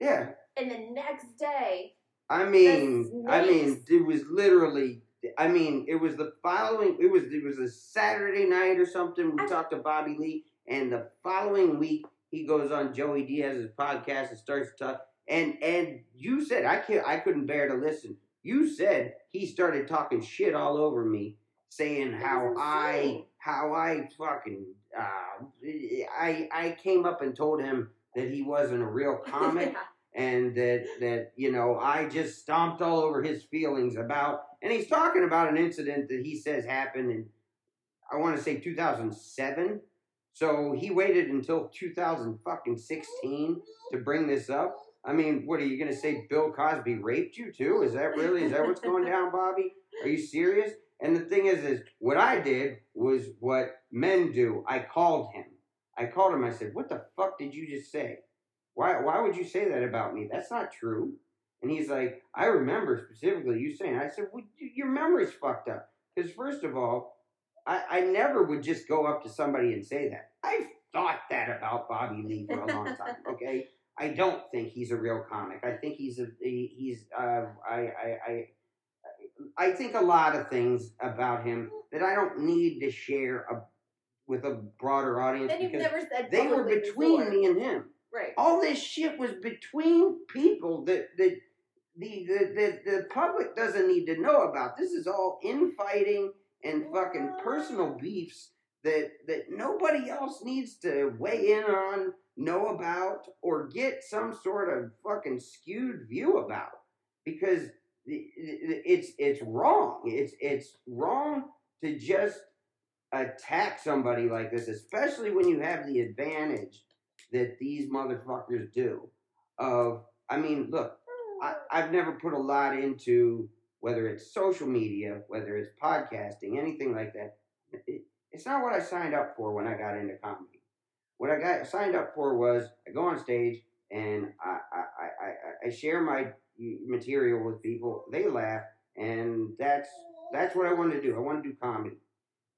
yeah. 0.00 0.30
And 0.56 0.70
the 0.70 0.90
next 0.92 1.38
day, 1.38 1.94
I 2.28 2.44
mean, 2.44 3.26
I 3.28 3.44
mean, 3.44 3.82
it 3.88 4.06
was 4.06 4.22
literally 4.30 5.01
I 5.38 5.48
mean, 5.48 5.86
it 5.88 5.96
was 5.96 6.16
the 6.16 6.32
following. 6.42 6.96
It 7.00 7.10
was 7.10 7.24
it 7.24 7.44
was 7.44 7.58
a 7.58 7.68
Saturday 7.68 8.44
night 8.44 8.78
or 8.78 8.86
something. 8.86 9.36
We 9.36 9.42
I, 9.44 9.46
talked 9.46 9.70
to 9.72 9.78
Bobby 9.78 10.16
Lee, 10.18 10.44
and 10.66 10.92
the 10.92 11.08
following 11.22 11.78
week 11.78 12.06
he 12.30 12.44
goes 12.44 12.72
on 12.72 12.94
Joey 12.94 13.24
Diaz's 13.24 13.70
podcast 13.78 14.30
and 14.30 14.38
starts 14.38 14.70
to 14.70 14.84
talk. 14.84 15.06
And 15.28 15.62
and 15.62 16.00
you 16.14 16.44
said 16.44 16.64
I 16.64 16.78
can't. 16.78 17.06
I 17.06 17.18
couldn't 17.18 17.46
bear 17.46 17.68
to 17.68 17.74
listen. 17.74 18.16
You 18.42 18.68
said 18.68 19.14
he 19.30 19.46
started 19.46 19.86
talking 19.86 20.22
shit 20.22 20.54
all 20.54 20.76
over 20.76 21.04
me, 21.04 21.36
saying 21.68 22.12
how 22.12 22.54
I 22.58 23.24
how 23.38 23.72
I 23.74 24.08
fucking 24.18 24.66
uh, 24.98 25.44
I 26.18 26.48
I 26.52 26.76
came 26.82 27.04
up 27.06 27.22
and 27.22 27.36
told 27.36 27.62
him 27.62 27.90
that 28.16 28.30
he 28.30 28.42
wasn't 28.42 28.82
a 28.82 28.86
real 28.86 29.16
comic. 29.16 29.76
and 30.14 30.54
that 30.54 30.84
that 31.00 31.32
you 31.36 31.50
know 31.50 31.78
I 31.78 32.08
just 32.08 32.40
stomped 32.40 32.82
all 32.82 33.00
over 33.00 33.22
his 33.22 33.44
feelings 33.44 33.96
about 33.96 34.42
and 34.62 34.72
he's 34.72 34.86
talking 34.86 35.24
about 35.24 35.48
an 35.48 35.56
incident 35.56 36.08
that 36.08 36.22
he 36.24 36.38
says 36.38 36.64
happened 36.64 37.10
in 37.10 37.26
I 38.12 38.16
want 38.16 38.36
to 38.36 38.42
say 38.42 38.56
2007 38.56 39.80
so 40.34 40.74
he 40.78 40.90
waited 40.90 41.28
until 41.28 41.70
2016 41.74 43.62
to 43.92 43.98
bring 43.98 44.26
this 44.26 44.48
up. 44.48 44.76
I 45.04 45.12
mean 45.12 45.44
what 45.46 45.60
are 45.60 45.66
you 45.66 45.78
going 45.78 45.90
to 45.90 45.96
say 45.96 46.26
Bill 46.28 46.52
Cosby 46.52 46.96
raped 46.96 47.36
you 47.36 47.50
too? 47.52 47.82
Is 47.82 47.94
that 47.94 48.16
really 48.16 48.44
is 48.44 48.52
that 48.52 48.66
what's 48.66 48.80
going 48.80 49.06
down 49.06 49.32
Bobby? 49.32 49.72
Are 50.02 50.08
you 50.08 50.18
serious? 50.18 50.72
And 51.00 51.16
the 51.16 51.20
thing 51.20 51.46
is 51.46 51.64
is 51.64 51.80
what 51.98 52.18
I 52.18 52.38
did 52.38 52.78
was 52.94 53.30
what 53.40 53.76
men 53.90 54.30
do. 54.32 54.62
I 54.68 54.80
called 54.80 55.32
him. 55.34 55.46
I 55.96 56.06
called 56.06 56.34
him. 56.34 56.44
I 56.44 56.50
said 56.50 56.74
what 56.74 56.90
the 56.90 57.06
fuck 57.16 57.38
did 57.38 57.54
you 57.54 57.66
just 57.66 57.90
say 57.90 58.18
why, 58.74 59.00
why 59.00 59.20
would 59.20 59.36
you 59.36 59.44
say 59.44 59.68
that 59.68 59.82
about 59.82 60.14
me? 60.14 60.28
That's 60.30 60.50
not 60.50 60.72
true. 60.72 61.14
And 61.62 61.70
he's 61.70 61.88
like, 61.88 62.22
I 62.34 62.46
remember 62.46 63.06
specifically 63.06 63.60
you 63.60 63.74
saying. 63.74 63.96
I 63.96 64.08
said, 64.08 64.26
well, 64.32 64.44
your 64.74 64.88
memory's 64.88 65.32
fucked 65.32 65.68
up. 65.68 65.88
Because 66.14 66.32
first 66.32 66.64
of 66.64 66.76
all, 66.76 67.16
I, 67.66 67.82
I 67.90 68.00
never 68.00 68.42
would 68.42 68.62
just 68.62 68.88
go 68.88 69.06
up 69.06 69.22
to 69.22 69.28
somebody 69.28 69.72
and 69.72 69.84
say 69.84 70.08
that. 70.08 70.30
I've 70.42 70.66
thought 70.92 71.20
that 71.30 71.48
about 71.56 71.88
Bobby 71.88 72.22
Lee 72.26 72.46
for 72.46 72.60
a 72.60 72.66
long 72.66 72.86
time. 72.86 73.16
Okay, 73.28 73.66
I 73.98 74.08
don't 74.08 74.42
think 74.50 74.68
he's 74.70 74.90
a 74.90 74.96
real 74.96 75.24
comic. 75.30 75.64
I 75.64 75.72
think 75.76 75.96
he's 75.96 76.18
a 76.18 76.26
he's 76.40 77.06
uh, 77.18 77.44
I, 77.68 77.76
I 77.76 78.18
I 78.26 78.44
I 79.56 79.70
think 79.72 79.94
a 79.94 80.00
lot 80.00 80.34
of 80.34 80.48
things 80.48 80.92
about 81.00 81.44
him 81.46 81.70
that 81.92 82.02
I 82.02 82.14
don't 82.14 82.40
need 82.40 82.80
to 82.80 82.90
share 82.90 83.46
a, 83.50 83.62
with 84.26 84.44
a 84.44 84.62
broader 84.80 85.20
audience. 85.20 85.50
Then 85.50 85.62
you've 85.62 85.72
never 85.72 86.00
said 86.00 86.28
they 86.30 86.46
were 86.46 86.64
between 86.64 87.18
before. 87.18 87.30
me 87.30 87.46
and 87.46 87.60
him. 87.60 87.84
Right. 88.12 88.32
All 88.36 88.60
this 88.60 88.82
shit 88.82 89.18
was 89.18 89.32
between 89.42 90.26
people 90.26 90.84
that 90.84 91.16
that 91.16 91.36
the 91.96 92.26
the, 92.26 92.38
the, 92.54 92.90
the 92.90 93.06
public 93.10 93.56
doesn't 93.56 93.88
need 93.88 94.06
to 94.06 94.20
know 94.20 94.42
about. 94.42 94.76
This 94.76 94.92
is 94.92 95.06
all 95.06 95.40
infighting 95.42 96.32
and 96.64 96.86
fucking 96.92 97.32
personal 97.42 97.96
beefs 98.00 98.50
that 98.84 99.12
that 99.26 99.44
nobody 99.50 100.10
else 100.10 100.42
needs 100.44 100.76
to 100.80 101.14
weigh 101.18 101.52
in 101.52 101.64
on, 101.64 102.12
know 102.36 102.68
about, 102.68 103.28
or 103.40 103.68
get 103.68 104.02
some 104.02 104.36
sort 104.42 104.76
of 104.76 104.90
fucking 105.02 105.40
skewed 105.40 106.08
view 106.08 106.38
about. 106.38 106.70
Because 107.24 107.68
it's 108.04 109.12
it's 109.18 109.40
wrong. 109.42 110.02
It's 110.04 110.34
it's 110.40 110.76
wrong 110.86 111.44
to 111.82 111.98
just 111.98 112.38
attack 113.12 113.78
somebody 113.78 114.28
like 114.28 114.50
this, 114.50 114.68
especially 114.68 115.30
when 115.30 115.48
you 115.48 115.60
have 115.60 115.86
the 115.86 116.00
advantage 116.00 116.82
that 117.32 117.58
these 117.58 117.90
motherfuckers 117.90 118.72
do. 118.72 119.08
Of, 119.58 120.02
I 120.28 120.38
mean, 120.38 120.68
look, 120.70 120.98
I, 121.42 121.54
I've 121.70 121.92
never 121.92 122.12
put 122.12 122.32
a 122.32 122.38
lot 122.38 122.78
into 122.78 123.48
whether 123.80 124.06
it's 124.06 124.32
social 124.32 124.66
media, 124.66 125.22
whether 125.28 125.56
it's 125.56 125.70
podcasting, 125.82 126.58
anything 126.58 126.94
like 126.94 127.12
that. 127.14 127.36
It, 127.86 128.02
it's 128.30 128.46
not 128.46 128.62
what 128.62 128.72
I 128.72 128.80
signed 128.80 129.14
up 129.14 129.34
for 129.36 129.52
when 129.52 129.66
I 129.66 129.76
got 129.76 129.96
into 129.96 130.14
comedy. 130.22 130.60
What 131.18 131.30
I 131.30 131.38
got 131.38 131.66
signed 131.66 131.94
up 131.94 132.14
for 132.14 132.36
was 132.36 132.64
I 132.88 132.92
go 132.92 133.02
on 133.02 133.18
stage 133.18 133.60
and 133.90 134.32
I, 134.44 134.58
I, 134.72 135.04
I, 135.04 135.66
I 135.66 135.70
share 135.70 136.00
my 136.00 136.28
material 136.58 137.44
with 137.44 137.62
people. 137.62 138.04
They 138.10 138.28
laugh, 138.28 138.62
and 138.96 139.50
that's 139.58 139.88
that's 140.32 140.56
what 140.56 140.66
I 140.66 140.72
wanted 140.72 140.94
to 140.94 141.02
do. 141.02 141.16
I 141.16 141.20
want 141.20 141.42
to 141.42 141.48
do 141.48 141.56
comedy, 141.60 141.96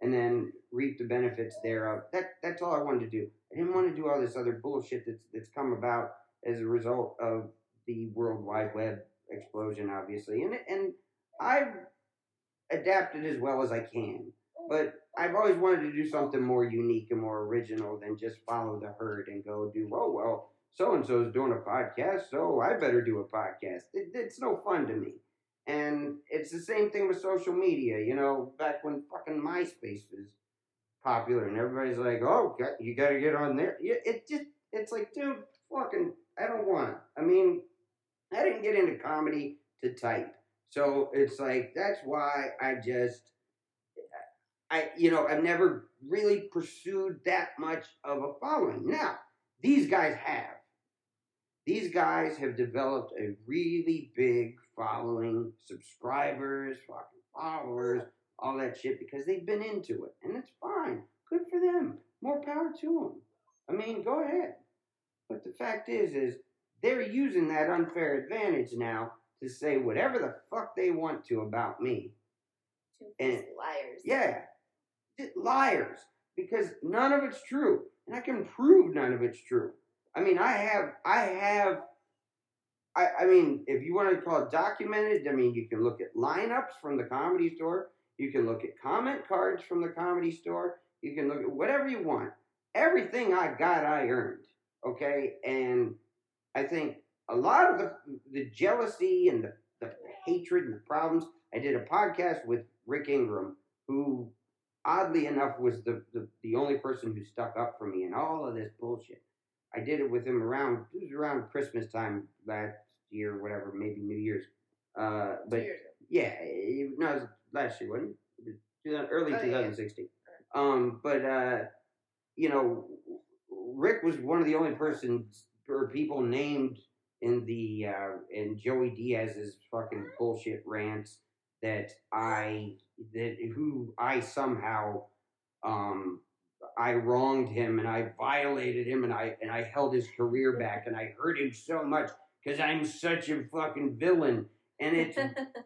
and 0.01 0.12
then 0.12 0.53
reap 0.70 0.99
the 0.99 1.05
benefits 1.05 1.57
thereof. 1.62 2.03
That 2.12 2.35
that's 2.43 2.62
all 2.62 2.75
I 2.75 2.83
wanted 2.83 3.11
to 3.11 3.11
do. 3.11 3.31
I 3.55 3.59
didn't 3.59 3.74
want 3.74 3.88
to 3.88 3.96
do 3.96 4.09
all 4.09 4.20
this 4.20 4.36
other 4.36 4.61
bullshit 4.62 5.05
that's 5.07 5.22
that's 5.32 5.48
come 5.48 5.72
about 5.72 6.12
as 6.44 6.61
a 6.61 6.66
result 6.66 7.16
of 7.20 7.50
the 7.86 8.09
World 8.09 8.44
Wide 8.44 8.74
Web 8.74 8.98
explosion, 9.30 9.90
obviously. 9.90 10.42
And 10.42 10.59
and 10.68 10.92
I've 11.40 11.74
adapted 12.70 13.26
as 13.26 13.40
well 13.40 13.62
as 13.62 13.70
I 13.70 13.80
can, 13.80 14.32
but 14.68 14.94
I've 15.16 15.34
always 15.34 15.57
wanted 15.57 15.82
to 15.82 15.92
do 15.92 16.09
something 16.09 16.42
more 16.42 16.64
unique 16.64 17.09
and 17.11 17.20
more 17.20 17.42
original 17.44 17.98
than 18.00 18.18
just 18.18 18.38
follow 18.48 18.80
the 18.80 18.94
herd 18.98 19.28
and 19.28 19.44
go 19.44 19.70
do 19.72 19.88
oh 19.92 20.11
well 20.11 20.50
so 20.74 20.94
and 20.94 21.07
so 21.07 21.22
is 21.22 21.32
doing 21.32 21.52
a 21.52 21.68
podcast, 21.70 22.30
so 22.30 22.61
I 22.61 22.74
better 22.74 23.00
do 23.00 23.20
a 23.20 23.24
podcast. 23.24 23.82
It, 23.92 24.09
it's 24.12 24.40
no 24.40 24.61
fun 24.64 24.88
to 24.88 24.94
me. 24.94 25.14
And 25.68 26.16
it's 26.28 26.50
the 26.50 26.61
same 26.61 26.90
thing 26.90 27.07
with 27.07 27.20
social 27.20 27.52
media. 27.52 28.00
You 28.00 28.16
know, 28.16 28.52
back 28.59 28.82
when 28.82 29.05
fucking 29.11 29.40
MySpace 29.40 30.02
was 30.11 30.26
popular, 31.05 31.46
and 31.46 31.57
everybody's 31.57 31.98
like, 31.98 32.22
"Oh, 32.22 32.57
you 32.80 32.96
got 32.96 33.11
to 33.11 33.20
get 33.20 33.36
on 33.36 33.57
there." 33.57 33.76
It 33.80 34.26
just 34.28 34.44
it's 34.72 34.90
like, 34.90 35.12
dude, 35.14 35.36
fucking, 35.72 36.12
I 36.38 36.46
don't 36.46 36.66
want. 36.66 36.96
I 37.16 37.22
mean, 37.22 37.62
I 38.32 38.42
didn't 38.42 38.62
get 38.62 38.74
into 38.76 38.96
comedy 38.96 39.59
to 39.82 39.94
type, 39.94 40.34
so 40.70 41.11
it's 41.12 41.38
like 41.38 41.72
that's 41.76 42.00
why 42.05 42.48
I 42.61 42.74
just. 42.84 43.30
I, 44.70 44.88
you 44.96 45.11
know, 45.11 45.26
I've 45.26 45.44
never 45.44 45.90
really 46.09 46.48
pursued 46.50 47.20
that 47.26 47.50
much 47.61 47.84
of 48.02 48.18
a 48.22 48.32
following. 48.40 48.86
Now, 48.86 49.18
these 49.61 49.88
guys 49.88 50.16
have. 50.16 50.57
These 51.66 51.92
guys 51.92 52.36
have 52.38 52.57
developed 52.57 53.12
a 53.18 53.36
really 53.46 54.11
big 54.16 54.57
following, 54.74 55.52
subscribers, 55.64 56.76
fucking 56.88 57.22
followers, 57.34 58.02
all 58.39 58.59
that 58.59 58.78
shit 58.78 58.99
because 58.99 59.26
they've 59.26 59.47
been 59.47 59.62
into 59.62 60.05
it. 60.05 60.14
And 60.22 60.37
it's 60.37 60.51
fine. 60.61 61.03
Good 61.30 61.43
for 61.51 61.61
them. 61.61 61.99
More 62.22 62.43
power 62.43 62.72
to 62.80 62.87
them. 62.87 63.20
I 63.68 63.72
mean, 63.72 64.03
go 64.03 64.22
ahead. 64.22 64.55
But 65.28 65.45
the 65.45 65.53
fact 65.53 65.89
is, 65.89 66.14
is 66.14 66.37
they're 66.82 67.03
using 67.03 67.49
that 67.49 67.70
unfair 67.70 68.22
advantage 68.22 68.70
now 68.74 69.12
to 69.43 69.49
say 69.49 69.78
whatever 69.78 70.18
the 70.18 70.35
fuck 70.51 70.76
they 70.76 70.91
want 70.91 71.24
to 71.26 71.41
about 71.41 71.80
me. 71.80 72.12
And 73.18 73.43
liars. 73.59 74.01
Yeah. 74.05 74.41
Liars. 75.37 75.99
Because 76.37 76.70
none 76.82 77.12
of 77.12 77.24
it's 77.24 77.43
true. 77.45 77.82
And 78.07 78.16
I 78.16 78.20
can 78.20 78.45
prove 78.45 78.95
none 78.95 79.12
of 79.12 79.22
it's 79.22 79.43
true. 79.43 79.72
I 80.16 80.20
mean, 80.20 80.39
I 80.39 80.53
have, 80.53 80.93
I 81.05 81.20
have, 81.20 81.78
I, 82.97 83.09
I 83.20 83.24
mean, 83.24 83.64
if 83.66 83.82
you 83.82 83.95
want 83.95 84.14
to 84.14 84.22
call 84.22 84.43
it 84.43 84.51
documented, 84.51 85.26
I 85.26 85.32
mean, 85.32 85.55
you 85.55 85.68
can 85.68 85.82
look 85.82 86.01
at 86.01 86.14
lineups 86.16 86.80
from 86.80 86.97
the 86.97 87.05
comedy 87.05 87.55
store. 87.57 87.91
You 88.18 88.30
can 88.30 88.46
look 88.46 88.64
at 88.64 88.80
comment 88.80 89.26
cards 89.28 89.62
from 89.62 89.82
the 89.82 89.88
comedy 89.88 90.30
store. 90.30 90.80
You 91.02 91.14
can 91.14 91.28
look 91.28 91.40
at 91.40 91.50
whatever 91.50 91.88
you 91.88 92.02
want. 92.02 92.30
Everything 92.74 93.34
I 93.34 93.54
got, 93.58 93.84
I 93.84 94.08
earned. 94.08 94.46
Okay, 94.86 95.34
and 95.44 95.94
I 96.54 96.64
think 96.64 96.96
a 97.28 97.36
lot 97.36 97.70
of 97.70 97.78
the 97.78 97.92
the 98.32 98.50
jealousy 98.50 99.28
and 99.28 99.44
the, 99.44 99.52
the 99.80 99.92
hatred 100.26 100.64
and 100.64 100.74
the 100.74 100.80
problems. 100.86 101.24
I 101.54 101.58
did 101.58 101.76
a 101.76 101.84
podcast 101.84 102.44
with 102.46 102.62
Rick 102.86 103.08
Ingraham, 103.08 103.56
who 103.86 104.30
oddly 104.84 105.26
enough 105.26 105.58
was 105.58 105.82
the, 105.84 106.02
the, 106.12 106.28
the 106.42 106.54
only 106.56 106.76
person 106.78 107.14
who 107.14 107.24
stuck 107.24 107.56
up 107.58 107.76
for 107.78 107.86
me 107.86 108.04
in 108.04 108.12
all 108.12 108.46
of 108.46 108.54
this 108.54 108.70
bullshit. 108.80 109.22
I 109.74 109.80
did 109.80 110.00
it 110.00 110.10
with 110.10 110.26
him 110.26 110.42
around 110.42 110.84
it 110.92 111.02
was 111.02 111.12
around 111.12 111.50
Christmas 111.50 111.90
time 111.90 112.28
last 112.46 112.76
year, 113.10 113.42
whatever, 113.42 113.72
maybe 113.74 114.00
New 114.00 114.16
Year's. 114.16 114.44
Uh, 114.98 115.36
but 115.48 115.64
yeah, 116.08 116.34
it, 116.40 116.92
no, 116.98 117.08
it 117.08 117.14
was 117.14 117.28
last 117.55 117.80
year, 117.80 117.90
wasn't 117.90 118.16
it? 118.46 119.09
Early 119.11 119.34
oh, 119.34 119.42
2016. 119.42 120.09
Um, 120.55 121.00
but 121.02 121.24
uh, 121.24 121.59
you 122.36 122.48
know, 122.48 122.86
Rick 123.74 124.02
was 124.02 124.16
one 124.16 124.40
of 124.40 124.46
the 124.46 124.55
only 124.55 124.72
persons 124.72 125.44
or 125.68 125.88
people 125.88 126.20
named 126.20 126.78
in 127.22 127.46
the 127.46 127.86
uh, 127.88 128.18
in 128.30 128.59
Joey 128.59 128.90
Diaz's 128.90 129.57
fucking 129.70 130.07
bullshit 130.18 130.62
rants 130.66 131.18
that 131.62 131.92
I 132.12 132.74
that 133.14 133.36
who 133.55 133.94
I 133.98 134.20
somehow 134.20 135.05
um 135.66 136.20
I 136.78 136.92
wronged 136.94 137.48
him 137.48 137.78
and 137.78 137.88
I 137.88 138.12
violated 138.18 138.86
him 138.86 139.05
and 139.05 139.12
I 139.12 139.36
and 139.40 139.50
I 139.50 139.62
held 139.62 139.94
his 139.94 140.07
career 140.16 140.59
back 140.59 140.86
and 140.86 140.94
I 140.94 141.14
hurt 141.18 141.38
him 141.38 141.52
so 141.52 141.82
much 141.82 142.11
because 142.44 142.61
I'm 142.61 142.84
such 142.84 143.30
a 143.30 143.44
fucking 143.44 143.96
villain 143.96 144.46
and 144.81 144.97
it 144.97 145.16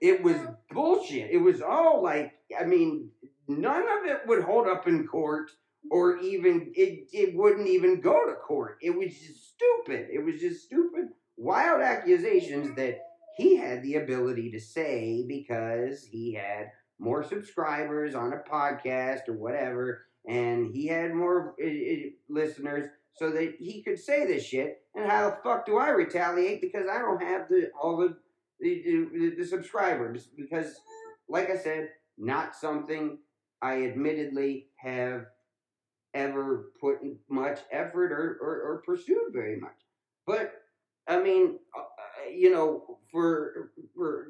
it 0.01 0.23
was 0.23 0.37
bullshit. 0.71 1.31
It 1.31 1.39
was 1.39 1.61
all 1.63 2.03
like 2.03 2.33
I 2.59 2.65
mean 2.65 3.11
none 3.47 3.83
of 3.83 4.07
it 4.07 4.21
would 4.27 4.43
hold 4.43 4.69
up 4.69 4.87
in 4.87 5.07
court 5.07 5.51
or 5.91 6.19
even 6.19 6.73
it 6.75 7.09
it 7.13 7.35
wouldn't 7.35 7.69
even 7.69 8.01
go 8.01 8.27
to 8.27 8.35
court. 8.35 8.79
It 8.83 8.91
was 8.91 9.13
just 9.13 9.55
stupid. 9.55 10.09
It 10.13 10.25
was 10.25 10.41
just 10.41 10.65
stupid, 10.65 11.09
wild 11.37 11.81
accusations 11.81 12.75
that 12.77 12.99
he 13.37 13.57
had 13.57 13.83
the 13.83 13.97
ability 13.97 14.51
to 14.51 14.61
say 14.61 15.25
because 15.27 16.05
he 16.05 16.35
had 16.35 16.71
more 16.99 17.23
subscribers 17.23 18.15
on 18.15 18.33
a 18.33 18.51
podcast 18.51 19.29
or 19.29 19.35
whatever, 19.35 20.07
and 20.27 20.75
he 20.75 20.89
had 20.89 21.15
more 21.15 21.55
uh, 21.63 21.67
uh, 21.67 22.11
listeners, 22.29 22.89
so 23.15 23.31
that 23.31 23.55
he 23.59 23.83
could 23.83 23.99
say 23.99 24.27
this 24.27 24.45
shit. 24.45 24.83
And 24.95 25.09
how 25.09 25.31
the 25.31 25.37
fuck 25.45 25.65
do 25.65 25.79
I 25.79 25.91
retaliate 25.91 26.61
because 26.61 26.87
I 26.91 26.99
don't 26.99 27.23
have 27.23 27.49
the 27.49 27.71
all 27.81 27.97
the 27.97 28.17
the, 28.61 29.35
the, 29.37 29.45
subscribers? 29.45 30.29
Because, 30.37 30.81
like 31.29 31.51
I 31.51 31.57
said, 31.57 31.91
not 32.17 32.57
something 32.57 33.19
I 33.63 33.85
admittedly 33.85 34.69
have 34.77 35.27
ever 36.15 36.73
put 36.81 36.99
much 37.29 37.61
effort 37.71 38.13
or, 38.13 38.39
or, 38.41 38.63
or 38.63 38.83
pursued 38.85 39.33
very 39.33 39.59
much. 39.59 39.77
But 40.27 40.53
I 41.09 41.21
mean, 41.21 41.59
uh, 41.77 41.81
uh, 41.81 42.31
you 42.31 42.53
know, 42.53 42.99
for 43.11 43.73
for 43.97 44.29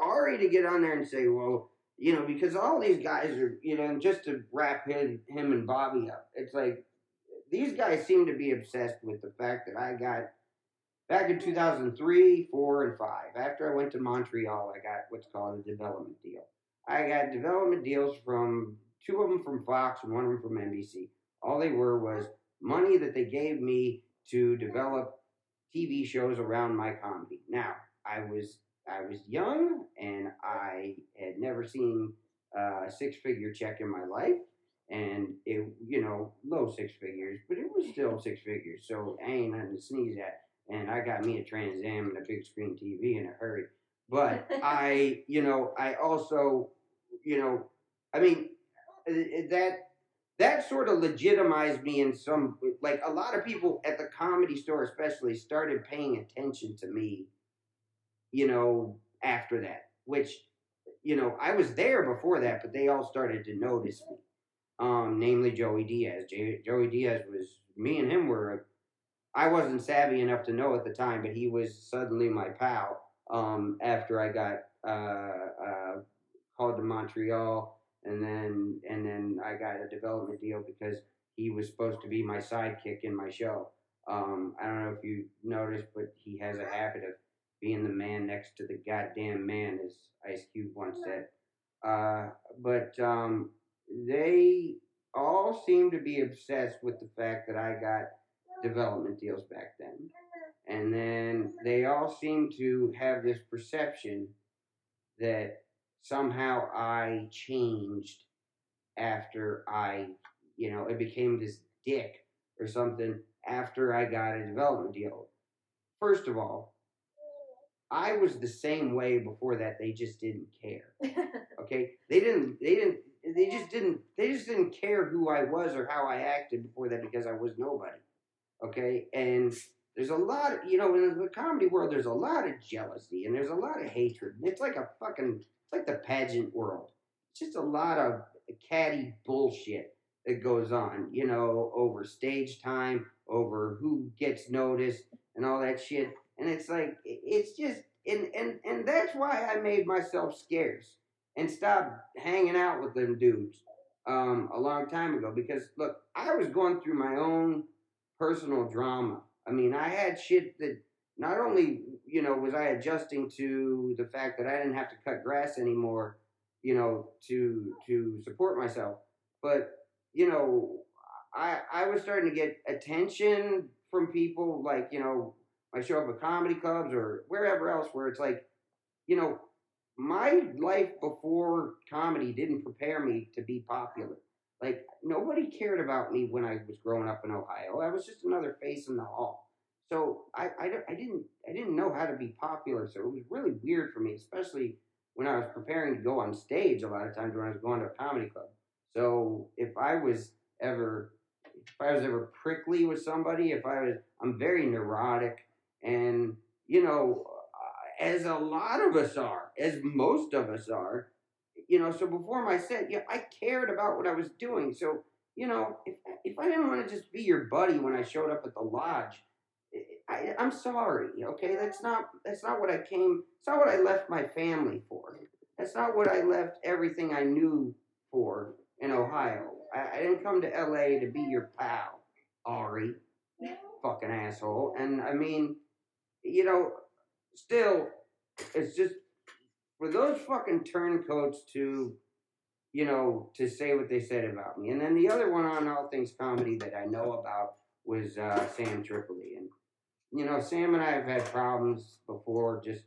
Ari 0.00 0.38
to 0.38 0.48
get 0.48 0.66
on 0.66 0.82
there 0.82 0.96
and 0.96 1.08
say, 1.08 1.28
well, 1.28 1.70
you 1.96 2.14
know, 2.14 2.24
because 2.26 2.54
all 2.54 2.78
these 2.78 3.02
guys 3.02 3.30
are, 3.30 3.58
you 3.62 3.76
know, 3.76 3.98
just 3.98 4.24
to 4.24 4.42
wrap 4.52 4.86
him 4.86 5.20
him 5.28 5.52
and 5.52 5.66
Bobby 5.66 6.10
up, 6.10 6.28
it's 6.34 6.54
like 6.54 6.84
these 7.50 7.72
guys 7.72 8.06
seem 8.06 8.26
to 8.26 8.34
be 8.34 8.50
obsessed 8.50 8.96
with 9.02 9.22
the 9.22 9.32
fact 9.38 9.66
that 9.66 9.80
I 9.80 9.94
got 9.94 10.30
back 11.08 11.30
in 11.30 11.38
2003, 11.38 12.48
4, 12.50 12.84
and 12.84 12.98
5. 12.98 13.08
After 13.36 13.72
I 13.72 13.76
went 13.76 13.92
to 13.92 14.00
Montreal, 14.00 14.72
I 14.74 14.78
got 14.78 15.04
what's 15.10 15.26
called 15.32 15.58
a 15.58 15.70
development 15.70 16.16
deal. 16.22 16.42
I 16.86 17.08
got 17.08 17.32
development 17.32 17.84
deals 17.84 18.16
from 18.24 18.76
two 19.04 19.22
of 19.22 19.30
them 19.30 19.42
from 19.42 19.64
Fox 19.64 20.00
and 20.04 20.12
one 20.12 20.24
of 20.24 20.30
them 20.30 20.42
from 20.42 20.58
NBC. 20.58 21.08
All 21.42 21.58
they 21.58 21.70
were 21.70 21.98
was 21.98 22.26
money 22.60 22.98
that 22.98 23.14
they 23.14 23.24
gave 23.24 23.60
me 23.60 24.02
to 24.30 24.56
develop 24.56 25.16
TV 25.74 26.06
shows 26.06 26.38
around 26.38 26.76
my 26.76 26.92
comedy. 26.92 27.40
Now, 27.48 27.74
I 28.06 28.20
was 28.20 28.58
I 28.88 29.02
was 29.02 29.20
young 29.28 29.84
and 30.00 30.28
I 30.42 30.94
had 31.18 31.38
never 31.38 31.64
seen 31.64 32.14
a 32.56 32.90
six 32.90 33.16
figure 33.22 33.52
check 33.52 33.80
in 33.80 33.90
my 33.90 34.04
life. 34.04 34.38
And 34.90 35.34
it, 35.44 35.68
you 35.86 36.00
know, 36.00 36.32
low 36.46 36.72
six 36.74 36.94
figures, 36.98 37.40
but 37.46 37.58
it 37.58 37.66
was 37.76 37.92
still 37.92 38.18
six 38.18 38.40
figures. 38.40 38.86
So 38.88 39.18
I 39.22 39.30
ain't 39.30 39.52
nothing 39.54 39.76
to 39.76 39.82
sneeze 39.82 40.16
at. 40.16 40.47
And 40.68 40.90
I 40.90 41.00
got 41.00 41.24
me 41.24 41.38
a 41.38 41.44
Trans 41.44 41.84
Am 41.84 42.08
and 42.08 42.18
a 42.18 42.26
big 42.26 42.44
screen 42.44 42.76
TV 42.76 43.20
in 43.20 43.26
a 43.26 43.32
hurry. 43.38 43.64
But 44.08 44.46
I, 44.62 45.22
you 45.26 45.42
know, 45.42 45.72
I 45.78 45.94
also, 45.94 46.70
you 47.24 47.38
know, 47.38 47.66
I 48.14 48.20
mean, 48.20 48.50
that 49.50 49.88
that 50.38 50.68
sort 50.68 50.88
of 50.88 51.00
legitimized 51.00 51.82
me 51.82 52.00
in 52.00 52.14
some 52.14 52.58
like 52.80 53.00
a 53.04 53.12
lot 53.12 53.34
of 53.34 53.44
people 53.44 53.80
at 53.84 53.98
the 53.98 54.08
comedy 54.16 54.56
store 54.56 54.84
especially 54.84 55.34
started 55.34 55.84
paying 55.84 56.18
attention 56.18 56.76
to 56.76 56.86
me 56.86 57.26
you 58.30 58.46
know 58.46 58.96
after 59.22 59.60
that 59.60 59.88
which 60.04 60.32
you 61.02 61.16
know 61.16 61.36
i 61.40 61.52
was 61.52 61.74
there 61.74 62.02
before 62.14 62.40
that 62.40 62.62
but 62.62 62.72
they 62.72 62.88
all 62.88 63.04
started 63.04 63.44
to 63.44 63.56
notice 63.56 64.02
me 64.08 64.16
um 64.78 65.18
namely 65.18 65.50
joey 65.50 65.84
diaz 65.84 66.24
joey 66.64 66.88
diaz 66.88 67.22
was 67.30 67.58
me 67.76 67.98
and 67.98 68.10
him 68.10 68.28
were 68.28 68.66
i 69.38 69.48
wasn't 69.48 69.80
savvy 69.80 70.20
enough 70.20 70.44
to 70.44 70.52
know 70.52 70.74
at 70.74 70.84
the 70.84 70.92
time 70.92 71.22
but 71.22 71.32
he 71.32 71.48
was 71.48 71.76
suddenly 71.90 72.28
my 72.28 72.48
pal 72.48 73.00
um 73.30 73.78
after 73.82 74.20
i 74.20 74.28
got 74.30 74.58
uh, 74.86 75.64
uh 75.66 75.94
called 76.56 76.76
to 76.76 76.82
montreal 76.82 77.78
and 78.04 78.22
then 78.22 78.80
and 78.88 79.04
then 79.04 79.40
I 79.44 79.54
got 79.54 79.80
a 79.80 79.88
development 79.88 80.40
deal 80.40 80.62
because 80.66 80.98
he 81.36 81.50
was 81.50 81.66
supposed 81.66 82.00
to 82.02 82.08
be 82.08 82.22
my 82.22 82.38
sidekick 82.38 83.00
in 83.02 83.14
my 83.14 83.30
show. 83.30 83.68
Um, 84.08 84.54
I 84.60 84.66
don't 84.66 84.84
know 84.84 84.96
if 84.96 85.04
you 85.04 85.26
noticed, 85.44 85.88
but 85.94 86.14
he 86.16 86.38
has 86.38 86.56
a 86.58 86.64
habit 86.64 87.04
of 87.04 87.14
being 87.60 87.84
the 87.84 87.90
man 87.90 88.26
next 88.26 88.56
to 88.56 88.66
the 88.66 88.80
goddamn 88.86 89.46
man, 89.46 89.78
as 89.84 89.92
Ice 90.28 90.46
Cube 90.52 90.70
once 90.74 90.98
said. 91.04 91.26
Uh, 91.86 92.28
but 92.60 92.98
um, 92.98 93.50
they 94.06 94.76
all 95.14 95.62
seem 95.66 95.90
to 95.90 95.98
be 95.98 96.22
obsessed 96.22 96.82
with 96.82 96.98
the 97.00 97.08
fact 97.16 97.46
that 97.46 97.56
I 97.56 97.74
got 97.74 98.04
development 98.62 99.20
deals 99.20 99.44
back 99.44 99.74
then. 99.78 100.10
And 100.66 100.92
then 100.92 101.54
they 101.64 101.86
all 101.86 102.14
seem 102.20 102.50
to 102.58 102.92
have 102.98 103.22
this 103.22 103.38
perception 103.50 104.28
that 105.18 105.62
somehow 106.02 106.68
I 106.74 107.28
changed 107.30 108.24
after 108.96 109.64
I, 109.68 110.06
you 110.56 110.70
know, 110.70 110.86
it 110.88 110.98
became 110.98 111.38
this 111.40 111.58
dick 111.86 112.24
or 112.60 112.66
something 112.66 113.18
after 113.48 113.94
I 113.94 114.04
got 114.04 114.36
a 114.36 114.46
development 114.46 114.94
deal. 114.94 115.28
First 116.00 116.28
of 116.28 116.36
all, 116.36 116.74
I 117.90 118.12
was 118.12 118.38
the 118.38 118.48
same 118.48 118.94
way 118.94 119.18
before 119.18 119.56
that. 119.56 119.78
They 119.78 119.92
just 119.92 120.20
didn't 120.20 120.48
care. 120.60 120.94
Okay, 121.60 121.90
they 122.08 122.20
didn't. 122.20 122.58
They 122.62 122.76
didn't. 122.76 122.98
They 123.36 123.50
just 123.50 123.70
didn't. 123.70 124.00
They 124.16 124.32
just 124.32 124.46
didn't 124.46 124.70
care 124.70 125.04
who 125.04 125.28
I 125.28 125.44
was 125.44 125.74
or 125.74 125.86
how 125.86 126.06
I 126.06 126.16
acted 126.20 126.62
before 126.62 126.88
that 126.88 127.02
because 127.02 127.26
I 127.26 127.32
was 127.32 127.52
nobody. 127.58 127.98
Okay, 128.64 129.06
and 129.12 129.54
there's 129.96 130.10
a 130.10 130.16
lot 130.16 130.52
of 130.52 130.58
you 130.70 130.78
know 130.78 130.94
in 130.94 131.18
the 131.18 131.28
comedy 131.28 131.66
world. 131.66 131.90
There's 131.90 132.06
a 132.06 132.12
lot 132.12 132.46
of 132.46 132.60
jealousy 132.62 133.24
and 133.24 133.34
there's 133.34 133.50
a 133.50 133.54
lot 133.54 133.80
of 133.80 133.88
hatred. 133.88 134.34
It's 134.42 134.60
like 134.60 134.76
a 134.76 134.88
fucking 135.00 135.40
it's 135.40 135.72
like 135.72 135.86
the 135.86 136.04
pageant 136.04 136.54
world. 136.54 136.90
It's 137.32 137.40
just 137.40 137.56
a 137.56 137.60
lot 137.60 137.98
of 137.98 138.22
catty 138.68 139.14
bullshit 139.26 139.94
that 140.24 140.42
goes 140.42 140.72
on, 140.72 141.08
you 141.10 141.26
know, 141.26 141.72
over 141.74 142.04
stage 142.04 142.62
time, 142.62 143.06
over 143.28 143.76
who 143.80 144.10
gets 144.18 144.50
noticed 144.50 145.04
and 145.36 145.44
all 145.44 145.60
that 145.60 145.80
shit. 145.80 146.10
And 146.38 146.48
it's 146.48 146.68
like 146.68 146.96
it's 147.04 147.58
just 147.58 147.80
and 148.06 148.28
and 148.36 148.60
and 148.64 148.86
that's 148.86 149.14
why 149.14 149.50
I 149.52 149.60
made 149.60 149.86
myself 149.86 150.38
scarce 150.38 150.96
and 151.36 151.50
stopped 151.50 151.92
hanging 152.16 152.56
out 152.56 152.82
with 152.82 152.94
them 152.94 153.18
dudes 153.18 153.58
um, 154.06 154.48
a 154.54 154.60
long 154.60 154.88
time 154.88 155.16
ago. 155.18 155.32
Because 155.34 155.64
look, 155.76 155.96
I 156.14 156.34
was 156.34 156.48
going 156.48 156.80
through 156.80 156.94
my 156.94 157.16
own 157.16 157.64
personal 158.18 158.68
drama. 158.68 159.22
I 159.46 159.52
mean, 159.52 159.74
I 159.74 159.88
had 159.88 160.20
shit 160.20 160.58
that 160.58 160.78
not 161.16 161.38
only 161.40 161.82
you 162.06 162.22
know 162.22 162.34
was 162.34 162.54
I 162.54 162.68
adjusting 162.68 163.30
to 163.36 163.94
the 163.98 164.06
fact 164.06 164.38
that 164.38 164.46
I 164.46 164.58
didn't 164.58 164.74
have 164.74 164.90
to 164.90 164.96
cut 165.04 165.24
grass 165.24 165.58
anymore, 165.58 166.18
you 166.62 166.74
know, 166.74 167.10
to 167.28 167.74
to 167.86 168.20
support 168.22 168.58
myself, 168.58 168.98
but 169.42 169.70
you 170.12 170.28
know, 170.28 170.80
I 171.34 171.60
I 171.72 171.86
was 171.88 172.02
starting 172.02 172.28
to 172.28 172.34
get 172.34 172.58
attention 172.66 173.68
from 173.90 174.08
people 174.08 174.62
like 174.64 174.88
you 174.92 175.00
know 175.00 175.34
I 175.74 175.82
show 175.82 176.00
up 176.00 176.08
at 176.08 176.20
comedy 176.20 176.54
clubs 176.54 176.92
or 176.92 177.24
wherever 177.28 177.70
else 177.70 177.88
where 177.92 178.08
it's 178.08 178.20
like, 178.20 178.44
you 179.06 179.16
know, 179.16 179.38
my 179.96 180.42
life 180.58 180.90
before 181.00 181.74
comedy 181.90 182.32
didn't 182.32 182.62
prepare 182.62 183.00
me 183.00 183.28
to 183.34 183.42
be 183.42 183.64
popular. 183.68 184.16
Like 184.62 184.84
nobody 185.02 185.46
cared 185.46 185.80
about 185.80 186.12
me 186.12 186.26
when 186.30 186.44
I 186.44 186.58
was 186.66 186.78
growing 186.82 187.08
up 187.08 187.22
in 187.24 187.30
Ohio. 187.30 187.80
I 187.80 187.90
was 187.90 188.06
just 188.06 188.24
another 188.24 188.56
face 188.60 188.88
in 188.88 188.96
the 188.96 189.04
hall. 189.04 189.48
So 189.90 190.24
I, 190.34 190.48
I, 190.60 190.70
I 190.88 190.94
didn't 190.94 191.24
I 191.48 191.52
didn't 191.52 191.76
know 191.76 191.92
how 191.92 192.06
to 192.06 192.16
be 192.16 192.34
popular. 192.40 192.88
So 192.92 193.00
it 193.00 193.12
was 193.12 193.22
really 193.30 193.52
weird 193.62 193.92
for 193.92 194.00
me, 194.00 194.14
especially 194.14 194.76
when 195.14 195.26
I 195.26 195.36
was 195.36 195.46
preparing 195.54 195.96
to 195.96 196.02
go 196.02 196.20
on 196.20 196.34
stage. 196.34 196.82
A 196.82 196.88
lot 196.88 197.06
of 197.06 197.14
times 197.14 197.34
when 197.34 197.46
I 197.46 197.50
was 197.50 197.60
going 197.60 197.80
to 197.80 197.86
a 197.86 197.90
comedy 197.90 198.28
club. 198.28 198.46
So 198.94 199.48
if 199.56 199.76
I 199.76 199.94
was 199.94 200.32
ever 200.60 201.12
if 201.66 201.80
I 201.80 201.92
was 201.92 202.04
ever 202.04 202.32
prickly 202.42 202.84
with 202.84 203.02
somebody, 203.02 203.52
if 203.52 203.64
I 203.64 203.82
was 203.82 203.96
I'm 204.20 204.38
very 204.38 204.66
neurotic 204.66 205.46
and 205.82 206.36
you 206.66 206.82
know 206.82 207.24
uh, 207.54 208.04
as 208.04 208.24
a 208.24 208.34
lot 208.34 208.80
of 208.80 208.96
us 208.96 209.16
are, 209.16 209.52
as 209.58 209.78
most 209.82 210.34
of 210.34 210.50
us 210.50 210.68
are, 210.68 211.08
you 211.68 211.78
know, 211.78 211.92
so 211.92 212.06
before 212.06 212.44
my 212.44 212.58
set, 212.58 212.90
yeah, 212.90 213.00
I 213.08 213.24
cared 213.40 213.70
about 213.70 213.96
what 213.98 214.06
I 214.06 214.12
was 214.12 214.30
doing. 214.38 214.74
So, 214.74 215.04
you 215.36 215.46
know, 215.46 215.76
if, 215.84 215.94
if 216.24 216.38
I 216.38 216.48
didn't 216.48 216.68
want 216.68 216.88
to 216.88 216.94
just 216.94 217.12
be 217.12 217.22
your 217.22 217.44
buddy 217.44 217.78
when 217.78 217.94
I 217.94 218.02
showed 218.02 218.30
up 218.30 218.42
at 218.46 218.54
the 218.54 218.62
lodge, 218.62 219.22
eh, 219.74 219.78
I, 220.08 220.34
I'm 220.38 220.50
sorry, 220.50 221.10
okay? 221.22 221.56
That's 221.56 221.82
not 221.82 222.06
that's 222.24 222.42
not 222.42 222.60
what 222.60 222.70
I 222.70 222.78
came. 222.78 223.22
It's 223.38 223.46
not 223.46 223.58
what 223.58 223.68
I 223.68 223.78
left 223.78 224.08
my 224.08 224.24
family 224.24 224.82
for. 224.88 225.18
That's 225.58 225.74
not 225.74 225.94
what 225.94 226.08
I 226.08 226.22
left 226.22 226.58
everything 226.64 227.14
I 227.14 227.24
knew 227.24 227.74
for 228.10 228.54
in 228.80 228.90
Ohio. 228.90 229.50
I, 229.74 229.98
I 229.98 230.02
didn't 230.02 230.22
come 230.22 230.40
to 230.40 230.56
L.A. 230.56 231.00
to 231.00 231.10
be 231.10 231.20
your 231.20 231.50
pal, 231.58 232.00
Ari, 232.46 232.94
fucking 233.82 234.10
asshole. 234.10 234.74
And 234.78 235.02
I 235.02 235.12
mean, 235.12 235.56
you 236.22 236.44
know, 236.44 236.72
still, 237.34 237.88
it's 238.54 238.74
just 238.76 238.94
for 239.78 239.90
those 239.90 240.18
fucking 240.26 240.64
turncoats 240.64 241.42
to, 241.52 241.94
you 242.72 242.84
know, 242.84 243.30
to 243.36 243.48
say 243.48 243.74
what 243.74 243.88
they 243.88 244.00
said 244.00 244.24
about 244.24 244.58
me. 244.58 244.70
And 244.70 244.80
then 244.80 244.94
the 244.94 245.08
other 245.08 245.30
one 245.30 245.44
on 245.44 245.68
All 245.68 245.88
Things 245.88 246.12
Comedy 246.20 246.56
that 246.58 246.74
I 246.76 246.84
know 246.84 247.12
about 247.14 247.54
was 247.84 248.18
uh, 248.18 248.46
Sam 248.56 248.82
Tripoli. 248.82 249.36
And, 249.36 249.48
you 250.12 250.26
know, 250.26 250.40
Sam 250.40 250.74
and 250.74 250.82
I 250.82 250.90
have 250.90 251.06
had 251.06 251.24
problems 251.26 251.98
before, 252.06 252.60
just 252.64 252.82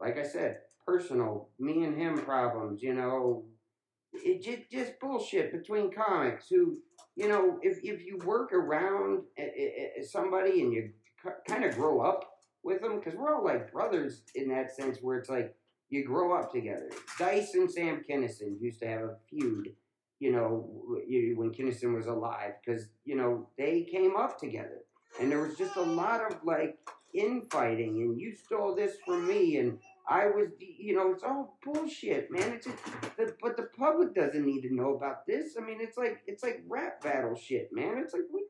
like 0.00 0.18
I 0.18 0.22
said, 0.22 0.58
personal, 0.86 1.50
me 1.58 1.84
and 1.84 1.98
him 1.98 2.18
problems, 2.18 2.82
you 2.82 2.94
know, 2.94 3.44
it 4.12 4.42
just, 4.42 4.70
just 4.70 4.98
bullshit 5.00 5.52
between 5.52 5.92
comics 5.92 6.48
who, 6.48 6.78
you 7.14 7.28
know, 7.28 7.58
if, 7.62 7.78
if 7.82 8.04
you 8.06 8.18
work 8.24 8.52
around 8.52 9.22
eh, 9.36 9.42
eh, 9.42 9.70
eh, 9.98 10.02
somebody 10.02 10.62
and 10.62 10.72
you 10.72 10.90
kind 11.46 11.64
of 11.64 11.74
grow 11.74 12.00
up 12.00 12.24
with 12.62 12.80
them, 12.80 12.98
because 12.98 13.18
we're 13.18 13.34
all 13.34 13.44
like 13.44 13.70
brothers 13.70 14.22
in 14.34 14.48
that 14.48 14.74
sense, 14.74 14.98
where 15.02 15.18
it's 15.18 15.28
like 15.28 15.54
you 15.90 16.04
grow 16.04 16.38
up 16.38 16.52
together. 16.52 16.90
Dice 17.18 17.54
and 17.54 17.70
Sam 17.70 18.04
Kinison 18.08 18.60
used 18.60 18.80
to 18.80 18.88
have 18.88 19.02
a 19.02 19.16
feud, 19.28 19.74
you 20.20 20.32
know, 20.32 20.68
when 21.36 21.52
Kinison 21.52 21.94
was 21.94 22.06
alive, 22.06 22.52
because, 22.64 22.88
you 23.04 23.16
know, 23.16 23.48
they 23.56 23.82
came 23.90 24.16
up 24.16 24.38
together. 24.38 24.82
And 25.20 25.30
there 25.30 25.40
was 25.40 25.56
just 25.56 25.76
a 25.76 25.82
lot 25.82 26.20
of 26.20 26.38
like 26.44 26.76
infighting, 27.14 28.02
and 28.02 28.20
you 28.20 28.34
stole 28.34 28.74
this 28.74 28.96
from 29.06 29.26
me, 29.26 29.56
and 29.56 29.78
I 30.08 30.26
was, 30.26 30.48
you 30.58 30.94
know, 30.94 31.12
it's 31.12 31.22
all 31.22 31.58
bullshit, 31.64 32.30
man. 32.30 32.52
It's 32.52 32.66
just, 32.66 32.78
but 33.42 33.56
the 33.56 33.68
public 33.76 34.14
doesn't 34.14 34.44
need 34.44 34.62
to 34.62 34.74
know 34.74 34.94
about 34.94 35.26
this. 35.26 35.56
I 35.58 35.64
mean, 35.64 35.78
it's 35.80 35.96
like 35.96 36.20
it's 36.26 36.42
like 36.42 36.62
rap 36.68 37.02
battle 37.02 37.34
shit, 37.34 37.70
man. 37.72 37.98
It's 37.98 38.12
like 38.12 38.22
we 38.32 38.44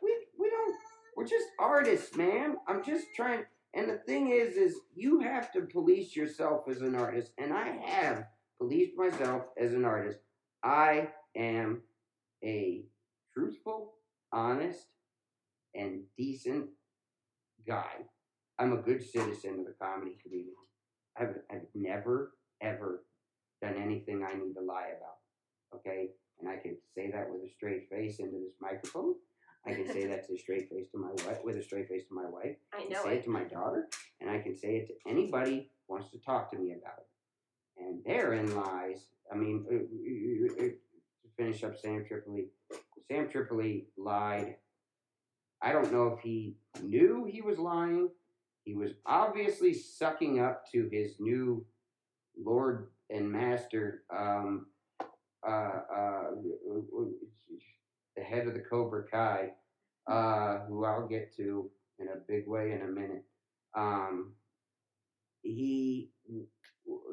we 0.00 0.14
we 0.38 0.50
don't. 0.50 0.76
We're 1.16 1.26
just 1.26 1.46
artists, 1.58 2.16
man. 2.16 2.56
I'm 2.66 2.84
just 2.84 3.06
trying. 3.14 3.44
And 3.74 3.88
the 3.88 3.98
thing 3.98 4.30
is, 4.30 4.56
is 4.56 4.80
you 4.94 5.20
have 5.20 5.52
to 5.52 5.62
police 5.62 6.16
yourself 6.16 6.64
as 6.68 6.80
an 6.80 6.96
artist, 6.96 7.32
and 7.38 7.52
I 7.52 7.68
have 7.84 8.24
policed 8.58 8.96
myself 8.96 9.44
as 9.58 9.72
an 9.72 9.84
artist. 9.84 10.18
I 10.62 11.08
am 11.36 11.82
a 12.44 12.82
truthful, 13.32 13.94
honest, 14.32 14.86
and 15.74 16.02
decent 16.18 16.66
guy. 17.66 17.92
I'm 18.58 18.72
a 18.72 18.82
good 18.82 19.02
citizen 19.02 19.60
of 19.60 19.66
the 19.66 19.74
comedy 19.80 20.16
community. 20.22 20.52
I've, 21.16 21.36
I've 21.50 21.66
never, 21.74 22.32
ever 22.60 23.04
done 23.62 23.76
anything 23.76 24.24
I 24.24 24.34
need 24.34 24.54
to 24.54 24.60
lie 24.60 24.90
about. 24.96 25.76
Okay? 25.76 26.08
And 26.40 26.48
I 26.48 26.56
can 26.56 26.76
say 26.94 27.10
that 27.12 27.30
with 27.30 27.42
a 27.42 27.52
straight 27.54 27.88
face 27.90 28.18
into 28.18 28.38
this 28.38 28.54
microphone. 28.60 29.14
I 29.66 29.74
can 29.74 29.86
say 29.86 30.06
that 30.06 30.26
to 30.26 30.34
a 30.34 30.38
straight 30.38 30.70
face 30.70 30.86
to 30.92 30.98
my 30.98 31.10
wife, 31.26 31.38
with 31.44 31.56
a 31.56 31.62
straight 31.62 31.88
face 31.88 32.04
to 32.08 32.14
my 32.14 32.28
wife. 32.28 32.56
I 32.72 32.84
know 32.84 33.02
say 33.02 33.14
it. 33.14 33.18
it 33.18 33.24
to 33.24 33.30
my 33.30 33.44
daughter, 33.44 33.88
and 34.20 34.30
I 34.30 34.40
can 34.40 34.56
say 34.56 34.76
it 34.76 34.86
to 34.88 35.10
anybody 35.10 35.70
who 35.86 35.94
wants 35.94 36.10
to 36.12 36.18
talk 36.18 36.50
to 36.52 36.58
me 36.58 36.72
about 36.72 36.98
it. 36.98 37.06
And 37.82 38.02
therein 38.04 38.54
lies, 38.56 39.04
I 39.30 39.36
mean, 39.36 39.66
uh, 39.70 39.74
uh, 39.74 40.64
uh, 40.64 40.68
to 40.68 41.28
finish 41.36 41.62
up 41.62 41.78
Sam 41.78 42.04
Tripoli, 42.06 42.46
Sam 43.08 43.28
Tripoli 43.28 43.86
lied. 43.96 44.56
I 45.62 45.72
don't 45.72 45.92
know 45.92 46.14
if 46.16 46.20
he 46.20 46.56
knew 46.82 47.28
he 47.30 47.42
was 47.42 47.58
lying. 47.58 48.08
He 48.64 48.74
was 48.74 48.92
obviously 49.04 49.74
sucking 49.74 50.40
up 50.40 50.64
to 50.72 50.88
his 50.90 51.16
new 51.18 51.64
Lord 52.42 52.88
and 53.10 53.30
Master, 53.30 54.04
um, 54.14 54.66
uh, 55.46 55.50
uh, 55.50 56.30
the 58.20 58.26
head 58.26 58.46
of 58.46 58.54
the 58.54 58.60
Cobra 58.60 59.04
Kai, 59.10 59.50
uh, 60.06 60.60
who 60.68 60.84
I'll 60.84 61.08
get 61.08 61.34
to 61.36 61.70
in 61.98 62.08
a 62.08 62.20
big 62.28 62.46
way 62.46 62.72
in 62.72 62.82
a 62.82 62.86
minute. 62.86 63.24
Um, 63.74 64.32
he, 65.42 66.10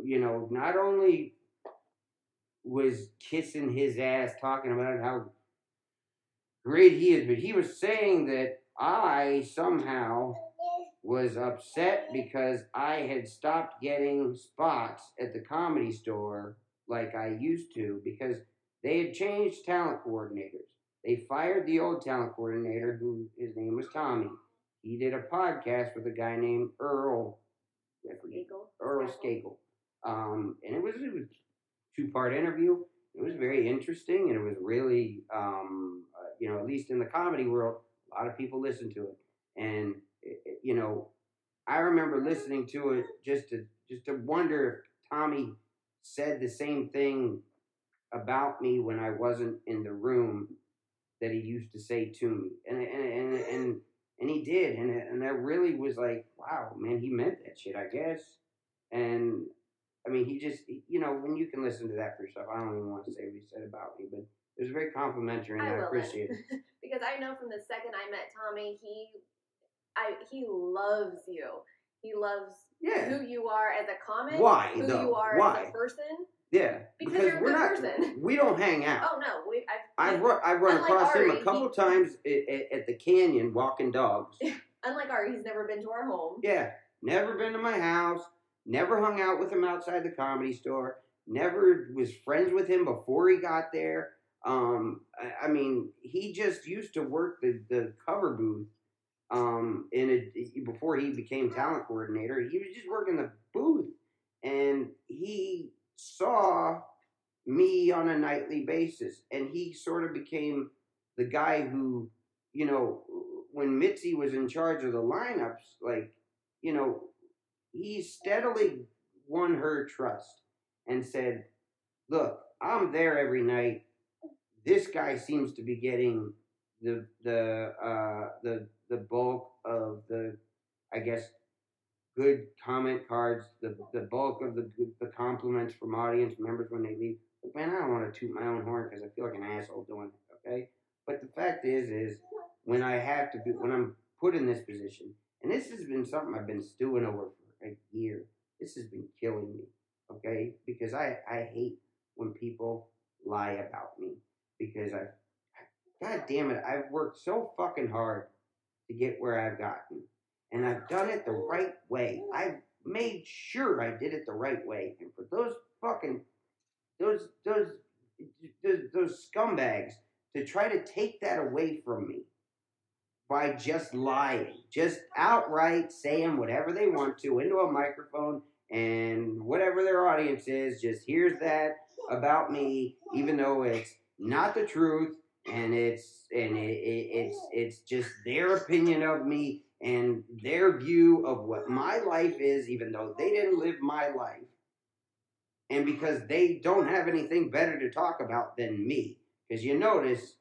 you 0.03 0.19
know, 0.19 0.47
not 0.51 0.77
only 0.77 1.33
was 2.63 3.09
kissing 3.19 3.73
his 3.73 3.97
ass, 3.97 4.33
talking 4.41 4.73
about 4.73 4.99
how 5.01 5.31
great 6.65 6.93
he 6.93 7.13
is, 7.13 7.25
but 7.25 7.37
he 7.37 7.53
was 7.53 7.79
saying 7.79 8.27
that 8.27 8.59
I 8.77 9.47
somehow 9.53 10.35
was 11.03 11.37
upset 11.37 12.09
because 12.11 12.61
I 12.73 12.95
had 12.95 13.29
stopped 13.29 13.81
getting 13.81 14.35
spots 14.35 15.03
at 15.21 15.33
the 15.33 15.39
comedy 15.39 15.93
store 15.93 16.57
like 16.89 17.15
I 17.15 17.37
used 17.39 17.73
to 17.75 18.01
because 18.03 18.37
they 18.83 19.05
had 19.05 19.13
changed 19.13 19.65
talent 19.65 20.03
coordinators. 20.05 20.67
They 21.03 21.25
fired 21.29 21.65
the 21.65 21.79
old 21.79 22.01
talent 22.01 22.33
coordinator, 22.35 22.97
who 22.99 23.27
his 23.37 23.55
name 23.55 23.75
was 23.75 23.85
Tommy. 23.93 24.29
He 24.81 24.97
did 24.97 25.13
a 25.13 25.21
podcast 25.21 25.95
with 25.95 26.05
a 26.07 26.11
guy 26.11 26.35
named 26.35 26.71
Earl. 26.79 27.39
Skakel. 28.05 28.67
Earl 28.79 29.07
Skakel. 29.09 29.57
Um, 30.03 30.55
and 30.65 30.75
it 30.75 30.81
was, 30.81 30.95
it 30.95 31.13
was 31.13 31.27
two 31.95 32.09
part 32.09 32.33
interview. 32.33 32.77
It 33.15 33.23
was 33.23 33.35
very 33.35 33.67
interesting, 33.67 34.29
and 34.29 34.35
it 34.35 34.43
was 34.43 34.55
really, 34.61 35.23
um, 35.35 36.03
uh, 36.15 36.29
you 36.39 36.49
know, 36.49 36.59
at 36.59 36.65
least 36.67 36.91
in 36.91 36.99
the 36.99 37.05
comedy 37.05 37.45
world, 37.47 37.77
a 38.11 38.19
lot 38.19 38.27
of 38.29 38.37
people 38.37 38.61
listened 38.61 38.93
to 38.95 39.03
it. 39.09 39.17
And 39.61 39.95
it, 40.21 40.39
it, 40.45 40.59
you 40.63 40.75
know, 40.75 41.09
I 41.67 41.79
remember 41.79 42.23
listening 42.23 42.67
to 42.67 42.91
it 42.93 43.05
just 43.25 43.49
to 43.49 43.65
just 43.89 44.05
to 44.05 44.13
wonder 44.25 44.83
if 44.83 45.09
Tommy 45.11 45.49
said 46.03 46.39
the 46.39 46.47
same 46.49 46.89
thing 46.89 47.41
about 48.13 48.61
me 48.61 48.79
when 48.79 48.99
I 48.99 49.11
wasn't 49.11 49.57
in 49.67 49.83
the 49.83 49.91
room 49.93 50.47
that 51.21 51.31
he 51.31 51.39
used 51.39 51.71
to 51.73 51.79
say 51.79 52.11
to 52.19 52.29
me, 52.29 52.49
and 52.69 52.77
and 52.79 53.13
and 53.13 53.33
and, 53.45 53.81
and 54.19 54.29
he 54.29 54.43
did, 54.43 54.77
and 54.77 54.89
and 54.91 55.21
that 55.21 55.39
really 55.39 55.75
was 55.75 55.97
like, 55.97 56.25
wow, 56.37 56.73
man, 56.77 56.99
he 56.99 57.09
meant 57.09 57.37
that 57.45 57.57
shit, 57.59 57.75
I 57.75 57.87
guess. 57.87 58.21
And 58.91 59.45
I 60.05 60.09
mean, 60.09 60.25
he 60.25 60.39
just, 60.39 60.63
you 60.87 60.99
know, 60.99 61.11
when 61.13 61.35
you 61.35 61.47
can 61.47 61.63
listen 61.63 61.89
to 61.89 61.95
that 61.95 62.15
for 62.17 62.23
yourself, 62.23 62.47
I 62.53 62.57
don't 62.59 62.77
even 62.77 62.89
want 62.91 63.05
to 63.05 63.11
say 63.11 63.25
what 63.25 63.33
he 63.33 63.41
said 63.45 63.63
about 63.67 63.99
me, 63.99 64.05
but 64.09 64.21
it 64.57 64.61
was 64.63 64.71
very 64.71 64.91
complimentary, 64.91 65.59
and 65.59 65.67
I, 65.67 65.75
I 65.75 65.85
appreciate 65.85 66.29
it. 66.29 66.37
because 66.81 67.01
I 67.05 67.19
know 67.19 67.35
from 67.35 67.49
the 67.49 67.59
second 67.67 67.91
I 67.95 68.09
met 68.09 68.31
Tommy, 68.33 68.77
he, 68.81 69.07
I 69.95 70.13
he 70.29 70.45
loves 70.47 71.17
you. 71.27 71.49
He 72.01 72.13
loves 72.15 72.55
Yeah. 72.79 73.09
who 73.09 73.25
you 73.25 73.47
are 73.47 73.71
as 73.71 73.87
a 73.89 73.97
comic. 74.05 74.39
Why, 74.39 74.71
Who 74.75 74.85
though? 74.85 75.01
you 75.01 75.13
are 75.15 75.37
Why? 75.37 75.63
as 75.63 75.69
a 75.69 75.71
person. 75.71 76.25
Yeah, 76.51 76.79
because, 76.97 77.13
you're 77.13 77.37
a 77.37 77.41
we're 77.41 77.47
good 77.49 77.59
not. 77.59 77.69
person. 77.69 78.15
We 78.21 78.35
don't 78.37 78.59
hang 78.59 78.85
out. 78.85 79.09
Oh 79.11 79.19
no, 79.19 79.49
we. 79.49 79.65
I've 79.97 80.15
I've, 80.15 80.21
run, 80.21 80.39
I've 80.45 80.61
run 80.61 80.77
across 80.77 81.13
him 81.13 81.31
a 81.31 81.43
couple 81.43 81.69
he- 81.69 81.75
times 81.75 82.11
at, 82.25 82.49
at, 82.49 82.79
at 82.79 82.87
the 82.87 82.93
canyon 82.93 83.53
walking 83.53 83.91
dogs. 83.91 84.37
unlike 84.83 85.09
Ari, 85.09 85.35
he's 85.35 85.43
never 85.43 85.65
been 85.67 85.81
to 85.81 85.91
our 85.91 86.05
home. 86.05 86.39
Yeah, 86.41 86.71
never 87.01 87.35
been 87.35 87.53
to 87.53 87.59
my 87.59 87.77
house. 87.77 88.21
Never 88.65 89.01
hung 89.01 89.21
out 89.21 89.39
with 89.39 89.51
him 89.51 89.63
outside 89.63 90.03
the 90.03 90.09
comedy 90.09 90.53
store. 90.53 90.97
Never 91.27 91.89
was 91.93 92.13
friends 92.23 92.53
with 92.53 92.67
him 92.67 92.85
before 92.85 93.29
he 93.29 93.37
got 93.37 93.71
there. 93.73 94.11
Um, 94.45 95.01
I, 95.21 95.45
I 95.45 95.47
mean, 95.49 95.89
he 96.01 96.31
just 96.31 96.65
used 96.65 96.93
to 96.93 97.01
work 97.01 97.41
the, 97.41 97.61
the 97.69 97.93
cover 98.05 98.33
booth. 98.35 98.67
Um, 99.29 99.89
in 99.91 100.09
a 100.09 100.59
before 100.61 100.95
he 100.95 101.09
became 101.09 101.53
talent 101.53 101.85
coordinator, 101.85 102.47
he 102.49 102.59
was 102.59 102.67
just 102.73 102.87
working 102.89 103.17
the 103.17 103.29
booth, 103.53 103.89
and 104.41 104.87
he 105.09 105.71
saw 105.97 106.79
me 107.45 107.91
on 107.91 108.09
a 108.09 108.17
nightly 108.17 108.63
basis, 108.65 109.23
and 109.31 109.49
he 109.49 109.73
sort 109.73 110.03
of 110.03 110.13
became 110.13 110.69
the 111.17 111.25
guy 111.25 111.61
who, 111.61 112.09
you 112.53 112.65
know, 112.65 113.03
when 113.51 113.77
Mitzi 113.77 114.13
was 114.13 114.33
in 114.33 114.47
charge 114.47 114.83
of 114.83 114.93
the 114.93 115.01
lineups, 115.01 115.77
like, 115.81 116.13
you 116.61 116.73
know, 116.73 117.03
he 117.73 118.01
steadily 118.01 118.85
won 119.27 119.55
her 119.55 119.85
trust 119.85 120.41
and 120.87 121.05
said, 121.05 121.45
"Look, 122.09 122.39
I'm 122.61 122.91
there 122.91 123.17
every 123.17 123.43
night. 123.43 123.83
This 124.65 124.87
guy 124.87 125.17
seems 125.17 125.53
to 125.53 125.63
be 125.63 125.75
getting 125.75 126.33
the 126.81 127.05
the 127.23 127.73
uh, 127.83 128.29
the 128.43 128.67
the 128.89 128.97
bulk 128.97 129.51
of 129.65 130.03
the, 130.07 130.37
I 130.93 130.99
guess, 130.99 131.31
good 132.17 132.47
comment 132.63 133.07
cards, 133.07 133.45
the 133.61 133.77
the 133.93 134.07
bulk 134.11 134.41
of 134.41 134.55
the 134.55 134.69
the 134.99 135.07
compliments 135.07 135.73
from 135.73 135.95
audience 135.95 136.35
members 136.39 136.67
when 136.69 136.83
they 136.83 136.95
leave. 136.99 137.17
But 137.43 137.55
man, 137.55 137.69
I 137.69 137.81
don't 137.81 137.91
want 137.91 138.11
to 138.11 138.19
toot 138.19 138.33
my 138.33 138.47
own 138.47 138.63
horn 138.63 138.89
because 138.89 139.05
I 139.05 139.09
feel 139.15 139.25
like 139.25 139.35
an 139.35 139.43
asshole 139.43 139.85
doing 139.87 140.09
it. 140.13 140.47
Okay, 140.47 140.69
but 141.05 141.21
the 141.21 141.27
fact 141.27 141.65
is, 141.65 141.89
is 141.89 142.17
when 142.63 142.81
I 142.81 142.93
have 142.93 143.31
to 143.33 143.39
be 143.45 143.51
when 143.51 143.71
I'm 143.71 143.95
put 144.19 144.35
in 144.35 144.47
this 144.47 144.65
position, 144.65 145.13
and 145.43 145.51
this 145.51 145.69
has 145.69 145.85
been 145.85 146.05
something 146.05 146.35
I've 146.35 146.47
been 146.47 146.63
stewing 146.63 147.05
over 147.05 147.29
for 147.59 147.67
a 147.67 147.77
year. 147.91 148.25
This 148.59 148.73
has 148.75 148.87
been 148.87 149.07
killing 149.19 149.53
me. 149.53 149.63
Okay, 150.11 150.55
because 150.65 150.93
I 150.93 151.17
I 151.29 151.49
hate 151.53 151.77
when 152.15 152.31
people 152.31 152.89
lie 153.25 153.51
about 153.51 153.99
me 153.99 154.15
because 154.59 154.91
I, 154.93 156.05
God 156.05 156.23
damn 156.27 156.51
it, 156.51 156.63
I've 156.67 156.91
worked 156.91 157.19
so 157.23 157.51
fucking 157.57 157.89
hard 157.89 158.23
to 158.87 158.93
get 158.93 159.17
where 159.19 159.39
I've 159.39 159.57
gotten, 159.57 160.03
and 160.51 160.65
I've 160.65 160.87
done 160.87 161.09
it 161.09 161.25
the 161.25 161.31
right 161.31 161.73
way. 161.89 162.21
I've 162.33 162.55
made 162.85 163.23
sure 163.25 163.81
I 163.81 163.97
did 163.97 164.13
it 164.13 164.25
the 164.25 164.33
right 164.33 164.65
way, 164.65 164.95
and 164.99 165.11
for 165.15 165.25
those 165.31 165.53
fucking 165.81 166.21
those 166.99 167.27
those 167.45 167.67
those, 168.63 168.79
those 168.93 169.27
scumbags 169.27 169.93
to 170.35 170.45
try 170.45 170.67
to 170.69 170.83
take 170.83 171.19
that 171.21 171.39
away 171.39 171.81
from 171.83 172.07
me 172.07 172.21
by 173.29 173.51
just 173.53 173.93
lying, 173.93 174.53
just 174.71 174.99
outright 175.17 175.91
saying 175.91 176.37
whatever 176.37 176.71
they 176.71 176.87
want 176.87 177.17
to 177.19 177.39
into 177.39 177.57
a 177.57 177.71
microphone 177.71 178.41
and 178.71 179.41
whatever 179.41 179.83
their 179.83 180.07
audience 180.07 180.47
is 180.47 180.81
just 180.81 181.03
hears 181.05 181.33
that 181.41 181.75
about 182.09 182.51
me, 182.51 182.95
even 183.13 183.37
though 183.37 183.63
it's 183.63 183.91
not 184.19 184.55
the 184.55 184.65
truth 184.65 185.15
and 185.51 185.73
it's 185.73 186.25
and 186.35 186.57
it, 186.57 186.77
it, 186.77 187.07
it's 187.11 187.37
it's 187.51 187.79
just 187.79 188.09
their 188.25 188.57
opinion 188.57 189.03
of 189.03 189.25
me 189.25 189.61
and 189.81 190.23
their 190.41 190.77
view 190.77 191.25
of 191.25 191.43
what 191.43 191.69
my 191.69 191.99
life 191.99 192.35
is, 192.39 192.69
even 192.69 192.91
though 192.91 193.13
they 193.17 193.29
didn't 193.29 193.59
live 193.59 193.79
my 193.81 194.09
life, 194.09 194.41
and 195.69 195.85
because 195.85 196.21
they 196.27 196.59
don't 196.63 196.87
have 196.87 197.07
anything 197.07 197.51
better 197.51 197.79
to 197.79 197.91
talk 197.91 198.19
about 198.21 198.57
than 198.57 198.87
me. 198.87 199.17
Because 199.47 199.63
you 199.63 199.77
notice, 199.77 200.35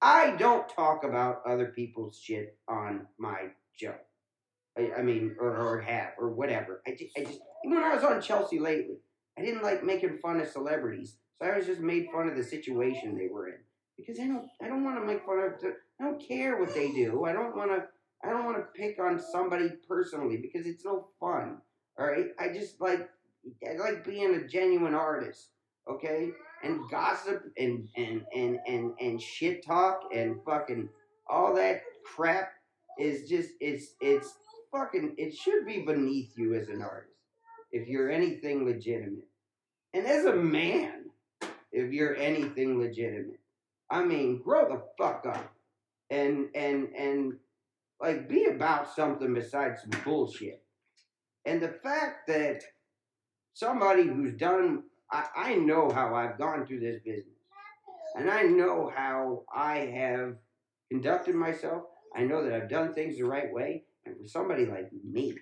I 0.00 0.32
don't 0.36 0.68
talk 0.68 1.04
about 1.04 1.42
other 1.46 1.66
people's 1.66 2.18
shit 2.18 2.56
on 2.68 3.06
my 3.18 3.48
show. 3.72 3.94
I, 4.78 4.92
I 4.98 5.02
mean, 5.02 5.36
or, 5.38 5.56
or 5.56 5.80
have, 5.80 6.12
or 6.18 6.30
whatever. 6.30 6.82
I 6.86 6.92
just, 6.92 7.16
I 7.16 7.24
just, 7.24 7.40
even 7.64 7.76
when 7.76 7.84
I 7.84 7.94
was 7.94 8.04
on 8.04 8.22
Chelsea 8.22 8.58
lately, 8.58 8.96
I 9.38 9.42
didn't 9.42 9.62
like 9.62 9.84
making 9.84 10.18
fun 10.18 10.40
of 10.40 10.48
celebrities. 10.48 11.16
So 11.40 11.48
I 11.48 11.56
was 11.56 11.66
just 11.66 11.80
made 11.80 12.08
fun 12.12 12.28
of 12.28 12.36
the 12.36 12.44
situation 12.44 13.16
they 13.16 13.28
were 13.28 13.48
in 13.48 13.58
because 13.96 14.18
I 14.20 14.26
don't, 14.26 14.46
I 14.62 14.68
don't 14.68 14.84
want 14.84 14.98
to 14.98 15.06
make 15.06 15.24
fun 15.24 15.38
of. 15.38 15.52
I 16.00 16.04
don't 16.04 16.20
care 16.26 16.58
what 16.58 16.74
they 16.74 16.90
do. 16.92 17.24
I 17.24 17.32
don't 17.32 17.56
want 17.56 17.70
to. 17.70 17.84
I 18.24 18.30
don't 18.30 18.44
want 18.44 18.58
to 18.58 18.80
pick 18.80 18.98
on 19.00 19.20
somebody 19.20 19.70
personally 19.88 20.36
because 20.36 20.66
it's 20.66 20.84
no 20.84 21.08
fun. 21.18 21.58
All 21.98 22.06
right, 22.06 22.28
I 22.38 22.48
just 22.48 22.80
like, 22.80 23.08
I 23.66 23.76
like 23.76 24.04
being 24.04 24.34
a 24.34 24.46
genuine 24.46 24.94
artist. 24.94 25.48
Okay, 25.88 26.30
and 26.62 26.80
gossip 26.90 27.44
and 27.56 27.88
and 27.96 28.22
and 28.34 28.58
and 28.66 28.92
and 29.00 29.20
shit 29.20 29.64
talk 29.64 30.02
and 30.14 30.36
fucking 30.44 30.88
all 31.28 31.54
that 31.54 31.82
crap 32.04 32.52
is 32.98 33.28
just 33.28 33.50
it's 33.60 33.94
it's 34.00 34.34
fucking 34.70 35.14
it 35.16 35.34
should 35.34 35.66
be 35.66 35.80
beneath 35.80 36.32
you 36.36 36.54
as 36.54 36.68
an 36.68 36.82
artist 36.82 37.14
if 37.72 37.88
you're 37.88 38.10
anything 38.10 38.64
legitimate. 38.64 39.28
And 39.94 40.06
as 40.06 40.24
a 40.24 40.34
man, 40.34 41.10
if 41.72 41.92
you're 41.92 42.16
anything 42.16 42.78
legitimate. 42.80 43.40
I 43.90 44.04
mean, 44.04 44.40
grow 44.42 44.68
the 44.68 44.82
fuck 44.98 45.26
up. 45.26 45.52
And 46.10 46.48
and 46.54 46.88
and 46.96 47.34
like 48.00 48.28
be 48.28 48.46
about 48.46 48.94
something 48.94 49.34
besides 49.34 49.82
some 49.82 50.02
bullshit. 50.04 50.62
And 51.44 51.62
the 51.62 51.68
fact 51.68 52.26
that 52.28 52.62
somebody 53.54 54.04
who's 54.04 54.34
done 54.34 54.84
I, 55.12 55.26
I 55.36 55.54
know 55.54 55.90
how 55.90 56.14
I've 56.14 56.38
gone 56.38 56.66
through 56.66 56.80
this 56.80 57.00
business. 57.04 57.34
And 58.16 58.30
I 58.30 58.42
know 58.42 58.92
how 58.94 59.44
I 59.54 59.78
have 59.78 60.36
conducted 60.90 61.34
myself. 61.34 61.82
I 62.14 62.22
know 62.22 62.44
that 62.44 62.52
I've 62.52 62.68
done 62.68 62.94
things 62.94 63.16
the 63.16 63.24
right 63.24 63.52
way. 63.52 63.84
And 64.04 64.16
for 64.16 64.26
somebody 64.26 64.66
like 64.66 64.90
me 65.04 65.34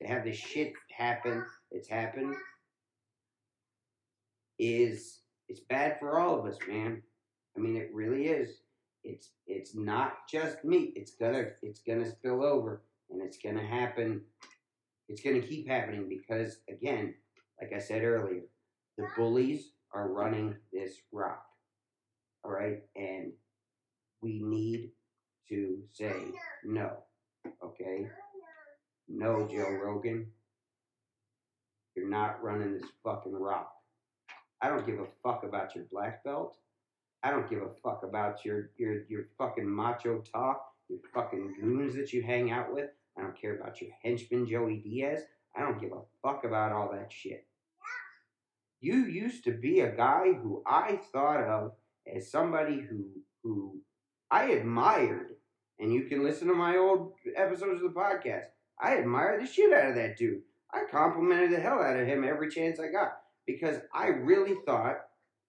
to 0.00 0.08
have 0.08 0.24
this 0.24 0.36
shit 0.36 0.72
happen 0.96 1.44
it's 1.70 1.88
happened 1.88 2.34
is 4.58 5.20
it's 5.48 5.60
bad 5.60 5.98
for 5.98 6.20
all 6.20 6.38
of 6.38 6.46
us, 6.46 6.56
man. 6.68 7.02
I 7.56 7.60
mean 7.60 7.76
it 7.76 7.90
really 7.92 8.26
is. 8.26 8.60
It's 9.04 9.30
it's 9.46 9.74
not 9.74 10.26
just 10.28 10.64
me. 10.64 10.92
It's 10.96 11.12
gonna 11.12 11.44
it's 11.62 11.80
gonna 11.86 12.10
spill 12.10 12.42
over 12.44 12.82
and 13.10 13.22
it's 13.22 13.38
gonna 13.38 13.66
happen. 13.66 14.22
It's 15.08 15.22
gonna 15.22 15.40
keep 15.40 15.68
happening 15.68 16.08
because 16.08 16.58
again, 16.68 17.14
like 17.60 17.72
I 17.74 17.78
said 17.78 18.02
earlier, 18.02 18.42
the 18.96 19.06
bullies 19.16 19.70
are 19.92 20.08
running 20.08 20.56
this 20.72 20.94
rock. 21.12 21.44
All 22.44 22.50
right, 22.50 22.82
and 22.96 23.32
we 24.22 24.40
need 24.42 24.90
to 25.50 25.78
say 25.92 26.32
no. 26.64 26.90
Okay? 27.62 28.08
No, 29.08 29.46
Joe 29.50 29.78
Rogan. 29.82 30.26
You're 31.94 32.08
not 32.08 32.42
running 32.42 32.72
this 32.72 32.88
fucking 33.04 33.32
rock. 33.32 33.70
I 34.60 34.68
don't 34.68 34.86
give 34.86 34.98
a 34.98 35.06
fuck 35.22 35.44
about 35.44 35.74
your 35.74 35.84
black 35.92 36.24
belt. 36.24 36.56
I 37.24 37.30
don't 37.30 37.48
give 37.48 37.62
a 37.62 37.70
fuck 37.82 38.02
about 38.04 38.44
your 38.44 38.70
your 38.76 39.04
your 39.08 39.24
fucking 39.38 39.68
macho 39.68 40.22
talk, 40.30 40.62
your 40.90 40.98
fucking 41.14 41.54
goons 41.58 41.94
that 41.96 42.12
you 42.12 42.22
hang 42.22 42.50
out 42.52 42.72
with. 42.72 42.90
I 43.16 43.22
don't 43.22 43.40
care 43.40 43.56
about 43.56 43.80
your 43.80 43.90
henchman 44.02 44.46
Joey 44.46 44.76
Diaz. 44.76 45.22
I 45.56 45.60
don't 45.60 45.80
give 45.80 45.92
a 45.92 46.02
fuck 46.22 46.44
about 46.44 46.72
all 46.72 46.90
that 46.92 47.10
shit. 47.10 47.46
You 48.80 49.06
used 49.06 49.44
to 49.44 49.52
be 49.52 49.80
a 49.80 49.96
guy 49.96 50.34
who 50.34 50.62
I 50.66 51.00
thought 51.12 51.42
of 51.42 51.72
as 52.14 52.30
somebody 52.30 52.80
who 52.80 53.06
who 53.42 53.80
I 54.30 54.50
admired, 54.50 55.36
and 55.78 55.94
you 55.94 56.04
can 56.04 56.22
listen 56.22 56.48
to 56.48 56.54
my 56.54 56.76
old 56.76 57.14
episodes 57.34 57.82
of 57.82 57.94
the 57.94 57.98
podcast. 57.98 58.48
I 58.78 58.98
admire 58.98 59.40
the 59.40 59.46
shit 59.46 59.72
out 59.72 59.88
of 59.88 59.94
that 59.94 60.18
dude. 60.18 60.42
I 60.70 60.82
complimented 60.90 61.52
the 61.52 61.60
hell 61.60 61.80
out 61.80 61.96
of 61.96 62.06
him 62.06 62.22
every 62.22 62.50
chance 62.50 62.78
I 62.78 62.88
got 62.88 63.12
because 63.46 63.78
I 63.94 64.08
really 64.08 64.56
thought 64.66 64.98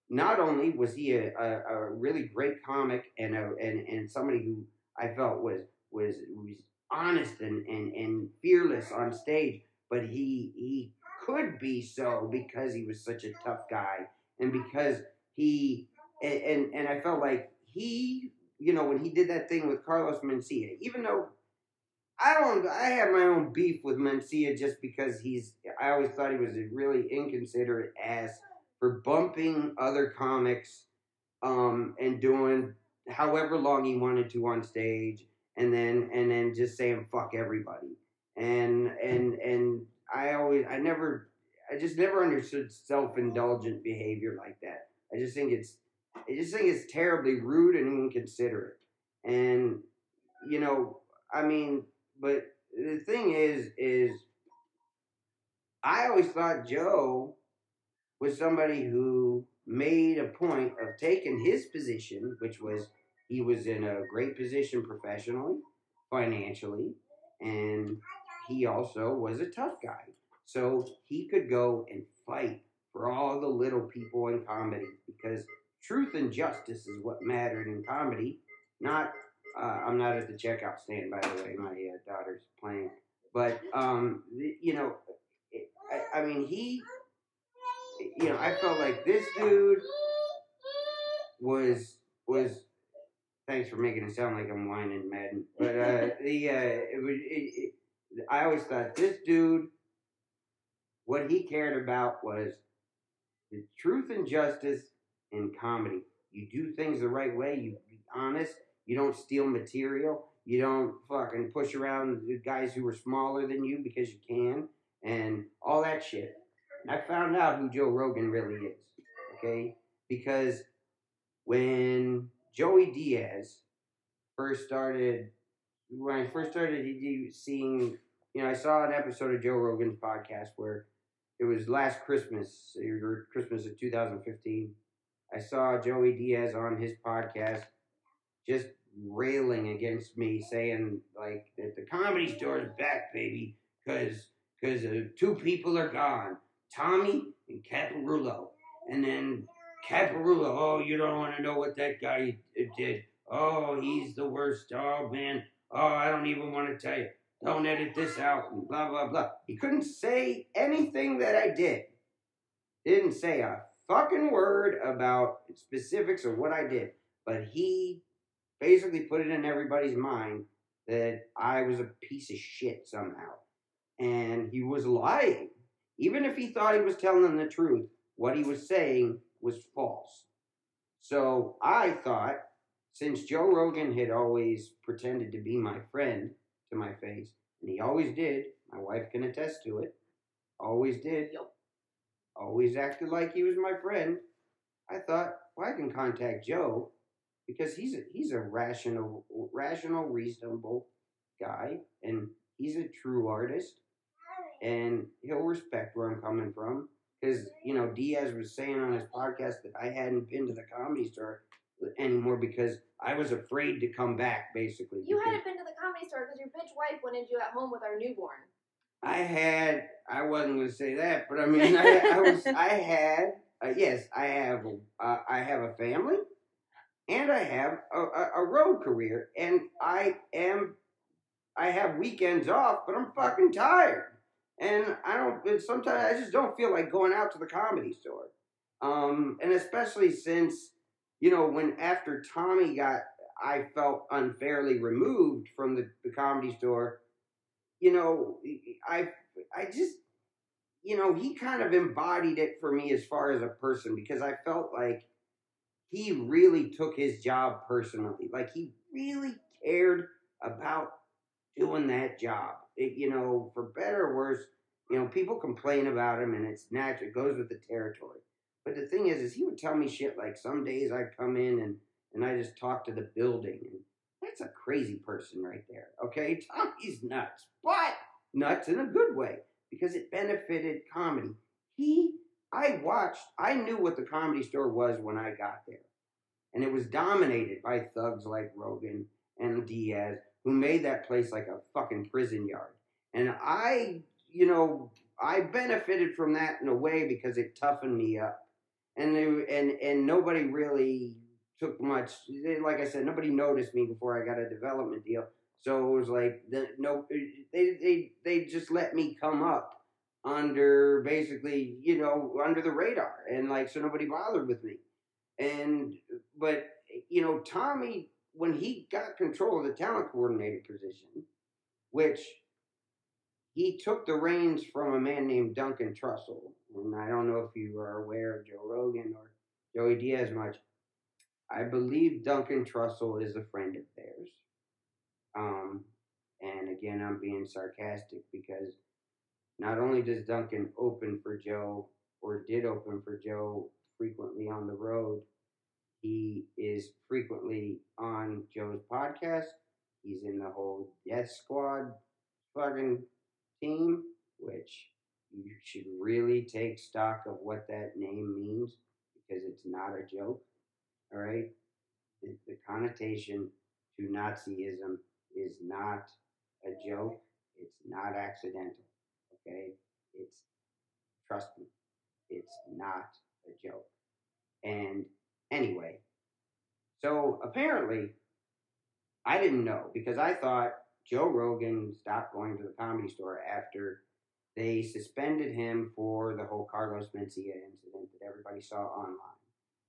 not 0.08 0.38
only 0.38 0.70
was 0.70 0.94
he 0.94 1.14
a, 1.14 1.32
a, 1.38 1.62
a 1.68 1.90
really 1.90 2.30
great 2.34 2.64
comic 2.64 3.12
and 3.18 3.34
a, 3.34 3.50
and 3.60 3.80
and 3.88 4.10
somebody 4.10 4.44
who 4.44 4.64
I 4.98 5.14
felt 5.14 5.42
was 5.42 5.62
was 5.90 6.16
was 6.34 6.62
honest 6.90 7.40
and, 7.40 7.66
and, 7.66 7.92
and 7.94 8.28
fearless 8.40 8.92
on 8.92 9.12
stage, 9.12 9.62
but 9.90 10.04
he 10.04 10.52
he 10.54 10.92
could 11.24 11.58
be 11.58 11.82
so 11.82 12.28
because 12.30 12.72
he 12.72 12.84
was 12.84 13.04
such 13.04 13.24
a 13.24 13.32
tough 13.44 13.60
guy 13.68 14.06
and 14.38 14.52
because 14.52 14.98
he 15.34 15.88
and 16.22 16.40
and, 16.40 16.74
and 16.74 16.88
I 16.88 17.00
felt 17.00 17.20
like 17.20 17.50
he 17.64 18.30
you 18.58 18.72
know 18.72 18.84
when 18.84 19.02
he 19.02 19.10
did 19.10 19.28
that 19.30 19.48
thing 19.48 19.68
with 19.68 19.84
Carlos 19.84 20.20
Mencia, 20.22 20.76
even 20.80 21.02
though 21.02 21.26
I 22.18 22.34
don't 22.34 22.66
I 22.68 22.90
have 22.90 23.10
my 23.10 23.24
own 23.24 23.52
beef 23.52 23.80
with 23.82 23.96
Mencia 23.96 24.56
just 24.56 24.80
because 24.80 25.20
he's 25.20 25.54
I 25.82 25.90
always 25.90 26.10
thought 26.10 26.30
he 26.30 26.38
was 26.38 26.54
a 26.54 26.68
really 26.72 27.06
inconsiderate 27.10 27.92
ass 28.02 28.30
for 28.86 29.00
bumping 29.00 29.74
other 29.78 30.14
comics 30.16 30.84
um, 31.42 31.96
and 32.00 32.20
doing 32.20 32.72
however 33.08 33.56
long 33.56 33.84
he 33.84 33.96
wanted 33.96 34.30
to 34.30 34.46
on 34.46 34.62
stage 34.62 35.24
and 35.56 35.72
then 35.72 36.08
and 36.14 36.30
then 36.30 36.54
just 36.54 36.76
saying 36.76 37.04
fuck 37.10 37.32
everybody 37.36 37.96
and 38.36 38.88
and 39.02 39.34
and 39.34 39.82
I 40.14 40.34
always 40.34 40.66
I 40.70 40.78
never 40.78 41.30
I 41.72 41.76
just 41.78 41.98
never 41.98 42.22
understood 42.22 42.70
self 42.70 43.18
indulgent 43.18 43.82
behavior 43.82 44.36
like 44.38 44.60
that. 44.62 44.88
I 45.12 45.18
just 45.18 45.34
think 45.34 45.52
it's 45.52 45.78
I 46.16 46.36
just 46.36 46.54
think 46.54 46.66
it's 46.68 46.92
terribly 46.92 47.40
rude 47.40 47.74
and 47.74 48.04
inconsiderate. 48.04 48.78
And 49.24 49.80
you 50.48 50.60
know, 50.60 51.00
I 51.32 51.42
mean, 51.42 51.82
but 52.20 52.44
the 52.72 53.00
thing 53.04 53.32
is, 53.32 53.68
is 53.76 54.12
I 55.82 56.06
always 56.06 56.28
thought 56.28 56.68
Joe 56.68 57.34
was 58.20 58.38
somebody 58.38 58.84
who 58.84 59.44
made 59.66 60.18
a 60.18 60.28
point 60.28 60.72
of 60.80 60.96
taking 60.98 61.44
his 61.44 61.66
position, 61.66 62.36
which 62.40 62.60
was 62.60 62.88
he 63.28 63.40
was 63.40 63.66
in 63.66 63.84
a 63.84 64.02
great 64.10 64.36
position 64.36 64.84
professionally, 64.84 65.56
financially, 66.10 66.94
and 67.40 67.98
he 68.48 68.66
also 68.66 69.14
was 69.14 69.40
a 69.40 69.50
tough 69.50 69.74
guy. 69.82 70.04
So 70.44 70.86
he 71.08 71.26
could 71.28 71.50
go 71.50 71.86
and 71.90 72.02
fight 72.24 72.62
for 72.92 73.10
all 73.10 73.40
the 73.40 73.48
little 73.48 73.80
people 73.80 74.28
in 74.28 74.44
comedy 74.44 74.86
because 75.06 75.42
truth 75.82 76.14
and 76.14 76.32
justice 76.32 76.86
is 76.86 77.02
what 77.02 77.20
mattered 77.20 77.66
in 77.66 77.82
comedy. 77.82 78.38
Not, 78.80 79.10
uh, 79.60 79.80
I'm 79.86 79.98
not 79.98 80.16
at 80.16 80.28
the 80.28 80.34
checkout 80.34 80.78
stand, 80.80 81.10
by 81.10 81.20
the 81.20 81.42
way. 81.42 81.56
My 81.58 81.70
uh, 81.70 81.98
daughter's 82.06 82.42
playing, 82.60 82.90
but 83.34 83.60
um, 83.74 84.22
you 84.60 84.74
know, 84.74 84.94
I, 85.92 86.20
I 86.20 86.24
mean, 86.24 86.46
he, 86.46 86.82
you 88.16 88.28
know, 88.28 88.38
I 88.38 88.54
felt 88.54 88.78
like 88.78 89.04
this 89.04 89.24
dude 89.36 89.80
was 91.40 91.98
was. 92.26 92.52
Thanks 93.46 93.68
for 93.68 93.76
making 93.76 94.02
it 94.02 94.16
sound 94.16 94.36
like 94.36 94.50
I'm 94.50 94.68
whining, 94.68 95.08
Madden. 95.08 95.44
But 95.56 95.78
uh, 95.78 96.08
the 96.20 96.50
uh, 96.50 96.52
it, 96.52 97.00
it, 97.00 97.74
it, 98.10 98.24
I 98.28 98.44
always 98.44 98.64
thought 98.64 98.96
this 98.96 99.18
dude, 99.24 99.68
what 101.04 101.30
he 101.30 101.44
cared 101.44 101.80
about 101.80 102.24
was 102.24 102.54
the 103.52 103.64
truth 103.78 104.10
and 104.10 104.26
justice 104.26 104.80
in 105.30 105.52
comedy. 105.60 106.02
You 106.32 106.48
do 106.50 106.72
things 106.72 107.00
the 107.00 107.08
right 107.08 107.36
way. 107.36 107.54
You 107.60 107.76
be 107.88 108.00
honest. 108.14 108.54
You 108.84 108.96
don't 108.96 109.16
steal 109.16 109.46
material. 109.46 110.24
You 110.44 110.60
don't 110.60 110.94
fucking 111.08 111.50
push 111.52 111.74
around 111.74 112.22
the 112.26 112.38
guys 112.38 112.72
who 112.72 112.86
are 112.86 112.94
smaller 112.94 113.46
than 113.46 113.64
you 113.64 113.80
because 113.82 114.08
you 114.10 114.18
can 114.28 114.68
and 115.02 115.44
all 115.60 115.82
that 115.82 116.04
shit. 116.04 116.34
I 116.88 117.00
found 117.00 117.36
out 117.36 117.58
who 117.58 117.70
Joe 117.70 117.88
Rogan 117.88 118.30
really 118.30 118.54
is. 118.54 118.76
Okay? 119.38 119.76
Because 120.08 120.62
when 121.44 122.28
Joey 122.54 122.86
Diaz 122.86 123.58
first 124.36 124.66
started, 124.66 125.30
when 125.90 126.16
I 126.16 126.26
first 126.28 126.50
started 126.50 127.34
seeing, 127.34 127.98
you 128.34 128.42
know, 128.42 128.50
I 128.50 128.54
saw 128.54 128.84
an 128.84 128.92
episode 128.92 129.34
of 129.34 129.42
Joe 129.42 129.52
Rogan's 129.52 129.98
podcast 129.98 130.50
where 130.56 130.86
it 131.38 131.44
was 131.44 131.68
last 131.68 132.00
Christmas, 132.04 132.76
or 132.78 133.26
Christmas 133.32 133.66
of 133.66 133.78
2015. 133.78 134.74
I 135.34 135.40
saw 135.40 135.80
Joey 135.80 136.12
Diaz 136.12 136.54
on 136.54 136.80
his 136.80 136.92
podcast 137.04 137.64
just 138.48 138.66
railing 139.04 139.68
against 139.70 140.16
me, 140.16 140.40
saying 140.40 141.00
like 141.18 141.46
that 141.58 141.76
the 141.76 141.82
comedy 141.82 142.34
store 142.36 142.60
is 142.60 142.68
back, 142.78 143.12
baby, 143.12 143.56
because 143.84 144.28
because 144.60 144.84
uh, 144.84 145.02
two 145.18 145.34
people 145.34 145.76
are 145.76 145.92
gone, 145.92 146.36
Tommy 146.74 147.24
and 147.48 147.64
Caparulo, 147.64 148.48
and 148.90 149.04
then 149.04 149.46
Caparulo. 149.88 150.54
Oh, 150.58 150.82
you 150.84 150.96
don't 150.96 151.18
want 151.18 151.36
to 151.36 151.42
know 151.42 151.58
what 151.58 151.76
that 151.76 152.00
guy 152.00 152.38
did. 152.76 153.02
Oh, 153.30 153.80
he's 153.80 154.14
the 154.14 154.28
worst. 154.28 154.72
Oh 154.72 155.08
man. 155.12 155.44
Oh, 155.70 155.86
I 155.86 156.10
don't 156.10 156.26
even 156.26 156.52
want 156.52 156.68
to 156.68 156.78
tell 156.78 156.98
you. 156.98 157.08
Don't 157.44 157.66
edit 157.66 157.94
this 157.94 158.18
out 158.18 158.52
and 158.52 158.66
blah 158.68 158.88
blah 158.88 159.08
blah. 159.08 159.30
He 159.46 159.56
couldn't 159.56 159.84
say 159.84 160.46
anything 160.54 161.18
that 161.18 161.36
I 161.36 161.50
did. 161.50 161.82
Didn't 162.84 163.12
say 163.12 163.40
a 163.40 163.62
fucking 163.88 164.30
word 164.30 164.78
about 164.84 165.38
specifics 165.54 166.24
of 166.24 166.38
what 166.38 166.52
I 166.52 166.66
did. 166.66 166.90
But 167.24 167.44
he 167.50 168.02
basically 168.60 169.00
put 169.00 169.20
it 169.20 169.30
in 169.30 169.44
everybody's 169.44 169.96
mind 169.96 170.44
that 170.88 171.22
I 171.36 171.62
was 171.62 171.80
a 171.80 171.90
piece 172.00 172.30
of 172.30 172.36
shit 172.36 172.88
somehow. 172.88 173.32
And 173.98 174.48
he 174.50 174.62
was 174.62 174.86
lying. 174.86 175.50
Even 175.98 176.24
if 176.24 176.36
he 176.36 176.48
thought 176.48 176.74
he 176.74 176.80
was 176.80 176.96
telling 176.96 177.22
them 177.22 177.36
the 177.36 177.46
truth, 177.46 177.88
what 178.16 178.36
he 178.36 178.42
was 178.42 178.68
saying 178.68 179.18
was 179.40 179.64
false. 179.74 180.24
So 181.00 181.56
I 181.62 181.92
thought, 181.92 182.38
since 182.92 183.24
Joe 183.24 183.46
Rogan 183.52 183.96
had 183.96 184.10
always 184.10 184.72
pretended 184.82 185.32
to 185.32 185.42
be 185.42 185.56
my 185.56 185.78
friend 185.92 186.30
to 186.70 186.76
my 186.78 186.92
face, 186.94 187.30
and 187.60 187.70
he 187.70 187.80
always 187.80 188.14
did, 188.14 188.44
my 188.72 188.80
wife 188.80 189.10
can 189.10 189.24
attest 189.24 189.62
to 189.64 189.78
it, 189.78 189.94
always 190.58 191.02
did, 191.02 191.28
yep. 191.32 191.52
always 192.34 192.76
acted 192.76 193.10
like 193.10 193.34
he 193.34 193.42
was 193.42 193.56
my 193.56 193.74
friend, 193.82 194.18
I 194.90 194.98
thought, 194.98 195.34
well, 195.56 195.68
I 195.68 195.72
can 195.72 195.92
contact 195.92 196.46
Joe 196.46 196.90
because 197.46 197.76
he's 197.76 197.94
a, 197.94 198.00
he's 198.12 198.32
a 198.32 198.40
rational, 198.40 199.24
rational, 199.52 200.08
reasonable 200.08 200.86
guy, 201.40 201.78
and 202.02 202.28
he's 202.58 202.76
a 202.76 202.88
true 202.88 203.28
artist, 203.28 203.74
and 204.62 205.06
he'll 205.22 205.38
respect 205.38 205.96
where 205.96 206.10
I'm 206.10 206.20
coming 206.20 206.52
from. 206.52 206.88
Because 207.20 207.46
you 207.64 207.74
know, 207.74 207.88
Diaz 207.88 208.34
was 208.34 208.54
saying 208.54 208.80
on 208.80 208.92
his 208.92 209.04
podcast 209.04 209.62
that 209.62 209.72
I 209.80 209.88
hadn't 209.88 210.28
been 210.28 210.46
to 210.48 210.54
the 210.54 210.64
comedy 210.74 211.08
store 211.08 211.42
anymore 211.98 212.36
because 212.36 212.78
I 213.00 213.14
was 213.14 213.32
afraid 213.32 213.80
to 213.80 213.88
come 213.88 214.16
back. 214.16 214.54
Basically, 214.54 215.02
you 215.06 215.20
hadn't 215.24 215.44
been 215.44 215.56
to 215.56 215.64
the 215.64 215.74
comedy 215.80 216.06
store 216.08 216.26
because 216.26 216.38
your 216.38 216.48
bitch 216.48 216.76
wife 216.76 217.00
wanted 217.02 217.28
you 217.30 217.38
at 217.40 217.52
home 217.52 217.70
with 217.70 217.82
our 217.82 217.98
newborn. 217.98 218.36
I 219.02 219.18
had. 219.18 219.88
I 220.08 220.22
wasn't 220.22 220.56
going 220.56 220.68
to 220.68 220.74
say 220.74 220.94
that, 220.94 221.26
but 221.28 221.40
I 221.40 221.46
mean, 221.46 221.76
I, 221.76 221.98
I 222.12 222.20
was. 222.20 222.46
I 222.46 222.68
had. 222.68 223.32
Uh, 223.64 223.72
yes, 223.76 224.06
I 224.14 224.26
have. 224.26 224.66
Uh, 225.02 225.18
I 225.28 225.38
have 225.38 225.62
a 225.62 225.72
family 225.74 226.16
and 227.08 227.30
I 227.30 227.38
have 227.38 227.78
a, 227.94 228.00
a, 228.00 228.30
a, 228.36 228.44
road 228.44 228.82
career, 228.82 229.28
and 229.36 229.60
I 229.80 230.16
am, 230.34 230.74
I 231.56 231.70
have 231.70 231.96
weekends 231.96 232.48
off, 232.48 232.80
but 232.86 232.96
I'm 232.96 233.12
fucking 233.14 233.52
tired, 233.52 234.04
and 234.58 234.96
I 235.04 235.16
don't. 235.16 235.60
Sometimes 235.60 236.16
I 236.16 236.18
just 236.18 236.32
don't 236.32 236.56
feel 236.56 236.72
like 236.72 236.90
going 236.90 237.12
out 237.12 237.32
to 237.32 237.38
the 237.38 237.46
comedy 237.46 237.92
store, 237.92 238.28
um, 238.82 239.38
and 239.42 239.52
especially 239.52 240.12
since, 240.12 240.70
you 241.20 241.30
know, 241.30 241.46
when 241.46 241.76
after 241.78 242.22
Tommy 242.32 242.76
got, 242.76 243.00
I 243.42 243.64
felt 243.74 244.06
unfairly 244.10 244.78
removed 244.78 245.48
from 245.54 245.74
the, 245.74 245.90
the 246.04 246.10
comedy 246.10 246.56
store. 246.56 247.00
You 247.80 247.92
know, 247.92 248.38
I, 248.88 249.08
I 249.54 249.66
just, 249.66 249.96
you 250.82 250.96
know, 250.96 251.12
he 251.12 251.34
kind 251.34 251.62
of 251.62 251.74
embodied 251.74 252.38
it 252.38 252.54
for 252.60 252.72
me 252.72 252.92
as 252.92 253.04
far 253.04 253.32
as 253.32 253.42
a 253.42 253.48
person 253.48 253.94
because 253.94 254.22
I 254.22 254.34
felt 254.46 254.70
like 254.72 255.06
he 255.90 256.12
really 256.12 256.70
took 256.70 256.96
his 256.96 257.22
job 257.22 257.60
personally. 257.68 258.28
Like 258.32 258.52
he 258.54 258.70
really 258.92 259.34
cared 259.62 260.08
about 260.42 260.88
doing 261.56 261.88
that 261.88 262.18
job. 262.18 262.54
It, 262.76 262.96
you 262.96 263.10
know, 263.10 263.50
for 263.54 263.64
better 263.64 264.06
or 264.06 264.16
worse, 264.16 264.44
you 264.90 264.98
know, 264.98 265.06
people 265.06 265.36
complain 265.36 265.86
about 265.86 266.22
him 266.22 266.34
and 266.34 266.46
it's 266.46 266.66
natural. 266.70 267.08
It 267.08 267.14
goes 267.14 267.36
with 267.36 267.48
the 267.48 267.60
territory. 267.68 268.20
But 268.64 268.76
the 268.76 268.86
thing 268.86 269.08
is, 269.08 269.22
is 269.22 269.34
he 269.34 269.44
would 269.44 269.58
tell 269.58 269.74
me 269.74 269.88
shit 269.88 270.18
like 270.18 270.36
some 270.36 270.64
days 270.64 270.92
I'd 270.92 271.16
come 271.16 271.36
in 271.36 271.60
and, 271.60 271.76
and 272.14 272.24
I 272.24 272.36
just 272.36 272.58
talk 272.58 272.84
to 272.84 272.92
the 272.92 273.08
building 273.14 273.60
and 273.62 273.80
that's 274.22 274.40
a 274.40 274.48
crazy 274.48 274.96
person 274.96 275.42
right 275.42 275.64
there. 275.68 275.88
Okay. 276.04 276.40
Tommy's 276.56 277.02
nuts, 277.02 277.46
but 277.62 277.94
nuts 278.34 278.68
in 278.68 278.80
a 278.80 278.86
good 278.86 279.16
way 279.16 279.38
because 279.70 279.94
it 279.94 280.10
benefited 280.10 280.82
comedy. 280.92 281.34
He 281.76 282.10
I 282.52 282.80
watched, 282.82 283.22
I 283.38 283.54
knew 283.54 283.76
what 283.76 283.96
the 283.96 284.02
comedy 284.02 284.42
store 284.42 284.68
was 284.68 284.98
when 285.00 285.18
I 285.18 285.34
got 285.36 285.62
there. 285.66 285.80
And 286.54 286.64
it 286.64 286.72
was 286.72 286.86
dominated 286.86 287.62
by 287.62 287.80
thugs 287.94 288.24
like 288.24 288.52
Rogan 288.56 289.06
and 289.38 289.66
Diaz, 289.66 290.18
who 290.46 290.52
made 290.52 290.84
that 290.84 291.08
place 291.08 291.32
like 291.32 291.48
a 291.48 291.58
fucking 291.74 292.08
prison 292.08 292.48
yard. 292.48 292.70
And 293.12 293.34
I, 293.42 294.02
you 294.30 294.46
know, 294.46 294.92
I 295.20 295.40
benefited 295.40 296.14
from 296.14 296.34
that 296.34 296.58
in 296.62 296.68
a 296.68 296.74
way 296.74 297.08
because 297.08 297.36
it 297.36 297.58
toughened 297.60 297.98
me 297.98 298.20
up. 298.20 298.38
And 298.96 299.14
they, 299.14 299.24
and 299.24 299.72
and 299.82 300.06
nobody 300.06 300.44
really 300.44 301.16
took 301.58 301.80
much. 301.80 302.12
Like 302.62 302.80
I 302.80 302.86
said, 302.86 303.04
nobody 303.04 303.28
noticed 303.28 303.74
me 303.74 303.86
before 303.86 304.22
I 304.22 304.24
got 304.24 304.38
a 304.38 304.48
development 304.48 305.04
deal. 305.04 305.24
So 305.62 305.88
it 305.88 305.98
was 305.98 306.08
like 306.08 306.42
the, 306.48 306.68
no, 306.78 307.04
they 307.10 307.76
they 307.82 308.12
they 308.24 308.44
just 308.44 308.70
let 308.70 308.94
me 308.94 309.16
come 309.20 309.42
up 309.42 309.80
under 310.24 311.02
basically, 311.02 311.76
you 311.82 311.98
know, 311.98 312.40
under 312.44 312.62
the 312.62 312.70
radar, 312.70 313.16
and 313.30 313.50
like 313.50 313.68
so 313.68 313.80
nobody 313.80 314.06
bothered 314.06 314.46
with 314.46 314.62
me. 314.62 314.76
And 315.40 315.94
but 316.38 316.68
you 317.08 317.20
know, 317.20 317.40
Tommy, 317.40 318.10
when 318.36 318.58
he 318.58 318.86
got 318.92 319.16
control 319.16 319.60
of 319.60 319.66
the 319.66 319.72
talent 319.72 320.12
coordinator 320.12 320.60
position, 320.70 321.24
which 321.90 322.20
he 323.54 323.78
took 323.82 324.06
the 324.06 324.14
reins 324.14 324.62
from 324.72 324.94
a 324.94 325.00
man 325.00 325.26
named 325.26 325.54
Duncan 325.54 325.94
Trussell, 325.94 326.52
and 326.74 326.94
I 326.94 327.08
don't 327.08 327.28
know 327.28 327.48
if 327.48 327.56
you 327.56 327.78
are 327.80 328.04
aware 328.04 328.38
of 328.38 328.46
Joe 328.46 328.62
Rogan 328.62 329.14
or 329.16 329.30
Joey 329.74 329.96
Diaz 329.96 330.28
much. 330.34 330.56
I 331.50 331.62
believe 331.62 332.24
Duncan 332.24 332.64
Trussell 332.64 333.24
is 333.24 333.36
a 333.36 333.44
friend 333.50 333.76
of 333.76 333.82
theirs. 333.96 334.28
Um, 335.36 335.84
and 336.42 336.70
again, 336.76 337.02
I'm 337.02 337.20
being 337.20 337.46
sarcastic 337.46 338.20
because 338.32 338.74
not 339.58 339.78
only 339.78 340.02
does 340.02 340.26
Duncan 340.26 340.70
open 340.78 341.20
for 341.22 341.38
Joe 341.38 341.88
or 342.20 342.44
did 342.48 342.66
open 342.66 343.00
for 343.02 343.18
Joe 343.24 343.70
frequently 343.96 344.48
on 344.48 344.66
the 344.66 344.74
road, 344.74 345.22
he 346.00 346.46
is 346.56 346.90
frequently 347.08 347.80
on 347.98 348.44
Joe's 348.54 348.80
podcast. 348.90 349.46
He's 350.02 350.24
in 350.24 350.38
the 350.38 350.50
whole 350.50 350.92
Death 351.08 351.30
Squad 351.30 351.92
fucking 352.54 353.02
team, 353.60 354.02
which 354.38 354.88
you 355.32 355.52
should 355.64 355.84
really 356.00 356.42
take 356.42 356.78
stock 356.78 357.22
of 357.26 357.38
what 357.42 357.66
that 357.68 357.92
name 357.96 358.34
means 358.36 358.76
because 359.14 359.42
it's 359.44 359.62
not 359.64 359.90
a 359.98 360.04
joke. 360.04 360.42
All 361.12 361.20
right? 361.20 361.50
The, 362.22 362.36
the 362.46 362.56
connotation 362.68 363.50
to 363.98 364.06
Nazism 364.08 364.96
is 365.34 365.52
not 365.62 366.08
a 366.64 366.70
joke. 366.88 367.20
It's 367.60 367.76
not 367.88 368.14
accidental. 368.16 368.84
Okay? 369.34 369.72
It's, 370.14 370.42
trust 371.26 371.48
me, 371.58 371.66
it's 372.30 372.54
not 372.74 373.08
a 373.46 373.66
joke. 373.66 373.86
And 374.64 375.04
anyway, 375.50 375.98
so 377.02 377.40
apparently, 377.42 378.10
I 379.24 379.38
didn't 379.38 379.64
know 379.64 379.90
because 379.92 380.18
I 380.18 380.34
thought 380.34 380.72
Joe 381.08 381.28
Rogan 381.28 381.94
stopped 381.94 382.34
going 382.34 382.56
to 382.56 382.62
the 382.62 382.74
comedy 382.78 383.08
store 383.08 383.40
after 383.40 384.02
they 384.56 384.82
suspended 384.82 385.54
him 385.54 385.92
for 385.94 386.34
the 386.34 386.44
whole 386.44 386.68
Carlos 386.70 387.08
Mencia 387.14 387.54
incident 387.54 388.08
that 388.18 388.26
everybody 388.26 388.60
saw 388.60 388.86
online 388.86 389.18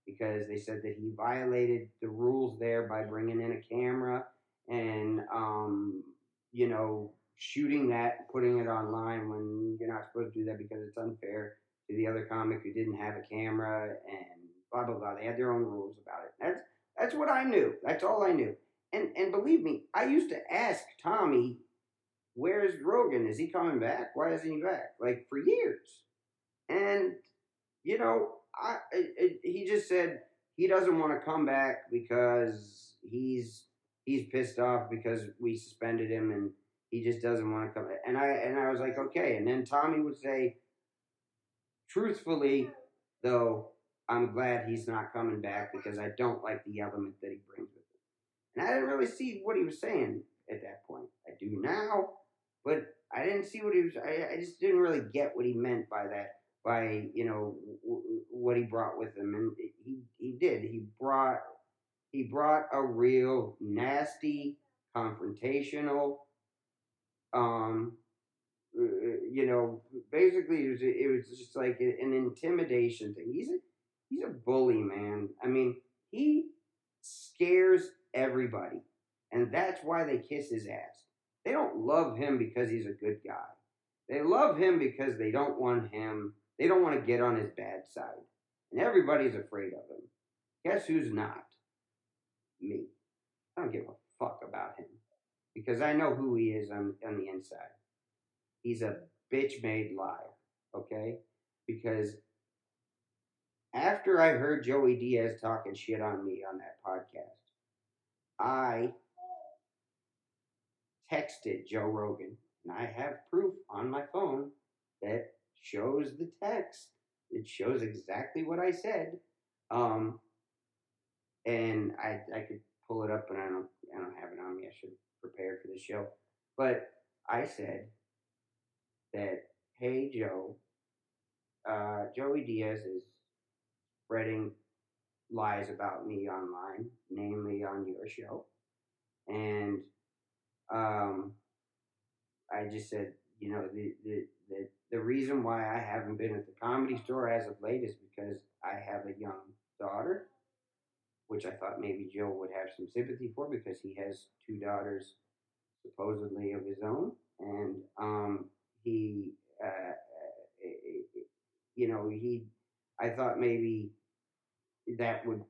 because 0.05 0.47
they 0.47 0.57
said 0.57 0.81
that 0.83 0.95
he 0.99 1.11
violated 1.15 1.87
the 2.01 2.09
rules 2.09 2.59
there 2.59 2.83
by 2.87 3.03
bringing 3.03 3.41
in 3.41 3.53
a 3.53 3.61
camera 3.73 4.25
and, 4.67 5.21
um, 5.33 6.03
you 6.51 6.67
know, 6.67 7.11
shooting 7.37 7.89
that, 7.89 8.29
putting 8.31 8.57
it 8.59 8.67
online 8.67 9.29
when 9.29 9.77
you're 9.79 9.91
not 9.91 10.05
supposed 10.05 10.33
to 10.33 10.39
do 10.39 10.45
that 10.45 10.57
because 10.57 10.81
it's 10.81 10.97
unfair 10.97 11.57
to 11.89 11.95
the 11.95 12.07
other 12.07 12.25
comic 12.25 12.61
who 12.63 12.73
didn't 12.73 12.95
have 12.95 13.15
a 13.15 13.21
camera 13.21 13.95
and 14.07 14.46
blah 14.71 14.85
blah 14.85 14.95
blah. 14.95 15.15
They 15.15 15.25
had 15.25 15.37
their 15.37 15.51
own 15.51 15.63
rules 15.63 15.97
about 16.01 16.25
it. 16.25 16.31
That's 16.39 16.59
that's 16.97 17.15
what 17.15 17.29
I 17.29 17.43
knew. 17.43 17.73
That's 17.83 18.03
all 18.03 18.23
I 18.23 18.31
knew. 18.31 18.55
And 18.93 19.09
and 19.17 19.31
believe 19.31 19.61
me, 19.61 19.83
I 19.93 20.05
used 20.05 20.29
to 20.29 20.53
ask 20.53 20.83
Tommy, 21.01 21.57
"Where's 22.35 22.81
Rogan? 22.83 23.27
Is 23.27 23.37
he 23.37 23.47
coming 23.47 23.79
back? 23.79 24.15
Why 24.15 24.33
isn't 24.33 24.49
he 24.49 24.61
back?" 24.61 24.93
Like 24.99 25.25
for 25.29 25.37
years. 25.37 26.03
And 26.69 27.13
you 27.83 27.97
know, 27.97 28.29
I 28.55 28.77
it, 28.91 29.13
it, 29.17 29.39
he 29.43 29.65
just 29.65 29.87
said 29.87 30.21
he 30.55 30.67
doesn't 30.67 30.99
want 30.99 31.13
to 31.13 31.25
come 31.25 31.45
back 31.45 31.91
because 31.91 32.93
he's 33.09 33.63
he's 34.05 34.27
pissed 34.31 34.59
off 34.59 34.89
because 34.89 35.21
we 35.39 35.55
suspended 35.55 36.09
him 36.09 36.31
and 36.31 36.51
he 36.89 37.03
just 37.03 37.21
doesn't 37.21 37.51
want 37.51 37.67
to 37.67 37.73
come. 37.73 37.89
And 38.07 38.17
I 38.17 38.27
and 38.27 38.57
I 38.59 38.71
was 38.71 38.79
like, 38.79 38.97
okay. 38.97 39.37
And 39.37 39.47
then 39.47 39.65
Tommy 39.65 40.01
would 40.01 40.17
say, 40.17 40.55
truthfully, 41.89 42.69
though, 43.23 43.71
I'm 44.09 44.33
glad 44.33 44.67
he's 44.67 44.87
not 44.87 45.13
coming 45.13 45.41
back 45.41 45.71
because 45.73 45.99
I 45.99 46.09
don't 46.17 46.43
like 46.43 46.63
the 46.65 46.79
element 46.81 47.15
that 47.21 47.31
he 47.31 47.39
brings 47.47 47.69
with 47.73 47.83
him. 47.83 48.01
And 48.55 48.67
I 48.67 48.73
didn't 48.73 48.89
really 48.89 49.11
see 49.11 49.41
what 49.43 49.57
he 49.57 49.63
was 49.63 49.79
saying 49.81 50.23
at 50.49 50.61
that 50.61 50.87
point. 50.87 51.07
I 51.27 51.31
do 51.39 51.59
now, 51.61 52.09
but 52.63 52.85
I 53.13 53.23
didn't 53.25 53.45
see 53.45 53.61
what 53.61 53.73
he 53.73 53.81
was. 53.81 53.93
I, 53.97 54.33
I 54.33 54.37
just 54.39 54.59
didn't 54.59 54.79
really 54.79 55.03
get 55.13 55.31
what 55.35 55.45
he 55.45 55.53
meant 55.53 55.89
by 55.89 56.07
that. 56.07 56.33
By 56.65 57.07
you 57.13 57.25
know 57.25 57.55
w- 57.83 58.03
what 58.29 58.57
he 58.57 58.63
brought 58.63 58.97
with 58.97 59.15
him, 59.15 59.35
and 59.35 59.51
he 59.83 60.01
he 60.17 60.33
did. 60.33 60.63
He 60.63 60.85
brought 60.99 61.39
he 62.11 62.23
brought 62.23 62.65
a 62.73 62.81
real 62.81 63.57
nasty, 63.61 64.57
confrontational, 64.95 66.17
um, 67.33 67.97
uh, 68.79 68.83
you 69.31 69.45
know, 69.45 69.81
basically 70.11 70.65
it 70.65 70.69
was, 70.71 70.79
it 70.81 71.11
was 71.11 71.37
just 71.37 71.55
like 71.55 71.77
an 71.79 72.13
intimidation 72.13 73.13
thing. 73.13 73.31
He's 73.33 73.49
a 73.49 73.57
he's 74.09 74.23
a 74.23 74.27
bully, 74.27 74.81
man. 74.81 75.29
I 75.43 75.47
mean, 75.47 75.77
he 76.11 76.49
scares 77.01 77.89
everybody, 78.13 78.81
and 79.31 79.51
that's 79.51 79.81
why 79.83 80.03
they 80.03 80.17
kiss 80.17 80.49
his 80.49 80.67
ass. 80.67 81.05
They 81.45 81.51
don't 81.51 81.77
love 81.77 82.17
him 82.17 82.37
because 82.37 82.69
he's 82.69 82.85
a 82.85 82.91
good 82.91 83.19
guy. 83.25 83.45
They 84.09 84.21
love 84.21 84.57
him 84.57 84.79
because 84.79 85.17
they 85.17 85.31
don't 85.31 85.59
want 85.59 85.91
him. 85.91 86.33
They 86.59 86.67
don't 86.67 86.83
want 86.83 86.99
to 86.99 87.05
get 87.05 87.21
on 87.21 87.37
his 87.37 87.51
bad 87.55 87.83
side, 87.89 88.23
and 88.71 88.81
everybody's 88.81 89.35
afraid 89.35 89.73
of 89.73 89.89
him. 89.89 90.03
Guess 90.65 90.85
who's 90.85 91.13
not? 91.13 91.45
Me. 92.59 92.85
I 93.55 93.61
don't 93.61 93.71
give 93.71 93.83
a 93.83 93.93
fuck 94.23 94.41
about 94.47 94.77
him 94.77 94.87
because 95.53 95.81
I 95.81 95.93
know 95.93 96.13
who 96.13 96.35
he 96.35 96.49
is 96.49 96.69
on 96.69 96.95
on 97.05 97.17
the 97.17 97.27
inside. 97.27 97.57
He's 98.61 98.81
a 98.81 98.97
bitch 99.33 99.63
made 99.63 99.95
liar. 99.97 100.33
Okay, 100.75 101.19
because 101.65 102.15
after 103.77 104.19
I 104.19 104.29
heard 104.31 104.63
Joey 104.63 104.95
Diaz 104.95 105.39
talking 105.39 105.75
shit 105.75 106.01
on 106.01 106.25
me 106.25 106.43
on 106.51 106.57
that 106.57 106.77
podcast, 106.85 107.53
I 108.39 108.91
texted 111.11 111.67
Joe 111.67 111.85
Rogan, 111.85 112.35
and 112.65 112.73
I 112.73 112.91
have 112.95 113.29
proof 113.31 113.53
on 113.69 113.89
my 113.89 114.03
phone 114.11 114.49
that 115.03 115.27
shows 115.61 116.17
the 116.17 116.29
text. 116.43 116.87
It 117.29 117.47
shows 117.47 117.83
exactly 117.83 118.43
what 118.43 118.59
I 118.59 118.71
said. 118.71 119.19
Um, 119.69 120.19
and 121.45 121.93
I 122.01 122.21
I 122.35 122.39
could 122.41 122.61
pull 122.87 123.03
it 123.03 123.11
up, 123.11 123.27
but 123.27 123.37
I 123.37 123.47
don't 123.47 123.67
I 123.95 123.99
don't 123.99 124.17
have 124.19 124.31
it 124.33 124.39
on 124.43 124.57
me. 124.57 124.63
I 124.67 124.73
should 124.77 124.91
prepare 125.21 125.59
for 125.61 125.67
the 125.71 125.79
show. 125.79 126.07
But 126.57 126.89
I 127.29 127.45
said 127.45 127.89
that, 129.13 129.43
hey 129.79 130.09
Joe, 130.13 130.55
uh, 131.69 132.05
Joey 132.15 132.41
Diaz 132.41 132.79
is 132.79 133.03
spreading 134.07 134.51
lies 135.31 135.69
about 135.69 136.07
me 136.07 136.29
online, 136.29 136.87
namely 137.11 137.63
on 137.63 137.85
your 137.85 138.07
show. 138.07 138.45
And 139.27 139.79
um, 140.73 141.33
I 142.51 142.67
just 142.71 142.89
said, 142.89 143.13
you 143.39 143.51
know, 143.51 143.63
the, 143.73 143.93
the, 144.05 144.25
the, 144.49 144.69
the 144.91 144.99
reason 144.99 145.43
why 145.43 145.61
I 145.75 145.79
haven't 145.79 146.17
been 146.17 146.35
at 146.35 146.45
the 146.45 146.53
comedy 146.61 146.97
store 147.03 147.29
as 147.29 147.47
of 147.47 147.55
late 147.61 147.83
is 147.83 147.95
because 147.95 148.37
I 148.63 148.79
have 148.79 149.05
a 149.05 149.19
young 149.19 149.41
daughter, 149.79 150.27
which 151.27 151.45
I 151.45 151.51
thought 151.51 151.79
maybe 151.79 152.09
Joe 152.13 152.29
would 152.39 152.51
have 152.51 152.69
some 152.75 152.87
sympathy 152.93 153.31
for 153.35 153.49
because 153.49 153.79
he 153.81 153.95
has 153.95 154.27
two 154.47 154.59
daughters 154.59 155.15
supposedly 155.83 156.53
of 156.53 156.65
his 156.65 156.79
own. 156.83 157.11
And 157.39 157.75
um, 157.99 158.45
he, 158.83 159.33
uh, 159.63 159.93
you 161.75 161.87
know, 161.87 162.09
he, 162.09 162.45
I 162.99 163.09
thought 163.09 163.39
maybe 163.39 163.91
that 164.97 165.25
would 165.25 165.43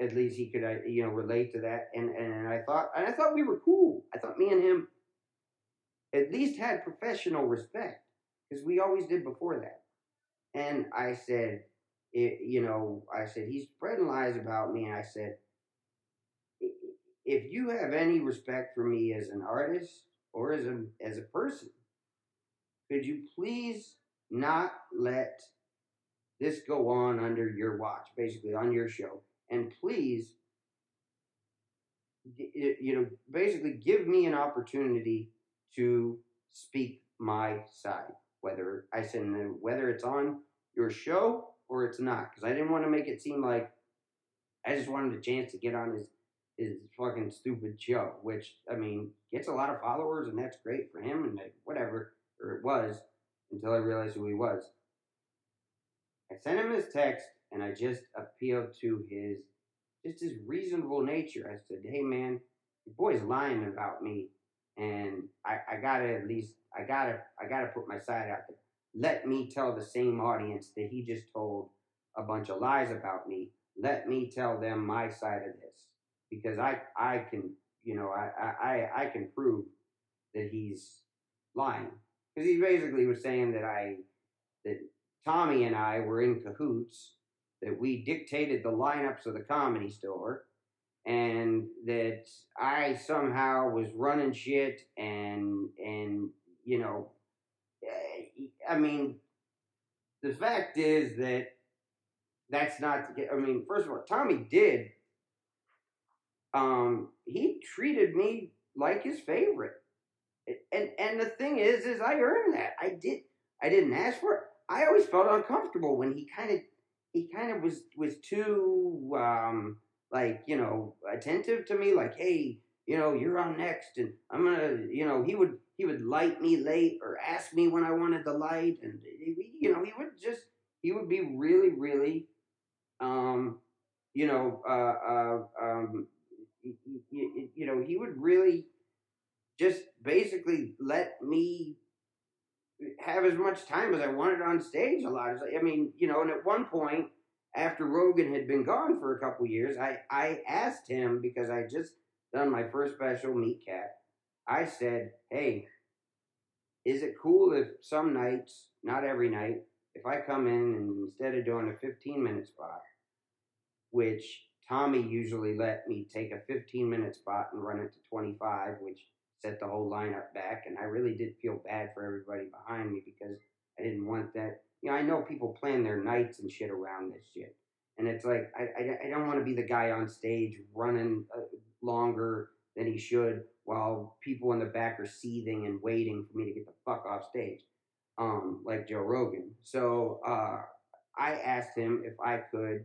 at 0.00 0.14
least 0.14 0.36
he 0.36 0.50
could 0.50 0.64
uh, 0.64 0.82
you 0.86 1.02
know 1.02 1.08
relate 1.10 1.52
to 1.52 1.60
that 1.60 1.88
and 1.94 2.10
and 2.10 2.48
I 2.48 2.62
thought 2.66 2.90
and 2.96 3.06
I 3.06 3.12
thought 3.12 3.34
we 3.34 3.44
were 3.44 3.60
cool. 3.64 4.04
I 4.14 4.18
thought 4.18 4.38
me 4.38 4.50
and 4.50 4.62
him 4.62 4.88
at 6.14 6.32
least 6.32 6.58
had 6.58 6.84
professional 6.84 7.46
respect 7.46 8.02
because 8.48 8.64
we 8.64 8.80
always 8.80 9.06
did 9.06 9.24
before 9.24 9.60
that. 9.60 9.82
And 10.58 10.86
I 10.96 11.14
said, 11.14 11.62
it, 12.12 12.38
you 12.42 12.62
know, 12.62 13.04
I 13.14 13.26
said 13.26 13.48
he's 13.48 13.68
spreading 13.68 14.06
lies 14.06 14.36
about 14.36 14.72
me. 14.72 14.86
And 14.86 14.94
I 14.94 15.02
said, 15.02 15.36
if 17.24 17.52
you 17.52 17.68
have 17.68 17.92
any 17.92 18.20
respect 18.20 18.74
for 18.74 18.84
me 18.84 19.12
as 19.12 19.28
an 19.28 19.42
artist 19.42 20.04
or 20.32 20.52
as 20.52 20.66
a 20.66 20.84
as 21.00 21.18
a 21.18 21.22
person, 21.22 21.68
could 22.90 23.04
you 23.04 23.24
please 23.34 23.96
not 24.30 24.72
let 24.98 25.40
this 26.40 26.60
go 26.66 26.88
on 26.88 27.18
under 27.18 27.48
your 27.48 27.76
watch, 27.78 28.08
basically 28.16 28.54
on 28.54 28.72
your 28.72 28.88
show. 28.88 29.22
And 29.50 29.72
please, 29.80 30.32
you 32.36 32.94
know, 32.94 33.06
basically 33.30 33.72
give 33.72 34.06
me 34.06 34.26
an 34.26 34.34
opportunity 34.34 35.30
to 35.76 36.18
speak 36.52 37.02
my 37.18 37.60
side, 37.72 38.12
whether 38.40 38.86
I 38.92 39.02
said 39.02 39.26
whether 39.60 39.90
it's 39.90 40.04
on 40.04 40.40
your 40.76 40.90
show 40.90 41.48
or 41.68 41.84
it's 41.84 41.98
not, 41.98 42.30
because 42.30 42.44
I 42.44 42.52
didn't 42.52 42.70
want 42.70 42.84
to 42.84 42.90
make 42.90 43.08
it 43.08 43.20
seem 43.22 43.44
like 43.44 43.72
I 44.66 44.76
just 44.76 44.88
wanted 44.88 45.18
a 45.18 45.20
chance 45.20 45.52
to 45.52 45.58
get 45.58 45.74
on 45.74 45.94
his 45.94 46.06
his 46.56 46.74
fucking 46.98 47.30
stupid 47.30 47.80
show, 47.80 48.14
which 48.22 48.56
I 48.70 48.74
mean 48.74 49.10
gets 49.32 49.48
a 49.48 49.52
lot 49.52 49.70
of 49.70 49.80
followers 49.80 50.28
and 50.28 50.38
that's 50.38 50.58
great 50.62 50.90
for 50.92 51.00
him 51.00 51.24
and 51.24 51.40
whatever, 51.64 52.14
or 52.40 52.56
it 52.56 52.64
was 52.64 52.98
until 53.52 53.72
I 53.72 53.76
realized 53.76 54.16
who 54.16 54.26
he 54.26 54.34
was. 54.34 54.64
I 56.32 56.36
sent 56.36 56.60
him 56.60 56.72
his 56.72 56.92
text 56.92 57.26
and 57.52 57.62
I 57.62 57.72
just 57.72 58.02
appealed 58.16 58.74
to 58.80 59.04
his 59.08 59.38
just 60.04 60.22
his 60.22 60.38
reasonable 60.46 61.02
nature. 61.02 61.50
I 61.50 61.58
said, 61.66 61.82
Hey 61.84 62.02
man, 62.02 62.40
your 62.86 62.94
boy's 62.96 63.22
lying 63.22 63.66
about 63.66 64.02
me 64.02 64.28
and 64.76 65.24
I, 65.44 65.58
I 65.72 65.80
gotta 65.80 66.08
at 66.14 66.28
least 66.28 66.54
I 66.78 66.84
gotta 66.84 67.20
I 67.40 67.48
gotta 67.48 67.68
put 67.68 67.88
my 67.88 67.98
side 67.98 68.30
out 68.30 68.44
there. 68.48 68.58
Let 68.94 69.26
me 69.26 69.50
tell 69.50 69.74
the 69.74 69.84
same 69.84 70.20
audience 70.20 70.70
that 70.76 70.88
he 70.90 71.02
just 71.02 71.32
told 71.32 71.70
a 72.16 72.22
bunch 72.22 72.48
of 72.50 72.60
lies 72.60 72.90
about 72.90 73.28
me. 73.28 73.50
Let 73.80 74.08
me 74.08 74.30
tell 74.30 74.58
them 74.60 74.86
my 74.86 75.08
side 75.08 75.42
of 75.42 75.54
this. 75.60 75.86
Because 76.30 76.58
I 76.58 76.82
I 76.96 77.24
can 77.30 77.50
you 77.84 77.96
know, 77.96 78.10
I 78.10 78.52
I, 78.62 79.02
I 79.02 79.06
can 79.06 79.28
prove 79.34 79.64
that 80.34 80.48
he's 80.50 81.00
lying. 81.54 81.90
because 82.34 82.48
he 82.48 82.60
basically 82.60 83.06
was 83.06 83.22
saying 83.22 83.52
that 83.52 83.64
I 83.64 83.96
that 84.64 84.78
Tommy 85.24 85.64
and 85.64 85.76
I 85.76 86.00
were 86.00 86.22
in 86.22 86.42
cahoots, 86.42 87.12
that 87.62 87.78
we 87.78 88.04
dictated 88.04 88.62
the 88.62 88.70
lineups 88.70 89.26
of 89.26 89.34
the 89.34 89.40
comedy 89.40 89.90
store, 89.90 90.44
and 91.06 91.66
that 91.86 92.28
I 92.60 92.94
somehow 92.94 93.70
was 93.70 93.88
running 93.94 94.32
shit 94.32 94.82
and 94.96 95.68
and 95.84 96.30
you 96.64 96.78
know, 96.78 97.08
eh, 97.82 98.44
I 98.68 98.78
mean, 98.78 99.16
the 100.22 100.34
fact 100.34 100.76
is 100.76 101.16
that 101.18 101.48
that's 102.50 102.80
not. 102.80 103.10
I 103.32 103.36
mean, 103.36 103.64
first 103.66 103.86
of 103.86 103.92
all, 103.92 104.04
Tommy 104.08 104.46
did. 104.50 104.90
Um, 106.54 107.08
he 107.24 107.60
treated 107.74 108.14
me 108.14 108.52
like 108.76 109.02
his 109.02 109.20
favorite, 109.20 109.74
and 110.72 110.90
and 110.98 111.20
the 111.20 111.26
thing 111.26 111.58
is, 111.58 111.84
is 111.84 112.00
I 112.00 112.14
earned 112.14 112.54
that. 112.54 112.74
I 112.80 112.90
did. 113.00 113.20
I 113.62 113.68
didn't 113.68 113.94
ask 113.94 114.20
for 114.20 114.34
it. 114.34 114.40
I 114.68 114.84
always 114.86 115.06
felt 115.06 115.30
uncomfortable 115.30 115.96
when 115.96 116.12
he 116.14 116.28
kind 116.36 116.50
of 116.50 116.60
he 117.12 117.28
kind 117.34 117.52
of 117.56 117.62
was 117.62 117.80
was 117.96 118.18
too 118.18 119.10
um 119.16 119.78
like 120.12 120.42
you 120.46 120.56
know 120.56 120.94
attentive 121.10 121.66
to 121.66 121.74
me 121.76 121.94
like 121.94 122.16
hey 122.16 122.58
you 122.86 122.98
know 122.98 123.14
you're 123.14 123.38
on 123.38 123.56
next 123.58 123.98
and 123.98 124.12
i'm 124.30 124.44
gonna 124.44 124.78
you 124.90 125.06
know 125.06 125.22
he 125.22 125.34
would 125.34 125.54
he 125.76 125.84
would 125.84 126.02
light 126.04 126.40
me 126.40 126.56
late 126.56 126.98
or 127.02 127.18
ask 127.18 127.54
me 127.54 127.68
when 127.68 127.84
i 127.84 127.90
wanted 127.90 128.24
the 128.24 128.32
light 128.32 128.78
and 128.82 128.98
you 129.60 129.72
know 129.72 129.82
he 129.84 129.92
would 129.98 130.10
just 130.22 130.42
he 130.82 130.92
would 130.92 131.08
be 131.08 131.32
really 131.34 131.70
really 131.70 132.26
um 133.00 133.58
you 134.14 134.26
know 134.26 134.62
uh 134.68 134.94
uh 135.12 135.38
um 135.62 136.06
you, 136.62 137.48
you 137.54 137.66
know 137.66 137.82
he 137.82 137.96
would 137.96 138.20
really 138.20 138.66
just 139.58 139.82
basically 140.02 140.74
let 140.80 141.22
me 141.22 141.77
have 142.98 143.24
as 143.24 143.36
much 143.36 143.66
time 143.66 143.94
as 143.94 144.00
I 144.00 144.06
wanted 144.06 144.42
on 144.42 144.60
stage 144.60 145.04
a 145.04 145.10
lot. 145.10 145.36
I 145.56 145.62
mean, 145.62 145.92
you 145.96 146.06
know, 146.06 146.22
and 146.22 146.30
at 146.30 146.44
one 146.44 146.66
point, 146.66 147.06
after 147.56 147.86
Rogan 147.86 148.32
had 148.32 148.46
been 148.46 148.64
gone 148.64 149.00
for 149.00 149.16
a 149.16 149.20
couple 149.20 149.46
years, 149.46 149.76
I, 149.78 149.98
I 150.10 150.40
asked 150.48 150.88
him 150.88 151.20
because 151.20 151.50
I 151.50 151.62
just 151.62 151.92
done 152.32 152.50
my 152.50 152.64
first 152.68 152.94
special, 152.94 153.34
Meet 153.34 153.64
Cap. 153.66 153.94
I 154.46 154.64
said, 154.64 155.12
hey, 155.30 155.66
is 156.84 157.02
it 157.02 157.16
cool 157.20 157.52
if 157.52 157.68
some 157.82 158.14
nights, 158.14 158.68
not 158.82 159.04
every 159.04 159.28
night, 159.28 159.62
if 159.94 160.06
I 160.06 160.20
come 160.20 160.46
in 160.46 160.74
and 160.74 161.08
instead 161.08 161.34
of 161.34 161.44
doing 161.44 161.70
a 161.70 161.86
15 161.86 162.22
minute 162.22 162.46
spot, 162.46 162.80
which 163.90 164.44
Tommy 164.68 165.02
usually 165.02 165.56
let 165.56 165.88
me 165.88 166.06
take 166.12 166.32
a 166.32 166.40
15 166.46 166.88
minute 166.88 167.16
spot 167.16 167.48
and 167.52 167.62
run 167.62 167.80
it 167.80 167.92
to 167.92 167.98
25, 168.10 168.76
which 168.80 169.06
set 169.40 169.60
the 169.60 169.66
whole 169.66 169.90
lineup 169.90 170.32
back. 170.34 170.64
And 170.66 170.78
I 170.78 170.84
really 170.84 171.14
did 171.14 171.34
feel 171.40 171.62
bad 171.64 171.90
for 171.94 172.04
everybody 172.04 172.48
behind 172.50 172.92
me 172.92 173.02
because 173.04 173.38
I 173.78 173.82
didn't 173.82 174.06
want 174.06 174.34
that. 174.34 174.62
You 174.82 174.90
know, 174.90 174.96
I 174.96 175.02
know 175.02 175.22
people 175.22 175.56
plan 175.58 175.82
their 175.82 176.02
nights 176.02 176.40
and 176.40 176.50
shit 176.50 176.70
around 176.70 177.12
this 177.12 177.24
shit. 177.34 177.56
And 177.98 178.06
it's 178.06 178.24
like, 178.24 178.52
I, 178.56 178.62
I, 178.62 179.06
I 179.06 179.10
don't 179.10 179.26
want 179.26 179.40
to 179.40 179.44
be 179.44 179.54
the 179.54 179.66
guy 179.66 179.90
on 179.90 180.08
stage 180.08 180.54
running 180.74 181.24
uh, 181.36 181.40
longer 181.82 182.50
than 182.76 182.86
he 182.86 182.98
should 182.98 183.42
while 183.64 184.16
people 184.22 184.52
in 184.52 184.60
the 184.60 184.64
back 184.64 184.98
are 184.98 185.06
seething 185.06 185.66
and 185.66 185.82
waiting 185.82 186.24
for 186.30 186.38
me 186.38 186.46
to 186.46 186.54
get 186.54 186.66
the 186.66 186.72
fuck 186.86 187.04
off 187.04 187.28
stage, 187.28 187.60
um, 188.16 188.62
like 188.64 188.88
Joe 188.88 189.00
Rogan. 189.00 189.50
So 189.62 190.20
uh, 190.26 190.60
I 191.18 191.32
asked 191.32 191.76
him 191.76 192.02
if 192.04 192.14
I 192.18 192.38
could 192.50 192.84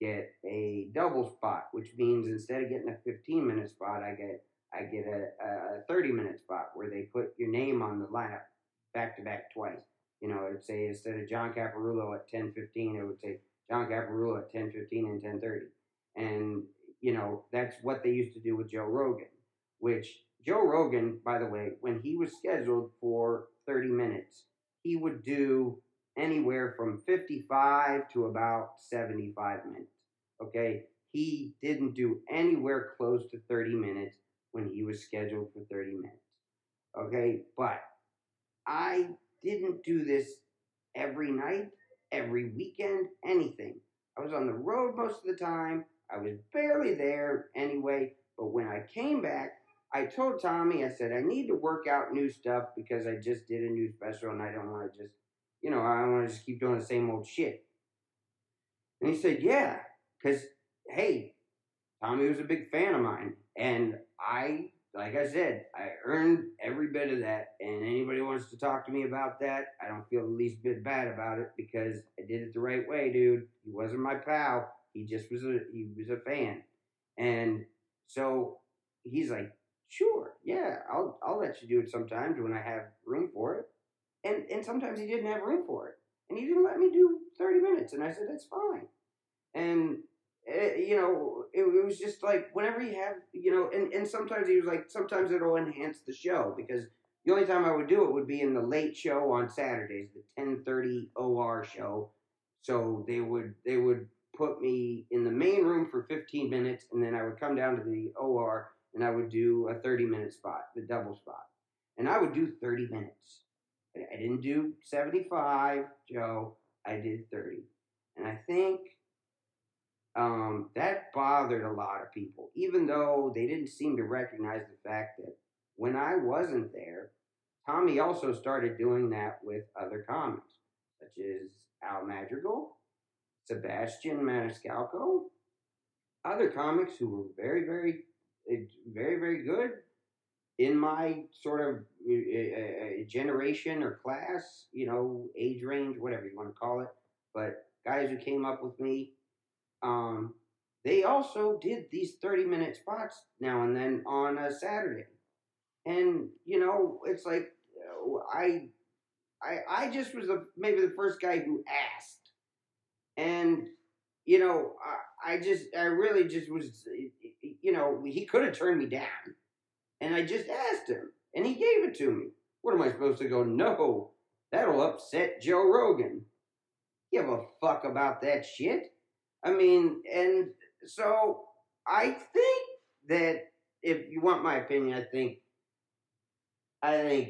get 0.00 0.30
a 0.44 0.88
double 0.94 1.26
spot, 1.36 1.68
which 1.72 1.88
means 1.96 2.28
instead 2.28 2.62
of 2.62 2.68
getting 2.68 2.90
a 2.90 3.10
15 3.10 3.46
minute 3.46 3.70
spot, 3.70 4.02
I 4.02 4.14
get 4.14 4.44
I 4.72 4.82
get 4.84 5.06
a, 5.06 5.28
a 5.44 5.82
30 5.88 6.12
minute 6.12 6.38
spot 6.38 6.70
where 6.74 6.90
they 6.90 7.02
put 7.02 7.34
your 7.36 7.48
name 7.48 7.82
on 7.82 7.98
the 7.98 8.06
lineup 8.06 8.42
back 8.94 9.16
to 9.16 9.22
back 9.22 9.52
twice. 9.52 9.82
You 10.20 10.28
know, 10.28 10.46
it'd 10.48 10.64
say 10.64 10.86
instead 10.86 11.18
of 11.18 11.28
John 11.28 11.52
Caparulo 11.52 12.14
at 12.14 12.30
10:15, 12.30 12.98
it 12.98 13.04
would 13.04 13.20
say 13.20 13.40
John 13.68 13.86
Caparulo 13.86 14.38
at 14.38 14.52
10:15 14.52 15.06
and 15.06 15.22
10:30. 15.22 15.66
And 16.16 16.62
you 17.00 17.12
know, 17.12 17.44
that's 17.52 17.76
what 17.82 18.02
they 18.02 18.10
used 18.10 18.34
to 18.34 18.40
do 18.40 18.56
with 18.56 18.70
Joe 18.70 18.84
Rogan, 18.84 19.28
which 19.78 20.22
Joe 20.44 20.66
Rogan, 20.66 21.18
by 21.24 21.38
the 21.38 21.46
way, 21.46 21.72
when 21.80 22.00
he 22.02 22.16
was 22.16 22.36
scheduled 22.36 22.90
for 23.00 23.46
30 23.66 23.88
minutes, 23.88 24.44
he 24.82 24.96
would 24.96 25.24
do 25.24 25.80
anywhere 26.16 26.74
from 26.76 26.98
55 26.98 28.10
to 28.12 28.26
about 28.26 28.72
75 28.78 29.66
minutes. 29.66 29.92
Okay? 30.42 30.84
He 31.12 31.54
didn't 31.62 31.94
do 31.94 32.20
anywhere 32.30 32.92
close 32.96 33.28
to 33.30 33.40
30 33.48 33.74
minutes 33.74 34.16
when 34.52 34.70
he 34.72 34.82
was 34.82 35.02
scheduled 35.02 35.48
for 35.52 35.64
30 35.70 35.92
minutes. 35.92 36.16
Okay, 36.98 37.42
but 37.56 37.80
I 38.66 39.08
didn't 39.42 39.82
do 39.84 40.04
this 40.04 40.28
every 40.96 41.30
night, 41.30 41.68
every 42.12 42.50
weekend, 42.50 43.06
anything. 43.24 43.76
I 44.18 44.22
was 44.22 44.32
on 44.32 44.46
the 44.46 44.52
road 44.52 44.96
most 44.96 45.24
of 45.24 45.26
the 45.26 45.44
time. 45.44 45.84
I 46.12 46.18
was 46.18 46.38
barely 46.52 46.94
there 46.94 47.46
anyway. 47.56 48.12
But 48.36 48.52
when 48.52 48.66
I 48.66 48.84
came 48.92 49.22
back, 49.22 49.52
I 49.92 50.06
told 50.06 50.40
Tommy, 50.40 50.84
I 50.84 50.88
said, 50.88 51.12
I 51.12 51.20
need 51.20 51.48
to 51.48 51.54
work 51.54 51.86
out 51.86 52.12
new 52.12 52.30
stuff 52.30 52.64
because 52.76 53.06
I 53.06 53.16
just 53.16 53.46
did 53.48 53.62
a 53.62 53.72
new 53.72 53.90
special 53.90 54.30
and 54.30 54.42
I 54.42 54.52
don't 54.52 54.70
want 54.70 54.92
to 54.92 54.98
just, 54.98 55.14
you 55.62 55.70
know, 55.70 55.80
I 55.80 56.06
want 56.06 56.28
to 56.28 56.32
just 56.32 56.46
keep 56.46 56.60
doing 56.60 56.78
the 56.78 56.84
same 56.84 57.10
old 57.10 57.26
shit. 57.26 57.64
And 59.00 59.10
he 59.10 59.16
said, 59.20 59.42
Yeah, 59.42 59.78
because, 60.22 60.42
hey, 60.88 61.34
Tommy 62.02 62.28
was 62.28 62.38
a 62.38 62.44
big 62.44 62.70
fan 62.70 62.94
of 62.94 63.02
mine. 63.02 63.34
And 63.56 63.98
I, 64.20 64.70
like 64.94 65.16
I 65.16 65.26
said, 65.26 65.66
I 65.74 65.90
earned 66.04 66.44
every 66.62 66.88
bit 66.88 67.12
of 67.12 67.20
that. 67.20 67.54
And 67.60 67.82
anybody 67.84 68.20
wants 68.20 68.50
to 68.50 68.58
talk 68.58 68.84
to 68.86 68.92
me 68.92 69.04
about 69.04 69.40
that, 69.40 69.74
I 69.82 69.88
don't 69.88 70.08
feel 70.08 70.22
the 70.22 70.32
least 70.32 70.62
bit 70.62 70.82
bad 70.84 71.08
about 71.08 71.38
it 71.38 71.50
because 71.56 71.98
I 72.18 72.22
did 72.26 72.42
it 72.42 72.54
the 72.54 72.60
right 72.60 72.88
way, 72.88 73.12
dude. 73.12 73.46
He 73.64 73.70
wasn't 73.70 74.00
my 74.00 74.14
pal. 74.14 74.72
He 74.92 75.04
just 75.04 75.30
was 75.30 75.44
a 75.44 75.60
he 75.72 75.88
was 75.96 76.10
a 76.10 76.16
fan. 76.16 76.62
And 77.18 77.64
so 78.06 78.58
he's 79.04 79.30
like, 79.30 79.52
sure, 79.88 80.32
yeah, 80.44 80.78
I'll 80.92 81.18
I'll 81.22 81.38
let 81.38 81.62
you 81.62 81.68
do 81.68 81.80
it 81.80 81.90
sometimes 81.90 82.40
when 82.40 82.52
I 82.52 82.60
have 82.60 82.82
room 83.06 83.30
for 83.32 83.56
it. 83.56 83.66
And 84.24 84.44
and 84.50 84.64
sometimes 84.64 84.98
he 84.98 85.06
didn't 85.06 85.30
have 85.30 85.42
room 85.42 85.64
for 85.66 85.88
it. 85.88 85.94
And 86.28 86.38
he 86.38 86.46
didn't 86.46 86.64
let 86.64 86.78
me 86.78 86.90
do 86.92 87.20
30 87.38 87.60
minutes. 87.60 87.92
And 87.92 88.02
I 88.02 88.12
said, 88.12 88.26
that's 88.28 88.44
fine. 88.44 88.86
And 89.54 89.98
it, 90.50 90.88
you 90.88 90.96
know, 90.96 91.44
it, 91.52 91.62
it, 91.62 91.84
was 91.84 91.98
just 91.98 92.22
like 92.22 92.48
whenever 92.52 92.82
you 92.82 92.94
have, 92.94 93.16
you 93.32 93.52
know, 93.52 93.70
and, 93.74 93.92
and 93.92 94.06
sometimes 94.06 94.48
he 94.48 94.56
was 94.56 94.66
like, 94.66 94.84
sometimes 94.88 95.30
it'll 95.30 95.56
enhance 95.56 96.00
the 96.06 96.12
show 96.12 96.54
because 96.56 96.86
the 97.24 97.32
only 97.32 97.46
time 97.46 97.64
I 97.64 97.74
would 97.74 97.88
do 97.88 98.04
it 98.04 98.12
would 98.12 98.26
be 98.26 98.40
in 98.40 98.54
the 98.54 98.60
late 98.60 98.96
show 98.96 99.32
on 99.32 99.48
Saturdays, 99.48 100.08
the 100.14 100.42
10:30 100.42 101.08
OR 101.16 101.64
show. 101.64 102.10
So 102.62 103.04
they 103.06 103.20
would 103.20 103.54
they 103.64 103.76
would 103.76 104.06
put 104.36 104.60
me 104.60 105.06
in 105.10 105.24
the 105.24 105.30
main 105.30 105.64
room 105.64 105.88
for 105.90 106.04
15 106.04 106.50
minutes, 106.50 106.86
and 106.92 107.02
then 107.02 107.14
I 107.14 107.22
would 107.24 107.38
come 107.38 107.56
down 107.56 107.76
to 107.76 107.82
the 107.84 108.12
OR 108.16 108.72
and 108.94 109.04
I 109.04 109.10
would 109.10 109.30
do 109.30 109.68
a 109.68 109.74
30 109.74 110.06
minute 110.06 110.32
spot, 110.32 110.62
the 110.74 110.82
double 110.82 111.14
spot, 111.14 111.44
and 111.98 112.08
I 112.08 112.18
would 112.18 112.34
do 112.34 112.52
30 112.60 112.88
minutes. 112.90 113.42
I 113.96 114.16
didn't 114.16 114.40
do 114.40 114.72
75, 114.84 115.84
Joe. 116.10 116.56
I 116.86 116.94
did 116.94 117.30
30, 117.30 117.62
and 118.16 118.26
I 118.26 118.38
think 118.46 118.80
um, 120.16 120.70
that 120.74 121.12
bothered 121.14 121.64
a 121.64 121.72
lot 121.72 122.02
of 122.02 122.12
people, 122.12 122.50
even 122.54 122.86
though 122.86 123.32
they 123.34 123.46
didn't 123.46 123.68
seem 123.68 123.96
to 123.96 124.04
recognize 124.04 124.62
the 124.62 124.88
fact 124.88 125.18
that 125.18 125.36
when 125.76 125.96
I 125.96 126.16
wasn't 126.16 126.72
there, 126.72 127.10
Tommy 127.66 128.00
also 128.00 128.34
started 128.34 128.78
doing 128.78 129.10
that 129.10 129.38
with 129.42 129.64
other 129.80 130.04
comics, 130.08 130.54
such 130.98 131.24
as 131.24 131.50
Al 131.82 132.06
Madrigal, 132.06 132.76
Sebastian 133.46 134.18
Maniscalco, 134.18 135.22
other 136.24 136.50
comics 136.50 136.94
who 136.98 137.08
were 137.08 137.24
very, 137.36 137.64
very, 137.64 138.00
eh, 138.50 138.64
very, 138.92 139.18
very 139.18 139.44
good 139.44 139.70
in 140.58 140.78
my 140.78 141.22
sort 141.42 141.60
of 141.62 141.76
uh, 142.06 143.04
generation 143.08 143.82
or 143.82 144.00
class, 144.02 144.66
you 144.72 144.86
know, 144.86 145.26
age 145.38 145.62
range, 145.62 145.96
whatever 145.98 146.26
you 146.26 146.36
want 146.36 146.48
to 146.48 146.54
call 146.54 146.80
it. 146.80 146.88
But 147.32 147.64
guys 147.86 148.10
who 148.10 148.18
came 148.18 148.44
up 148.44 148.62
with 148.62 148.78
me 148.78 149.12
um, 149.82 150.34
they 150.84 151.02
also 151.02 151.58
did 151.60 151.84
these 151.90 152.14
30 152.22 152.44
minute 152.44 152.76
spots 152.76 153.22
now 153.40 153.62
and 153.62 153.76
then 153.76 154.02
on 154.06 154.38
a 154.38 154.52
Saturday. 154.52 155.04
And, 155.86 156.28
you 156.46 156.58
know, 156.58 157.00
it's 157.06 157.26
like, 157.26 157.52
uh, 157.78 158.18
I, 158.32 158.68
I, 159.42 159.86
I 159.86 159.90
just 159.90 160.14
was 160.14 160.28
maybe 160.56 160.80
the 160.80 160.92
first 160.96 161.20
guy 161.20 161.38
who 161.38 161.64
asked. 161.96 162.30
And, 163.16 163.66
you 164.24 164.38
know, 164.38 164.72
I, 165.24 165.34
I 165.34 165.40
just, 165.40 165.66
I 165.76 165.82
really 165.82 166.24
just 166.28 166.50
was, 166.50 166.84
you 167.42 167.72
know, 167.72 168.02
he 168.06 168.24
could 168.24 168.44
have 168.44 168.56
turned 168.56 168.78
me 168.78 168.86
down. 168.86 169.34
And 170.00 170.14
I 170.14 170.24
just 170.24 170.46
asked 170.48 170.88
him, 170.88 171.10
and 171.34 171.44
he 171.44 171.54
gave 171.54 171.84
it 171.84 171.94
to 171.96 172.10
me. 172.10 172.24
What 172.62 172.74
am 172.74 172.82
I 172.82 172.90
supposed 172.90 173.18
to 173.18 173.28
go? 173.28 173.42
No, 173.44 174.10
that'll 174.50 174.82
upset 174.82 175.42
Joe 175.42 175.70
Rogan. 175.70 176.22
Give 177.12 177.28
a 177.28 177.42
fuck 177.60 177.84
about 177.84 178.22
that 178.22 178.46
shit. 178.46 178.92
I 179.44 179.50
mean, 179.50 180.02
and 180.12 180.48
so 180.86 181.44
I 181.86 182.16
think 182.32 182.68
that 183.08 183.44
if 183.82 184.10
you 184.10 184.20
want 184.20 184.44
my 184.44 184.56
opinion, 184.56 184.98
I 184.98 185.02
think 185.02 185.38
I 186.82 187.02
think 187.02 187.28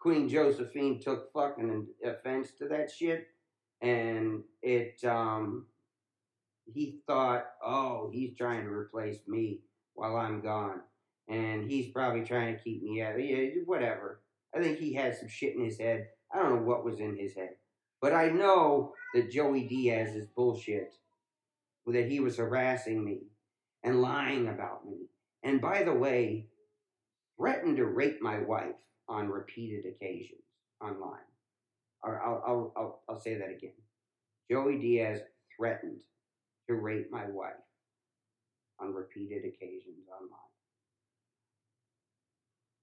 Queen 0.00 0.28
Josephine 0.28 1.00
took 1.00 1.32
fucking 1.32 1.86
offense 2.04 2.52
to 2.58 2.68
that 2.68 2.90
shit, 2.90 3.26
and 3.82 4.42
it 4.62 5.02
um, 5.04 5.66
he 6.72 7.00
thought, 7.06 7.46
oh, 7.64 8.10
he's 8.12 8.36
trying 8.36 8.64
to 8.64 8.70
replace 8.70 9.18
me 9.26 9.60
while 9.94 10.16
I'm 10.16 10.40
gone, 10.40 10.80
and 11.28 11.68
he's 11.68 11.92
probably 11.92 12.24
trying 12.24 12.56
to 12.56 12.62
keep 12.62 12.82
me 12.82 13.02
out. 13.02 13.22
Yeah, 13.22 13.46
whatever. 13.66 14.22
I 14.54 14.60
think 14.60 14.78
he 14.78 14.92
had 14.92 15.16
some 15.16 15.28
shit 15.28 15.54
in 15.54 15.64
his 15.64 15.78
head. 15.78 16.08
I 16.32 16.38
don't 16.38 16.56
know 16.56 16.62
what 16.62 16.84
was 16.84 17.00
in 17.00 17.16
his 17.16 17.34
head, 17.34 17.56
but 18.00 18.12
I 18.12 18.28
know 18.28 18.92
that 19.14 19.30
Joey 19.30 19.64
Diaz 19.64 20.14
is 20.14 20.26
bullshit. 20.26 20.94
That 21.92 22.08
he 22.08 22.20
was 22.20 22.36
harassing 22.36 23.04
me 23.04 23.22
and 23.82 24.02
lying 24.02 24.48
about 24.48 24.86
me, 24.86 25.08
and 25.42 25.60
by 25.60 25.82
the 25.82 25.94
way, 25.94 26.46
threatened 27.36 27.78
to 27.78 27.86
rape 27.86 28.20
my 28.20 28.38
wife 28.38 28.76
on 29.08 29.28
repeated 29.28 29.86
occasions 29.86 30.42
online. 30.80 31.18
Or 32.02 32.22
I'll, 32.22 32.42
I'll, 32.46 32.72
I'll, 32.76 33.02
I'll 33.08 33.20
say 33.20 33.34
that 33.34 33.50
again. 33.50 33.72
Joey 34.50 34.78
Diaz 34.78 35.20
threatened 35.56 36.00
to 36.68 36.74
rape 36.74 37.10
my 37.10 37.26
wife 37.28 37.52
on 38.78 38.94
repeated 38.94 39.44
occasions 39.44 40.06
online. 40.08 40.40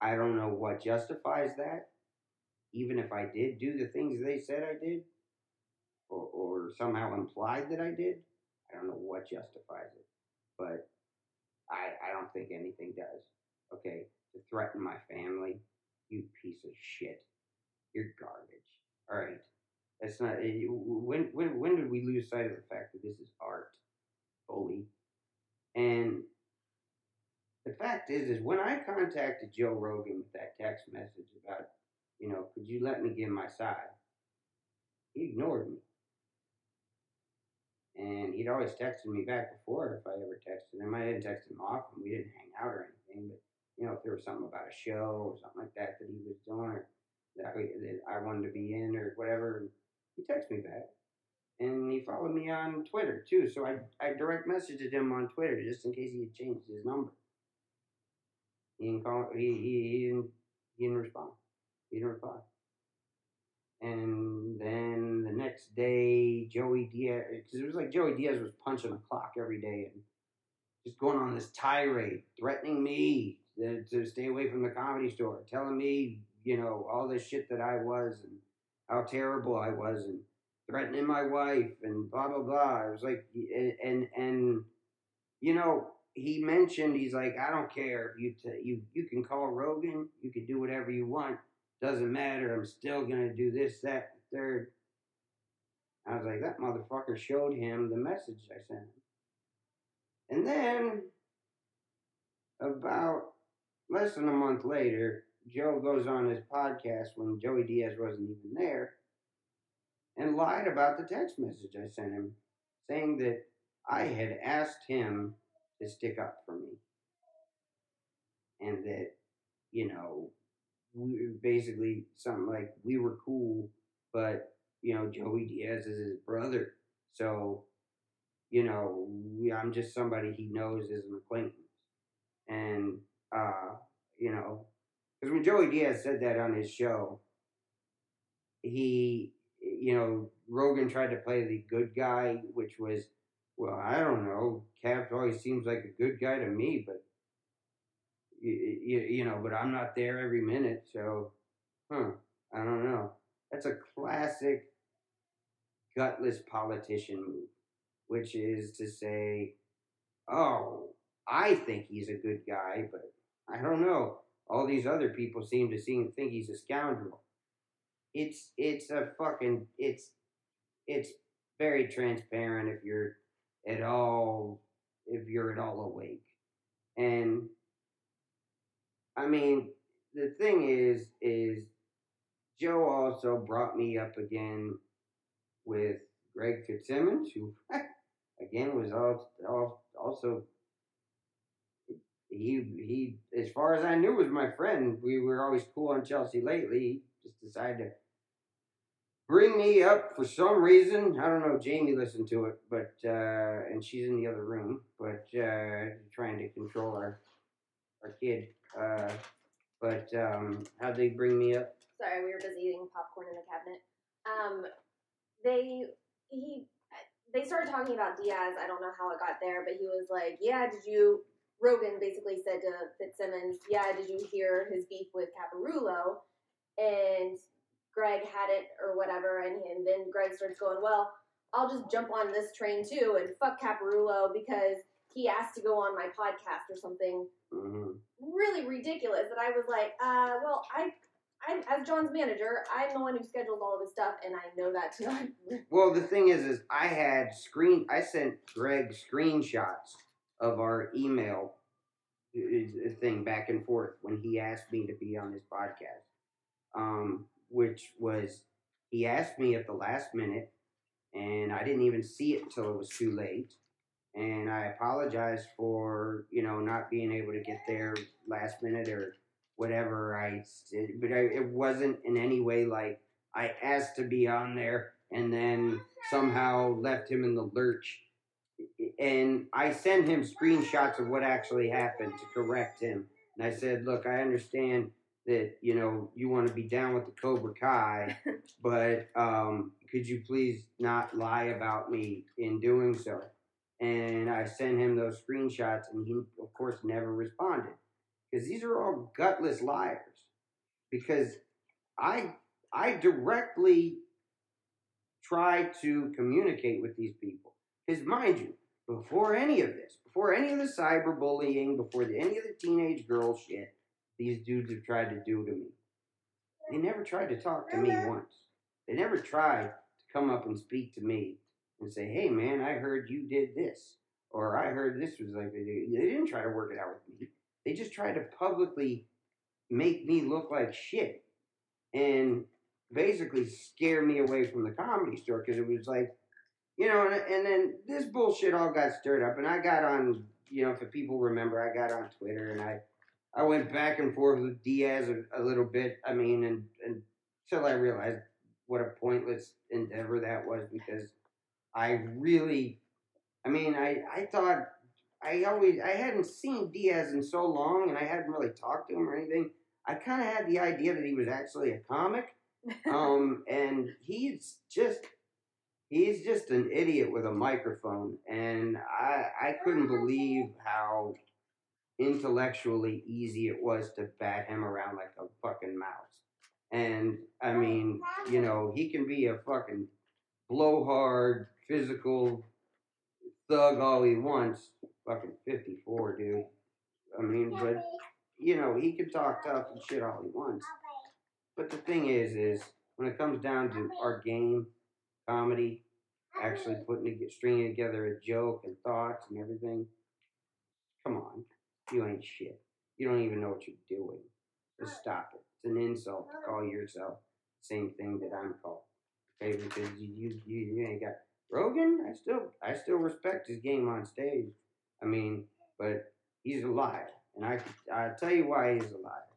I 0.02 0.16
don't 0.16 0.38
know 0.38 0.50
what 0.50 0.84
justifies 0.84 1.52
that. 1.58 1.90
Even 2.74 3.00
if 3.00 3.12
I 3.12 3.26
did 3.26 3.60
do 3.60 3.78
the 3.78 3.88
things 3.88 4.22
they 4.24 4.40
said 4.40 4.64
I 4.64 4.86
did, 4.86 5.02
or, 6.10 6.30
or 6.34 6.70
somehow 6.78 7.16
implied 7.16 7.72
that 7.72 7.80
I 7.80 7.92
did, 7.92 8.18
I 8.72 8.78
don't 8.78 8.88
know 8.88 9.00
what 9.00 9.30
justifies 9.30 9.92
it. 9.96 10.06
But 10.58 10.90
I, 11.70 11.94
I 12.10 12.14
don't 12.14 12.32
think 12.34 12.50
anything 12.52 12.94
does. 12.96 13.24
Okay, 13.74 14.08
to 14.34 14.40
threaten 14.50 14.82
my 14.82 14.96
family, 15.10 15.60
you 16.10 16.24
piece 16.42 16.64
of 16.64 16.72
shit. 16.82 17.24
You're 17.94 18.14
garbage. 18.20 18.72
All 19.12 19.18
right. 19.18 19.40
That's 20.02 20.22
not. 20.22 20.36
Eh, 20.42 20.66
when 20.68 21.30
when 21.34 21.60
when 21.60 21.76
did 21.76 21.90
we 21.90 22.06
lose 22.06 22.30
sight 22.30 22.46
of 22.46 22.52
the 22.52 22.64
fact 22.70 22.94
that 22.94 23.04
this 23.04 23.20
is 23.20 23.28
art, 23.42 23.70
bully? 24.48 24.86
And 25.76 26.24
the 27.66 27.74
fact 27.74 28.10
is, 28.10 28.30
is 28.30 28.42
when 28.42 28.60
I 28.60 28.80
contacted 28.86 29.54
Joe 29.54 29.74
Rogan 29.74 30.18
with 30.24 30.32
that 30.34 30.58
text 30.60 30.86
message 30.92 31.28
about, 31.44 31.68
you 32.20 32.30
know, 32.30 32.48
could 32.54 32.68
you 32.68 32.80
let 32.84 33.04
me 33.04 33.10
give 33.10 33.30
my 33.30 33.48
side? 33.48 33.92
He 35.14 35.26
ignored 35.26 35.70
me. 35.70 35.78
And 37.98 38.34
he'd 38.34 38.48
always 38.48 38.72
texted 38.72 39.08
me 39.08 39.24
back 39.26 39.58
before 39.58 40.00
if 40.00 40.06
I 40.06 40.14
ever 40.14 40.40
texted 40.48 40.82
him. 40.82 40.94
I 40.94 41.06
didn't 41.06 41.24
text 41.24 41.50
him 41.50 41.60
often. 41.62 42.04
We 42.04 42.12
didn't 42.12 42.32
hang 42.38 42.54
out 42.62 42.68
or 42.68 42.88
anything, 43.10 43.30
but 43.30 43.42
you 43.78 43.86
know, 43.86 43.94
if 43.94 44.04
there 44.04 44.14
was 44.14 44.24
something 44.24 44.48
about 44.48 44.70
a 44.70 44.90
show 44.90 45.34
or 45.34 45.38
something 45.42 45.62
like 45.62 45.74
that 45.76 45.98
that 46.00 46.08
he 46.08 46.22
was 46.26 46.38
doing 46.46 46.78
or 46.78 46.86
that, 47.38 47.54
that 47.56 48.00
I 48.10 48.24
wanted 48.24 48.48
to 48.48 48.54
be 48.54 48.74
in 48.74 48.96
or 48.96 49.14
whatever, 49.16 49.68
he 50.16 50.24
texted 50.24 50.52
me 50.52 50.58
back. 50.58 50.86
And 51.60 51.92
he 51.92 52.02
followed 52.06 52.36
me 52.36 52.52
on 52.52 52.86
Twitter 52.86 53.26
too. 53.28 53.50
So 53.50 53.66
I, 53.66 53.78
I 54.00 54.14
direct 54.14 54.48
messaged 54.48 54.92
him 54.92 55.12
on 55.12 55.30
Twitter 55.30 55.64
just 55.64 55.86
in 55.86 55.94
case 55.94 56.12
he 56.14 56.20
had 56.22 56.36
changed 56.36 56.62
his 56.68 56.86
number. 56.86 57.12
He 58.78 58.86
didn't 58.86 59.04
call. 59.04 59.30
He 59.34 59.40
he, 59.40 59.90
he 59.92 60.08
didn't 60.08 60.30
he 60.78 60.86
didn't 60.86 61.00
respond. 61.00 61.32
He 61.90 61.98
didn't 61.98 62.12
reply. 62.12 62.38
And 63.82 64.60
then 64.60 65.24
the 65.24 65.32
next 65.32 65.76
day, 65.76 66.48
Joey 66.48 66.90
Diaz, 66.92 67.24
because 67.30 67.60
it 67.60 67.66
was 67.66 67.76
like 67.76 67.92
Joey 67.92 68.16
Diaz 68.16 68.42
was 68.42 68.52
punching 68.64 68.92
the 68.92 69.00
clock 69.10 69.34
every 69.40 69.62
day 69.62 69.92
and 69.94 70.04
just 70.86 70.98
going 70.98 71.18
on 71.18 71.36
this 71.36 71.52
tirade, 71.52 72.24
threatening 72.40 72.82
me 72.82 73.38
to, 73.58 73.84
to 73.84 74.06
stay 74.06 74.28
away 74.28 74.50
from 74.50 74.64
the 74.64 74.70
comedy 74.70 75.14
store, 75.14 75.42
telling 75.50 75.78
me, 75.78 76.22
you 76.44 76.58
know, 76.58 76.88
all 76.92 77.08
this 77.08 77.28
shit 77.28 77.50
that 77.50 77.62
I 77.62 77.78
was 77.84 78.20
and 78.24 78.34
how 78.90 79.04
terrible 79.04 79.58
I 79.58 79.70
was 79.70 80.06
and 80.06 80.20
threatening 80.70 81.06
my 81.06 81.24
wife 81.24 81.72
and 81.84 82.10
blah 82.10 82.28
blah 82.28 82.44
blah. 82.44 82.88
It 82.88 82.92
was 82.92 83.04
like 83.04 83.26
and 83.36 83.74
and, 83.84 84.08
and 84.18 84.64
you 85.42 85.54
know 85.54 85.88
he 86.14 86.44
mentioned 86.44 86.96
he's 86.96 87.14
like 87.14 87.38
I 87.38 87.52
don't 87.52 87.74
care 87.74 88.16
you 88.18 88.34
t- 88.42 88.62
you 88.64 88.82
you 88.94 89.06
can 89.06 89.24
call 89.24 89.48
Rogan 89.48 90.10
you 90.22 90.32
can 90.32 90.46
do 90.46 90.60
whatever 90.60 90.92
you 90.92 91.06
want 91.06 91.38
doesn't 91.82 92.12
matter 92.12 92.54
I'm 92.54 92.66
still 92.66 93.02
gonna 93.02 93.34
do 93.34 93.52
this 93.52 93.82
that 93.82 94.12
third. 94.34 94.68
I 96.08 96.16
was 96.16 96.26
like 96.26 96.42
that 96.42 96.60
motherfucker 96.60 97.18
showed 97.18 97.56
him 97.56 97.90
the 97.90 97.98
message 97.98 98.48
I 98.50 98.62
sent 98.68 98.82
him, 98.82 98.90
and 100.30 100.48
then 100.48 101.02
about 102.62 103.34
less 103.90 104.16
than 104.16 104.28
a 104.28 104.34
month 104.34 104.66
later, 104.66 105.26
Joe 105.48 105.80
goes 105.80 106.08
on 106.08 106.30
his 106.30 106.42
podcast 106.52 107.10
when 107.16 107.40
Joey 107.42 107.64
Diaz 107.64 107.94
wasn't 108.00 108.30
even 108.30 108.54
there 108.54 108.94
and 110.18 110.36
lied 110.36 110.68
about 110.68 110.98
the 110.98 111.04
text 111.04 111.36
message 111.38 111.76
I 111.76 111.88
sent 111.88 112.14
him 112.14 112.32
saying 112.90 113.18
that 113.18 113.44
I 113.90 114.02
had 114.02 114.40
asked 114.44 114.80
him 114.88 115.36
to 115.82 115.88
stick 115.88 116.18
up 116.20 116.38
for 116.46 116.56
me. 116.56 116.80
And 118.60 118.84
that, 118.86 119.12
you 119.72 119.88
know, 119.88 120.32
we 120.94 121.30
basically 121.42 122.06
something 122.18 122.48
like 122.48 122.74
we 122.84 122.98
were 122.98 123.18
cool, 123.24 123.70
but, 124.14 124.54
you 124.82 124.96
know, 124.96 125.10
Joey 125.12 125.46
Diaz 125.46 125.86
is 125.86 125.98
his 126.00 126.18
brother. 126.26 126.74
So, 127.14 127.64
you 128.50 128.64
know, 128.64 129.08
I'm 129.56 129.74
just 129.74 129.94
somebody 129.94 130.32
he 130.32 130.48
knows 130.48 130.86
as 130.86 131.06
an 131.06 131.18
acquaintance. 131.18 131.54
And, 132.48 133.00
uh, 133.36 133.76
you 134.18 134.32
know, 134.32 134.66
because 135.20 135.34
when 135.34 135.44
Joey 135.44 135.70
Diaz 135.70 136.04
said 136.04 136.22
that 136.22 136.40
on 136.40 136.56
his 136.56 136.72
show, 136.72 137.20
he, 138.62 139.34
you 139.60 139.96
know, 139.96 140.30
Rogan 140.48 140.90
tried 140.90 141.10
to 141.12 141.18
play 141.18 141.44
the 141.46 141.66
good 141.70 141.96
guy, 141.96 142.42
which 142.54 142.74
was, 142.80 143.04
well, 143.58 143.76
I 143.76 144.00
don't 144.00 144.26
know. 144.26 144.64
Cap 144.82 145.12
always 145.12 145.42
seems 145.42 145.66
like 145.66 145.84
a 145.84 146.02
good 146.02 146.20
guy 146.20 146.40
to 146.40 146.48
me, 146.48 146.84
but 146.86 147.04
you, 148.42 149.00
you, 149.10 149.26
know, 149.26 149.40
but 149.42 149.54
I'm 149.54 149.72
not 149.72 149.96
there 149.96 150.20
every 150.20 150.42
minute, 150.42 150.86
so, 150.92 151.32
huh? 151.92 152.12
I 152.54 152.60
don't 152.60 152.84
know. 152.84 153.12
That's 153.52 153.66
a 153.66 153.78
classic 153.96 154.66
gutless 155.96 156.40
politician 156.50 157.18
move, 157.18 157.50
which 158.08 158.36
is 158.36 158.72
to 158.78 158.88
say, 158.88 159.56
oh, 160.32 160.90
I 161.28 161.56
think 161.56 161.88
he's 161.90 162.10
a 162.10 162.14
good 162.14 162.42
guy, 162.48 162.88
but 162.92 163.12
I 163.50 163.62
don't 163.62 163.82
know. 163.82 164.20
All 164.50 164.66
these 164.66 164.88
other 164.88 165.10
people 165.10 165.46
seem 165.46 165.70
to 165.72 165.82
seem 165.82 166.12
think 166.16 166.32
he's 166.32 166.50
a 166.50 166.56
scoundrel. 166.56 167.22
It's 168.14 168.52
it's 168.58 168.90
a 168.90 169.10
fucking 169.18 169.68
it's 169.78 170.12
it's 170.88 171.10
very 171.60 171.88
transparent 171.88 172.70
if 172.70 172.84
you're 172.84 173.18
at 173.68 173.82
all 173.82 174.62
if 175.06 175.28
you're 175.28 175.52
at 175.52 175.60
all 175.60 175.82
awake. 175.82 176.24
And 176.98 177.50
I 179.18 179.26
mean, 179.26 179.70
the 180.14 180.34
thing 180.38 180.70
is 180.70 181.08
is 181.22 181.64
Joe 182.60 182.86
also 182.86 183.38
brought 183.38 183.76
me 183.76 183.98
up 183.98 184.18
again 184.18 184.78
with 185.66 185.98
Greg 186.36 186.66
Fitzsimmons, 186.66 187.30
who 187.34 187.54
again 188.42 188.76
was 188.76 188.92
also, 188.92 190.44
he 192.30 192.56
he 192.88 193.18
as 193.38 193.50
far 193.50 193.76
as 193.76 193.84
I 193.84 193.96
knew 193.96 194.14
was 194.14 194.30
my 194.30 194.52
friend. 194.52 194.98
We 195.02 195.20
were 195.20 195.44
always 195.44 195.64
cool 195.74 195.90
on 195.90 196.06
Chelsea 196.06 196.42
lately. 196.42 196.80
He 196.80 197.02
just 197.24 197.42
decided 197.42 197.78
to 197.80 197.92
bring 199.28 199.58
me 199.58 199.82
up 199.82 200.16
for 200.16 200.26
some 200.26 200.62
reason. 200.62 201.20
I 201.20 201.28
don't 201.28 201.42
know. 201.42 201.60
Jamie 201.60 201.96
listened 201.96 202.30
to 202.30 202.46
it, 202.46 202.60
but 202.70 202.94
uh, 203.04 203.72
and 203.72 203.84
she's 203.84 204.08
in 204.08 204.18
the 204.18 204.28
other 204.28 204.46
room, 204.46 204.82
but 205.00 205.28
uh, 205.36 205.96
trying 206.12 206.38
to 206.40 206.50
control 206.50 206.96
our 206.96 207.20
our 208.04 208.16
kid. 208.22 208.48
Uh, 208.80 209.12
but 209.82 210.10
um, 210.16 210.64
how'd 210.80 210.96
they 210.96 211.10
bring 211.10 211.38
me 211.38 211.56
up? 211.56 211.74
Sorry, 212.02 212.26
we 212.26 212.34
were 212.34 212.40
busy 212.40 212.70
eating 212.70 212.88
popcorn 212.94 213.28
in 213.30 213.36
the 213.36 213.46
cabinet. 213.50 213.82
Um, 214.26 214.66
they 215.44 215.86
he 216.30 216.66
they 217.34 217.44
started 217.46 217.72
talking 217.72 217.96
about 217.96 218.18
Diaz. 218.18 218.56
I 218.60 218.68
don't 218.68 218.82
know 218.82 218.94
how 218.98 219.12
it 219.12 219.20
got 219.20 219.38
there, 219.42 219.64
but 219.64 219.76
he 219.80 219.88
was 219.88 220.08
like, 220.10 220.38
"Yeah, 220.42 220.70
did 220.70 220.86
you 220.86 221.24
Rogan 221.62 221.98
basically 222.00 222.38
said 222.44 222.62
to 222.62 222.72
Fitzsimmons, 222.98 223.58
"Yeah, 223.70 223.94
did 223.96 224.10
you 224.10 224.26
hear 224.32 224.70
his 224.72 224.86
beef 224.86 225.08
with 225.14 225.30
Caparulo?" 225.34 226.22
And 226.78 227.40
Greg 227.94 228.22
had 228.22 228.50
it 228.50 228.68
or 228.84 228.96
whatever, 228.96 229.42
and, 229.42 229.62
and 229.64 229.86
then 229.86 230.12
Greg 230.12 230.34
starts 230.36 230.60
going, 230.60 230.78
"Well, 230.82 231.12
I'll 231.54 231.70
just 231.70 231.90
jump 231.92 232.12
on 232.12 232.32
this 232.32 232.54
train 232.56 232.84
too 232.88 233.18
and 233.20 233.30
fuck 233.40 233.60
Caparulo 233.62 234.34
because 234.34 234.78
he 235.18 235.28
asked 235.28 235.56
to 235.56 235.62
go 235.62 235.80
on 235.80 235.96
my 235.96 236.08
podcast 236.08 236.74
or 236.74 236.78
something 236.78 237.28
mm-hmm. 237.54 237.92
really 238.20 238.66
ridiculous." 238.66 239.26
That 239.30 239.40
I 239.40 239.50
was 239.52 239.66
like, 239.70 239.94
uh, 240.04 240.40
"Well, 240.44 240.64
I." 240.76 240.94
I'm, 241.48 241.62
as 241.70 241.88
John's 241.88 242.10
manager, 242.12 242.64
I'm 242.76 242.96
the 242.96 243.00
one 243.00 243.16
who 243.16 243.24
scheduled 243.24 243.60
all 243.62 243.76
of 243.76 243.82
his 243.82 243.92
stuff, 243.92 244.16
and 244.26 244.34
I 244.36 244.50
know 244.58 244.74
that 244.74 244.98
too. 244.98 245.60
well, 245.70 245.94
the 245.94 246.02
thing 246.02 246.30
is, 246.30 246.44
is 246.44 246.62
I 246.72 246.88
had 246.88 247.32
screen. 247.32 247.86
I 247.92 248.02
sent 248.02 248.38
Greg 248.56 248.92
screenshots 248.92 249.94
of 250.40 250.60
our 250.60 250.90
email 250.96 251.54
thing 253.00 253.24
back 253.24 253.50
and 253.50 253.66
forth 253.66 253.94
when 254.02 254.20
he 254.22 254.40
asked 254.40 254.72
me 254.72 254.86
to 254.88 254.94
be 254.94 255.18
on 255.18 255.32
his 255.32 255.44
podcast. 255.44 256.06
um, 256.76 257.26
which 257.50 257.94
was 258.00 258.42
he 258.90 259.06
asked 259.06 259.40
me 259.40 259.56
at 259.56 259.66
the 259.66 259.74
last 259.74 260.14
minute, 260.14 260.52
and 261.14 261.52
I 261.52 261.64
didn't 261.64 261.84
even 261.84 262.04
see 262.04 262.34
it 262.34 262.44
until 262.44 262.72
it 262.72 262.78
was 262.78 262.90
too 262.90 263.12
late. 263.12 263.54
And 264.18 264.50
I 264.50 264.74
apologize 264.76 265.46
for 265.56 266.26
you 266.32 266.42
know 266.42 266.60
not 266.60 266.90
being 266.90 267.14
able 267.14 267.34
to 267.34 267.42
get 267.42 267.62
there 267.68 267.96
last 268.28 268.62
minute 268.62 268.90
or 268.90 269.14
whatever 269.56 270.18
I 270.20 270.44
did, 270.72 271.00
but 271.00 271.12
I, 271.12 271.20
it 271.20 271.46
wasn't 271.46 272.00
in 272.04 272.18
any 272.18 272.42
way 272.42 272.66
like 272.66 273.00
I 273.36 273.52
asked 273.62 273.96
to 273.98 274.04
be 274.04 274.28
on 274.28 274.56
there 274.56 274.94
and 275.12 275.32
then 275.32 275.82
somehow 276.10 276.76
left 276.80 277.10
him 277.10 277.24
in 277.24 277.36
the 277.36 277.50
lurch. 277.54 278.00
And 279.00 279.46
I 279.54 279.72
sent 279.72 280.08
him 280.08 280.24
screenshots 280.26 281.00
of 281.00 281.08
what 281.08 281.24
actually 281.24 281.70
happened 281.70 282.14
to 282.20 282.26
correct 282.34 282.82
him. 282.82 283.06
And 283.38 283.46
I 283.46 283.56
said, 283.56 283.86
look, 283.86 284.06
I 284.08 284.22
understand 284.22 284.92
that, 285.28 285.58
you 285.62 285.76
know, 285.76 286.10
you 286.16 286.30
want 286.30 286.48
to 286.48 286.54
be 286.54 286.64
down 286.64 286.96
with 286.96 287.06
the 287.06 287.12
Cobra 287.12 287.54
Kai, 287.54 288.18
but 288.64 289.08
um, 289.16 289.72
could 289.92 290.08
you 290.08 290.24
please 290.26 290.64
not 290.80 291.16
lie 291.18 291.46
about 291.46 291.92
me 291.92 292.24
in 292.38 292.60
doing 292.60 292.98
so? 292.98 293.22
And 293.80 294.30
I 294.30 294.46
sent 294.46 294.80
him 294.80 294.96
those 294.96 295.22
screenshots, 295.22 295.84
and 295.94 296.06
he, 296.06 296.14
of 296.14 296.54
course, 296.54 296.80
never 296.84 297.14
responded. 297.14 297.74
Because 298.32 298.48
these 298.48 298.64
are 298.64 298.78
all 298.78 299.12
gutless 299.16 299.62
liars. 299.62 300.00
Because 300.92 301.30
I 302.00 302.34
I 302.74 302.94
directly 302.94 303.98
try 305.24 305.70
to 305.82 306.12
communicate 306.16 306.82
with 306.82 306.96
these 306.96 307.14
people. 307.22 307.54
Because, 307.86 308.04
mind 308.06 308.40
you, 308.40 308.54
before 308.88 309.36
any 309.36 309.62
of 309.62 309.74
this, 309.74 309.98
before 310.04 310.34
any 310.34 310.54
of 310.54 310.60
the 310.60 310.66
cyberbullying, 310.66 311.78
before 311.78 312.06
the, 312.06 312.18
any 312.18 312.38
of 312.38 312.44
the 312.44 312.56
teenage 312.60 313.08
girl 313.08 313.38
shit 313.38 313.74
these 314.18 314.40
dudes 314.46 314.72
have 314.72 314.84
tried 314.84 315.10
to 315.10 315.22
do 315.26 315.46
to 315.46 315.52
me, 315.52 315.68
they 316.72 316.78
never 316.78 317.04
tried 317.04 317.28
to 317.30 317.40
talk 317.40 317.70
to 317.72 317.78
me 317.78 317.90
once. 318.06 318.42
They 318.88 318.96
never 318.96 319.18
tried 319.18 319.64
to 319.64 319.74
come 320.12 320.30
up 320.30 320.46
and 320.46 320.58
speak 320.58 320.96
to 320.96 321.02
me 321.02 321.38
and 321.82 321.92
say, 321.92 322.08
hey, 322.08 322.30
man, 322.30 322.62
I 322.62 322.74
heard 322.74 323.10
you 323.10 323.28
did 323.28 323.56
this. 323.56 323.98
Or 324.32 324.58
I 324.58 324.72
heard 324.72 325.02
this 325.02 325.16
was 325.20 325.30
like, 325.36 325.54
they 325.54 325.88
didn't 325.90 326.28
try 326.28 326.44
to 326.44 326.50
work 326.50 326.72
it 326.74 326.80
out 326.80 326.96
with 327.08 327.22
me. 327.22 327.28
They 327.66 327.74
just 327.74 327.94
tried 327.94 328.14
to 328.14 328.26
publicly 328.38 329.06
make 329.70 330.06
me 330.06 330.22
look 330.22 330.50
like 330.52 330.74
shit. 330.74 331.24
And 331.94 332.46
basically 332.94 333.48
scare 333.48 334.02
me 334.02 334.20
away 334.20 334.48
from 334.48 334.64
the 334.64 334.72
comedy 334.72 335.18
store 335.18 335.44
because 335.46 335.60
it 335.60 335.68
was 335.68 335.88
like, 335.88 336.12
you 336.78 336.88
know, 336.88 337.08
and, 337.08 337.14
and 337.14 337.46
then 337.46 337.74
this 337.88 338.06
bullshit 338.06 338.54
all 338.54 338.72
got 338.72 338.94
stirred 338.94 339.24
up, 339.24 339.38
and 339.38 339.48
I 339.48 339.60
got 339.60 339.84
on, 339.84 340.24
you 340.48 340.64
know, 340.64 340.76
if 340.80 340.92
people 340.92 341.20
remember, 341.20 341.60
I 341.60 341.76
got 341.76 341.92
on 341.92 342.10
Twitter 342.20 342.52
and 342.52 342.62
I, 342.62 342.80
I 343.36 343.44
went 343.44 343.74
back 343.74 344.00
and 344.00 344.14
forth 344.14 344.40
with 344.40 344.64
Diaz 344.64 345.10
a, 345.10 345.42
a 345.42 345.44
little 345.44 345.66
bit. 345.66 345.98
I 346.06 346.14
mean, 346.14 346.44
and, 346.44 346.64
and 346.86 347.02
until 347.52 347.66
I 347.66 347.72
realized 347.72 348.22
what 348.68 348.82
a 348.82 348.92
pointless 349.02 349.54
endeavor 349.72 350.20
that 350.20 350.46
was 350.46 350.68
because 350.72 351.10
I 351.78 351.92
really, 352.18 352.80
I 353.46 353.50
mean, 353.50 353.76
I, 353.76 353.98
I 354.14 354.26
thought 354.26 354.66
I 355.22 355.44
always 355.44 355.80
I 355.80 355.92
hadn't 355.92 356.26
seen 356.26 356.72
Diaz 356.72 357.14
in 357.14 357.22
so 357.22 357.46
long, 357.46 357.90
and 357.90 357.98
I 357.98 358.04
hadn't 358.04 358.32
really 358.32 358.50
talked 358.50 358.90
to 358.90 358.96
him 358.96 359.08
or 359.08 359.16
anything. 359.16 359.52
I 359.86 359.94
kind 359.94 360.22
of 360.22 360.28
had 360.28 360.48
the 360.48 360.60
idea 360.60 360.96
that 360.96 361.06
he 361.06 361.14
was 361.14 361.28
actually 361.28 361.72
a 361.72 361.80
comic, 361.80 362.36
um, 362.92 363.44
and 363.48 363.90
he's 364.02 364.58
just 364.70 365.02
he's 365.90 366.24
just 366.24 366.50
an 366.50 366.70
idiot 366.74 367.12
with 367.12 367.26
a 367.26 367.32
microphone, 367.32 368.18
and 368.28 368.78
I 368.78 369.26
I 369.40 369.56
couldn't 369.64 369.88
believe 369.88 370.46
how 370.66 371.14
intellectually 372.00 373.04
easy 373.06 373.50
it 373.50 373.58
was 373.62 373.94
to 373.94 374.08
bat 374.20 374.48
him 374.48 374.64
around 374.64 374.96
like 374.96 375.14
a 375.20 375.26
fucking 375.42 375.78
mouse. 375.78 375.90
And 376.72 377.20
I 377.42 377.54
mean, 377.54 378.02
you 378.32 378.42
know, 378.42 378.72
he 378.76 378.90
can 378.90 379.08
be 379.08 379.28
a 379.28 379.38
fucking 379.46 379.88
blowhard, 380.50 381.48
physical 381.68 382.46
thug 383.50 383.80
all 383.80 384.04
he 384.04 384.16
wants. 384.16 384.70
Fucking 385.06 385.32
54, 385.46 386.18
dude. 386.18 386.46
I 387.18 387.22
mean, 387.22 387.52
but, 387.52 387.84
you 388.38 388.58
know, 388.58 388.76
he 388.76 388.92
can 388.92 389.10
talk 389.10 389.46
tough 389.46 389.68
and 389.74 389.82
shit 389.90 390.04
all 390.04 390.22
he 390.24 390.30
wants. 390.34 390.66
But 391.56 391.70
the 391.70 391.78
thing 391.78 392.10
is, 392.10 392.34
is 392.34 392.62
when 392.98 393.08
it 393.08 393.18
comes 393.18 393.42
down 393.42 393.70
to 393.72 393.90
our 394.02 394.22
game, 394.22 394.68
comedy, 395.28 395.84
actually 396.42 396.76
putting 396.86 397.20
stringing 397.30 397.70
together 397.70 398.06
a 398.06 398.26
joke 398.26 398.62
and 398.66 398.76
thoughts 398.84 399.26
and 399.30 399.40
everything, 399.40 399.86
come 401.06 401.18
on, 401.18 401.44
you 401.92 402.06
ain't 402.06 402.24
shit. 402.24 402.60
You 402.98 403.08
don't 403.08 403.24
even 403.24 403.42
know 403.42 403.50
what 403.50 403.68
you're 403.68 403.76
doing. 403.90 404.20
Just 404.80 404.98
stop 405.02 405.32
it. 405.34 405.42
It's 405.64 405.72
an 405.72 405.82
insult 405.82 406.28
to 406.28 406.46
call 406.46 406.64
yourself 406.64 407.14
the 407.62 407.76
same 407.76 407.92
thing 407.98 408.20
that 408.20 408.36
I'm 408.36 408.56
called. 408.62 408.82
Okay, 409.42 409.58
because 409.58 409.90
you 410.00 410.40
you, 410.46 410.58
you 410.58 410.88
ain't 410.88 411.02
got 411.02 411.14
Rogan. 411.52 412.06
I 412.10 412.14
still 412.14 412.52
I 412.64 412.74
still 412.74 412.98
respect 412.98 413.48
his 413.48 413.60
game 413.60 413.88
on 413.88 414.06
stage. 414.06 414.52
I 415.02 415.06
mean, 415.06 415.46
but 415.78 416.12
he's 416.44 416.64
a 416.64 416.68
liar, 416.68 417.10
and 417.36 417.46
I 417.46 417.60
I 417.94 418.12
tell 418.20 418.32
you 418.32 418.48
why 418.48 418.76
he's 418.76 418.92
a 418.92 418.98
liar 418.98 419.28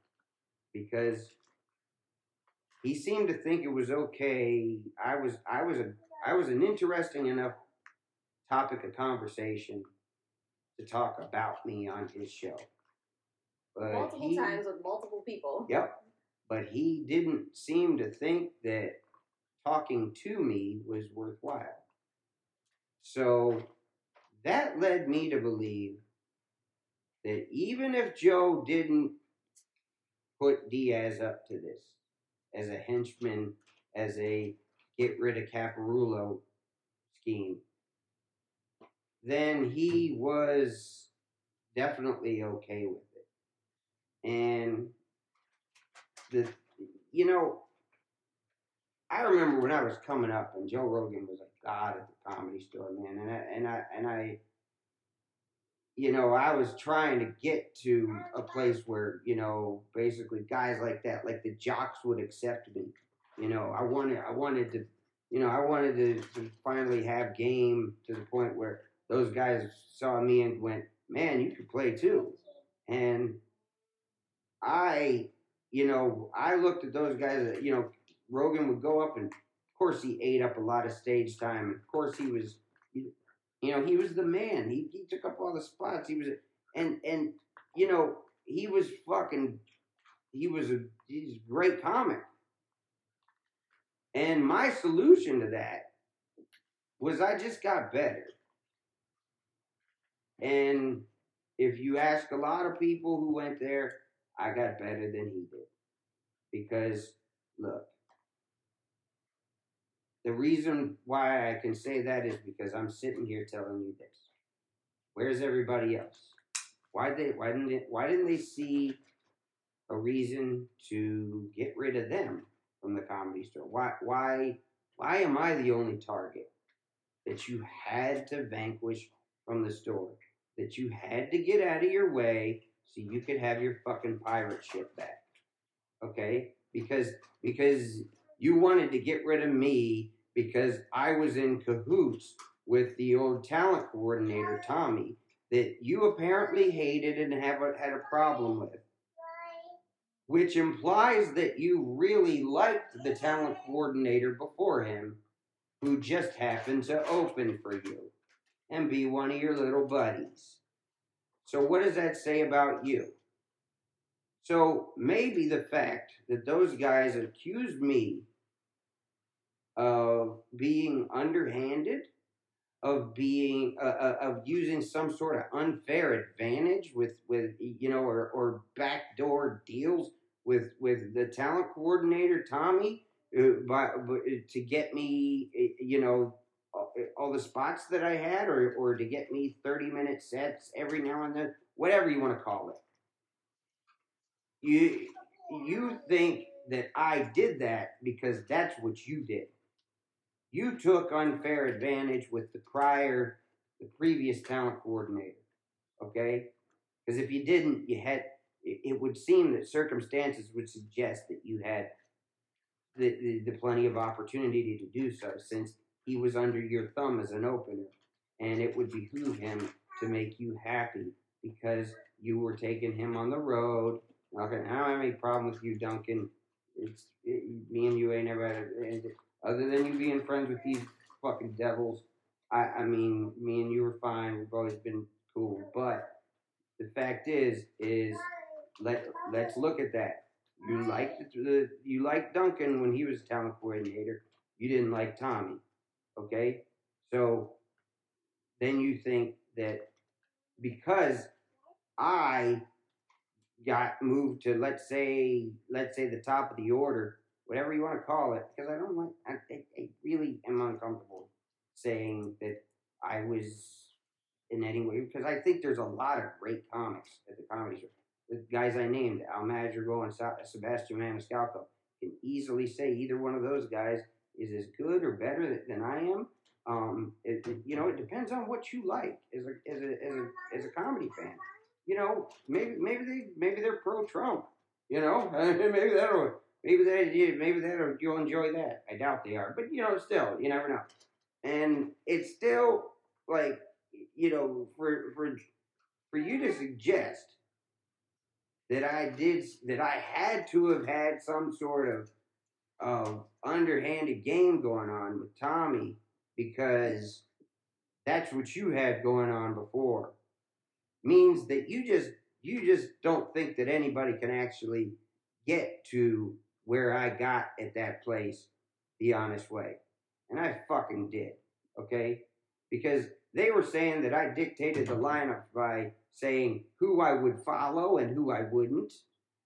because 0.73 1.35
he 2.83 2.95
seemed 2.95 3.29
to 3.29 3.35
think 3.35 3.63
it 3.63 3.73
was 3.73 3.91
okay. 3.91 4.79
I 5.03 5.17
was 5.17 5.35
I 5.51 5.63
was 5.63 5.79
a 5.79 5.93
I 6.27 6.35
was 6.35 6.49
an 6.49 6.63
interesting 6.63 7.27
enough 7.27 7.53
topic 8.49 8.85
of 8.85 8.97
conversation 8.97 9.83
to 10.79 10.87
talk 10.87 11.19
about 11.21 11.65
me 11.67 11.89
on 11.89 12.09
his 12.15 12.31
show. 12.31 12.59
But 13.77 13.93
multiple 13.93 14.29
he, 14.29 14.37
times 14.37 14.67
with 14.67 14.83
multiple 14.83 15.23
people. 15.27 15.67
Yep. 15.69 15.95
But 16.49 16.67
he 16.67 17.05
didn't 17.09 17.57
seem 17.57 17.99
to 17.99 18.11
think 18.11 18.51
that 18.65 18.95
talking 19.65 20.15
to 20.25 20.39
me 20.39 20.81
was 20.87 21.07
worthwhile. 21.15 21.65
So 23.03 23.63
that 24.45 24.81
led 24.81 25.09
me 25.09 25.31
to 25.31 25.41
believe 25.41 25.97
that 27.25 27.47
even 27.51 27.95
if 27.95 28.17
Joe 28.17 28.65
didn't 28.67 29.13
put 30.41 30.71
Diaz 30.71 31.21
up 31.21 31.47
to 31.49 31.55
this, 31.55 31.85
as 32.55 32.69
a 32.69 32.77
henchman, 32.77 33.53
as 33.95 34.19
a 34.19 34.55
get 34.99 35.21
rid 35.21 35.37
of 35.37 35.51
Caparulo 35.51 36.39
scheme, 37.21 37.59
then 39.23 39.71
he 39.71 40.17
was 40.19 41.09
definitely 41.77 42.43
okay 42.43 42.87
with 42.87 43.03
it. 43.15 44.29
And 44.29 44.89
the, 46.31 46.49
you 47.13 47.27
know, 47.27 47.63
I 49.11 49.23
remember 49.23 49.61
when 49.61 49.73
I 49.73 49.83
was 49.83 49.97
coming 50.07 50.31
up 50.31 50.55
and 50.57 50.69
Joe 50.69 50.87
Rogan 50.87 51.27
was 51.29 51.41
a 51.41 51.67
god 51.67 51.97
at 51.97 52.09
the 52.09 52.35
comedy 52.35 52.61
store, 52.61 52.91
man, 52.93 53.19
and 53.19 53.31
I 53.31 53.45
and 53.55 53.69
I 53.69 53.83
and 53.97 54.07
I 54.07 54.39
you 56.01 56.13
know, 56.13 56.33
I 56.33 56.55
was 56.55 56.75
trying 56.79 57.19
to 57.19 57.27
get 57.43 57.75
to 57.83 58.19
a 58.35 58.41
place 58.41 58.79
where, 58.87 59.21
you 59.27 59.37
know, 59.37 59.83
basically 59.95 60.41
guys 60.49 60.79
like 60.81 61.03
that, 61.03 61.27
like 61.27 61.43
the 61.43 61.55
jocks 61.57 61.99
would 62.05 62.19
accept 62.19 62.75
me. 62.75 62.87
You 63.39 63.51
know, 63.51 63.75
I 63.79 63.83
wanted, 63.83 64.19
I 64.27 64.31
wanted 64.31 64.73
to, 64.73 64.87
you 65.31 65.41
know, 65.41 65.49
I 65.49 65.61
wanted 65.61 65.97
to, 65.97 66.41
to 66.41 66.51
finally 66.65 67.05
have 67.05 67.37
game 67.37 67.93
to 68.07 68.15
the 68.15 68.21
point 68.23 68.57
where 68.57 68.81
those 69.11 69.31
guys 69.35 69.69
saw 69.95 70.19
me 70.23 70.41
and 70.41 70.63
went, 70.63 70.85
man, 71.11 71.43
you 71.43 71.51
could 71.51 71.69
play 71.69 71.93
too. 71.93 72.33
And 72.89 73.35
I, 74.63 75.29
you 75.71 75.87
know, 75.87 76.31
I 76.35 76.57
looked 76.57 76.85
at 76.85 76.95
those 76.95 77.19
guys, 77.19 77.59
you 77.61 77.75
know, 77.75 77.91
Rogan 78.31 78.69
would 78.69 78.83
go 78.83 79.01
up 79.01 79.17
and 79.17 79.27
of 79.27 79.79
course 79.79 80.03
he 80.03 80.21
ate 80.23 80.43
up 80.43 80.57
a 80.57 80.61
lot 80.61 80.87
of 80.87 80.93
stage 80.93 81.39
time. 81.39 81.71
Of 81.71 81.87
course 81.91 82.17
he 82.17 82.27
was 82.27 82.57
you 83.63 83.73
know, 83.73 83.85
he 83.85 83.97
was 83.97 84.15
the 84.15 84.25
man. 84.25 84.71
He 84.71 84.89
he 84.93 85.05
took 85.11 85.25
up 85.25 85.39
all 85.41 85.53
the 85.53 85.61
spots. 85.61 86.09
He 86.09 86.17
was 86.17 86.29
and 86.75 86.99
and 87.05 87.33
you 87.77 87.89
know, 87.89 88.19
he 88.45 88.69
was 88.69 88.87
fucking 89.09 89.59
he 90.33 90.49
was 90.49 90.71
a 90.71 90.81
he's 91.09 91.37
a 91.37 91.51
great 91.51 91.83
comic. 91.83 92.21
And 94.15 94.45
my 94.45 94.71
solution 94.71 95.41
to 95.41 95.51
that 95.51 95.93
was 96.99 97.21
I 97.21 97.39
just 97.39 97.63
got 97.63 97.93
better. 97.93 98.25
And 100.41 101.03
if 101.59 101.79
you 101.79 101.99
ask 101.99 102.31
a 102.31 102.37
lot 102.37 102.67
of 102.67 102.81
people 102.81 103.21
who 103.21 103.35
went 103.35 103.61
there, 103.61 103.93
I 104.39 104.49
got 104.49 104.79
better 104.79 105.13
than 105.13 105.31
he 105.35 105.47
did. 105.51 105.67
Because 106.51 107.13
look, 107.59 107.85
the 110.25 110.33
reason 110.33 110.97
why 111.05 111.51
I 111.51 111.55
can 111.55 111.75
say 111.75 112.03
that 112.03 112.27
is 112.27 112.37
because 112.45 112.75
I'm 112.75 112.91
sitting 112.91 113.27
here 113.27 113.45
telling 113.45 113.81
you 113.81 113.95
this. 113.99 114.29
Where's 115.15 115.41
everybody 115.41 115.97
else? 115.97 116.19
Why 116.93 117.11
they 117.15 117.29
why 117.31 117.53
didn't 117.53 117.85
why 117.89 118.09
didn't 118.09 118.27
they 118.27 118.37
see 118.37 118.95
a 119.91 119.97
reason 119.97 120.67
to 120.89 121.49
get 121.57 121.75
rid 121.77 121.97
of 121.97 122.09
them 122.09 122.47
from 122.81 122.95
the 122.95 123.03
comedy 123.03 123.45
store? 123.45 123.67
Why 123.69 123.93
why 124.03 124.59
why 124.97 125.19
am 125.19 125.39
I 125.39 125.55
the 125.55 125.73
only 125.73 125.97
target 125.97 126.51
that 127.27 127.49
you 127.49 127.65
had 127.87 128.27
to 128.29 128.45
vanquish 128.45 129.09
from 129.47 129.65
the 129.65 129.73
store? 129.73 130.13
That 130.59 130.77
you 130.77 130.91
had 130.91 131.31
to 131.31 131.39
get 131.39 131.67
out 131.67 131.85
of 131.85 131.91
your 131.91 132.13
way 132.13 132.63
so 132.87 133.01
you 133.01 133.23
could 133.23 133.39
have 133.39 133.63
your 133.63 133.77
fucking 133.85 134.19
pirate 134.19 134.65
ship 134.65 134.95
back. 134.97 135.23
Okay? 136.05 136.53
because 136.73 137.09
because 137.43 138.03
you 138.41 138.59
wanted 138.59 138.91
to 138.91 138.99
get 138.99 139.25
rid 139.27 139.43
of 139.43 139.51
me 139.51 140.13
because 140.35 140.77
I 140.93 141.13
was 141.13 141.37
in 141.37 141.61
cahoots 141.61 142.35
with 142.67 142.97
the 142.97 143.15
old 143.15 143.45
talent 143.45 143.87
coordinator 143.93 144.63
Tommy 144.67 145.17
that 145.51 145.77
you 145.83 146.05
apparently 146.05 146.71
hated 146.71 147.19
and 147.19 147.35
have 147.35 147.61
a, 147.61 147.75
had 147.79 147.93
a 147.93 148.09
problem 148.09 148.61
with, 148.61 148.81
which 150.27 150.57
implies 150.57 151.33
that 151.33 151.59
you 151.59 151.85
really 151.99 152.43
liked 152.43 153.03
the 153.05 153.15
talent 153.15 153.59
coordinator 153.67 154.33
before 154.33 154.85
him, 154.85 155.17
who 155.83 156.01
just 156.01 156.35
happened 156.35 156.85
to 156.85 157.07
open 157.09 157.59
for 157.63 157.75
you 157.75 158.11
and 158.71 158.89
be 158.89 159.05
one 159.05 159.31
of 159.31 159.43
your 159.43 159.57
little 159.57 159.87
buddies. 159.87 160.57
So, 161.45 161.61
what 161.61 161.83
does 161.83 161.97
that 161.97 162.17
say 162.17 162.43
about 162.43 162.87
you? 162.87 163.09
So, 164.45 164.93
maybe 164.97 165.49
the 165.49 165.67
fact 165.71 166.13
that 166.29 166.47
those 166.47 166.75
guys 166.75 167.17
accused 167.17 167.81
me 167.81 168.23
of 169.81 170.37
being 170.57 171.09
underhanded, 171.13 172.03
of 172.83 173.15
being 173.15 173.77
uh, 173.83 173.87
uh, 173.87 174.17
of 174.21 174.43
using 174.45 174.83
some 174.83 175.11
sort 175.11 175.37
of 175.37 175.59
unfair 175.59 176.13
advantage 176.13 176.93
with 176.95 177.15
with 177.29 177.53
you 177.59 177.89
know 177.89 178.01
or 178.01 178.29
or 178.35 178.63
backdoor 178.77 179.63
deals 179.67 180.11
with 180.45 180.73
with 180.81 181.15
the 181.15 181.27
talent 181.27 181.67
coordinator 181.75 182.45
Tommy 182.49 183.05
uh, 183.39 183.61
by, 183.67 183.89
to 184.51 184.61
get 184.61 184.93
me 184.93 185.51
you 185.81 186.01
know 186.01 186.35
all 187.17 187.33
the 187.33 187.41
spots 187.41 187.87
that 187.87 188.05
I 188.05 188.17
had 188.17 188.49
or 188.49 188.75
or 188.75 188.97
to 188.97 189.05
get 189.07 189.33
me 189.33 189.57
30 189.65 189.87
minute 189.87 190.23
sets 190.23 190.71
every 190.77 191.01
now 191.01 191.25
and 191.25 191.35
then 191.35 191.55
whatever 191.75 192.11
you 192.11 192.21
want 192.21 192.37
to 192.37 192.45
call 192.45 192.69
it. 192.69 192.77
You 194.61 195.07
you 195.67 195.99
think 196.07 196.45
that 196.69 196.91
I 196.95 197.31
did 197.35 197.61
that 197.61 197.93
because 198.03 198.37
that's 198.47 198.75
what 198.83 199.07
you 199.07 199.23
did 199.23 199.47
you 200.53 200.79
took 200.79 201.13
unfair 201.13 201.67
advantage 201.67 202.29
with 202.31 202.53
the 202.53 202.61
prior, 202.61 203.41
the 203.81 203.89
previous 203.99 204.43
talent 204.43 204.81
coordinator. 204.83 205.37
Okay? 206.03 206.47
Because 207.05 207.21
if 207.21 207.31
you 207.31 207.45
didn't, 207.45 207.89
you 207.89 208.01
had, 208.01 208.25
it, 208.63 209.01
would 209.01 209.17
seem 209.17 209.53
that 209.53 209.69
circumstances 209.69 210.51
would 210.55 210.69
suggest 210.69 211.29
that 211.29 211.41
you 211.45 211.61
had 211.65 211.91
the, 212.97 213.17
the, 213.21 213.51
the 213.51 213.59
plenty 213.59 213.87
of 213.87 213.97
opportunity 213.97 214.79
to 214.79 214.99
do 214.99 215.11
so 215.11 215.33
since 215.39 215.73
he 216.05 216.17
was 216.17 216.37
under 216.37 216.61
your 216.61 216.89
thumb 216.89 217.21
as 217.21 217.31
an 217.31 217.45
opener. 217.45 217.89
And 218.41 218.61
it 218.61 218.77
would 218.77 218.91
behoove 218.91 219.39
him 219.39 219.71
to 220.01 220.09
make 220.09 220.41
you 220.41 220.59
happy 220.63 221.13
because 221.43 221.89
you 222.21 222.39
were 222.39 222.57
taking 222.57 222.97
him 222.97 223.17
on 223.17 223.31
the 223.31 223.39
road. 223.39 224.01
Okay, 224.39 224.57
I 224.57 224.79
don't 224.79 224.91
have 224.91 225.01
any 225.01 225.13
problem 225.13 225.53
with 225.53 225.63
you, 225.63 225.79
Duncan. 225.79 226.29
It's 226.77 227.05
it, 227.25 227.45
me 227.71 227.87
and 227.87 227.99
you 227.99 228.13
ain't 228.13 228.27
never 228.27 228.47
had 228.49 228.57
a, 228.57 229.01
other 229.45 229.69
than 229.71 229.87
you 229.87 229.99
being 229.99 230.23
friends 230.25 230.49
with 230.49 230.63
these 230.65 230.83
fucking 231.23 231.55
devils, 231.59 232.03
I, 232.53 232.65
I 232.79 232.85
mean, 232.85 233.33
me 233.41 233.63
and 233.63 233.71
you 233.71 233.83
were 233.83 233.99
fine. 234.01 234.39
We've 234.39 234.53
always 234.53 234.75
been 234.75 235.07
cool. 235.35 235.71
But 235.75 236.09
the 236.79 236.91
fact 236.95 237.29
is, 237.29 237.65
is 237.79 238.17
let 238.81 239.07
let's 239.33 239.57
look 239.57 239.81
at 239.81 239.93
that. 239.93 240.25
You 240.69 240.87
liked 240.87 241.23
the 241.33 241.69
you 241.85 242.03
liked 242.03 242.35
Duncan 242.35 242.83
when 242.83 242.93
he 242.93 243.05
was 243.05 243.23
talent 243.23 243.55
coordinator. 243.61 244.25
You 244.59 244.69
didn't 244.69 244.91
like 244.91 245.19
Tommy. 245.19 245.57
Okay, 246.19 246.63
so 247.11 247.53
then 248.61 248.79
you 248.81 248.99
think 248.99 249.37
that 249.57 249.89
because 250.61 251.29
I 251.99 252.63
got 253.67 254.01
moved 254.03 254.43
to 254.43 254.55
let's 254.55 254.89
say 254.89 255.51
let's 255.71 255.97
say 255.97 256.09
the 256.09 256.21
top 256.21 256.51
of 256.51 256.57
the 256.57 256.71
order 256.71 257.20
whatever 257.71 257.75
you 257.75 257.83
want 257.83 258.01
to 258.01 258.07
call 258.07 258.35
it, 258.35 258.47
because 258.57 258.71
I 258.71 258.79
don't 258.79 258.97
like, 258.97 259.09
I, 259.27 259.55
I 259.79 259.89
really 260.05 260.41
am 260.49 260.61
uncomfortable 260.61 261.29
saying 261.75 262.35
that 262.41 262.63
I 263.03 263.23
was 263.23 263.67
in 264.51 264.65
any 264.65 264.81
way, 264.81 265.01
because 265.01 265.25
I 265.25 265.37
think 265.37 265.63
there's 265.63 265.79
a 265.79 265.85
lot 265.85 266.19
of 266.19 266.25
great 266.41 266.65
comics 266.73 267.11
at 267.31 267.37
the 267.37 267.45
comedy 267.51 267.81
show. 267.81 267.87
The 268.29 268.45
guys 268.51 268.77
I 268.77 268.87
named, 268.87 269.23
Al 269.33 269.45
Madrigal 269.45 270.03
and 270.03 270.13
Sebastian 270.13 270.99
Maniscalco, 270.99 271.65
can 272.01 272.13
easily 272.23 272.67
say 272.67 272.93
either 272.93 273.19
one 273.19 273.35
of 273.35 273.43
those 273.43 273.67
guys 273.67 274.01
is 274.37 274.53
as 274.57 274.71
good 274.77 275.05
or 275.05 275.13
better 275.13 275.63
than 275.69 275.83
I 275.83 275.99
am. 275.99 276.27
Um, 276.67 277.13
it, 277.25 277.47
it, 277.47 277.59
you 277.65 277.77
know, 277.77 277.89
it 277.89 277.97
depends 277.97 278.33
on 278.33 278.49
what 278.49 278.73
you 278.73 278.87
like 278.87 279.19
as 279.37 279.45
a 279.47 279.73
as 279.73 279.83
a 279.83 280.07
as 280.07 280.15
a 280.15 280.59
as 280.59 280.65
a 280.65 280.69
comedy 280.69 281.09
fan. 281.19 281.35
You 281.87 281.97
know, 281.97 282.29
maybe 282.49 282.77
maybe 282.79 283.05
they 283.05 283.27
maybe 283.37 283.61
they're 283.61 283.81
pro 283.83 284.05
Trump. 284.05 284.45
You 284.89 285.01
know, 285.01 285.31
maybe 285.33 285.95
that'll 285.95 286.41
Maybe 286.63 286.85
they 286.85 287.35
maybe 287.39 287.61
that 287.61 287.97
you'll 288.01 288.19
enjoy 288.19 288.53
that. 288.53 288.85
I 288.91 288.97
doubt 288.97 289.25
they 289.25 289.37
are, 289.37 289.55
but 289.57 289.73
you 289.73 289.83
know, 289.83 289.97
still, 289.99 290.37
you 290.39 290.49
never 290.49 290.69
know. 290.69 290.81
And 291.43 291.93
it's 292.07 292.35
still 292.35 292.93
like 293.29 293.61
you 294.15 294.31
know, 294.31 294.69
for 294.77 295.13
for 295.15 295.37
for 296.11 296.19
you 296.19 296.39
to 296.41 296.53
suggest 296.53 297.25
that 298.69 298.85
I 298.85 299.11
did 299.11 299.45
that 299.67 299.81
I 299.81 300.03
had 300.13 300.47
to 300.49 300.69
have 300.71 300.87
had 300.87 301.23
some 301.23 301.55
sort 301.59 301.89
of 301.89 302.11
of 302.81 303.25
underhanded 303.45 304.25
game 304.25 304.63
going 304.63 304.91
on 304.91 305.21
with 305.21 305.39
Tommy 305.39 305.97
because 306.37 307.23
that's 308.07 308.33
what 308.33 308.55
you 308.57 308.71
had 308.71 309.03
going 309.03 309.31
on 309.31 309.55
before 309.55 310.13
means 311.05 311.47
that 311.49 311.69
you 311.69 311.87
just 311.87 312.11
you 312.43 312.65
just 312.65 312.89
don't 313.03 313.33
think 313.35 313.57
that 313.57 313.69
anybody 313.69 314.15
can 314.15 314.31
actually 314.31 314.93
get 315.47 315.85
to 315.85 316.35
where 316.65 316.97
I 316.97 317.11
got 317.11 317.47
at 317.61 317.75
that 317.75 318.05
place 318.05 318.47
the 318.99 319.15
honest 319.15 319.51
way. 319.51 319.77
And 320.31 320.39
I 320.39 320.61
fucking 320.69 321.11
did. 321.11 321.33
Okay? 321.79 322.23
Because 322.71 323.07
they 323.35 323.51
were 323.51 323.65
saying 323.65 324.03
that 324.03 324.15
I 324.15 324.31
dictated 324.35 324.89
the 324.89 324.95
lineup 324.95 325.45
by 325.55 325.93
saying 326.15 326.65
who 326.79 327.01
I 327.01 327.15
would 327.15 327.41
follow 327.41 327.99
and 327.99 328.15
who 328.15 328.31
I 328.31 328.43
wouldn't 328.51 328.93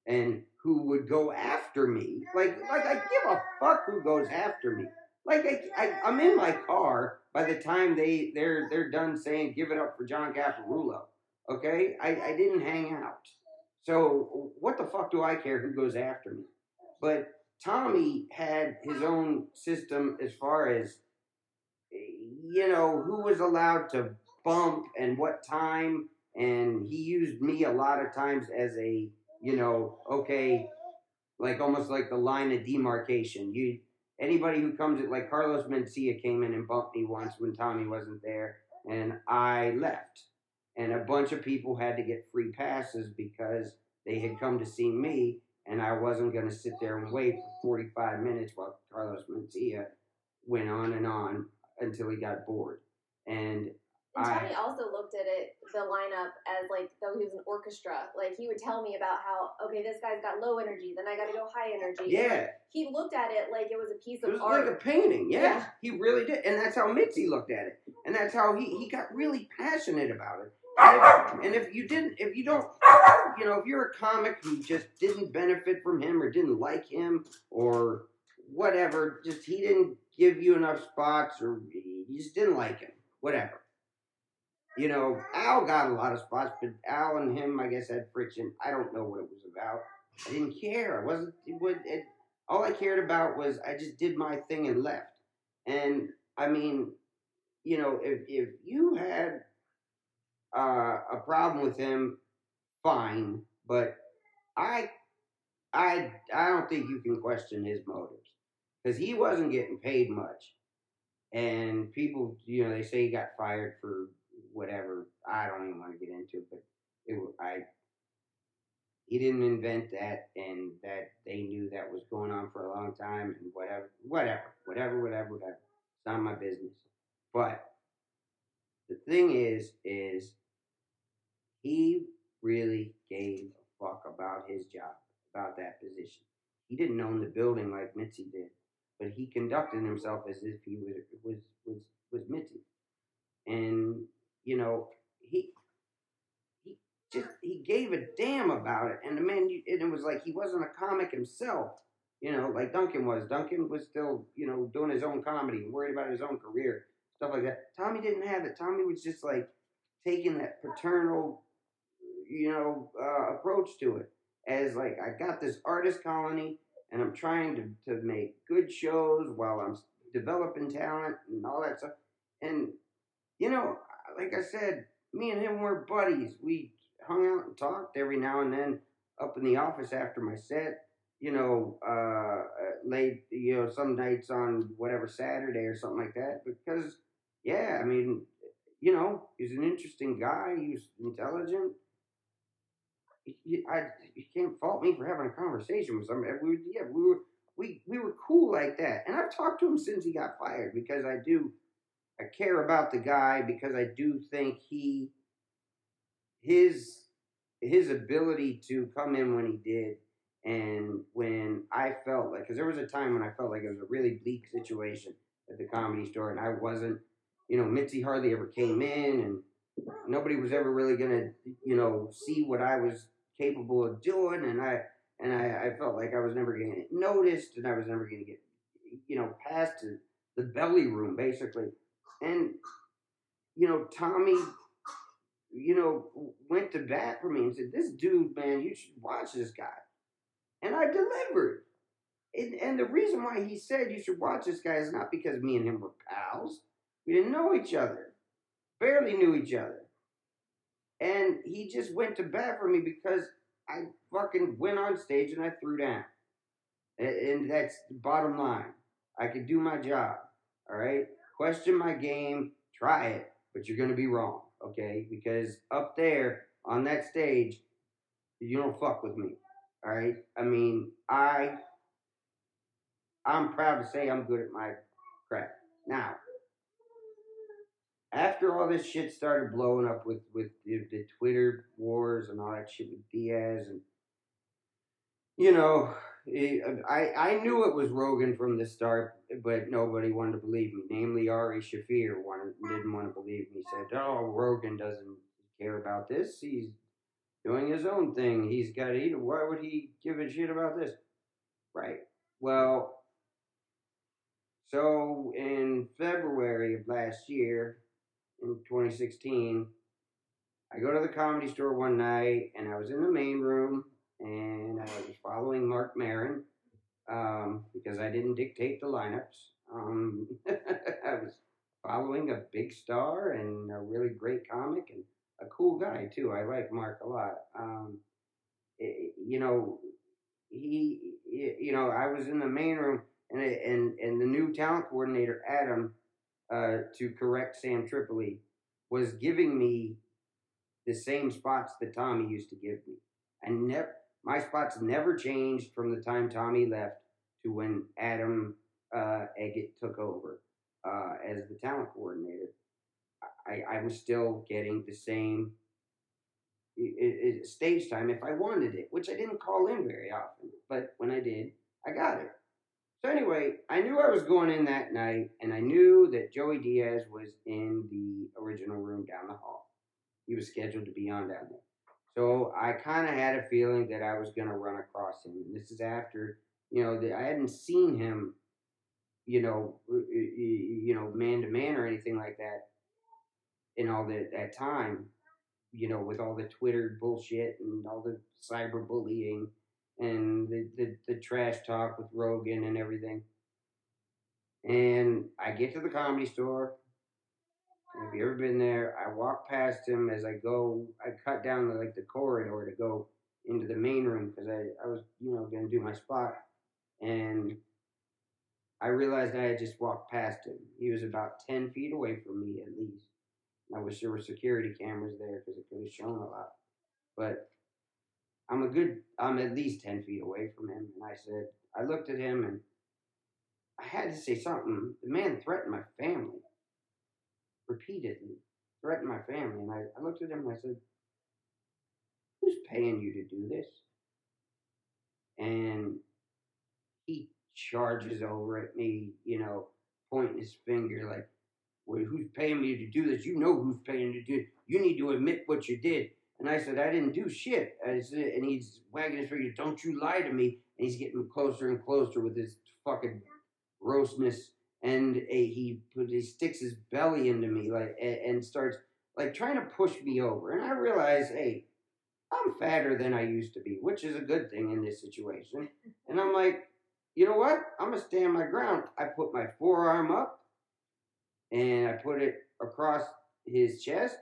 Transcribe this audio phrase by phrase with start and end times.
[0.07, 2.25] and who would go after me.
[2.35, 4.85] Like like I give a fuck who goes after me.
[5.27, 5.45] Like
[5.77, 9.71] I, I am in my car by the time they they're they're done saying give
[9.71, 11.03] it up for John Caparulo.
[11.51, 11.97] Okay?
[12.03, 13.29] I, I didn't hang out.
[13.85, 16.45] So what the fuck do I care who goes after me?
[17.05, 21.01] But Tommy had his own system as far as,
[21.93, 26.09] you know, who was allowed to bump and what time.
[26.35, 29.11] And he used me a lot of times as a,
[29.43, 30.67] you know, okay,
[31.39, 33.55] like almost like the line of demarcation.
[33.55, 33.81] You
[34.19, 37.87] anybody who comes at like Carlos Mencia came in and bumped me once when Tommy
[37.87, 38.61] wasn't there,
[38.91, 40.23] and I left.
[40.79, 43.73] And a bunch of people had to get free passes because
[44.07, 47.37] they had come to see me, and I wasn't going to sit there and wait
[47.63, 49.87] for 45 minutes while Carlos Mencia
[50.47, 51.47] went on and on
[51.81, 52.81] until he got bored.
[53.27, 53.71] And,
[54.17, 57.41] and Tony I, also looked at it, the lineup, as like though he was an
[57.47, 58.07] orchestra.
[58.17, 61.17] Like he would tell me about how, okay, this guy's got low energy, then I
[61.17, 62.05] got to go high energy.
[62.07, 62.29] Yeah.
[62.29, 64.67] Like, he looked at it like it was a piece of it was art.
[64.67, 65.29] like a painting.
[65.31, 66.45] Yeah, yeah, he really did.
[66.45, 67.81] And that's how Mitzi looked at it.
[68.05, 70.53] And that's how he, he got really passionate about it.
[70.79, 70.97] And
[71.41, 72.67] if, and if you didn't, if you don't,
[73.39, 76.89] you know, if you're a comic who just didn't benefit from him or didn't like
[76.89, 78.07] him or
[78.53, 83.61] whatever, just he didn't give you enough spots or you just didn't like him, whatever.
[84.77, 88.07] You know, Al got a lot of spots, but Al and him, I guess, had
[88.13, 88.53] friction.
[88.65, 89.83] I don't know what it was about.
[90.27, 91.01] I didn't care.
[91.01, 91.35] I wasn't.
[91.47, 91.79] It.
[91.85, 92.05] It,
[92.49, 95.07] all I cared about was I just did my thing and left.
[95.67, 96.93] And I mean,
[97.63, 99.41] you know, if if you had
[100.57, 102.19] uh, a problem with him,
[102.85, 103.43] fine.
[103.69, 103.97] But
[104.57, 104.91] I
[105.73, 108.31] I I don't think you can question his motives
[108.85, 110.55] because he wasn't getting paid much,
[111.33, 114.11] and people, you know, they say he got fired for
[114.53, 115.09] whatever.
[115.31, 116.63] I don't even want to get into it, but
[117.07, 117.59] it I
[119.07, 122.95] he didn't invent that, and that they knew that was going on for a long
[122.95, 125.59] time, and whatever, whatever, whatever, whatever, whatever.
[125.99, 126.73] It's not my business.
[127.33, 127.65] But
[128.89, 130.35] the thing is, is
[131.63, 132.07] he
[132.45, 134.95] really gave a fuck about his job,
[135.35, 136.23] about that position.
[136.69, 138.51] He didn't own the building like Mitzi did,
[139.01, 141.79] but he conducted himself as if he was was was
[142.13, 142.61] was Mitzi,
[143.47, 144.05] and
[144.45, 144.89] you know
[145.31, 145.51] he
[146.65, 146.77] he
[147.13, 150.33] just he gave a damn about it, and the man and it was like he
[150.33, 151.73] wasn't a comic himself,
[152.21, 153.29] you know, like Duncan was.
[153.29, 157.31] Duncan was still you know doing his own comedy, worried about his own career, stuff
[157.33, 157.75] like that.
[157.77, 158.57] Tommy didn't have it.
[158.59, 159.49] Tommy was just like
[160.07, 161.44] taking that paternal
[162.35, 164.11] you know, uh, approach to it
[164.49, 166.59] as like I got this artist colony
[166.93, 169.79] and I'm trying to, to make good shows while I'm
[170.13, 171.93] developing talent and all that stuff.
[172.43, 172.69] And,
[173.39, 173.79] you know,
[174.19, 176.35] like I said, me and him were buddies.
[176.43, 176.73] We
[177.07, 178.81] hung out and talked every now and then
[179.23, 180.87] up in the office after my set,
[181.21, 182.43] you know, uh,
[182.85, 186.43] late, you know, some nights on whatever Saturday or something like that.
[186.45, 186.97] Because,
[187.45, 188.23] yeah, I mean,
[188.81, 190.55] you know, he's an interesting guy.
[190.61, 191.73] He's intelligent
[193.45, 193.85] you, I,
[194.37, 196.33] can't fault me for having a conversation with somebody.
[196.43, 197.19] We, yeah, we were
[197.57, 200.75] we we were cool like that, and I've talked to him since he got fired
[200.75, 201.53] because I do
[202.21, 205.09] I care about the guy because I do think he
[206.41, 207.05] his
[207.61, 209.97] his ability to come in when he did
[210.45, 213.71] and when I felt like because there was a time when I felt like it
[213.71, 215.15] was a really bleak situation
[215.51, 217.01] at the comedy store and I wasn't
[217.49, 221.31] you know Mitzi hardly ever came in and nobody was ever really gonna
[221.65, 223.07] you know see what I was
[223.39, 224.83] capable of doing, and I
[225.21, 227.87] and I, I felt like I was never going to get noticed, and I was
[227.87, 228.41] never going to get
[229.07, 229.85] you know past
[230.37, 231.69] the belly room basically,
[232.23, 232.51] and
[233.57, 234.39] you know Tommy,
[235.53, 239.33] you know went to bat for me and said, "This dude, man, you should watch
[239.33, 239.67] this guy,"
[240.63, 241.63] and I delivered.
[242.37, 245.41] And, and the reason why he said you should watch this guy is not because
[245.41, 246.63] me and him were pals.
[247.07, 248.13] We didn't know each other,
[248.81, 249.84] barely knew each other.
[251.05, 253.25] And he just went to bat for me because
[253.69, 256.03] I fucking went on stage and I threw down.
[256.99, 258.73] And that's the bottom line.
[259.19, 260.17] I could do my job.
[260.71, 261.07] All right?
[261.37, 264.41] Question my game, try it, but you're going to be wrong.
[264.65, 265.07] Okay?
[265.11, 267.59] Because up there on that stage,
[268.41, 269.35] you don't fuck with me.
[269.87, 270.17] All right?
[270.39, 271.57] I mean, I.
[273.27, 274.73] I'm proud to say I'm good at my
[275.29, 275.53] craft.
[275.87, 276.17] Now,
[278.15, 282.53] after all this shit started blowing up with with the, the, Twitter wars and all
[282.53, 283.81] that shit with Diaz and
[285.37, 285.93] you know,
[286.89, 290.83] I I knew it was Rogan from the start, but nobody wanted to believe me.
[290.91, 293.63] Namely, Ari Shaffir wanted, didn't want to believe me.
[293.71, 295.17] Said, "Oh, Rogan doesn't
[295.61, 296.39] care about this.
[296.41, 296.71] He's
[297.45, 298.49] doing his own thing.
[298.49, 299.19] He's got to eat.
[299.19, 300.93] Why would he give a shit about this?"
[301.75, 302.01] Right.
[302.39, 303.03] Well,
[304.71, 307.79] so in February of last year,
[308.45, 309.67] in 2016,
[310.73, 313.85] I go to the comedy store one night and I was in the main room
[314.21, 316.45] and I was following Mark Maron
[317.11, 319.51] um, because I didn't dictate the lineups.
[319.73, 321.33] Um, I was
[321.83, 325.05] following a big star and a really great comic and
[325.41, 326.33] a cool guy too.
[326.33, 327.35] I like Mark a lot.
[327.59, 327.99] Um,
[328.79, 329.79] it, you know,
[330.51, 334.87] he, you know, I was in the main room and and and the new talent
[334.89, 335.95] coordinator Adam
[336.53, 338.39] uh, to correct Sam Tripoli
[338.91, 339.97] was giving me
[340.87, 342.95] the same spots that Tommy used to give me.
[343.43, 343.75] And
[344.25, 346.97] my spots never changed from the time Tommy left
[347.43, 348.55] to when Adam
[348.95, 350.41] uh, Eget took over
[350.87, 352.49] uh, as the talent coordinator.
[353.47, 355.53] I, I was still getting the same
[356.77, 360.51] it, it, stage time if I wanted it, which I didn't call in very often.
[360.69, 361.53] But when I did,
[361.87, 362.31] I got it.
[363.05, 366.57] So anyway, I knew I was going in that night, and I knew that Joey
[366.57, 369.71] Diaz was in the original room down the hall.
[370.27, 371.61] He was scheduled to be on down there.
[372.17, 375.35] So I kind of had a feeling that I was going to run across him.
[375.53, 376.39] This is after,
[376.71, 378.37] you know, the, I hadn't seen him,
[379.27, 382.69] you know, you know, man to man or anything like that
[383.77, 385.05] in all the, that time,
[385.73, 389.49] you know, with all the Twitter bullshit and all the cyber bullying
[389.99, 393.23] and the, the, the trash talk with Rogan and everything.
[394.65, 396.77] And I get to the comedy store.
[398.03, 398.97] Have you ever been there?
[398.99, 400.87] I walk past him as I go.
[401.01, 403.09] I cut down the, like the corridor to go
[403.47, 406.35] into the main room because I, I was, you know, gonna do my spot,
[407.01, 407.57] and
[408.81, 410.59] I realized I had just walked past him.
[410.79, 413.05] He was about ten feet away from me at least.
[413.75, 416.49] I wish there were security cameras there because it could have shown a lot.
[417.17, 417.51] But
[418.51, 420.89] I'm a good, I'm at least 10 feet away from him.
[420.95, 422.61] And I said, I looked at him and
[423.81, 424.95] I had to say something.
[425.03, 426.41] The man threatened my family
[427.69, 428.37] repeatedly,
[428.81, 429.61] threatened my family.
[429.61, 430.77] And I, I looked at him and I said,
[432.41, 433.67] Who's paying you to do this?
[435.39, 435.97] And
[437.07, 439.69] he charges over at me, you know,
[440.11, 441.29] pointing his finger like,
[441.87, 443.27] well, who's paying me to do this?
[443.27, 444.47] You know who's paying to do it.
[444.67, 446.11] You need to admit what you did.
[446.41, 447.77] And I said, I didn't do shit.
[447.85, 450.59] Said, and he's wagging his finger, don't you lie to me.
[450.79, 453.23] And he's getting closer and closer with his fucking
[453.81, 454.51] grossness.
[454.83, 458.77] And uh, he put he sticks his belly into me like and, and starts
[459.17, 460.53] like trying to push me over.
[460.53, 461.65] And I realize, hey,
[462.33, 465.69] I'm fatter than I used to be, which is a good thing in this situation.
[466.09, 466.69] And I'm like,
[467.15, 467.59] you know what?
[467.79, 468.85] I'm gonna stand my ground.
[468.99, 470.41] I put my forearm up
[471.53, 473.03] and I put it across
[473.47, 474.17] his chest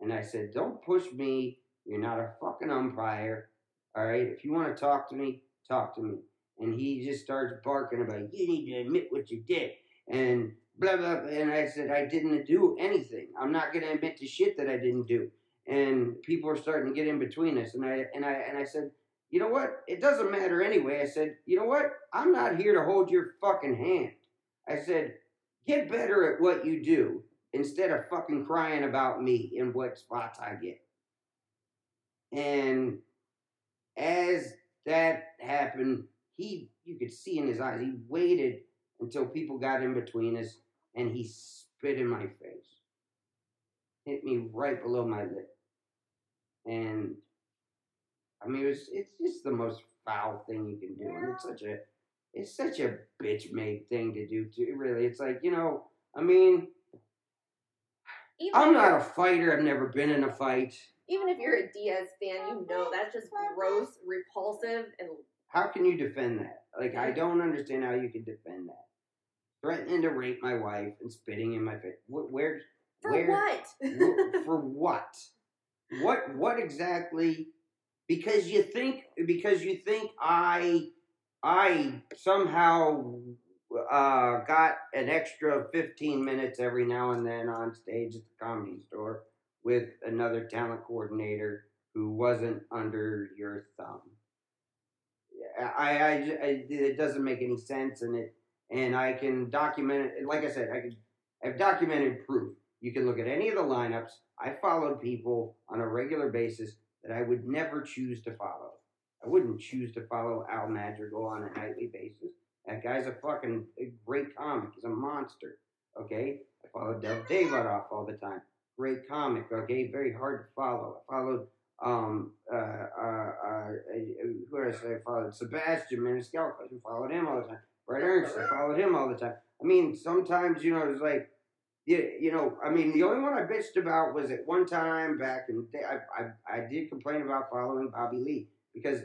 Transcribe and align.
and 0.00 0.12
I 0.12 0.22
said, 0.22 0.52
Don't 0.52 0.82
push 0.82 1.04
me. 1.12 1.58
You're 1.84 2.00
not 2.00 2.20
a 2.20 2.32
fucking 2.40 2.70
umpire. 2.70 3.50
All 3.96 4.06
right. 4.06 4.26
If 4.26 4.44
you 4.44 4.52
want 4.52 4.74
to 4.74 4.80
talk 4.80 5.08
to 5.10 5.16
me, 5.16 5.42
talk 5.68 5.94
to 5.96 6.02
me. 6.02 6.18
And 6.58 6.74
he 6.74 7.04
just 7.04 7.24
starts 7.24 7.54
barking 7.64 8.02
about, 8.02 8.32
You 8.32 8.48
need 8.48 8.72
to 8.72 8.80
admit 8.80 9.08
what 9.10 9.30
you 9.30 9.42
did. 9.46 9.72
And 10.08 10.52
blah, 10.78 10.96
blah. 10.96 11.26
And 11.28 11.52
I 11.52 11.66
said, 11.66 11.90
I 11.90 12.06
didn't 12.06 12.46
do 12.46 12.76
anything. 12.78 13.28
I'm 13.38 13.52
not 13.52 13.72
going 13.72 13.84
to 13.84 13.92
admit 13.92 14.16
to 14.18 14.26
shit 14.26 14.56
that 14.56 14.68
I 14.68 14.76
didn't 14.76 15.06
do. 15.06 15.30
And 15.66 16.20
people 16.22 16.50
are 16.50 16.56
starting 16.56 16.92
to 16.92 16.94
get 16.94 17.06
in 17.06 17.18
between 17.18 17.58
us. 17.58 17.74
And 17.74 17.84
I, 17.84 18.06
and 18.14 18.24
I, 18.24 18.32
and 18.32 18.58
I 18.58 18.64
said, 18.64 18.90
you 19.30 19.38
know 19.38 19.48
what? 19.48 19.82
It 19.86 20.00
doesn't 20.00 20.30
matter 20.30 20.62
anyway. 20.62 21.00
I 21.00 21.06
said, 21.06 21.36
you 21.46 21.56
know 21.56 21.64
what? 21.64 21.84
I'm 22.12 22.32
not 22.32 22.56
here 22.56 22.74
to 22.74 22.84
hold 22.84 23.10
your 23.10 23.34
fucking 23.40 23.76
hand. 23.76 24.12
I 24.68 24.82
said, 24.82 25.14
get 25.66 25.88
better 25.88 26.34
at 26.34 26.40
what 26.40 26.66
you 26.66 26.82
do 26.82 27.22
instead 27.52 27.90
of 27.90 28.08
fucking 28.08 28.46
crying 28.46 28.84
about 28.84 29.22
me 29.22 29.56
and 29.58 29.74
what 29.74 29.98
spots 29.98 30.38
I 30.38 30.54
get. 30.54 30.80
And 32.32 32.98
as 33.96 34.52
that 34.86 35.34
happened, 35.40 36.04
he 36.36 36.70
you 36.84 36.98
could 36.98 37.12
see 37.12 37.38
in 37.38 37.48
his 37.48 37.60
eyes, 37.60 37.80
he 37.80 37.94
waited 38.08 38.60
until 39.00 39.26
people 39.26 39.58
got 39.58 39.82
in 39.82 39.94
between 39.94 40.36
us 40.36 40.56
and 40.94 41.10
he 41.10 41.24
spit 41.24 41.98
in 41.98 42.06
my 42.06 42.22
face. 42.22 42.80
Hit 44.04 44.24
me 44.24 44.48
right 44.52 44.82
below 44.82 45.06
my 45.06 45.22
lip. 45.22 45.56
And 46.66 47.14
I 48.42 48.48
mean 48.48 48.64
it 48.64 48.68
was 48.68 48.88
it's 48.92 49.10
just 49.20 49.44
the 49.44 49.50
most 49.50 49.82
foul 50.04 50.44
thing 50.48 50.66
you 50.66 50.78
can 50.78 50.94
do. 50.94 51.14
And 51.14 51.30
it's 51.30 51.42
such 51.42 51.62
a 51.62 51.78
it's 52.32 52.56
such 52.56 52.78
a 52.78 52.98
bitch 53.22 53.52
made 53.52 53.88
thing 53.88 54.14
to 54.14 54.26
do 54.26 54.46
too. 54.46 54.74
Really. 54.76 55.04
It's 55.04 55.18
like, 55.18 55.40
you 55.42 55.50
know, 55.50 55.84
I 56.14 56.22
mean 56.22 56.68
even 58.40 58.54
I'm 58.54 58.72
not 58.72 59.00
a 59.00 59.04
fighter. 59.04 59.56
I've 59.56 59.64
never 59.64 59.86
been 59.86 60.10
in 60.10 60.24
a 60.24 60.32
fight. 60.32 60.74
Even 61.08 61.28
if 61.28 61.38
you're 61.38 61.56
a 61.56 61.72
Diaz 61.72 62.08
fan, 62.22 62.48
you 62.48 62.66
know 62.68 62.90
that's 62.92 63.12
just 63.12 63.28
gross, 63.54 63.98
repulsive, 64.06 64.86
and. 64.98 65.10
How 65.48 65.66
can 65.66 65.84
you 65.84 65.96
defend 65.96 66.40
that? 66.40 66.62
Like, 66.78 66.96
I 66.96 67.10
mm. 67.10 67.16
don't 67.16 67.40
understand 67.40 67.84
how 67.84 67.94
you 67.94 68.08
can 68.08 68.24
defend 68.24 68.68
that. 68.68 68.84
Threatening 69.62 70.02
to 70.02 70.10
rape 70.10 70.38
my 70.42 70.54
wife 70.54 70.94
and 71.02 71.12
spitting 71.12 71.54
in 71.54 71.64
my 71.64 71.74
face. 71.74 71.96
Where? 72.06 72.60
For 73.02 73.10
where, 73.12 73.28
what? 73.28 73.66
for 74.44 74.60
what? 74.60 75.16
What? 76.00 76.36
What 76.36 76.58
exactly? 76.58 77.48
Because 78.08 78.48
you 78.48 78.62
think 78.62 79.04
because 79.26 79.62
you 79.62 79.76
think 79.84 80.10
I 80.20 80.88
I 81.42 82.02
somehow 82.16 83.14
uh, 83.90 84.44
got 84.44 84.78
an 84.94 85.08
extra 85.08 85.66
15 85.72 86.24
minutes 86.24 86.58
every 86.58 86.84
now 86.84 87.12
and 87.12 87.26
then 87.26 87.48
on 87.48 87.74
stage 87.74 88.16
at 88.16 88.22
the 88.22 88.44
comedy 88.44 88.80
store 88.80 89.24
with 89.62 89.90
another 90.06 90.44
talent 90.44 90.82
coordinator 90.84 91.66
who 91.94 92.10
wasn't 92.10 92.62
under 92.70 93.30
your 93.36 93.66
thumb. 93.76 94.00
I, 95.58 95.98
I, 95.98 96.10
I, 96.42 96.64
it 96.68 96.96
doesn't 96.96 97.24
make 97.24 97.42
any 97.42 97.56
sense, 97.56 98.02
and 98.02 98.16
it, 98.16 98.34
and 98.70 98.96
I 98.96 99.12
can 99.12 99.50
document 99.50 100.12
it. 100.16 100.26
Like 100.26 100.44
I 100.44 100.50
said, 100.50 100.70
I 100.74 100.80
could, 100.80 100.96
I've 101.44 101.58
documented 101.58 102.26
proof. 102.26 102.56
You 102.80 102.92
can 102.92 103.06
look 103.06 103.18
at 103.18 103.26
any 103.26 103.48
of 103.48 103.56
the 103.56 103.62
lineups. 103.62 104.10
I 104.38 104.54
followed 104.60 105.00
people 105.00 105.56
on 105.68 105.80
a 105.80 105.88
regular 105.88 106.30
basis 106.30 106.72
that 107.04 107.14
I 107.14 107.22
would 107.22 107.46
never 107.46 107.82
choose 107.82 108.22
to 108.22 108.34
follow. 108.36 108.72
I 109.24 109.28
wouldn't 109.28 109.60
choose 109.60 109.92
to 109.92 110.06
follow 110.06 110.46
Al 110.50 110.68
Madrigal 110.68 111.26
on 111.26 111.42
a 111.42 111.58
nightly 111.58 111.90
basis. 111.92 112.34
That 112.66 112.82
guy's 112.82 113.06
a 113.06 113.12
fucking 113.22 113.66
great 114.06 114.36
comic. 114.36 114.70
He's 114.74 114.84
a 114.84 114.88
monster. 114.88 115.58
Okay, 116.00 116.40
I 116.64 116.68
followed 116.72 117.02
Dov 117.02 117.26
Davidoff 117.28 117.84
all 117.90 118.06
the 118.06 118.14
time. 118.14 118.42
Great 118.78 119.08
comic. 119.08 119.46
Okay, 119.52 119.90
very 119.90 120.12
hard 120.12 120.46
to 120.46 120.46
follow. 120.54 120.98
I 121.08 121.12
followed 121.12 121.46
um 121.84 122.32
uh 122.52 122.56
uh, 122.56 123.30
uh 123.46 123.68
who 124.50 124.64
else 124.64 124.76
I 124.80 124.82
say? 124.82 124.96
followed? 125.04 125.34
Sebastian 125.34 126.00
Maniscalco. 126.00 126.64
I 126.64 126.78
followed 126.82 127.10
him 127.10 127.26
all 127.28 127.40
the 127.40 127.48
time. 127.48 127.58
Bret 127.86 128.02
Ernst. 128.02 128.36
I 128.36 128.48
followed 128.48 128.78
him 128.78 128.94
all 128.94 129.08
the 129.08 129.16
time. 129.16 129.34
I 129.60 129.64
mean, 129.64 129.96
sometimes 129.96 130.62
you 130.62 130.74
know 130.74 130.90
it's 130.90 131.00
like. 131.00 131.28
You, 131.86 132.12
you 132.20 132.30
know, 132.30 132.58
I 132.62 132.68
mean, 132.68 132.92
the 132.92 133.02
only 133.04 133.20
one 133.20 133.32
I 133.32 133.40
bitched 133.40 133.76
about 133.76 134.14
was 134.14 134.30
at 134.30 134.46
one 134.46 134.66
time 134.66 135.18
back 135.18 135.46
in 135.48 135.66
day, 135.72 135.80
I, 135.82 136.22
I, 136.22 136.58
I 136.58 136.68
did 136.70 136.90
complain 136.90 137.22
about 137.22 137.48
following 137.50 137.88
Bobby 137.88 138.18
Lee 138.18 138.48
because 138.74 139.00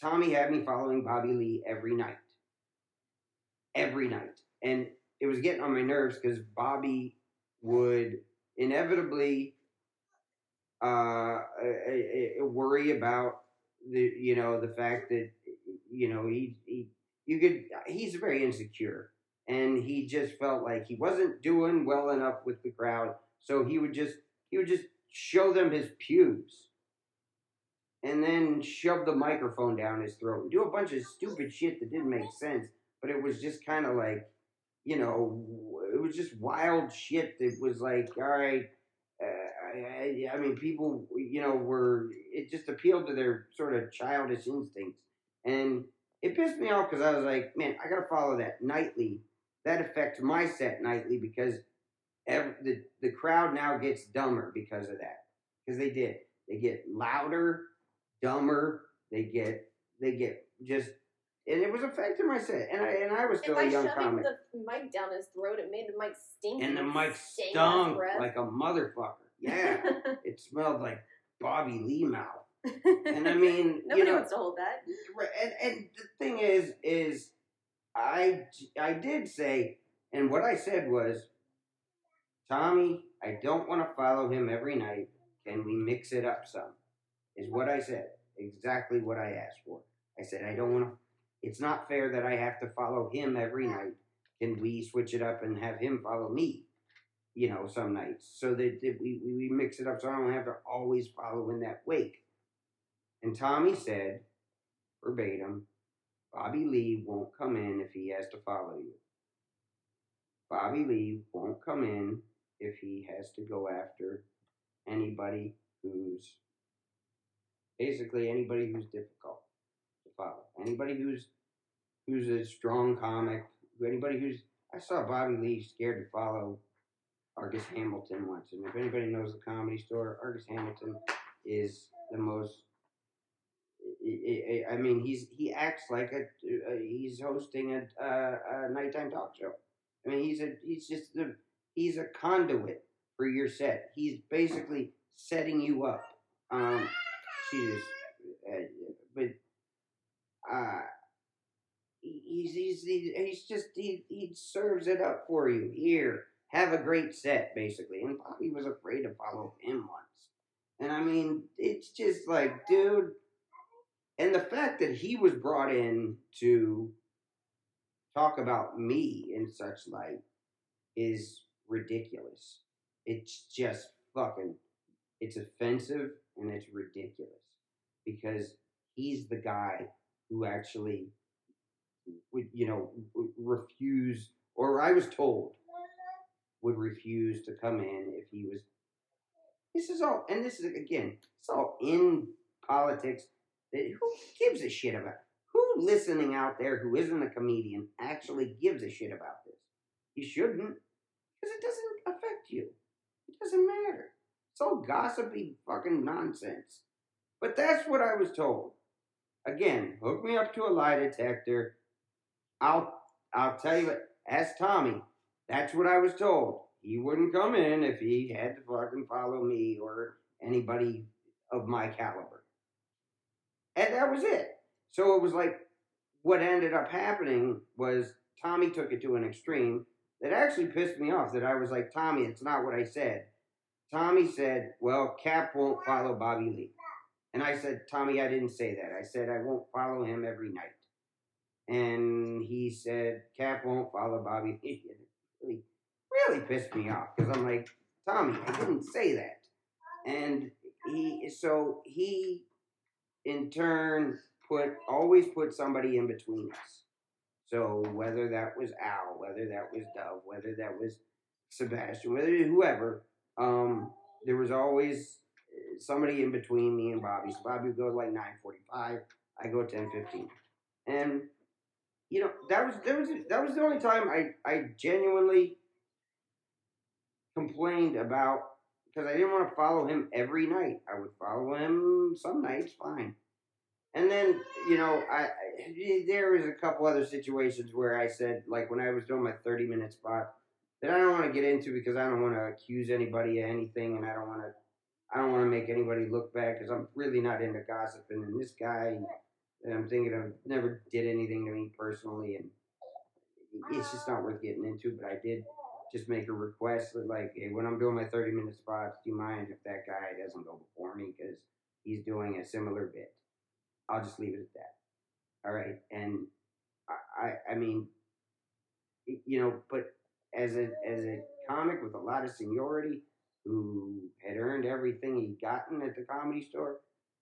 Tommy 0.00 0.32
had 0.34 0.52
me 0.52 0.62
following 0.62 1.02
Bobby 1.02 1.32
Lee 1.32 1.62
every 1.66 1.96
night 1.96 2.18
every 3.74 4.08
night. 4.08 4.40
And 4.62 4.86
it 5.20 5.26
was 5.26 5.40
getting 5.40 5.62
on 5.62 5.74
my 5.74 5.82
nerves 5.82 6.18
because 6.18 6.38
Bobby 6.56 7.16
would 7.62 8.18
inevitably 8.56 9.54
uh, 10.80 11.38
worry 12.40 12.96
about 12.96 13.42
the 13.90 14.12
you 14.18 14.36
know 14.36 14.60
the 14.60 14.68
fact 14.68 15.08
that 15.10 15.30
you 15.90 16.08
know 16.12 16.26
he, 16.26 16.56
he 16.64 16.88
you 17.26 17.38
could 17.38 17.64
he's 17.86 18.14
very 18.16 18.44
insecure. 18.44 19.10
And 19.48 19.82
he 19.82 20.06
just 20.06 20.38
felt 20.38 20.62
like 20.62 20.86
he 20.86 20.94
wasn't 20.94 21.42
doing 21.42 21.84
well 21.84 22.10
enough 22.10 22.36
with 22.46 22.62
the 22.62 22.70
crowd. 22.70 23.16
So 23.42 23.64
he 23.64 23.78
would 23.78 23.92
just 23.92 24.14
he 24.50 24.58
would 24.58 24.68
just 24.68 24.84
show 25.10 25.52
them 25.52 25.72
his 25.72 25.88
pubes 25.98 26.68
and 28.02 28.22
then 28.22 28.62
shove 28.62 29.04
the 29.06 29.14
microphone 29.14 29.76
down 29.76 30.00
his 30.00 30.14
throat 30.14 30.42
and 30.42 30.50
do 30.50 30.62
a 30.62 30.70
bunch 30.70 30.92
of 30.92 31.02
stupid 31.02 31.52
shit 31.52 31.80
that 31.80 31.90
didn't 31.90 32.10
make 32.10 32.32
sense 32.38 32.66
but 33.02 33.10
it 33.10 33.22
was 33.22 33.42
just 33.42 33.66
kind 33.66 33.84
of 33.84 33.96
like, 33.96 34.24
you 34.84 34.96
know, 34.96 35.44
it 35.92 36.00
was 36.00 36.16
just 36.16 36.38
wild 36.40 36.92
shit. 36.92 37.34
It 37.40 37.60
was 37.60 37.80
like, 37.80 38.08
all 38.16 38.24
right, 38.24 38.64
uh, 39.22 39.78
I, 39.78 40.26
I, 40.32 40.38
mean, 40.38 40.56
people, 40.56 41.06
you 41.16 41.42
know, 41.42 41.54
were 41.54 42.10
it 42.32 42.50
just 42.50 42.68
appealed 42.68 43.08
to 43.08 43.14
their 43.14 43.48
sort 43.56 43.74
of 43.74 43.92
childish 43.92 44.46
instincts, 44.46 45.00
and 45.44 45.84
it 46.22 46.36
pissed 46.36 46.58
me 46.58 46.70
off 46.70 46.90
because 46.90 47.04
I 47.04 47.16
was 47.16 47.24
like, 47.24 47.52
man, 47.56 47.76
I 47.84 47.88
gotta 47.88 48.06
follow 48.08 48.38
that 48.38 48.62
nightly. 48.62 49.20
That 49.64 49.80
affects 49.80 50.20
my 50.20 50.46
set 50.46 50.82
nightly 50.82 51.18
because 51.18 51.54
every, 52.26 52.54
the 52.62 52.82
the 53.00 53.12
crowd 53.12 53.54
now 53.54 53.78
gets 53.78 54.06
dumber 54.06 54.52
because 54.54 54.88
of 54.88 54.98
that. 55.00 55.18
Because 55.64 55.78
they 55.78 55.90
did, 55.90 56.16
they 56.48 56.58
get 56.58 56.84
louder, 56.92 57.62
dumber. 58.22 58.82
They 59.10 59.24
get 59.24 59.68
they 60.00 60.12
get 60.12 60.46
just 60.66 60.90
and 61.46 61.62
it 61.62 61.72
was 61.72 61.82
affecting 61.82 62.28
my 62.28 62.38
set. 62.38 62.68
And 62.72 62.82
I 62.82 62.88
and 63.02 63.12
I 63.12 63.26
was 63.26 63.40
still 63.40 63.58
a 63.58 63.68
young 63.68 63.88
comic. 63.88 64.24
the 64.24 64.58
mic 64.58 64.92
down 64.92 65.12
his 65.16 65.26
throat, 65.34 65.58
it 65.58 65.70
made 65.70 65.86
the 65.88 65.98
mic 65.98 66.14
stink. 66.38 66.62
And 66.62 66.76
the 66.76 66.82
mic 66.82 67.16
stunk 67.16 67.98
like 68.18 68.36
a 68.36 68.46
motherfucker. 68.46 69.14
Yeah, 69.40 69.80
it 70.24 70.40
smelled 70.40 70.80
like 70.80 71.02
Bobby 71.40 71.80
Lee 71.84 72.04
mouth. 72.04 72.26
And 73.04 73.28
I 73.28 73.34
mean, 73.34 73.82
nobody 73.86 74.00
you 74.00 74.04
know, 74.04 74.14
wants 74.14 74.30
to 74.30 74.36
hold 74.36 74.56
that. 74.56 74.82
And 75.42 75.52
and 75.62 75.88
the 75.96 76.24
thing 76.24 76.38
is, 76.38 76.72
is 76.82 77.30
I 77.96 78.46
I 78.80 78.92
did 78.92 79.28
say, 79.28 79.78
and 80.12 80.30
what 80.30 80.42
I 80.42 80.54
said 80.54 80.90
was, 80.90 81.26
Tommy, 82.48 83.00
I 83.22 83.38
don't 83.42 83.68
want 83.68 83.82
to 83.82 83.94
follow 83.96 84.30
him 84.30 84.48
every 84.48 84.76
night. 84.76 85.08
Can 85.46 85.64
we 85.64 85.74
mix 85.74 86.12
it 86.12 86.24
up 86.24 86.46
some? 86.46 86.72
Is 87.36 87.50
what 87.50 87.68
I 87.68 87.80
said. 87.80 88.08
exactly 88.36 89.00
what 89.00 89.18
I 89.18 89.32
asked 89.32 89.60
for. 89.66 89.80
I 90.18 90.22
said, 90.22 90.44
I 90.44 90.54
don't 90.54 90.72
want 90.72 90.84
to, 90.84 90.98
it's 91.42 91.60
not 91.60 91.88
fair 91.88 92.10
that 92.12 92.24
I 92.24 92.36
have 92.36 92.60
to 92.60 92.68
follow 92.68 93.10
him 93.12 93.36
every 93.36 93.66
night. 93.66 93.94
Can 94.40 94.60
we 94.60 94.82
switch 94.82 95.14
it 95.14 95.22
up 95.22 95.42
and 95.42 95.62
have 95.62 95.78
him 95.78 96.00
follow 96.02 96.28
me, 96.28 96.64
you 97.34 97.48
know, 97.48 97.66
some 97.66 97.94
nights 97.94 98.30
so 98.34 98.54
that, 98.54 98.80
that 98.82 98.98
we, 99.00 99.20
we 99.24 99.48
mix 99.50 99.78
it 99.78 99.86
up 99.86 100.00
so 100.00 100.08
I 100.08 100.18
don't 100.18 100.32
have 100.32 100.44
to 100.46 100.56
always 100.70 101.08
follow 101.08 101.50
in 101.50 101.60
that 101.60 101.82
wake? 101.86 102.22
And 103.22 103.36
Tommy 103.36 103.74
said, 103.74 104.20
verbatim, 105.02 105.66
Bobby 106.32 106.64
Lee 106.64 107.04
won't 107.06 107.36
come 107.36 107.56
in 107.56 107.80
if 107.80 107.92
he 107.92 108.08
has 108.16 108.28
to 108.30 108.38
follow 108.44 108.78
you. 108.78 108.94
Bobby 110.50 110.84
Lee 110.84 111.20
won't 111.32 111.64
come 111.64 111.84
in 111.84 112.20
if 112.58 112.78
he 112.78 113.06
has 113.16 113.32
to 113.32 113.42
go 113.42 113.68
after 113.68 114.22
anybody 114.88 115.54
who's 115.82 116.34
basically 117.78 118.28
anybody 118.28 118.72
who's 118.72 118.86
difficult 118.86 119.42
follow. 120.16 120.42
Anybody 120.60 120.94
who's 120.94 121.28
who's 122.06 122.28
a 122.28 122.44
strong 122.44 122.96
comic. 122.96 123.44
Anybody 123.84 124.18
who's 124.18 124.42
I 124.74 124.78
saw 124.78 125.02
Bobby 125.02 125.36
Lee 125.36 125.62
scared 125.62 126.04
to 126.04 126.10
follow 126.10 126.58
Argus 127.36 127.64
Hamilton 127.74 128.26
once, 128.26 128.52
and 128.52 128.64
if 128.66 128.74
anybody 128.76 129.06
knows 129.06 129.32
the 129.32 129.38
comedy 129.38 129.78
store, 129.78 130.18
Argus 130.22 130.44
Hamilton 130.48 130.94
is 131.44 131.88
the 132.10 132.18
most. 132.18 132.54
I 134.70 134.76
mean, 134.76 135.00
he's 135.04 135.26
he 135.30 135.52
acts 135.52 135.84
like 135.90 136.12
a 136.12 136.22
uh, 136.22 136.78
he's 136.80 137.20
hosting 137.20 137.74
a, 137.74 138.04
a, 138.04 138.66
a 138.66 138.68
nighttime 138.70 139.10
talk 139.10 139.34
show. 139.38 139.52
I 140.06 140.10
mean, 140.10 140.24
he's 140.24 140.40
a 140.40 140.54
he's 140.64 140.86
just 140.88 141.14
the 141.14 141.34
he's 141.74 141.98
a 141.98 142.04
conduit 142.04 142.84
for 143.16 143.26
your 143.26 143.48
set. 143.48 143.90
He's 143.94 144.20
basically 144.30 144.92
setting 145.16 145.60
you 145.60 145.84
up. 145.84 146.04
Um, 146.50 146.86
Jesus, 147.50 147.82
uh, 148.48 148.62
but 149.14 149.28
uh, 150.50 150.80
he's 152.00 152.54
he's 152.54 152.82
he's 152.82 153.44
just 153.44 153.66
he 153.74 154.04
he 154.08 154.32
serves 154.34 154.86
it 154.86 155.00
up 155.00 155.24
for 155.26 155.48
you 155.48 155.70
here. 155.74 156.24
Have 156.48 156.72
a 156.72 156.78
great 156.78 157.14
set, 157.14 157.54
basically. 157.54 158.02
And 158.02 158.18
Bobby 158.18 158.50
was 158.50 158.66
afraid 158.66 159.02
to 159.02 159.14
follow 159.14 159.54
him 159.60 159.88
once. 159.88 160.02
And 160.80 160.92
I 160.92 161.00
mean, 161.00 161.44
it's 161.56 161.90
just 161.90 162.28
like, 162.28 162.66
dude. 162.66 163.12
And 164.18 164.34
the 164.34 164.40
fact 164.40 164.80
that 164.80 164.94
he 164.94 165.16
was 165.16 165.32
brought 165.32 165.74
in 165.74 166.16
to 166.40 166.92
talk 168.14 168.38
about 168.38 168.78
me 168.78 169.32
in 169.34 169.50
such 169.50 169.88
light 169.88 170.20
is 170.96 171.44
ridiculous. 171.68 172.60
It's 173.06 173.46
just 173.46 173.88
fucking, 174.14 174.54
it's 175.20 175.38
offensive 175.38 176.10
and 176.36 176.50
it's 176.50 176.66
ridiculous 176.70 177.30
because 178.04 178.54
he's 178.94 179.28
the 179.28 179.36
guy 179.36 179.86
who 180.32 180.46
actually 180.46 181.08
would, 182.32 182.48
you 182.54 182.66
know, 182.66 182.90
refuse, 183.38 184.30
or 184.54 184.80
I 184.80 184.92
was 184.92 185.06
told 185.06 185.52
would 186.62 186.78
refuse 186.78 187.44
to 187.44 187.52
come 187.60 187.80
in 187.80 188.12
if 188.14 188.28
he 188.30 188.46
was. 188.50 188.62
This 189.74 189.90
is 189.90 190.00
all, 190.00 190.24
and 190.30 190.44
this 190.44 190.60
is 190.60 190.74
again, 190.74 191.18
it's 191.38 191.48
all 191.48 191.76
in 191.82 192.28
politics. 192.66 193.24
Who 193.72 194.12
gives 194.38 194.62
a 194.62 194.68
shit 194.70 194.94
about? 194.94 195.14
Who 195.52 195.74
listening 195.76 196.34
out 196.34 196.58
there 196.58 196.78
who 196.78 196.96
isn't 196.96 197.22
a 197.22 197.30
comedian 197.30 197.88
actually 198.00 198.56
gives 198.60 198.82
a 198.82 198.90
shit 198.90 199.12
about 199.12 199.44
this? 199.44 199.56
You 200.14 200.26
shouldn't, 200.26 200.58
because 200.58 201.54
it 201.56 201.62
doesn't 201.62 202.16
affect 202.16 202.50
you. 202.50 202.68
It 203.28 203.34
doesn't 203.42 203.66
matter. 203.66 204.12
It's 204.52 204.60
all 204.60 204.84
gossipy 204.86 205.56
fucking 205.66 206.04
nonsense. 206.04 206.82
But 207.40 207.56
that's 207.56 207.88
what 207.88 208.00
I 208.00 208.14
was 208.14 208.30
told. 208.32 208.71
Again, 209.46 209.98
hook 210.02 210.24
me 210.24 210.36
up 210.36 210.54
to 210.54 210.64
a 210.64 210.70
lie 210.70 210.96
detector. 210.96 211.76
I'll 212.60 213.02
I'll 213.34 213.58
tell 213.58 213.78
you 213.78 213.86
what, 213.86 214.02
ask 214.28 214.56
Tommy. 214.56 215.02
That's 215.48 215.74
what 215.74 215.86
I 215.86 215.98
was 215.98 216.14
told. 216.14 216.60
He 216.80 216.98
wouldn't 216.98 217.32
come 217.32 217.54
in 217.54 217.82
if 217.82 218.00
he 218.00 218.34
had 218.36 218.56
to 218.56 218.62
fucking 218.62 219.06
follow 219.08 219.42
me 219.42 219.78
or 219.82 220.18
anybody 220.42 221.06
of 221.50 221.66
my 221.66 221.88
caliber. 221.88 222.44
And 223.76 223.94
that 223.94 224.10
was 224.10 224.22
it. 224.22 224.56
So 224.90 225.16
it 225.16 225.22
was 225.22 225.32
like 225.32 225.60
what 226.22 226.40
ended 226.40 226.72
up 226.72 226.90
happening 226.90 227.60
was 227.76 228.12
Tommy 228.42 228.70
took 228.70 228.92
it 228.92 229.02
to 229.02 229.16
an 229.16 229.24
extreme 229.24 229.86
that 230.20 230.32
actually 230.32 230.66
pissed 230.66 230.98
me 230.98 231.10
off 231.10 231.32
that 231.32 231.44
I 231.44 231.54
was 231.54 231.70
like, 231.70 231.92
Tommy, 231.92 232.22
it's 232.24 232.42
not 232.42 232.64
what 232.64 232.74
I 232.74 232.84
said. 232.84 233.26
Tommy 233.90 234.30
said, 234.30 234.74
Well, 234.80 235.16
Cap 235.22 235.54
won't 235.54 235.84
follow 235.84 236.14
Bobby 236.14 236.46
Lee. 236.46 236.70
And 237.34 237.42
I 237.42 237.56
said, 237.56 237.82
Tommy, 237.90 238.20
I 238.20 238.28
didn't 238.28 238.50
say 238.50 238.74
that. 238.74 238.92
I 238.98 239.02
said, 239.02 239.28
I 239.28 239.38
won't 239.38 239.64
follow 239.72 240.04
him 240.04 240.24
every 240.28 240.50
night. 240.50 240.76
And 241.68 242.44
he 242.44 242.70
said, 242.70 243.22
Cap 243.36 243.64
won't 243.64 243.92
follow 243.92 244.22
Bobby. 244.22 244.58
It 245.44 245.48
really, 245.48 245.62
really 246.28 246.46
pissed 246.46 246.72
me 246.76 246.88
off 246.88 247.16
because 247.16 247.36
I'm 247.36 247.44
like, 247.44 247.68
Tommy, 248.06 248.38
I 248.46 248.52
didn't 248.60 248.84
say 248.84 249.16
that. 249.16 249.40
And 250.06 250.52
he, 250.86 251.28
so 251.28 251.82
he, 251.84 252.42
in 253.24 253.50
turn, 253.50 254.20
put, 254.48 254.74
always 254.88 255.26
put 255.34 255.52
somebody 255.52 255.96
in 255.96 256.06
between 256.06 256.48
us. 256.52 256.82
So 257.46 257.84
whether 257.92 258.28
that 258.28 258.56
was 258.56 258.70
Al, 258.80 259.18
whether 259.18 259.48
that 259.48 259.68
was 259.72 259.84
Dov, 259.96 260.20
whether 260.24 260.54
that 260.58 260.78
was 260.78 260.98
Sebastian, 261.48 262.12
whether 262.12 262.44
whoever, 262.44 263.02
um, 263.36 263.90
there 264.24 264.36
was 264.36 264.50
always 264.50 265.18
somebody 265.80 266.22
in 266.22 266.32
between 266.32 266.76
me 266.76 266.92
and 266.92 267.02
Bobby. 267.02 267.32
So 267.32 267.38
Bobby 267.44 267.68
would 267.68 267.76
go 267.76 267.88
like 267.88 268.12
9:45. 268.12 269.00
I 269.42 269.48
go 269.48 269.64
10:15, 269.64 270.28
and 270.86 271.22
you 272.10 272.20
know 272.20 272.30
that 272.48 272.66
was 272.66 272.74
that 272.84 272.98
was 272.98 273.08
that 273.28 273.44
was 273.44 273.54
the 273.54 273.62
only 273.62 273.78
time 273.78 274.08
I 274.08 274.34
I 274.44 274.64
genuinely 274.76 275.56
complained 277.34 277.96
about 277.96 278.40
because 278.86 279.08
I 279.08 279.14
didn't 279.14 279.32
want 279.32 279.48
to 279.48 279.56
follow 279.56 279.86
him 279.86 280.08
every 280.12 280.46
night. 280.46 280.80
I 280.86 281.00
would 281.00 281.12
follow 281.18 281.54
him 281.54 282.14
some 282.16 282.42
nights, 282.42 282.72
fine. 282.72 283.14
And 283.94 284.10
then 284.10 284.40
you 284.68 284.76
know 284.76 285.02
I, 285.10 285.24
I 285.24 286.04
there 286.06 286.32
was 286.32 286.44
a 286.44 286.52
couple 286.52 286.86
other 286.86 287.04
situations 287.04 287.72
where 287.74 287.98
I 287.98 288.08
said 288.08 288.42
like 288.48 288.70
when 288.70 288.80
I 288.80 288.90
was 288.90 289.04
doing 289.04 289.22
my 289.22 289.32
30 289.44 289.66
minute 289.66 289.92
spot 289.92 290.34
that 290.82 290.90
I 290.90 290.98
don't 290.98 291.12
want 291.12 291.24
to 291.24 291.32
get 291.32 291.44
into 291.44 291.72
because 291.72 291.96
I 291.96 292.04
don't 292.04 292.22
want 292.22 292.34
to 292.34 292.44
accuse 292.44 292.90
anybody 292.90 293.40
of 293.40 293.48
anything 293.48 293.96
and 293.96 294.04
I 294.04 294.14
don't 294.14 294.28
want 294.28 294.42
to 294.42 294.52
I 295.12 295.18
don't 295.18 295.32
want 295.32 295.44
to 295.44 295.50
make 295.50 295.68
anybody 295.68 296.06
look 296.06 296.32
bad 296.32 296.58
because 296.58 296.70
I'm 296.70 296.88
really 296.94 297.20
not 297.20 297.42
into 297.42 297.60
gossiping. 297.60 298.24
And 298.24 298.40
this 298.40 298.52
guy, 298.52 298.98
I'm 299.70 299.88
thinking 299.88 300.14
of, 300.14 300.32
never 300.46 300.82
did 300.90 301.06
anything 301.06 301.44
to 301.44 301.52
me 301.52 301.70
personally, 301.78 302.36
and 302.36 302.48
it's 303.72 303.92
just 303.92 304.08
not 304.08 304.22
worth 304.22 304.40
getting 304.40 304.64
into. 304.64 304.98
But 304.98 305.10
I 305.10 305.16
did 305.22 305.44
just 305.92 306.08
make 306.08 306.28
a 306.28 306.32
request 306.32 306.94
that, 306.94 307.06
like, 307.06 307.32
hey, 307.36 307.50
when 307.52 307.66
I'm 307.66 307.78
doing 307.78 307.94
my 307.94 308.04
30 308.04 308.32
minute 308.32 308.54
spots, 308.54 308.96
do 309.04 309.10
you 309.10 309.16
mind 309.16 309.48
if 309.50 309.62
that 309.64 309.86
guy 309.86 310.22
doesn't 310.22 310.46
go 310.46 310.58
before 310.58 310.94
me 310.94 311.12
because 311.16 311.36
he's 311.84 312.02
doing 312.04 312.40
a 312.40 312.46
similar 312.46 312.86
bit? 312.86 313.12
I'll 313.90 314.02
just 314.02 314.18
leave 314.18 314.34
it 314.34 314.40
at 314.40 314.54
that. 314.54 314.74
All 315.44 315.52
right, 315.52 315.80
and 315.90 316.20
I, 316.88 317.26
I, 317.26 317.52
I 317.52 317.54
mean, 317.56 317.86
you 319.06 319.40
know, 319.40 319.54
but 319.70 319.92
as 320.34 320.56
a 320.56 320.70
as 320.88 321.04
a 321.04 321.20
comic 321.48 321.82
with 321.82 321.94
a 321.94 321.98
lot 321.98 322.24
of 322.24 322.30
seniority 322.30 323.00
who 323.44 324.02
had 324.24 324.36
earned 324.36 324.66
everything 324.66 325.20
he'd 325.20 325.40
gotten 325.40 325.82
at 325.82 325.96
the 325.96 326.02
comedy 326.02 326.46
store, 326.48 326.76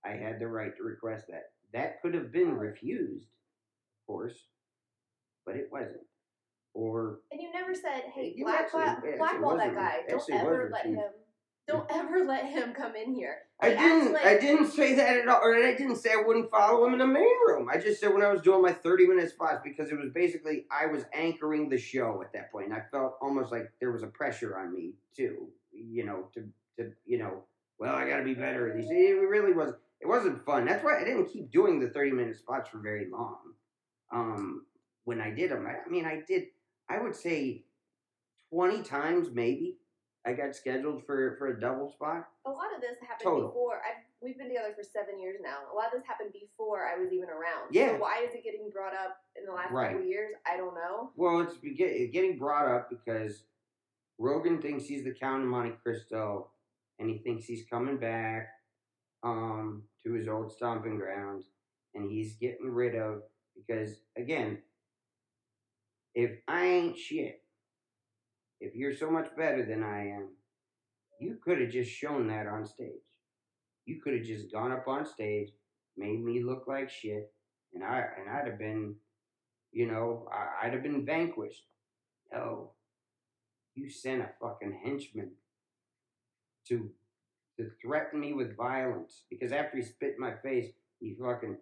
I 0.04 0.10
had 0.10 0.38
the 0.38 0.46
right 0.46 0.76
to 0.76 0.82
request 0.82 1.26
that. 1.28 1.52
That 1.72 2.02
could 2.02 2.14
have 2.14 2.32
been 2.32 2.54
refused, 2.54 3.26
of 3.26 4.06
course, 4.06 4.34
but 5.46 5.56
it 5.56 5.68
wasn't. 5.70 6.06
Or 6.72 7.20
and 7.32 7.40
you 7.40 7.52
never 7.52 7.74
said, 7.74 8.04
"Hey, 8.14 8.36
blackball, 8.40 8.96
blackball 9.18 9.56
that 9.56 9.74
guy. 9.74 10.00
Don't 10.08 10.30
ever 10.32 10.70
let 10.72 10.86
him 10.86 11.00
don't 11.70 11.86
ever 11.90 12.24
let 12.26 12.46
him 12.46 12.72
come 12.72 12.96
in 12.96 13.14
here. 13.14 13.38
I 13.60 13.70
didn't. 13.70 14.12
Like, 14.12 14.24
I 14.24 14.38
didn't 14.38 14.70
say 14.70 14.94
that 14.94 15.16
at 15.16 15.28
all, 15.28 15.40
or 15.42 15.54
I 15.54 15.74
didn't 15.74 15.96
say 15.96 16.10
I 16.12 16.22
wouldn't 16.26 16.50
follow 16.50 16.86
him 16.86 16.94
in 16.94 16.98
the 16.98 17.06
main 17.06 17.24
room. 17.46 17.68
I 17.70 17.78
just 17.78 18.00
said 18.00 18.12
when 18.12 18.22
I 18.22 18.32
was 18.32 18.42
doing 18.42 18.62
my 18.62 18.72
thirty-minute 18.72 19.30
spots 19.30 19.60
because 19.62 19.90
it 19.90 19.98
was 19.98 20.10
basically 20.14 20.66
I 20.70 20.86
was 20.86 21.04
anchoring 21.14 21.68
the 21.68 21.78
show 21.78 22.22
at 22.24 22.32
that 22.32 22.50
point. 22.50 22.66
And 22.66 22.74
I 22.74 22.82
felt 22.90 23.16
almost 23.20 23.52
like 23.52 23.70
there 23.80 23.92
was 23.92 24.02
a 24.02 24.08
pressure 24.08 24.58
on 24.58 24.72
me 24.72 24.94
too. 25.14 25.48
You 25.72 26.04
know, 26.04 26.28
to 26.34 26.44
to 26.78 26.92
you 27.06 27.18
know, 27.18 27.44
well, 27.78 27.94
I 27.94 28.08
got 28.08 28.18
to 28.18 28.24
be 28.24 28.34
better 28.34 28.70
at 28.70 28.76
these. 28.76 28.90
It 28.90 29.28
really 29.28 29.52
was. 29.52 29.72
It 30.00 30.08
wasn't 30.08 30.44
fun. 30.44 30.64
That's 30.64 30.82
why 30.84 31.00
I 31.00 31.04
didn't 31.04 31.26
keep 31.26 31.50
doing 31.50 31.78
the 31.78 31.88
thirty-minute 31.88 32.36
spots 32.36 32.68
for 32.70 32.78
very 32.78 33.08
long. 33.10 33.38
Um, 34.12 34.66
when 35.04 35.20
I 35.20 35.30
did 35.30 35.50
them, 35.50 35.66
I, 35.66 35.86
I 35.86 35.90
mean, 35.90 36.06
I 36.06 36.22
did. 36.26 36.44
I 36.88 37.00
would 37.00 37.14
say 37.14 37.64
twenty 38.50 38.82
times 38.82 39.28
maybe 39.32 39.76
I 40.26 40.32
got 40.32 40.54
scheduled 40.54 41.04
for 41.06 41.36
for 41.38 41.48
a 41.48 41.60
double 41.60 41.90
spot. 41.90 42.28
A 42.44 42.50
lot 42.50 42.74
of 42.74 42.80
this 42.80 42.96
happened 43.00 43.24
Total. 43.24 43.48
before. 43.48 43.76
I've, 43.76 44.04
we've 44.20 44.36
been 44.36 44.48
together 44.48 44.74
for 44.76 44.82
seven 44.82 45.18
years 45.18 45.38
now. 45.42 45.58
A 45.72 45.74
lot 45.74 45.86
of 45.86 45.92
this 45.92 46.06
happened 46.06 46.32
before 46.32 46.86
I 46.86 47.00
was 47.00 47.12
even 47.12 47.30
around. 47.30 47.72
Yeah. 47.72 47.92
So 47.92 47.96
why 47.96 48.22
is 48.28 48.34
it 48.34 48.44
getting 48.44 48.70
brought 48.70 48.92
up 48.92 49.16
in 49.36 49.46
the 49.46 49.52
last 49.52 49.72
right. 49.72 49.92
couple 49.92 50.06
years? 50.06 50.34
I 50.46 50.56
don't 50.56 50.74
know. 50.74 51.10
Well, 51.16 51.40
it's 51.40 51.56
getting 52.12 52.38
brought 52.38 52.68
up 52.68 52.90
because 52.90 53.44
Rogan 54.20 54.60
thinks 54.60 54.84
he's 54.84 55.02
the 55.02 55.14
Count 55.14 55.42
of 55.42 55.48
Monte 55.48 55.78
Cristo, 55.82 56.50
and 56.98 57.08
he 57.08 57.18
thinks 57.18 57.46
he's 57.46 57.64
coming 57.70 57.96
back, 57.96 58.48
um, 59.22 59.84
to 60.04 60.12
his 60.12 60.28
old 60.28 60.52
stomping 60.52 60.98
ground, 60.98 61.44
and 61.94 62.10
he's 62.10 62.36
getting 62.36 62.70
rid 62.70 62.94
of 62.94 63.22
because 63.56 63.96
again, 64.18 64.58
if 66.14 66.32
I 66.46 66.66
ain't 66.66 66.98
shit, 66.98 67.42
if 68.60 68.74
you're 68.74 68.94
so 68.94 69.10
much 69.10 69.34
better 69.36 69.64
than 69.64 69.82
I 69.82 70.08
am, 70.08 70.28
you 71.18 71.38
could 71.42 71.58
have 71.60 71.70
just 71.70 71.90
shown 71.90 72.28
that 72.28 72.46
on 72.46 72.66
stage. 72.66 73.00
You 73.86 74.02
could 74.02 74.14
have 74.14 74.24
just 74.24 74.52
gone 74.52 74.70
up 74.70 74.86
on 74.86 75.06
stage, 75.06 75.48
made 75.96 76.22
me 76.22 76.42
look 76.42 76.64
like 76.68 76.90
shit, 76.90 77.32
and 77.72 77.82
I 77.82 78.04
and 78.18 78.28
I'd 78.28 78.48
have 78.48 78.58
been, 78.58 78.96
you 79.72 79.86
know, 79.86 80.28
I, 80.30 80.66
I'd 80.66 80.74
have 80.74 80.82
been 80.82 81.06
vanquished. 81.06 81.64
No, 82.32 82.72
you 83.80 83.90
sent 83.90 84.22
a 84.22 84.30
fucking 84.40 84.80
henchman 84.84 85.32
to 86.68 86.90
to 87.56 87.70
threaten 87.82 88.20
me 88.20 88.32
with 88.32 88.56
violence 88.56 89.24
because 89.28 89.52
after 89.52 89.76
he 89.76 89.82
spit 89.82 90.14
in 90.14 90.20
my 90.20 90.34
face, 90.42 90.70
he 90.98 91.14
fucking, 91.20 91.56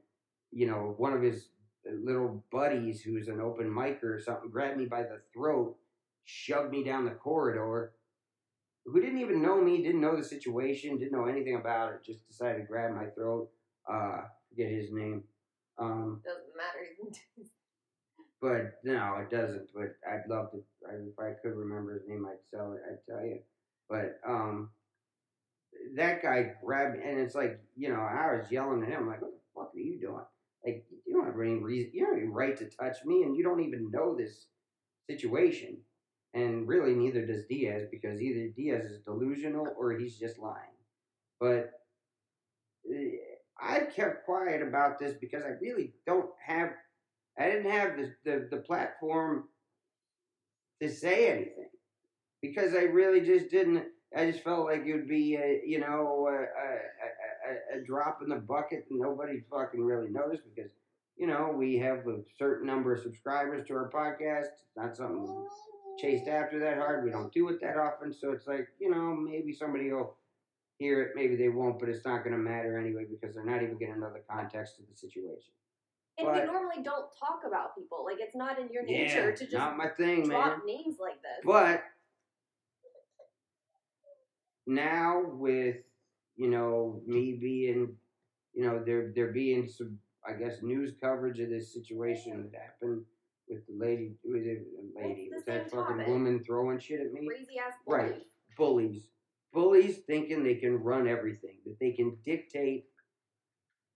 you 0.52 0.66
know, 0.66 0.94
one 0.96 1.12
of 1.12 1.22
his 1.22 1.48
little 1.84 2.44
buddies 2.52 3.00
who's 3.00 3.28
an 3.28 3.40
open 3.40 3.66
micer 3.68 4.04
or 4.04 4.20
something 4.20 4.50
grabbed 4.50 4.78
me 4.78 4.84
by 4.84 5.02
the 5.02 5.20
throat, 5.32 5.76
shoved 6.24 6.70
me 6.70 6.84
down 6.84 7.04
the 7.04 7.10
corridor. 7.10 7.92
Who 8.84 9.00
didn't 9.00 9.20
even 9.20 9.42
know 9.42 9.60
me, 9.60 9.82
didn't 9.82 10.00
know 10.00 10.16
the 10.16 10.24
situation, 10.24 10.98
didn't 10.98 11.12
know 11.12 11.26
anything 11.26 11.56
about 11.56 11.92
it, 11.92 12.04
just 12.04 12.26
decided 12.28 12.58
to 12.58 12.64
grab 12.64 12.94
my 12.94 13.06
throat. 13.06 13.48
Uh, 13.90 14.22
forget 14.50 14.70
his 14.70 14.92
name. 14.92 15.24
Um, 15.78 16.22
Doesn't 16.24 16.56
matter. 16.56 17.48
but 18.40 18.74
no, 18.84 19.16
it 19.20 19.30
doesn't. 19.30 19.68
But 19.74 19.96
I'd 20.08 20.28
love 20.28 20.50
to. 20.52 20.58
If 20.90 21.18
I 21.18 21.32
could 21.42 21.56
remember 21.56 21.94
his 21.94 22.08
name, 22.08 22.26
I'd 22.26 22.56
tell 22.56 22.72
it. 22.72 22.80
I'd 22.88 23.12
tell 23.12 23.24
you. 23.24 23.40
But 23.88 24.20
um, 24.26 24.70
that 25.96 26.22
guy 26.22 26.52
grabbed 26.64 27.02
and 27.02 27.18
it's 27.18 27.34
like 27.34 27.60
you 27.76 27.88
know, 27.88 28.00
I 28.00 28.36
was 28.36 28.50
yelling 28.50 28.82
at 28.82 28.90
him 28.90 29.06
like, 29.06 29.22
"What 29.22 29.32
the 29.32 29.40
fuck 29.54 29.74
are 29.74 29.78
you 29.78 30.00
doing? 30.00 30.24
Like, 30.64 30.84
you 31.06 31.14
don't 31.14 31.26
have 31.26 31.40
any 31.40 31.54
reason. 31.54 31.92
You 31.94 32.04
don't 32.04 32.14
have 32.14 32.22
any 32.22 32.32
right 32.32 32.56
to 32.56 32.66
touch 32.66 32.96
me, 33.04 33.22
and 33.22 33.36
you 33.36 33.42
don't 33.42 33.64
even 33.64 33.90
know 33.90 34.16
this 34.16 34.46
situation." 35.08 35.78
And 36.34 36.68
really, 36.68 36.94
neither 36.94 37.26
does 37.26 37.46
Diaz 37.46 37.88
because 37.90 38.20
either 38.20 38.52
Diaz 38.54 38.84
is 38.84 39.00
delusional 39.00 39.74
or 39.78 39.92
he's 39.92 40.18
just 40.18 40.38
lying. 40.38 40.76
But 41.40 41.72
eh, 42.92 43.16
I've 43.60 43.94
kept 43.94 44.24
quiet 44.26 44.62
about 44.62 44.98
this 44.98 45.14
because 45.18 45.42
I 45.42 45.54
really 45.60 45.94
don't 46.06 46.30
have 46.46 46.70
I 47.38 47.46
didn't 47.46 47.70
have 47.70 47.96
the, 47.96 48.14
the, 48.24 48.48
the 48.50 48.56
platform 48.58 49.44
to 50.82 50.88
say 50.88 51.30
anything 51.30 51.68
because 52.42 52.74
I 52.74 52.82
really 52.82 53.20
just 53.20 53.50
didn't. 53.50 53.84
I 54.16 54.30
just 54.30 54.42
felt 54.42 54.64
like 54.64 54.86
it 54.86 54.94
would 54.94 55.08
be, 55.08 55.36
a, 55.36 55.60
you 55.66 55.80
know, 55.80 56.28
a, 56.30 57.76
a, 57.76 57.78
a, 57.78 57.84
drop 57.84 58.20
in 58.22 58.30
the 58.30 58.36
bucket 58.36 58.86
and 58.90 58.98
nobody 58.98 59.42
fucking 59.50 59.84
really 59.84 60.08
noticed 60.08 60.44
because, 60.54 60.70
you 61.18 61.26
know, 61.26 61.52
we 61.54 61.76
have 61.76 62.06
a 62.08 62.20
certain 62.38 62.66
number 62.66 62.94
of 62.94 63.02
subscribers 63.02 63.66
to 63.66 63.74
our 63.74 63.90
podcast. 63.90 64.46
It's 64.46 64.76
not 64.76 64.96
something 64.96 65.46
chased 66.00 66.26
after 66.26 66.58
that 66.60 66.78
hard. 66.78 67.04
We 67.04 67.10
don't 67.10 67.32
do 67.34 67.48
it 67.48 67.60
that 67.60 67.76
often. 67.76 68.14
So 68.14 68.32
it's 68.32 68.46
like, 68.46 68.68
you 68.80 68.90
know, 68.90 69.14
maybe 69.14 69.52
somebody 69.52 69.92
will 69.92 70.16
hear 70.78 71.02
it, 71.02 71.12
maybe 71.14 71.36
they 71.36 71.50
won't, 71.50 71.78
but 71.78 71.90
it's 71.90 72.06
not 72.06 72.24
going 72.24 72.32
to 72.34 72.38
matter 72.38 72.78
anyway 72.78 73.04
because 73.10 73.34
they're 73.34 73.44
not 73.44 73.62
even 73.62 73.76
getting 73.76 73.96
to 73.96 74.10
the 74.14 74.22
context 74.30 74.78
of 74.78 74.86
the 74.88 74.96
situation. 74.96 75.52
And 76.18 76.26
But- 76.26 76.40
we 76.40 76.46
normally 76.52 76.82
don't 76.82 77.06
talk 77.16 77.42
about 77.46 77.76
people. 77.76 78.04
Like 78.04 78.18
it's 78.20 78.34
not 78.34 78.58
in 78.58 78.68
your 78.70 78.84
Yeah, 78.84 79.04
nature 79.04 79.32
to 79.32 79.44
just 79.44 79.52
not 79.54 79.76
my 79.76 79.88
thing, 79.88 80.24
drop 80.24 80.58
man. 80.58 80.66
names 80.66 80.98
like 80.98 81.22
this. 81.22 81.40
But 81.44 81.84
now 84.66 85.22
with 85.24 85.76
you 86.36 86.48
know 86.48 87.02
me 87.06 87.34
being, 87.34 87.96
you 88.52 88.64
know, 88.64 88.82
there 88.84 89.12
there 89.14 89.32
being 89.32 89.68
some, 89.68 89.98
I 90.26 90.32
guess, 90.32 90.62
news 90.62 90.92
coverage 91.00 91.40
of 91.40 91.50
this 91.50 91.72
situation 91.72 92.50
that 92.52 92.60
happened 92.60 93.04
with 93.48 93.66
the 93.66 93.74
lady, 93.74 94.14
with 94.24 94.44
the 94.44 94.64
lady, 94.94 95.30
with 95.34 95.46
that 95.46 95.70
fucking 95.70 95.96
topic. 95.98 96.06
woman 96.08 96.42
throwing 96.44 96.78
shit 96.78 97.00
at 97.00 97.12
me. 97.12 97.26
Crazy 97.26 97.58
ass 97.58 97.74
Right. 97.86 98.26
Bullies, 98.56 99.08
bullies 99.52 99.98
thinking 99.98 100.42
they 100.42 100.56
can 100.56 100.82
run 100.82 101.06
everything, 101.08 101.58
that 101.64 101.78
they 101.78 101.92
can 101.92 102.16
dictate 102.24 102.86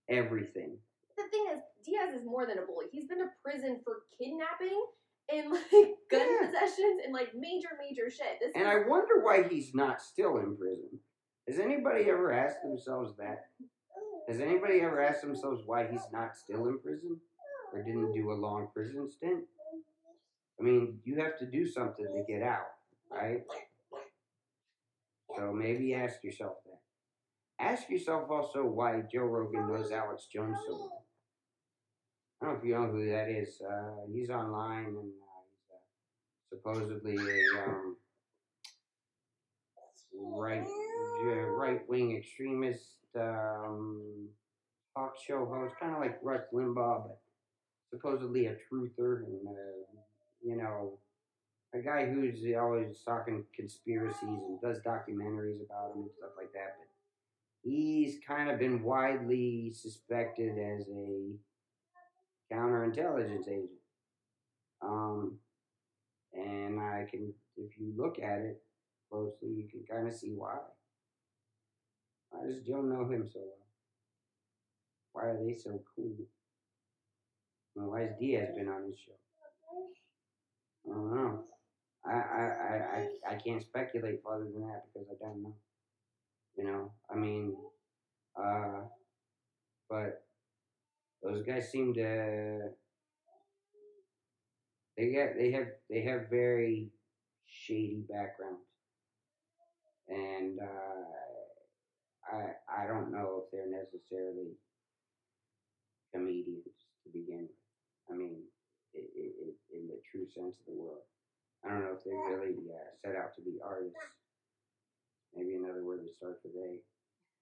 everything. 0.09 0.79
The 1.17 1.25
thing 1.31 1.47
is, 1.53 1.61
Diaz 1.85 2.15
is 2.21 2.25
more 2.27 2.47
than 2.47 2.59
a 2.59 2.63
bully. 2.67 2.87
He's 2.93 3.07
been 3.07 3.19
to 3.19 3.29
prison 3.45 3.81
for 3.85 4.03
kidnapping 4.19 4.85
and 5.33 5.51
like 5.51 5.95
gun 6.11 6.27
Yeah. 6.41 6.47
possessions 6.47 7.01
and 7.05 7.13
like 7.13 7.35
major, 7.35 7.69
major 7.79 8.11
shit. 8.11 8.39
This 8.41 8.53
And 8.55 8.65
is, 8.65 8.69
I 8.69 8.89
wonder 8.89 9.21
why 9.23 9.43
he's 9.49 9.75
not 9.75 10.01
still 10.03 10.39
in 10.39 10.57
prison. 10.57 11.01
Has 11.49 11.59
anybody 11.59 12.09
ever 12.11 12.33
asked 12.33 12.63
themselves 12.63 13.17
that? 13.19 13.47
Has 14.29 14.41
anybody 14.41 14.81
ever 14.81 15.03
asked 15.03 15.23
themselves 15.23 15.63
why 15.67 15.87
he's 15.91 16.07
not 16.13 16.37
still 16.37 16.69
in 16.69 16.79
prison? 16.79 17.21
Or 17.73 17.83
didn't 17.83 18.13
do 18.13 18.31
a 18.33 18.35
long 18.35 18.69
prison 18.73 19.11
stint? 19.11 19.45
I 20.61 20.63
mean, 20.63 20.99
you 21.05 21.17
have 21.21 21.39
to 21.39 21.47
do 21.47 21.67
something 21.67 22.05
to 22.07 22.23
get 22.33 22.43
out, 22.43 22.67
right? 23.11 23.43
So 25.37 25.53
maybe 25.53 25.95
ask 25.95 26.23
yourself 26.23 26.57
that. 26.67 27.65
Ask 27.65 27.89
yourself 27.89 28.31
also 28.31 28.65
why 28.65 29.03
Joe 29.13 29.23
Rogan 29.23 29.69
knows 29.69 29.91
Alex 29.91 30.27
Jones 30.33 30.59
so 30.67 30.73
well. 30.75 31.02
I 32.43 32.45
don't 32.45 32.55
know 32.55 32.59
if 32.59 32.65
you 32.67 32.75
know 32.75 32.87
who 32.89 33.09
that 33.09 33.29
is. 33.29 33.61
Uh, 33.61 34.03
he's 34.13 34.29
online 34.29 34.87
and 34.87 34.97
uh, 34.99 35.79
he's 36.51 36.59
supposedly 36.59 37.17
a 37.17 37.71
um, 37.71 37.97
right 40.13 40.67
right 41.57 41.89
wing 41.89 42.17
extremist 42.17 42.97
um, 43.17 44.29
talk 44.97 45.15
show 45.25 45.47
host, 45.47 45.77
kind 45.81 45.95
of 45.95 46.01
like 46.01 46.19
Rush 46.21 46.43
Limbaugh, 46.53 47.05
but 47.07 47.19
supposedly 47.91 48.47
a 48.47 48.57
truther 48.57 49.25
and 49.25 49.47
uh, 49.47 50.01
you 50.45 50.57
know 50.57 50.99
a 51.77 51.79
guy 51.79 52.07
who's 52.07 52.41
always 52.61 53.03
talking 53.07 53.45
conspiracies 53.55 54.21
and 54.21 54.61
does 54.61 54.81
documentaries 54.81 55.65
about 55.65 55.95
them 55.95 56.03
and 56.03 56.11
stuff 56.19 56.33
like 56.37 56.53
that. 56.55 56.75
But 56.77 57.71
he's 57.71 58.17
kind 58.27 58.51
of 58.51 58.59
been 58.59 58.83
widely 58.83 59.73
suspected 59.73 60.59
as 60.59 60.89
a 60.89 61.37
counterintelligence 62.53 63.49
agent. 63.49 63.71
Um, 64.83 65.39
and 66.35 66.81
I 66.81 67.07
can, 67.11 67.33
if 67.57 67.79
you 67.79 67.93
look 67.97 68.19
at 68.19 68.41
it 68.41 68.63
closely, 69.11 69.49
you 69.49 69.69
can 69.71 69.85
kind 69.91 70.09
of 70.09 70.15
see 70.15 70.33
why. 70.35 70.57
Why 72.31 72.47
does 72.47 72.63
Joe 72.67 72.83
know 72.83 73.09
him 73.09 73.29
so 73.33 73.41
well? 73.41 73.67
Why 75.13 75.23
are 75.31 75.45
they 75.45 75.55
so 75.55 75.83
cool? 75.95 76.17
Why 77.75 78.03
has 78.03 78.11
Diaz 78.21 78.49
been 78.57 78.69
on 78.69 78.87
his 78.87 78.97
show? 78.99 79.13
I 80.91 80.95
don't 80.95 81.15
know. 81.15 81.45
I, 82.05 82.13
I, 82.13 82.15
I, 82.15 82.99
I, 83.31 83.35
I 83.35 83.35
can't 83.37 83.63
speculate 83.63 84.21
further 84.25 84.45
than 84.45 84.63
that 84.63 84.85
because 84.93 85.09
I 85.11 85.25
don't 85.25 85.43
know. 85.43 85.55
You 86.57 86.65
know, 86.65 86.93
I 87.11 87.17
mean, 87.17 87.57
uh, 88.39 88.83
but 89.89 90.25
those 91.23 91.43
guys 91.45 91.71
seem 91.71 91.95
to 91.95 92.71
they 94.97 95.11
get 95.11 95.37
they 95.39 95.51
have 95.53 95.67
they 95.89 96.03
have 96.03 96.29
very 96.31 96.91
shady 97.47 98.05
backgrounds, 98.09 98.67
and 100.09 100.59
uh, 100.61 102.33
I 102.33 102.83
I 102.83 102.87
don't 102.87 103.13
know 103.13 103.45
if 103.45 103.51
they're 103.51 103.71
necessarily 103.71 104.53
comedians 106.13 106.67
to 107.05 107.11
begin 107.13 107.49
with. 107.49 107.63
I 108.11 108.15
mean, 108.15 108.43
i 108.95 109.01
i 109.01 109.25
i 109.25 109.79
in 109.79 109.89
the 109.89 110.01
true 110.11 110.27
sense 110.29 110.61
of 110.61 110.67
the 110.69 110.77
word, 110.77 111.07
I 111.65 111.71
don't 111.71 111.85
know 111.85 111.97
if 111.97 112.05
they 112.05 112.13
really 112.13 112.59
uh, 112.69 112.91
set 113.01 113.17
out 113.17 113.35
to 113.37 113.43
be 113.43 113.59
artists. 113.65 113.97
Maybe 115.35 115.57
another 115.57 115.83
word 115.83 116.05
that 116.05 116.13
starts 116.13 116.45
with 116.45 116.53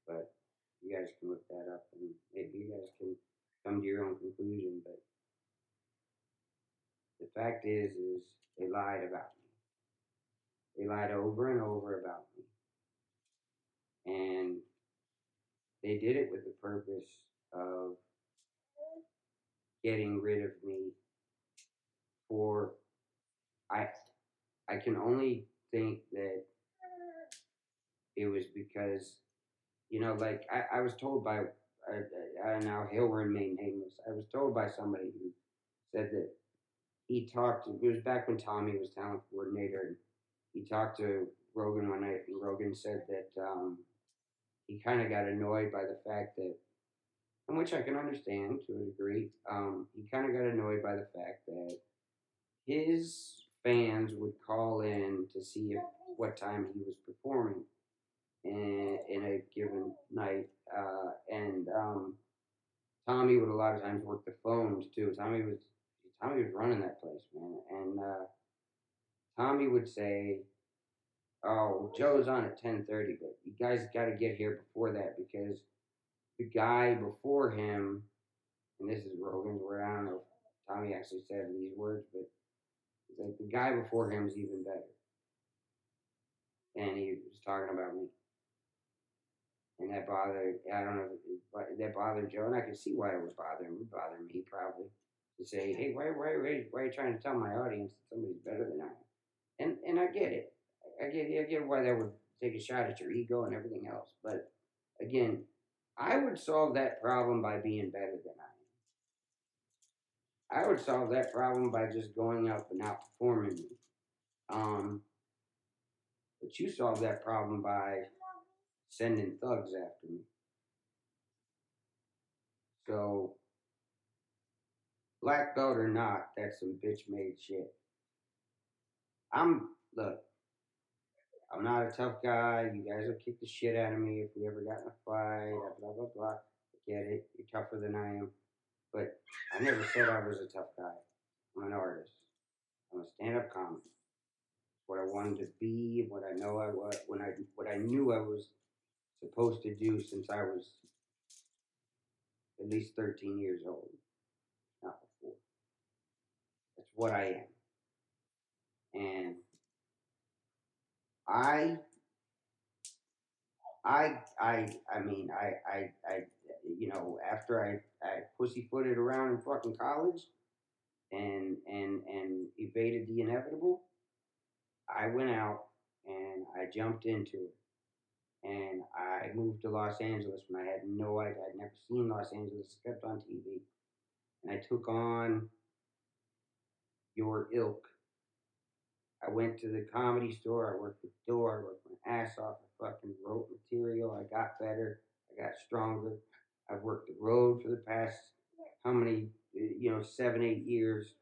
but 0.07 0.31
you 0.83 0.95
guys 0.95 1.11
can 1.19 1.31
look 1.31 1.43
that 1.51 1.67
up 1.71 1.87
and 1.95 2.11
maybe 2.35 2.55
you 2.55 2.71
guys 2.71 2.91
can 2.99 3.15
come 3.67 3.81
to 3.81 3.87
your 3.87 4.05
own 4.05 4.17
conclusion. 4.19 4.81
But 4.85 4.99
the 7.21 7.29
fact 7.35 7.67
is, 7.67 7.91
is 7.93 8.23
they 8.59 8.69
lied 8.69 9.05
about 9.09 9.31
me. 9.37 9.41
They 10.79 10.87
lied 10.89 11.11
over 11.11 11.51
and 11.53 11.61
over 11.61 12.01
about 12.01 12.25
me, 14.07 14.15
and 14.15 14.57
they 15.83 15.99
did 15.99 16.17
it 16.17 16.31
with 16.33 16.45
the 16.45 16.55
purpose 16.63 17.09
of 17.53 17.93
getting 19.85 20.21
rid 20.21 20.45
of 20.45 20.51
me. 20.65 20.93
For 22.29 22.73
I, 23.71 23.89
I 24.69 24.77
can 24.77 24.97
only 24.97 25.47
think 25.73 26.01
that 26.13 26.45
it 28.17 28.27
was 28.27 28.45
because, 28.55 29.17
you 29.91 30.01
know, 30.01 30.15
like 30.15 30.43
I, 30.53 30.79
I 30.79 30.81
was 30.83 30.93
told 31.01 31.25
by, 31.25 31.41
I, 31.89 32.49
I 32.49 32.61
now 32.61 32.87
remain 32.93 33.57
nameless. 33.61 33.95
I 34.09 34.13
was 34.13 34.27
told 34.33 34.55
by 34.55 34.69
somebody 34.69 35.05
who 35.05 35.31
said 35.93 36.11
that 36.13 36.29
he 37.09 37.29
talked. 37.33 37.69
It 37.69 37.87
was 37.87 38.03
back 38.03 38.29
when 38.29 38.39
Tommy 38.39 38.79
was 38.79 38.91
talent 38.95 39.23
coordinator, 39.31 39.87
and 39.89 39.97
he 40.53 40.65
talked 40.65 40.99
to 40.99 41.27
Rogan 41.55 41.91
one 41.91 42.03
night, 42.03 42.23
and 42.29 42.41
Rogan 42.41 42.75
said 42.75 43.03
that 43.09 43.43
um, 43.43 43.79
he 44.67 44.79
kind 44.79 45.01
of 45.01 45.09
got 45.09 45.27
annoyed 45.27 45.73
by 45.73 45.83
the 45.83 45.99
fact 46.07 46.37
that, 46.37 46.55
and 47.49 47.59
which 47.59 47.75
I 47.75 47.83
can 47.83 47.97
understand 47.97 48.61
to 48.67 48.73
a 48.73 48.85
degree. 48.85 49.31
Um, 49.51 49.87
he 49.95 50.09
kind 50.09 50.27
of 50.27 50.33
got 50.33 50.53
annoyed 50.53 50.83
by 50.83 50.97
the 50.97 51.09
fact 51.15 51.47
that 51.49 51.79
his 52.67 53.47
fans 53.65 54.13
would 54.15 54.35
call 54.47 54.83
in 54.83 55.27
to 55.35 55.43
see 55.43 55.73
if, 55.73 55.83
what 56.17 56.37
time 56.37 56.67
he 56.75 56.81
was 56.81 56.97
performing 57.07 57.63
in, 58.45 58.99
in 59.09 59.25
a 59.25 59.43
given 59.55 59.93
night, 60.11 60.49
uh, 60.77 61.11
and 61.31 61.69
um, 61.69 62.15
Tommy 63.07 63.37
would 63.37 63.49
a 63.49 63.55
lot 63.55 63.75
of 63.75 63.83
times 63.83 64.05
work 64.05 64.25
the 64.25 64.35
phones 64.43 64.87
too. 64.95 65.15
Tommy 65.17 65.43
was 65.43 65.59
Tommy 66.23 66.45
was 66.45 66.53
running 66.55 66.81
that 66.81 67.03
place, 67.03 67.23
man, 67.35 67.59
and 67.71 68.01
uh, 68.01 68.25
Tommy 69.37 69.69
would 69.69 69.89
say, 69.89 70.41
"Oh, 71.45 71.93
Joe's 71.97 72.29
on 72.29 72.45
at 72.45 72.61
ten 72.61 72.87
thirty, 72.89 73.17
but 73.21 73.37
you 73.45 73.53
guys 73.61 73.87
got 73.95 74.07
to 74.07 74.13
get 74.13 74.37
here 74.37 74.63
before 74.65 74.93
that 74.93 75.17
because 75.17 75.59
the 76.39 76.45
guy 76.45 76.95
before 76.95 77.51
him, 77.51 78.03
and 78.81 78.89
this 78.89 79.05
is 79.05 79.13
Rogan's 79.21 79.63
word. 79.63 79.83
I 79.83 79.95
don't 79.97 80.07
know 80.07 80.21
if 80.21 80.75
Tommy 80.75 80.95
actually 80.95 81.23
said 81.29 81.49
these 81.51 81.73
words, 81.77 82.05
but 82.13 82.23
like 83.23 83.37
the 83.39 83.49
guy 83.51 83.73
before 83.75 84.11
him 84.11 84.27
is 84.27 84.37
even 84.39 84.65
better." 84.65 84.81
And 86.77 86.97
he 86.97 87.17
was 87.29 87.41
talking 87.45 87.75
about 87.77 87.95
me 87.97 88.07
and 89.81 89.91
that 89.91 90.07
bothered 90.07 90.57
I 90.73 90.85
don't 90.85 90.97
know 90.97 91.09
if 91.09 91.79
that 91.79 91.95
bothered 91.95 92.31
Joe, 92.31 92.47
and 92.47 92.55
I 92.55 92.61
could 92.61 92.77
see 92.77 92.95
why 92.95 93.11
it 93.11 93.23
was 93.23 93.33
bothering 93.37 93.79
would 93.79 93.91
bother 93.91 94.21
me 94.23 94.45
probably 94.51 94.87
to 95.39 95.45
say, 95.47 95.73
hey, 95.73 95.93
why 95.95 96.05
why 96.05 96.37
why, 96.37 96.65
why 96.71 96.83
are 96.83 96.87
you 96.87 96.93
trying 96.93 97.17
to 97.17 97.23
tell 97.23 97.39
my 97.39 97.55
audience 97.55 97.93
that 97.93 98.15
somebody's 98.15 98.41
better 98.45 98.69
than 98.69 98.81
I 98.81 98.93
am? 98.93 98.97
And 99.59 99.77
and 99.87 100.01
I 100.01 100.13
get 100.13 100.33
it, 100.33 100.53
I 101.03 101.09
get 101.11 101.27
I 101.27 101.45
get 101.51 101.67
why 101.67 101.83
that 101.83 101.99
would 101.99 102.13
take 102.43 102.55
a 102.55 102.61
shot 102.61 102.89
at 102.89 103.01
your 103.01 103.11
ego 103.11 103.45
and 103.45 103.55
everything 103.55 103.87
else, 103.91 104.15
but 104.23 104.51
again, 105.01 105.45
I 105.99 106.17
would 106.19 106.39
solve 106.39 106.75
that 106.75 107.03
problem 107.03 107.43
by 107.43 107.59
being 107.59 107.91
better 107.91 108.19
than 108.25 108.35
I 110.53 110.61
am. 110.61 110.65
I 110.65 110.69
would 110.69 110.81
solve 110.81 111.11
that 111.11 111.33
problem 111.33 111.71
by 111.71 111.87
just 111.87 112.15
going 112.15 112.51
up 112.51 112.69
and 112.71 112.83
outperforming 112.83 113.59
me. 113.59 113.77
Um, 114.49 115.03
but 116.41 116.59
you 116.59 116.71
solve 116.71 117.01
that 117.01 117.23
problem 117.23 117.63
by 117.63 118.01
sending 118.91 119.39
thugs 119.41 119.71
after 119.75 120.13
me. 120.13 120.21
So, 122.87 123.35
black 125.23 125.55
belt 125.55 125.77
or 125.77 125.89
not, 125.89 126.27
that's 126.37 126.59
some 126.61 126.79
bitch 126.85 127.01
made 127.09 127.37
shit. 127.41 127.73
I'm, 129.33 129.69
look, 129.97 130.19
I'm 131.55 131.63
not 131.65 131.87
a 131.87 131.91
tough 131.91 132.17
guy. 132.23 132.71
You 132.75 132.83
guys 132.83 133.07
will 133.07 133.19
kick 133.25 133.41
the 133.41 133.47
shit 133.47 133.77
out 133.77 133.93
of 133.93 133.99
me 134.01 134.23
if 134.23 134.31
we 134.37 134.47
ever 134.47 134.61
got 134.61 134.83
in 134.83 134.89
a 134.89 134.97
fight, 135.05 135.53
blah, 135.81 135.93
blah, 135.93 136.07
blah. 136.15 136.35
I 136.35 136.79
get 136.87 137.07
it. 137.07 137.29
You're 137.37 137.47
tougher 137.53 137.79
than 137.81 137.95
I 137.95 138.17
am. 138.17 138.31
But 138.93 139.21
I 139.57 139.63
never 139.63 139.85
said 139.95 140.09
I 140.09 140.27
was 140.27 140.39
a 140.39 140.47
tough 140.47 140.71
guy. 140.77 140.91
I'm 141.57 141.65
an 141.65 141.73
artist. 141.73 142.11
I'm 142.93 143.03
a 143.03 143.05
stand 143.09 143.37
up 143.37 143.53
comic. 143.53 143.83
What 144.87 144.99
I 144.99 145.05
wanted 145.05 145.39
to 145.39 145.47
be, 145.61 146.07
what 146.09 146.23
I 146.29 146.37
know 146.37 146.59
I 146.59 146.67
was, 146.67 146.97
when 147.07 147.23
I, 147.23 147.31
what 147.55 147.69
I 147.69 147.77
knew 147.77 148.13
I 148.13 148.19
was 148.19 148.49
supposed 149.21 149.63
to 149.63 149.75
do 149.75 150.03
since 150.03 150.31
I 150.31 150.43
was 150.43 150.75
at 152.61 152.69
least 152.69 152.95
13 152.97 153.39
years 153.39 153.63
old, 153.67 153.89
not 154.83 154.97
before. 155.01 155.37
That's 156.77 156.91
what 156.95 157.13
I 157.13 157.45
am. 158.95 159.03
And 159.03 159.35
I, 161.29 161.77
I, 163.85 164.19
I, 164.39 164.69
I 164.95 165.01
mean, 165.01 165.31
I, 165.33 165.53
I, 165.71 165.91
I, 166.07 166.19
you 166.79 166.89
know, 166.89 167.19
after 167.31 167.65
I, 167.65 168.07
I 168.07 168.21
pussyfooted 168.39 168.99
around 168.99 169.31
in 169.33 169.39
fucking 169.39 169.77
college 169.77 170.23
and, 171.13 171.57
and, 171.71 172.03
and 172.07 172.47
evaded 172.59 173.09
the 173.09 173.21
inevitable, 173.21 173.83
I 174.89 175.09
went 175.09 175.31
out 175.31 175.67
and 176.07 176.45
I 176.57 176.71
jumped 176.75 177.07
into 177.07 177.37
it 177.37 177.55
and 178.43 178.83
I 178.97 179.35
moved 179.35 179.63
to 179.63 179.71
Los 179.71 180.01
Angeles 180.01 180.43
when 180.49 180.63
I 180.63 180.67
had 180.67 180.81
no 180.87 181.21
idea. 181.21 181.43
I'd 181.49 181.57
never 181.57 181.73
seen 181.89 182.09
Los 182.09 182.33
Angeles 182.33 182.77
except 182.85 183.05
on 183.05 183.19
TV. 183.19 183.61
And 184.43 184.53
I 184.53 184.57
took 184.57 184.89
on 184.89 185.49
your 187.17 187.49
ilk. 187.53 187.87
I 189.27 189.31
went 189.31 189.61
to 189.61 189.69
the 189.69 189.87
comedy 189.93 190.35
store. 190.35 190.75
I 190.75 190.81
worked 190.81 191.03
the 191.03 191.11
door. 191.27 191.61
I 191.61 191.65
worked 191.65 191.87
my 192.07 192.13
ass 192.13 192.39
off. 192.39 192.57
I 192.81 192.87
fucking 192.87 193.15
wrote 193.25 193.49
material. 193.51 194.19
I 194.19 194.35
got 194.35 194.59
better. 194.59 195.01
I 195.31 195.43
got 195.43 195.53
stronger. 195.67 196.13
I've 196.71 196.83
worked 196.83 197.09
the 197.09 197.17
road 197.21 197.63
for 197.63 197.69
the 197.69 197.83
past 197.87 198.17
how 198.85 198.93
many, 198.93 199.29
uh, 199.55 199.61
you 199.79 199.91
know, 199.91 200.03
seven, 200.03 200.43
eight 200.43 200.65
years. 200.65 201.15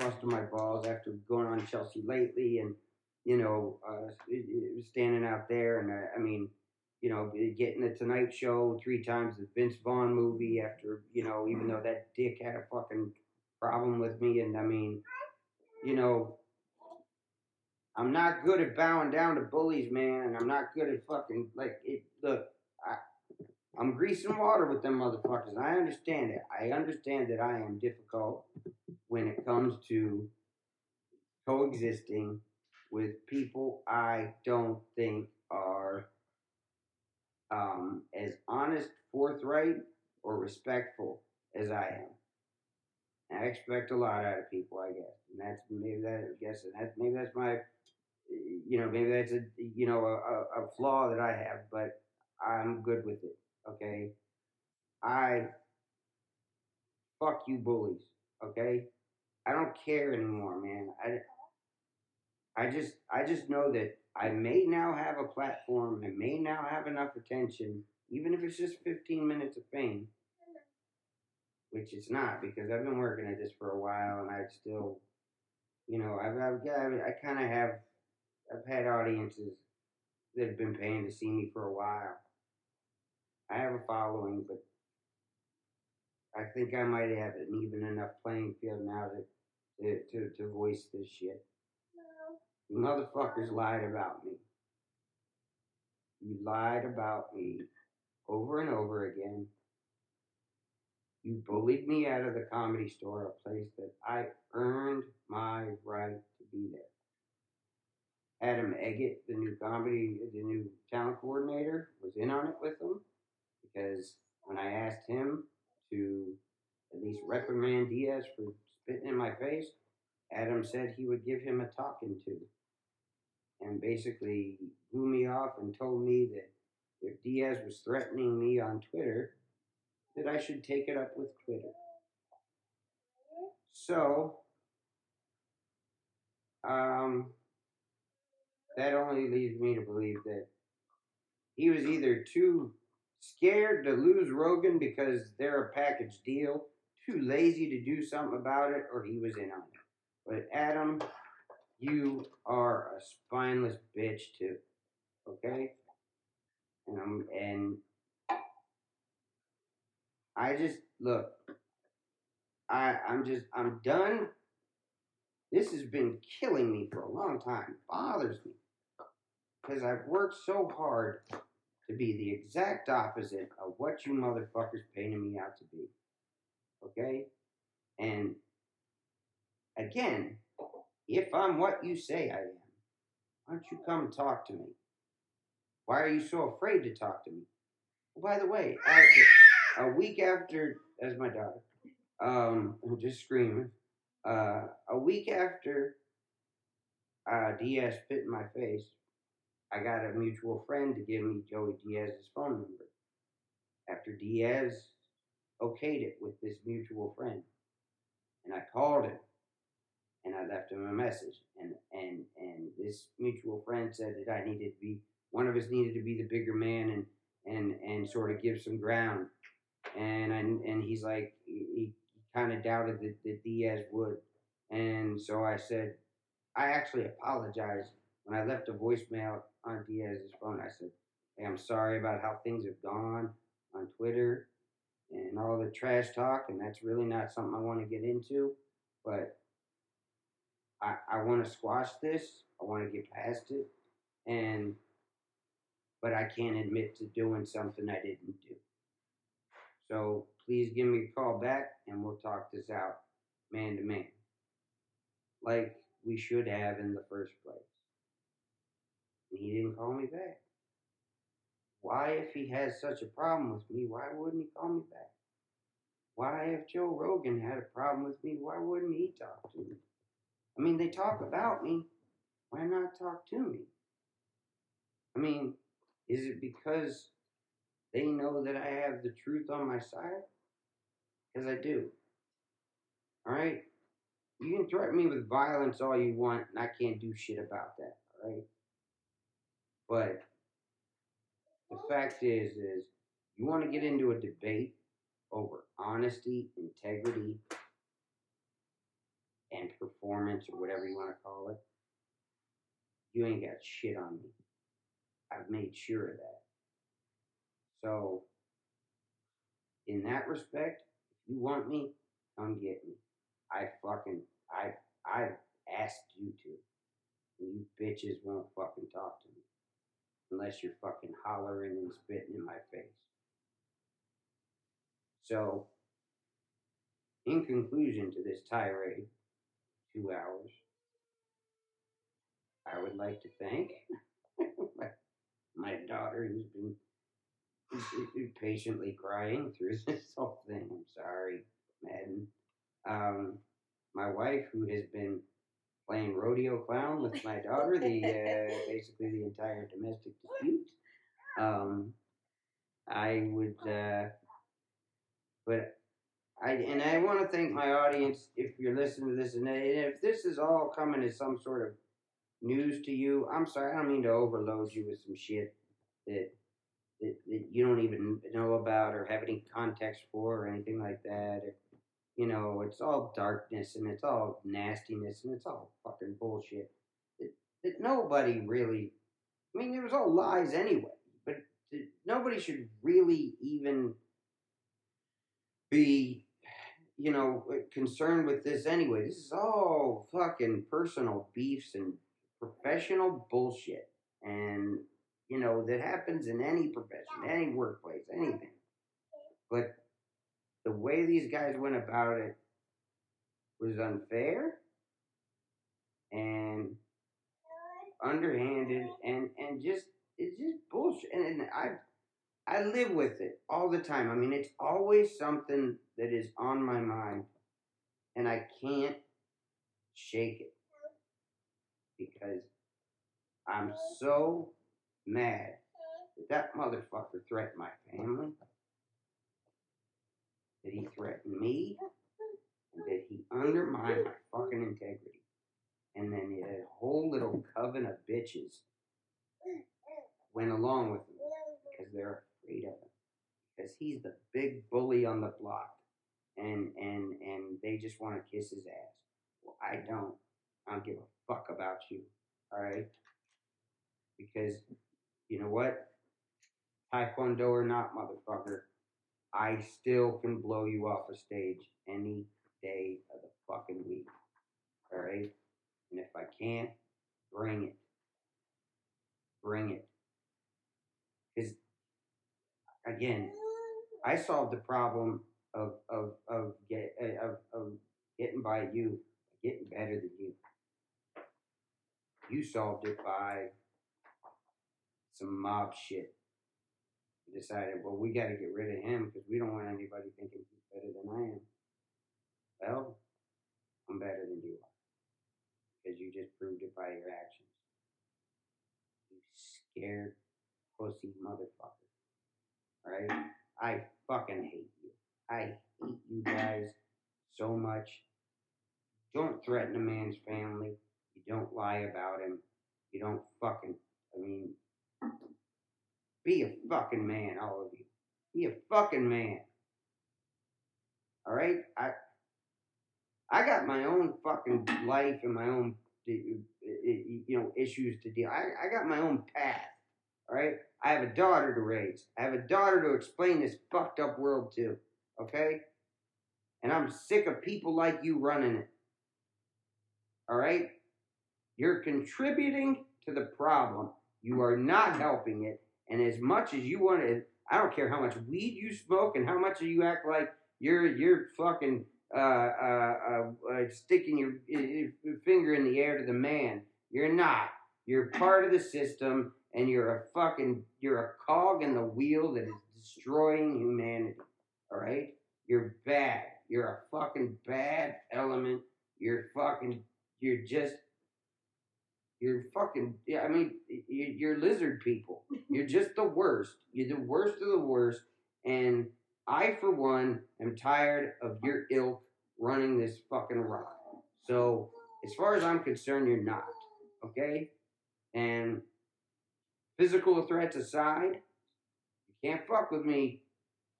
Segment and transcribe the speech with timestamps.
[0.00, 2.74] Busting my balls after going on Chelsea Lately and
[3.28, 4.08] you know, uh,
[4.90, 6.48] standing out there, and I mean,
[7.02, 11.46] you know, getting the Tonight Show three times, the Vince Vaughn movie after, you know,
[11.46, 13.12] even though that dick had a fucking
[13.60, 15.02] problem with me, and I mean,
[15.84, 16.38] you know,
[17.98, 21.48] I'm not good at bowing down to bullies, man, and I'm not good at fucking
[21.54, 22.04] like it.
[22.22, 22.46] Look,
[22.82, 22.96] I,
[23.78, 25.58] I'm greasing water with them motherfuckers.
[25.60, 26.40] I understand it.
[26.58, 28.46] I understand that I am difficult
[29.08, 30.30] when it comes to
[31.46, 32.40] coexisting
[32.90, 36.08] with people I don't think are
[37.50, 39.76] um, as honest, forthright,
[40.22, 41.22] or respectful
[41.54, 42.08] as I am.
[43.30, 46.28] And I expect a lot out of people, I guess, and that's maybe that.
[46.30, 47.58] I guess and that's maybe that's my,
[48.28, 52.00] you know, maybe that's a you know a, a, flaw that I have, but
[52.46, 53.36] I'm good with it.
[53.68, 54.12] Okay,
[55.02, 55.48] I
[57.20, 58.02] fuck you bullies.
[58.42, 58.84] Okay,
[59.46, 60.88] I don't care anymore, man.
[61.04, 61.18] I
[62.58, 66.02] I just I just know that I may now have a platform.
[66.04, 70.08] I may now have enough attention, even if it's just 15 minutes of fame,
[71.70, 74.98] which it's not because I've been working at this for a while and I still,
[75.86, 77.70] you know, I've, I've got I kind of have
[78.52, 79.52] I've had audiences
[80.34, 82.16] that have been paying to see me for a while.
[83.48, 84.64] I have a following, but
[86.36, 89.22] I think I might have an even enough playing field now to
[89.80, 91.44] to, to, to voice this shit.
[92.68, 94.32] You motherfuckers lied about me.
[96.20, 97.60] You lied about me
[98.28, 99.46] over and over again.
[101.22, 106.16] You bullied me out of the comedy store, a place that I earned my right
[106.38, 106.80] to be there.
[108.40, 113.00] Adam Eget, the new comedy, the new talent coordinator, was in on it with them
[113.62, 114.14] because
[114.44, 115.44] when I asked him
[115.90, 116.32] to
[116.94, 119.66] at least reprimand Diaz for spitting in my face,
[120.32, 122.36] Adam said he would give him a talking to
[123.60, 124.58] and basically
[124.92, 126.50] blew me off and told me that
[127.02, 129.32] if Diaz was threatening me on Twitter,
[130.16, 131.68] that I should take it up with Twitter.
[133.72, 134.38] So,
[136.68, 137.26] um,
[138.76, 140.46] that only leads me to believe that
[141.56, 142.72] he was either too
[143.20, 146.64] scared to lose Rogan because they're a package deal,
[147.04, 149.80] too lazy to do something about it, or he was in on it.
[150.26, 151.00] But Adam,
[151.78, 154.56] you are a spineless bitch too.
[155.28, 155.72] Okay?
[156.86, 157.76] And I'm and
[160.36, 161.32] I just look.
[162.70, 164.28] I I'm just I'm done.
[165.50, 167.64] This has been killing me for a long time.
[167.68, 168.52] It bothers me
[169.62, 171.20] because I've worked so hard
[171.88, 175.86] to be the exact opposite of what you motherfuckers painted me out to be.
[176.84, 177.26] Okay?
[177.98, 178.34] And
[179.78, 180.36] again,
[181.08, 182.50] if I'm what you say I am,
[183.46, 184.66] why don't you come talk to me?
[185.86, 187.42] Why are you so afraid to talk to me?
[188.14, 188.76] Well, by the way,
[189.78, 191.60] a week after, as my daughter,
[192.22, 193.70] um, just screaming,
[194.28, 195.96] uh, a week after
[197.30, 198.82] uh, Diaz spit in my face,
[199.72, 202.88] I got a mutual friend to give me Joey Diaz's phone number.
[203.88, 204.72] After Diaz
[205.62, 207.42] okayed it with this mutual friend,
[208.44, 209.18] and I called him,
[210.78, 214.98] him a message, and and and this mutual friend said that I needed to be
[215.30, 217.06] one of us needed to be the bigger man and
[217.46, 219.26] and and sort of give some ground,
[219.98, 221.92] and and, and he's like he, he
[222.34, 224.16] kind of doubted that, that Diaz would,
[224.70, 225.94] and so I said
[226.56, 227.90] I actually apologized.
[228.24, 230.90] When I left a voicemail on Diaz's phone, I said,
[231.36, 233.30] Hey, I'm sorry about how things have gone
[233.74, 234.48] on Twitter
[235.10, 238.52] and all the trash talk, and that's really not something I want to get into.
[239.04, 239.37] But
[240.82, 242.22] I, I want to squash this.
[242.60, 243.66] I want to get past it.
[244.26, 244.74] And,
[246.02, 248.54] but I can't admit to doing something I didn't do.
[249.90, 252.98] So please give me a call back and we'll talk this out
[253.50, 254.06] man to man.
[255.42, 257.56] Like we should have in the first place.
[259.30, 260.38] And he didn't call me back.
[261.80, 265.10] Why, if he has such a problem with me, why wouldn't he call me back?
[266.16, 269.76] Why, if Joe Rogan had a problem with me, why wouldn't he talk to me?
[270.58, 271.82] I mean, they talk about me.
[272.50, 273.60] Why not talk to me?
[275.16, 275.54] I mean,
[276.08, 277.10] is it because
[277.92, 280.22] they know that I have the truth on my side?
[281.32, 281.86] Because I do.
[283.26, 283.62] All right?
[284.40, 287.76] You can threaten me with violence all you want, and I can't do shit about
[287.78, 287.96] that.
[288.24, 288.44] All right?
[289.88, 290.22] But
[291.70, 292.84] the fact is, is
[293.36, 294.74] you want to get into a debate
[295.32, 297.34] over honesty, integrity,
[299.52, 301.58] and performance, or whatever you want to call it,
[303.14, 304.30] you ain't got shit on me.
[305.32, 306.40] I've made sure of that.
[307.82, 308.22] So,
[309.86, 310.82] in that respect,
[311.26, 311.90] if you want me,
[312.38, 312.94] come get me.
[313.50, 314.20] I fucking,
[314.50, 314.74] I,
[315.06, 315.36] I've
[315.80, 316.50] asked you to.
[317.40, 319.42] And you bitches won't fucking talk to me
[320.32, 322.84] unless you're fucking hollering and spitting in my face.
[325.24, 325.66] So,
[327.26, 329.06] in conclusion to this tirade,
[329.94, 330.50] two hours,
[332.66, 333.70] I would like to thank
[334.78, 334.88] my,
[335.56, 336.74] my daughter who's been
[338.40, 340.68] patiently crying through this whole thing.
[340.70, 341.44] I'm sorry,
[341.82, 342.26] Madden.
[342.88, 343.38] Um,
[343.94, 345.20] my wife who has been
[345.88, 350.66] playing rodeo clown with my daughter, the uh, basically the entire domestic dispute.
[351.40, 351.92] Um,
[352.88, 354.08] I would, uh,
[355.46, 355.77] but
[356.44, 360.00] I and I want to thank my audience if you're listening to this, and if
[360.00, 361.74] this is all coming as some sort of
[362.42, 365.54] news to you, I'm sorry, I don't mean to overload you with some shit
[366.06, 366.30] that
[367.00, 371.02] that, that you don't even know about or have any context for or anything like
[371.04, 371.42] that
[372.18, 376.68] you know, it's all darkness and it's all nastiness and it's all fucking bullshit.
[377.20, 377.32] It,
[377.62, 378.90] it, nobody really,
[379.54, 380.90] I mean, it was all lies anyway,
[381.24, 381.36] but
[382.04, 383.94] nobody should really even
[385.70, 386.26] be,
[386.98, 389.06] you know, uh, concerned with this anyway.
[389.06, 391.94] This is all fucking personal beefs and
[392.40, 393.88] professional bullshit.
[394.22, 394.78] And,
[395.28, 398.50] you know, that happens in any profession, any workplace, anything.
[399.50, 399.76] But
[400.64, 402.36] the way these guys went about it
[403.60, 404.54] was unfair
[406.12, 406.70] and
[408.02, 409.84] underhanded and and just
[410.16, 411.72] it's just bullshit and, and I
[412.46, 414.10] I live with it all the time.
[414.10, 417.24] I mean, it's always something that is on my mind
[418.16, 418.96] and I can't
[419.94, 420.54] shake it
[421.98, 422.42] because
[423.46, 424.50] I'm so
[425.06, 425.54] mad
[426.16, 428.32] that that motherfucker threatened my family,
[430.64, 431.76] that he threatened me,
[432.74, 435.22] and that he undermined my fucking integrity.
[435.96, 438.58] And then a whole little coven of bitches
[440.34, 441.16] went along with him
[441.70, 442.88] because they're afraid of him.
[443.56, 445.77] Because he's the big bully on the block
[446.38, 448.94] and and and they just want to kiss his ass.
[449.42, 450.14] Well, I don't.
[450.66, 452.00] I don't give a fuck about you.
[452.52, 452.86] All right,
[454.16, 454.54] because
[455.28, 455.88] you know what,
[456.92, 458.60] Taekwondo or not, motherfucker,
[459.34, 462.24] I still can blow you off a stage any
[462.62, 464.06] day of the fucking week.
[464.92, 465.32] All right,
[465.90, 466.70] and if I can't,
[467.32, 467.76] bring it.
[469.42, 469.86] Bring it.
[471.34, 471.52] Because
[472.86, 473.30] again,
[474.04, 475.20] I solved the problem
[475.54, 477.72] of of of get eh, of, of
[478.18, 478.98] getting by you,
[479.42, 480.32] getting better than you.
[482.30, 483.46] You solved it by
[485.14, 486.14] some mob shit.
[487.26, 490.08] You decided, well, we got to get rid of him because we don't want anybody
[490.18, 491.40] thinking he's better than I am.
[492.60, 492.96] Well,
[493.88, 494.68] I'm better than you are
[495.88, 497.48] because you just proved it by your actions.
[499.10, 500.12] You scared
[500.78, 501.88] pussy motherfucker.
[502.86, 503.26] Alright?
[503.60, 504.70] I fucking hate.
[505.30, 505.54] I hate
[506.10, 506.68] you guys
[507.36, 507.88] so much.
[509.14, 510.76] Don't threaten a man's family.
[511.14, 512.38] You don't lie about him.
[512.92, 513.74] You don't fucking,
[514.16, 514.50] I mean,
[516.24, 517.84] be a fucking man, all of you.
[518.34, 519.40] Be a fucking man.
[521.26, 521.58] Alright?
[521.76, 521.90] I,
[523.30, 525.74] I got my own fucking life and my own,
[526.06, 526.44] you
[527.28, 528.30] know, issues to deal.
[528.30, 529.60] I, I got my own path.
[530.30, 530.56] All right.
[530.82, 532.06] I have a daughter to raise.
[532.18, 534.76] I have a daughter to explain this fucked up world to.
[535.20, 535.60] Okay.
[536.62, 538.68] And I'm sick of people like you running it.
[540.28, 540.70] All right.
[541.56, 543.90] You're contributing to the problem.
[544.22, 545.60] You are not helping it.
[545.88, 549.16] And as much as you want to, I don't care how much weed you smoke
[549.16, 551.84] and how much you act like you're you're fucking
[552.14, 556.62] uh, uh, uh, uh, sticking your, your finger in the air to the man.
[556.90, 557.50] You're not.
[557.86, 562.32] You're part of the system, and you're a fucking you're a cog in the wheel
[562.34, 564.16] that is destroying humanity.
[564.70, 565.14] All right.
[565.46, 566.24] You're bad.
[566.48, 568.62] You're a fucking bad element.
[568.98, 569.82] You're fucking.
[570.20, 570.74] You're just.
[572.20, 572.94] You're fucking.
[573.06, 573.52] Yeah, I mean,
[573.88, 575.24] you're lizard people.
[575.48, 576.52] You're just the worst.
[576.72, 578.00] You're the worst of the worst,
[578.44, 578.86] and
[579.26, 582.02] I, for one, am tired of your ilk
[582.38, 583.76] running this fucking rock.
[584.26, 584.70] So,
[585.04, 586.44] as far as I'm concerned, you're not.
[587.04, 587.50] Okay?
[588.14, 588.62] And
[589.78, 591.20] physical threats aside,
[592.08, 593.20] you can't fuck with me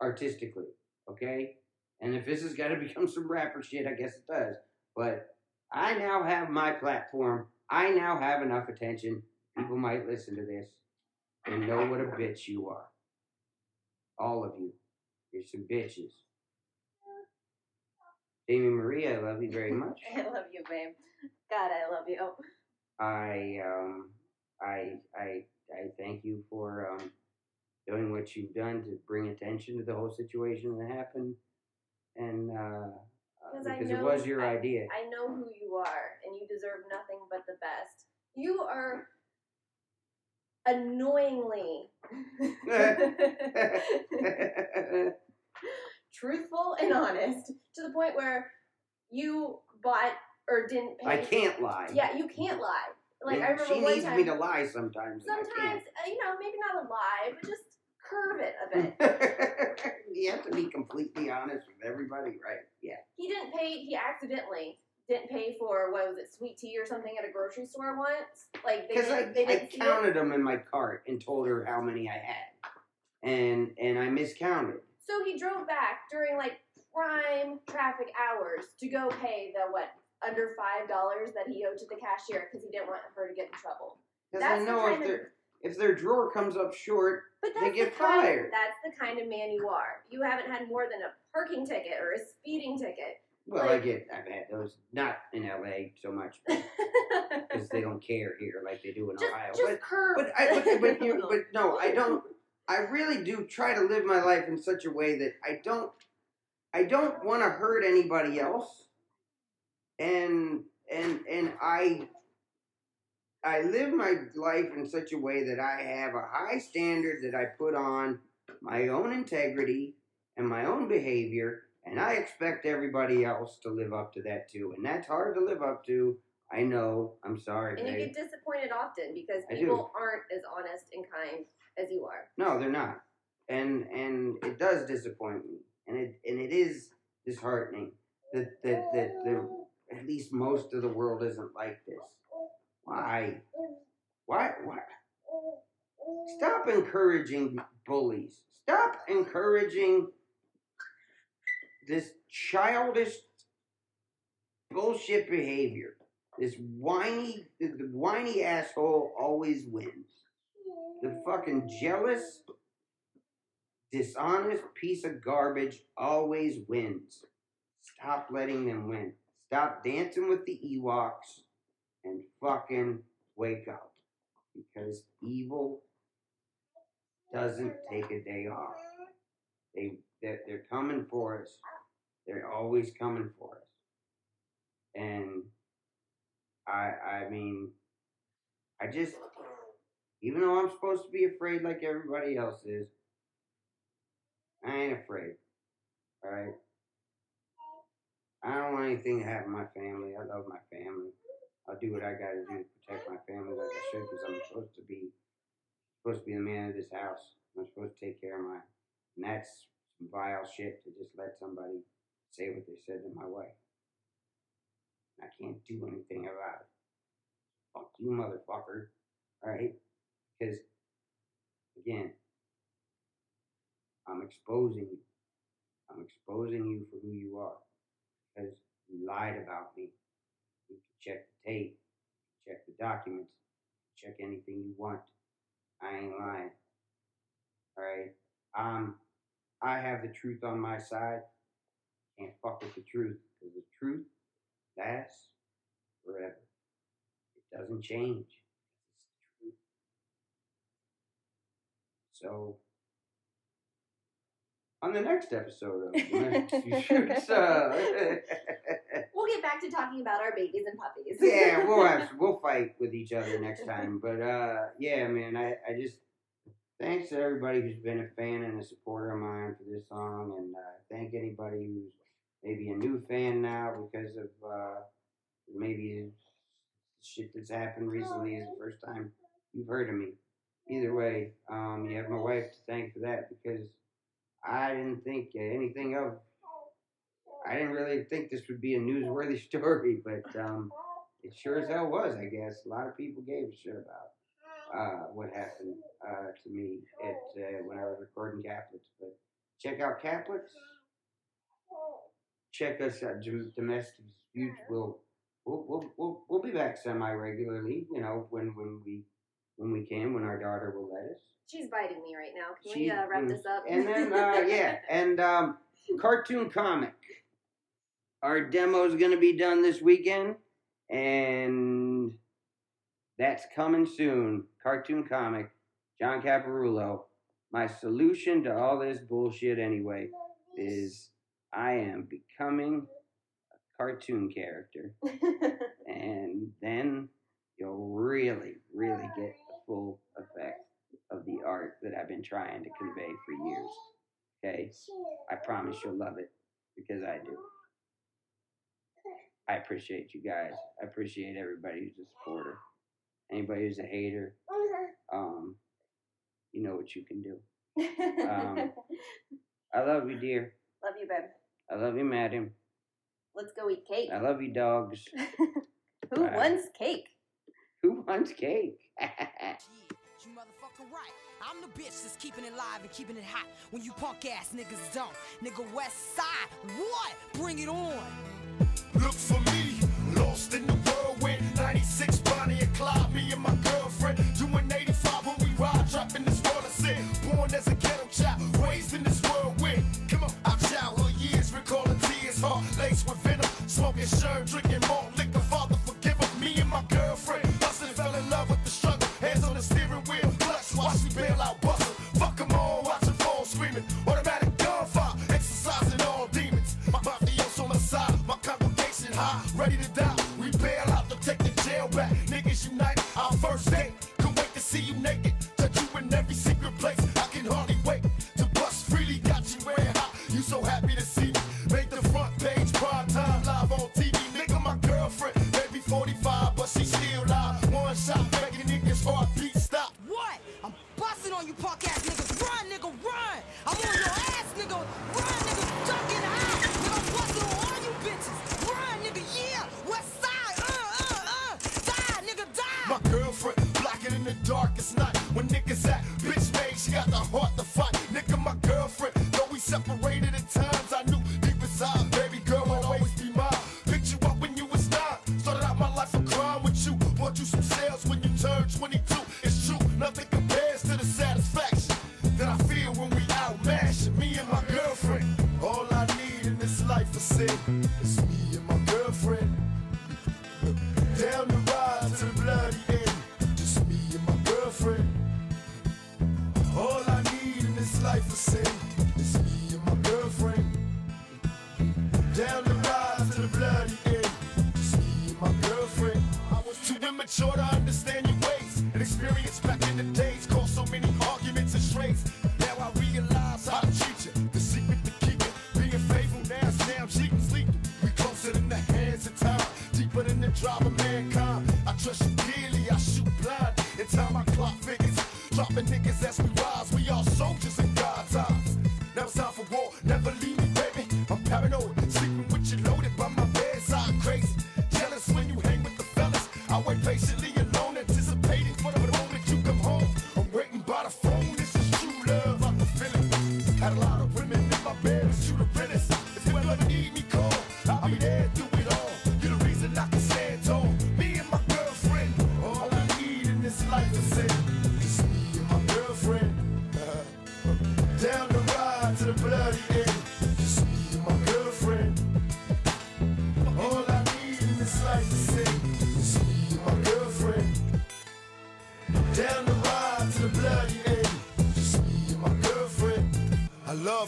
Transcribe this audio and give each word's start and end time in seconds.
artistically. 0.00 0.64
Okay? 1.10 1.56
And 2.00 2.14
if 2.14 2.26
this 2.26 2.42
has 2.42 2.54
got 2.54 2.68
to 2.68 2.76
become 2.80 3.08
some 3.08 3.30
rapper 3.30 3.62
shit, 3.62 3.86
I 3.86 3.92
guess 3.94 4.14
it 4.14 4.24
does. 4.30 4.56
But 4.96 5.26
I 5.72 5.94
now 5.94 6.22
have 6.22 6.48
my 6.50 6.72
platform. 6.72 7.46
I 7.70 7.90
now 7.90 8.18
have 8.18 8.42
enough 8.42 8.68
attention. 8.68 9.22
People 9.56 9.76
might 9.76 10.08
listen 10.08 10.36
to 10.36 10.44
this 10.44 10.68
and 11.46 11.66
know 11.66 11.86
what 11.86 12.00
a 12.00 12.04
bitch 12.04 12.46
you 12.46 12.68
are. 12.68 12.84
All 14.18 14.44
of 14.44 14.52
you. 14.58 14.72
You're 15.32 15.44
some 15.44 15.66
bitches. 15.70 16.12
Amy 18.48 18.68
Marie, 18.68 19.06
I 19.06 19.18
love 19.18 19.42
you 19.42 19.50
very 19.50 19.72
much. 19.84 20.00
I 20.16 20.22
love 20.22 20.46
you, 20.52 20.62
babe. 20.68 20.94
God, 21.50 21.70
I 21.70 21.92
love 21.92 22.04
you. 22.08 22.28
I 22.98 23.60
um 23.64 24.10
I 24.60 24.94
I 25.14 25.44
I 25.70 25.88
thank 25.98 26.24
you 26.24 26.42
for 26.50 26.90
um 26.92 27.10
doing 27.88 28.12
what 28.12 28.36
you've 28.36 28.52
done 28.54 28.84
to 28.84 28.98
bring 29.06 29.28
attention 29.28 29.78
to 29.78 29.84
the 29.84 29.94
whole 29.94 30.10
situation 30.10 30.76
that 30.78 30.90
happened, 30.90 31.34
and 32.16 32.50
uh, 32.50 32.88
because 33.64 33.90
it 33.90 34.00
was 34.00 34.26
your 34.26 34.44
I, 34.44 34.56
idea. 34.56 34.88
I 34.92 35.04
know 35.08 35.28
who 35.28 35.46
you 35.60 35.76
are, 35.76 36.10
and 36.24 36.36
you 36.36 36.46
deserve 36.46 36.80
nothing 36.90 37.20
but 37.30 37.46
the 37.46 37.54
best. 37.60 38.06
You 38.34 38.60
are 38.60 39.06
annoyingly 40.66 41.88
truthful 46.12 46.76
and 46.80 46.92
honest 46.92 47.52
to 47.74 47.82
the 47.82 47.90
point 47.90 48.14
where 48.14 48.52
you 49.10 49.60
bought 49.82 50.12
or 50.50 50.66
didn't 50.66 50.98
pay. 50.98 51.06
I 51.06 51.16
can't 51.18 51.62
lie. 51.62 51.88
Yeah, 51.94 52.16
you 52.16 52.28
can't 52.28 52.60
lie. 52.60 52.88
Like 53.24 53.40
I 53.40 53.50
remember 53.50 53.66
she 53.66 53.80
needs 53.80 54.04
time, 54.04 54.16
me 54.16 54.24
to 54.24 54.34
lie 54.34 54.66
sometimes. 54.66 55.24
Sometimes, 55.26 55.82
uh, 55.82 56.06
you 56.06 56.18
know, 56.22 56.36
maybe 56.38 56.56
not 56.72 56.84
a 56.84 56.88
lie, 56.88 57.32
but 57.34 57.42
just 57.48 57.77
curve 58.08 58.40
it 58.40 58.54
a 58.64 58.76
bit. 58.98 60.04
you 60.12 60.30
have 60.30 60.44
to 60.44 60.50
be 60.50 60.66
completely 60.66 61.30
honest 61.30 61.66
with 61.66 61.88
everybody, 61.88 62.32
right? 62.44 62.66
Yeah. 62.82 62.96
He 63.16 63.28
didn't 63.28 63.52
pay. 63.52 63.84
He 63.84 63.96
accidentally 63.96 64.78
didn't 65.08 65.30
pay 65.30 65.56
for 65.58 65.90
what 65.90 66.08
was 66.08 66.18
it, 66.18 66.32
sweet 66.32 66.58
tea 66.58 66.78
or 66.78 66.86
something 66.86 67.14
at 67.18 67.28
a 67.28 67.32
grocery 67.32 67.66
store 67.66 67.96
once. 67.96 68.48
Like 68.64 68.88
because 68.88 69.10
I, 69.10 69.24
they 69.24 69.46
I 69.46 69.68
counted 69.78 70.14
them 70.14 70.32
in 70.32 70.42
my 70.42 70.56
cart 70.56 71.04
and 71.08 71.20
told 71.20 71.46
her 71.46 71.64
how 71.64 71.80
many 71.80 72.08
I 72.08 72.18
had, 72.18 73.30
and 73.30 73.70
and 73.80 73.98
I 73.98 74.10
miscounted. 74.10 74.80
So 75.06 75.24
he 75.24 75.38
drove 75.38 75.66
back 75.66 76.02
during 76.10 76.36
like 76.36 76.60
prime 76.94 77.60
traffic 77.68 78.08
hours 78.18 78.66
to 78.80 78.88
go 78.88 79.08
pay 79.22 79.52
the 79.54 79.72
what 79.72 79.88
under 80.26 80.54
five 80.56 80.88
dollars 80.88 81.30
that 81.34 81.50
he 81.50 81.64
owed 81.64 81.78
to 81.78 81.86
the 81.88 81.96
cashier 81.96 82.48
because 82.50 82.64
he 82.64 82.70
didn't 82.70 82.88
want 82.88 83.00
her 83.14 83.28
to 83.28 83.34
get 83.34 83.46
in 83.46 83.52
trouble. 83.52 83.96
Because 84.30 84.44
I 84.44 84.64
know 84.64 84.86
if 84.92 85.06
their 85.06 85.32
if 85.62 85.78
their 85.78 85.94
drawer 85.94 86.30
comes 86.30 86.56
up 86.56 86.74
short, 86.74 87.22
but 87.42 87.52
they 87.60 87.72
get 87.72 87.92
the 87.92 87.98
kind, 87.98 88.22
fired. 88.22 88.52
That's 88.52 88.78
the 88.84 89.04
kind 89.04 89.18
of 89.18 89.28
man 89.28 89.50
you 89.50 89.68
are. 89.68 90.02
You 90.10 90.22
haven't 90.22 90.50
had 90.50 90.68
more 90.68 90.86
than 90.90 91.02
a 91.02 91.12
parking 91.32 91.66
ticket 91.66 91.98
or 92.00 92.12
a 92.12 92.18
speeding 92.18 92.78
ticket. 92.78 93.20
Well, 93.48 93.64
like, 93.64 93.82
I 93.82 93.84
get, 93.84 94.06
I've 94.12 94.30
had 94.30 94.44
those, 94.50 94.74
not 94.92 95.18
in 95.32 95.44
LA 95.44 95.88
so 96.02 96.12
much, 96.12 96.36
because 96.46 97.68
they 97.72 97.80
don't 97.80 98.02
care 98.02 98.34
here 98.38 98.60
like 98.62 98.82
they 98.82 98.92
do 98.92 99.10
in 99.10 99.16
just, 99.16 99.32
Ohio. 99.32 99.52
Just 99.56 99.62
but, 99.64 99.80
but, 100.16 100.32
I, 100.38 100.62
but, 100.62 100.80
but, 100.82 101.02
you, 101.04 101.24
but 101.28 101.40
no, 101.54 101.78
I 101.78 101.92
don't. 101.92 102.22
I 102.68 102.80
really 102.90 103.24
do 103.24 103.46
try 103.46 103.74
to 103.74 103.80
live 103.80 104.04
my 104.04 104.22
life 104.22 104.44
in 104.48 104.62
such 104.62 104.84
a 104.84 104.90
way 104.90 105.18
that 105.20 105.32
I 105.42 105.62
don't, 105.64 105.90
I 106.74 106.84
don't 106.84 107.24
want 107.24 107.42
to 107.42 107.48
hurt 107.48 107.82
anybody 107.86 108.38
else, 108.38 108.68
and 109.98 110.64
and 110.94 111.20
and 111.30 111.54
I, 111.62 112.06
I 113.48 113.62
live 113.62 113.94
my 113.94 114.14
life 114.34 114.70
in 114.76 114.86
such 114.86 115.12
a 115.12 115.18
way 115.18 115.42
that 115.44 115.58
I 115.58 115.80
have 115.80 116.14
a 116.14 116.28
high 116.30 116.58
standard 116.58 117.22
that 117.22 117.34
I 117.34 117.46
put 117.58 117.74
on 117.74 118.18
my 118.60 118.88
own 118.88 119.10
integrity 119.10 119.94
and 120.36 120.46
my 120.46 120.66
own 120.66 120.86
behavior 120.86 121.62
and 121.86 121.98
I 121.98 122.14
expect 122.14 122.66
everybody 122.66 123.24
else 123.24 123.58
to 123.62 123.70
live 123.70 123.94
up 123.94 124.12
to 124.14 124.22
that 124.22 124.50
too. 124.50 124.74
And 124.76 124.84
that's 124.84 125.06
hard 125.06 125.34
to 125.36 125.44
live 125.44 125.62
up 125.62 125.86
to. 125.86 126.18
I 126.52 126.62
know. 126.62 127.14
I'm 127.24 127.40
sorry. 127.40 127.80
And 127.80 127.88
babe. 127.88 127.98
you 127.98 128.06
get 128.06 128.14
disappointed 128.14 128.70
often 128.70 129.14
because 129.14 129.44
people 129.50 129.90
aren't 129.98 130.24
as 130.34 130.42
honest 130.54 130.84
and 130.92 131.04
kind 131.10 131.44
as 131.78 131.90
you 131.90 132.04
are. 132.04 132.26
No, 132.36 132.58
they're 132.58 132.70
not. 132.70 133.00
And 133.48 133.86
and 133.86 134.36
it 134.42 134.58
does 134.58 134.86
disappoint 134.86 135.46
me. 135.46 135.60
And 135.86 135.96
it 135.96 136.20
and 136.28 136.38
it 136.38 136.52
is 136.52 136.90
disheartening 137.24 137.92
that 138.34 138.62
that 138.62 138.84
that 138.92 139.10
the, 139.24 139.96
at 139.96 140.06
least 140.06 140.32
most 140.32 140.74
of 140.74 140.82
the 140.82 140.88
world 140.88 141.22
isn't 141.22 141.54
like 141.54 141.78
this. 141.86 142.17
Why? 142.88 143.42
Why 144.24 144.52
why 144.64 144.78
Stop 146.38 146.68
encouraging 146.68 147.58
bullies. 147.86 148.40
Stop 148.62 148.96
encouraging 149.08 150.08
this 151.86 152.12
childish 152.30 153.12
bullshit 154.70 155.30
behavior. 155.30 155.96
This 156.38 156.54
whiny, 156.58 157.46
the, 157.60 157.90
whiny 157.92 158.42
asshole 158.42 159.12
always 159.20 159.64
wins. 159.66 160.06
The 161.02 161.20
fucking 161.26 161.70
jealous, 161.80 162.40
dishonest 163.92 164.62
piece 164.74 165.04
of 165.04 165.22
garbage 165.22 165.80
always 165.96 166.60
wins. 166.68 167.22
Stop 167.82 168.28
letting 168.32 168.64
them 168.64 168.88
win. 168.88 169.12
Stop 169.46 169.84
dancing 169.84 170.30
with 170.30 170.46
the 170.46 170.58
Ewoks 170.64 171.42
and 172.04 172.20
fucking 172.40 173.00
wake 173.36 173.68
up. 173.68 173.92
Because 174.54 175.02
evil 175.22 175.82
doesn't 177.32 177.74
take 177.90 178.10
a 178.10 178.22
day 178.22 178.48
off. 178.48 178.74
They 179.74 179.92
they're, 180.22 180.40
they're 180.46 180.64
coming 180.70 181.06
for 181.10 181.40
us. 181.42 181.48
They're 182.26 182.50
always 182.50 182.90
coming 182.98 183.30
for 183.38 183.56
us. 183.56 183.62
And 184.94 185.42
I 186.66 186.92
I 187.24 187.30
mean 187.30 187.70
I 188.80 188.86
just 188.88 189.14
even 190.22 190.40
though 190.40 190.58
I'm 190.58 190.70
supposed 190.70 191.04
to 191.04 191.10
be 191.10 191.24
afraid 191.24 191.62
like 191.62 191.82
everybody 191.84 192.36
else 192.36 192.64
is, 192.64 192.88
I 194.66 194.74
ain't 194.74 194.98
afraid. 194.98 195.34
Alright? 196.24 196.54
I 198.42 198.54
don't 198.54 198.72
want 198.72 198.86
anything 198.86 199.20
to 199.20 199.24
happen 199.24 199.52
to 199.52 199.58
my 199.58 199.66
family. 199.76 200.12
I 200.16 200.24
love 200.24 200.44
my 200.48 200.58
family. 200.72 201.10
I'll 201.68 201.78
do 201.78 201.92
what 201.92 202.02
I 202.02 202.16
gotta 202.16 202.48
do 202.48 202.64
to 202.64 202.70
protect 202.80 203.10
my 203.10 203.20
family 203.28 203.52
like 203.52 203.68
I 203.68 203.82
should 203.92 204.08
because 204.08 204.24
I'm 204.26 204.40
supposed 204.48 204.74
to 204.76 204.82
be 204.88 205.12
supposed 206.00 206.24
to 206.24 206.26
be 206.26 206.34
the 206.34 206.40
man 206.40 206.70
of 206.70 206.76
this 206.76 206.90
house. 206.90 207.36
I'm 207.58 207.66
supposed 207.66 207.98
to 207.98 208.04
take 208.04 208.20
care 208.20 208.40
of 208.40 208.48
my 208.48 208.58
and 209.16 209.26
that's 209.26 209.66
some 209.98 210.08
vile 210.10 210.46
shit 210.46 210.82
to 210.84 210.90
just 210.90 211.10
let 211.18 211.34
somebody 211.38 211.82
say 212.30 212.50
what 212.54 212.66
they 212.66 212.78
said 212.86 213.02
to 213.02 213.10
my 213.14 213.26
wife. 213.26 213.58
I 215.20 215.26
can't 215.40 215.58
do 215.66 215.82
anything 215.86 216.30
about 216.30 216.62
it. 216.62 216.70
Fuck 217.74 217.90
you, 217.98 218.10
motherfucker. 218.10 218.86
Alright? 219.44 219.74
Because, 220.38 220.58
again, 221.78 222.12
I'm 224.06 224.22
exposing 224.22 224.86
you. 224.90 224.98
I'm 225.90 226.04
exposing 226.04 226.64
you 226.66 226.86
for 226.90 227.04
who 227.04 227.12
you 227.12 227.38
are. 227.38 227.58
Because 228.34 228.52
you 228.88 229.06
lied 229.06 229.36
about 229.42 229.76
me. 229.76 229.88
Check 231.08 231.24
the 231.44 231.50
tape, 231.50 231.78
check 232.46 232.66
the 232.66 232.74
documents, 232.78 233.32
check 233.96 234.16
anything 234.20 234.62
you 234.66 234.74
want. 234.76 235.00
I 235.82 235.96
ain't 235.96 236.18
lying. 236.18 236.50
Alright? 237.78 238.12
Um, 238.58 238.96
I 239.62 239.78
have 239.78 240.02
the 240.02 240.08
truth 240.08 240.44
on 240.44 240.60
my 240.60 240.76
side. 240.78 241.22
Can't 242.18 242.32
fuck 242.42 242.60
with 242.62 242.74
the 242.74 242.82
truth. 242.82 243.16
Because 243.40 243.54
the 243.54 243.62
truth 243.78 244.04
lasts 244.76 245.28
forever. 246.04 246.36
It 247.36 247.56
doesn't 247.56 247.82
change. 247.82 248.26
It's 248.26 249.22
the 249.22 249.46
truth. 249.46 249.54
So, 252.12 252.56
on 254.82 254.92
the 254.92 255.00
next 255.00 255.32
episode 255.32 255.88
of 255.88 256.00
Shoots, 256.84 257.30
uh, 257.30 257.76
we'll 259.14 259.26
get 259.26 259.42
back 259.42 259.60
to 259.60 259.70
talking 259.70 260.00
about 260.00 260.20
our 260.20 260.34
babies 260.34 260.64
and 260.66 260.78
puppies. 260.78 261.16
yeah, 261.20 261.66
we'll 261.66 261.86
have, 261.86 262.10
we'll 262.18 262.38
fight 262.40 262.74
with 262.78 262.94
each 262.94 263.12
other 263.12 263.38
next 263.40 263.66
time. 263.66 263.98
But 263.98 264.20
uh, 264.20 264.66
yeah, 264.78 265.06
man, 265.08 265.36
I, 265.36 265.56
I 265.68 265.80
just 265.80 265.96
thanks 266.80 267.10
to 267.10 267.20
everybody 267.20 267.60
who's 267.60 267.78
been 267.78 268.00
a 268.00 268.08
fan 268.20 268.44
and 268.44 268.60
a 268.60 268.64
supporter 268.64 269.12
of 269.12 269.20
mine 269.20 269.56
for 269.58 269.64
this 269.70 269.88
song, 269.88 270.34
and 270.38 270.54
uh, 270.54 270.58
thank 270.90 271.14
anybody 271.14 271.66
who's 271.66 271.92
maybe 272.44 272.70
a 272.70 272.76
new 272.76 273.02
fan 273.08 273.42
now 273.42 273.88
because 273.90 274.16
of 274.16 274.28
uh, 274.48 274.80
maybe 275.52 276.04
shit 277.02 277.34
that's 277.34 277.50
happened 277.50 277.90
recently 277.90 278.36
is 278.36 278.46
the 278.46 278.64
first 278.64 278.78
time 278.84 279.10
you've 279.54 279.66
heard 279.66 279.88
of 279.88 279.96
me 279.96 280.08
either 280.68 280.94
way, 280.94 281.30
um, 281.50 281.86
you 281.88 281.96
have 281.96 282.08
my 282.08 282.18
wife 282.18 282.50
to 282.52 282.58
thank 282.66 282.92
for 282.92 283.00
that 283.00 283.30
because 283.30 283.66
I 284.46 284.74
didn't 284.74 285.04
think 285.04 285.28
anything 285.36 285.96
of. 285.96 286.18
I 287.48 287.54
didn't 287.54 287.72
really 287.72 288.04
think 288.04 288.30
this 288.30 288.42
would 288.48 288.60
be 288.60 288.74
a 288.74 288.80
newsworthy 288.80 289.40
story, 289.48 290.02
but 290.04 290.38
um, 290.38 290.70
it 291.22 291.34
sure 291.34 291.60
as 291.60 291.68
hell 291.68 291.86
was. 291.86 292.14
I 292.16 292.26
guess 292.26 292.56
a 292.66 292.68
lot 292.68 292.86
of 292.86 292.96
people 292.96 293.22
gave 293.22 293.44
a 293.44 293.56
shit 293.56 293.74
about 293.74 294.78
uh, 294.78 295.04
what 295.12 295.28
happened 295.34 295.74
uh, 296.06 296.32
to 296.42 296.50
me 296.50 296.80
at 297.04 297.42
uh, 297.42 297.62
when 297.66 297.78
I 297.78 297.84
was 297.84 297.98
recording 298.00 298.42
Caplets. 298.42 298.88
But 299.00 299.16
check 299.60 299.80
out 299.80 300.02
Caplets. 300.02 300.52
Check 302.52 302.80
us 302.80 303.02
out. 303.02 303.22
Domestic 303.22 304.04
disputes. 304.06 304.58
We'll 304.68 304.98
we'll 305.44 305.64
we'll 305.68 305.84
we'll, 305.96 306.20
we'll 306.28 306.42
be 306.42 306.50
back 306.50 306.76
semi 306.76 307.10
regularly. 307.12 307.86
You 307.92 308.00
know 308.02 308.26
when 308.30 308.54
when 308.54 308.80
we 308.84 309.02
when 309.58 309.72
we 309.72 309.84
can, 309.84 310.14
when 310.14 310.22
our 310.22 310.38
daughter 310.38 310.72
will 310.74 310.88
let 310.90 311.10
us. 311.10 311.20
She's 311.46 311.66
biting 311.66 312.00
me 312.02 312.14
right 312.14 312.32
now. 312.34 312.54
Can 312.62 312.72
she, 312.72 312.84
we 312.84 312.90
uh, 312.90 313.06
wrap 313.08 313.26
this 313.26 313.44
up? 313.44 313.64
And 313.68 313.86
then, 313.86 314.12
uh, 314.12 314.44
yeah, 314.46 314.76
and 314.88 315.20
um, 315.20 315.58
cartoon 316.00 316.48
comic. 316.48 316.94
Our 318.22 318.44
demo 318.44 318.84
is 318.84 318.94
going 318.94 319.12
to 319.12 319.18
be 319.18 319.36
done 319.36 319.62
this 319.62 319.80
weekend, 319.80 320.36
and 320.90 322.12
that's 323.18 323.46
coming 323.54 323.86
soon. 323.86 324.44
Cartoon 324.62 325.04
comic, 325.04 325.50
John 326.00 326.22
Caparulo. 326.22 327.02
My 327.52 327.66
solution 327.66 328.42
to 328.44 328.56
all 328.56 328.78
this 328.78 328.98
bullshit, 329.00 329.58
anyway, 329.58 330.08
is 330.56 331.10
I 331.52 331.72
am 331.72 332.08
becoming 332.10 332.86
a 333.52 333.76
cartoon 333.76 334.30
character, 334.30 334.92
and 335.86 336.50
then 336.60 337.08
you'll 337.58 337.88
really, 337.88 338.56
really 338.74 339.08
get 339.16 339.34
full 339.68 340.00
effect 340.16 340.64
of 341.12 341.24
the 341.26 341.38
art 341.46 341.74
that 341.82 341.92
I've 341.94 342.08
been 342.08 342.22
trying 342.22 342.64
to 342.64 342.70
convey 342.78 343.08
for 343.24 343.48
years. 343.48 343.68
Okay? 344.44 344.72
I 345.30 345.36
promise 345.36 345.76
you'll 345.84 345.98
love 345.98 346.18
it 346.18 346.32
because 346.76 347.02
I 347.04 347.18
do. 347.24 347.36
I 349.48 349.56
appreciate 349.56 350.12
you 350.12 350.22
guys. 350.22 350.52
I 350.82 350.86
appreciate 350.86 351.36
everybody 351.36 351.80
who's 351.80 352.06
a 352.06 352.08
supporter. 352.10 352.58
Anybody 353.32 353.66
who's 353.66 353.78
a 353.78 353.82
hater, 353.82 354.34
um, 355.12 355.54
you 356.52 356.62
know 356.62 356.74
what 356.74 356.94
you 356.94 357.04
can 357.04 357.22
do. 357.22 357.38
Um, 358.28 358.72
I 359.74 359.82
love 359.82 360.10
you, 360.10 360.18
dear. 360.18 360.54
Love 360.84 360.94
you, 361.00 361.08
babe. 361.08 361.30
I 361.70 361.76
love 361.76 361.96
you, 361.96 362.04
madam. 362.04 362.50
Let's 363.34 363.52
go 363.52 363.70
eat 363.70 363.84
cake. 363.88 364.10
I 364.12 364.20
love 364.20 364.42
you, 364.42 364.52
dogs. 364.52 365.00
Who 366.14 366.22
wants 366.22 366.68
cake? 366.78 367.06
Who 367.82 368.04
wants 368.06 368.32
cake? 368.32 368.78
You 369.00 370.30
motherfucking 370.32 370.90
right. 370.92 371.12
I'm 371.42 371.60
the 371.60 371.68
bitch 371.80 372.02
that's 372.02 372.16
keeping 372.18 372.44
it 372.44 372.52
live 372.52 372.82
and 372.82 372.90
keeping 372.90 373.16
it 373.16 373.24
hot 373.24 373.46
when 373.70 373.82
you 373.82 373.92
punk 373.92 374.26
ass 374.26 374.50
niggas 374.54 374.92
don't. 374.92 375.12
Nigga 375.42 375.64
West 375.72 376.16
Side, 376.16 376.48
what? 376.76 377.14
Bring 377.34 377.58
it 377.60 377.68
on. 377.68 378.02
Look 378.94 379.12
for 379.12 379.40
me, 379.52 379.78
lost 380.16 380.54
in 380.54 380.66
the 380.66 380.72
whirlwind. 380.72 381.42
96 381.56 382.17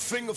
finger 0.01 0.35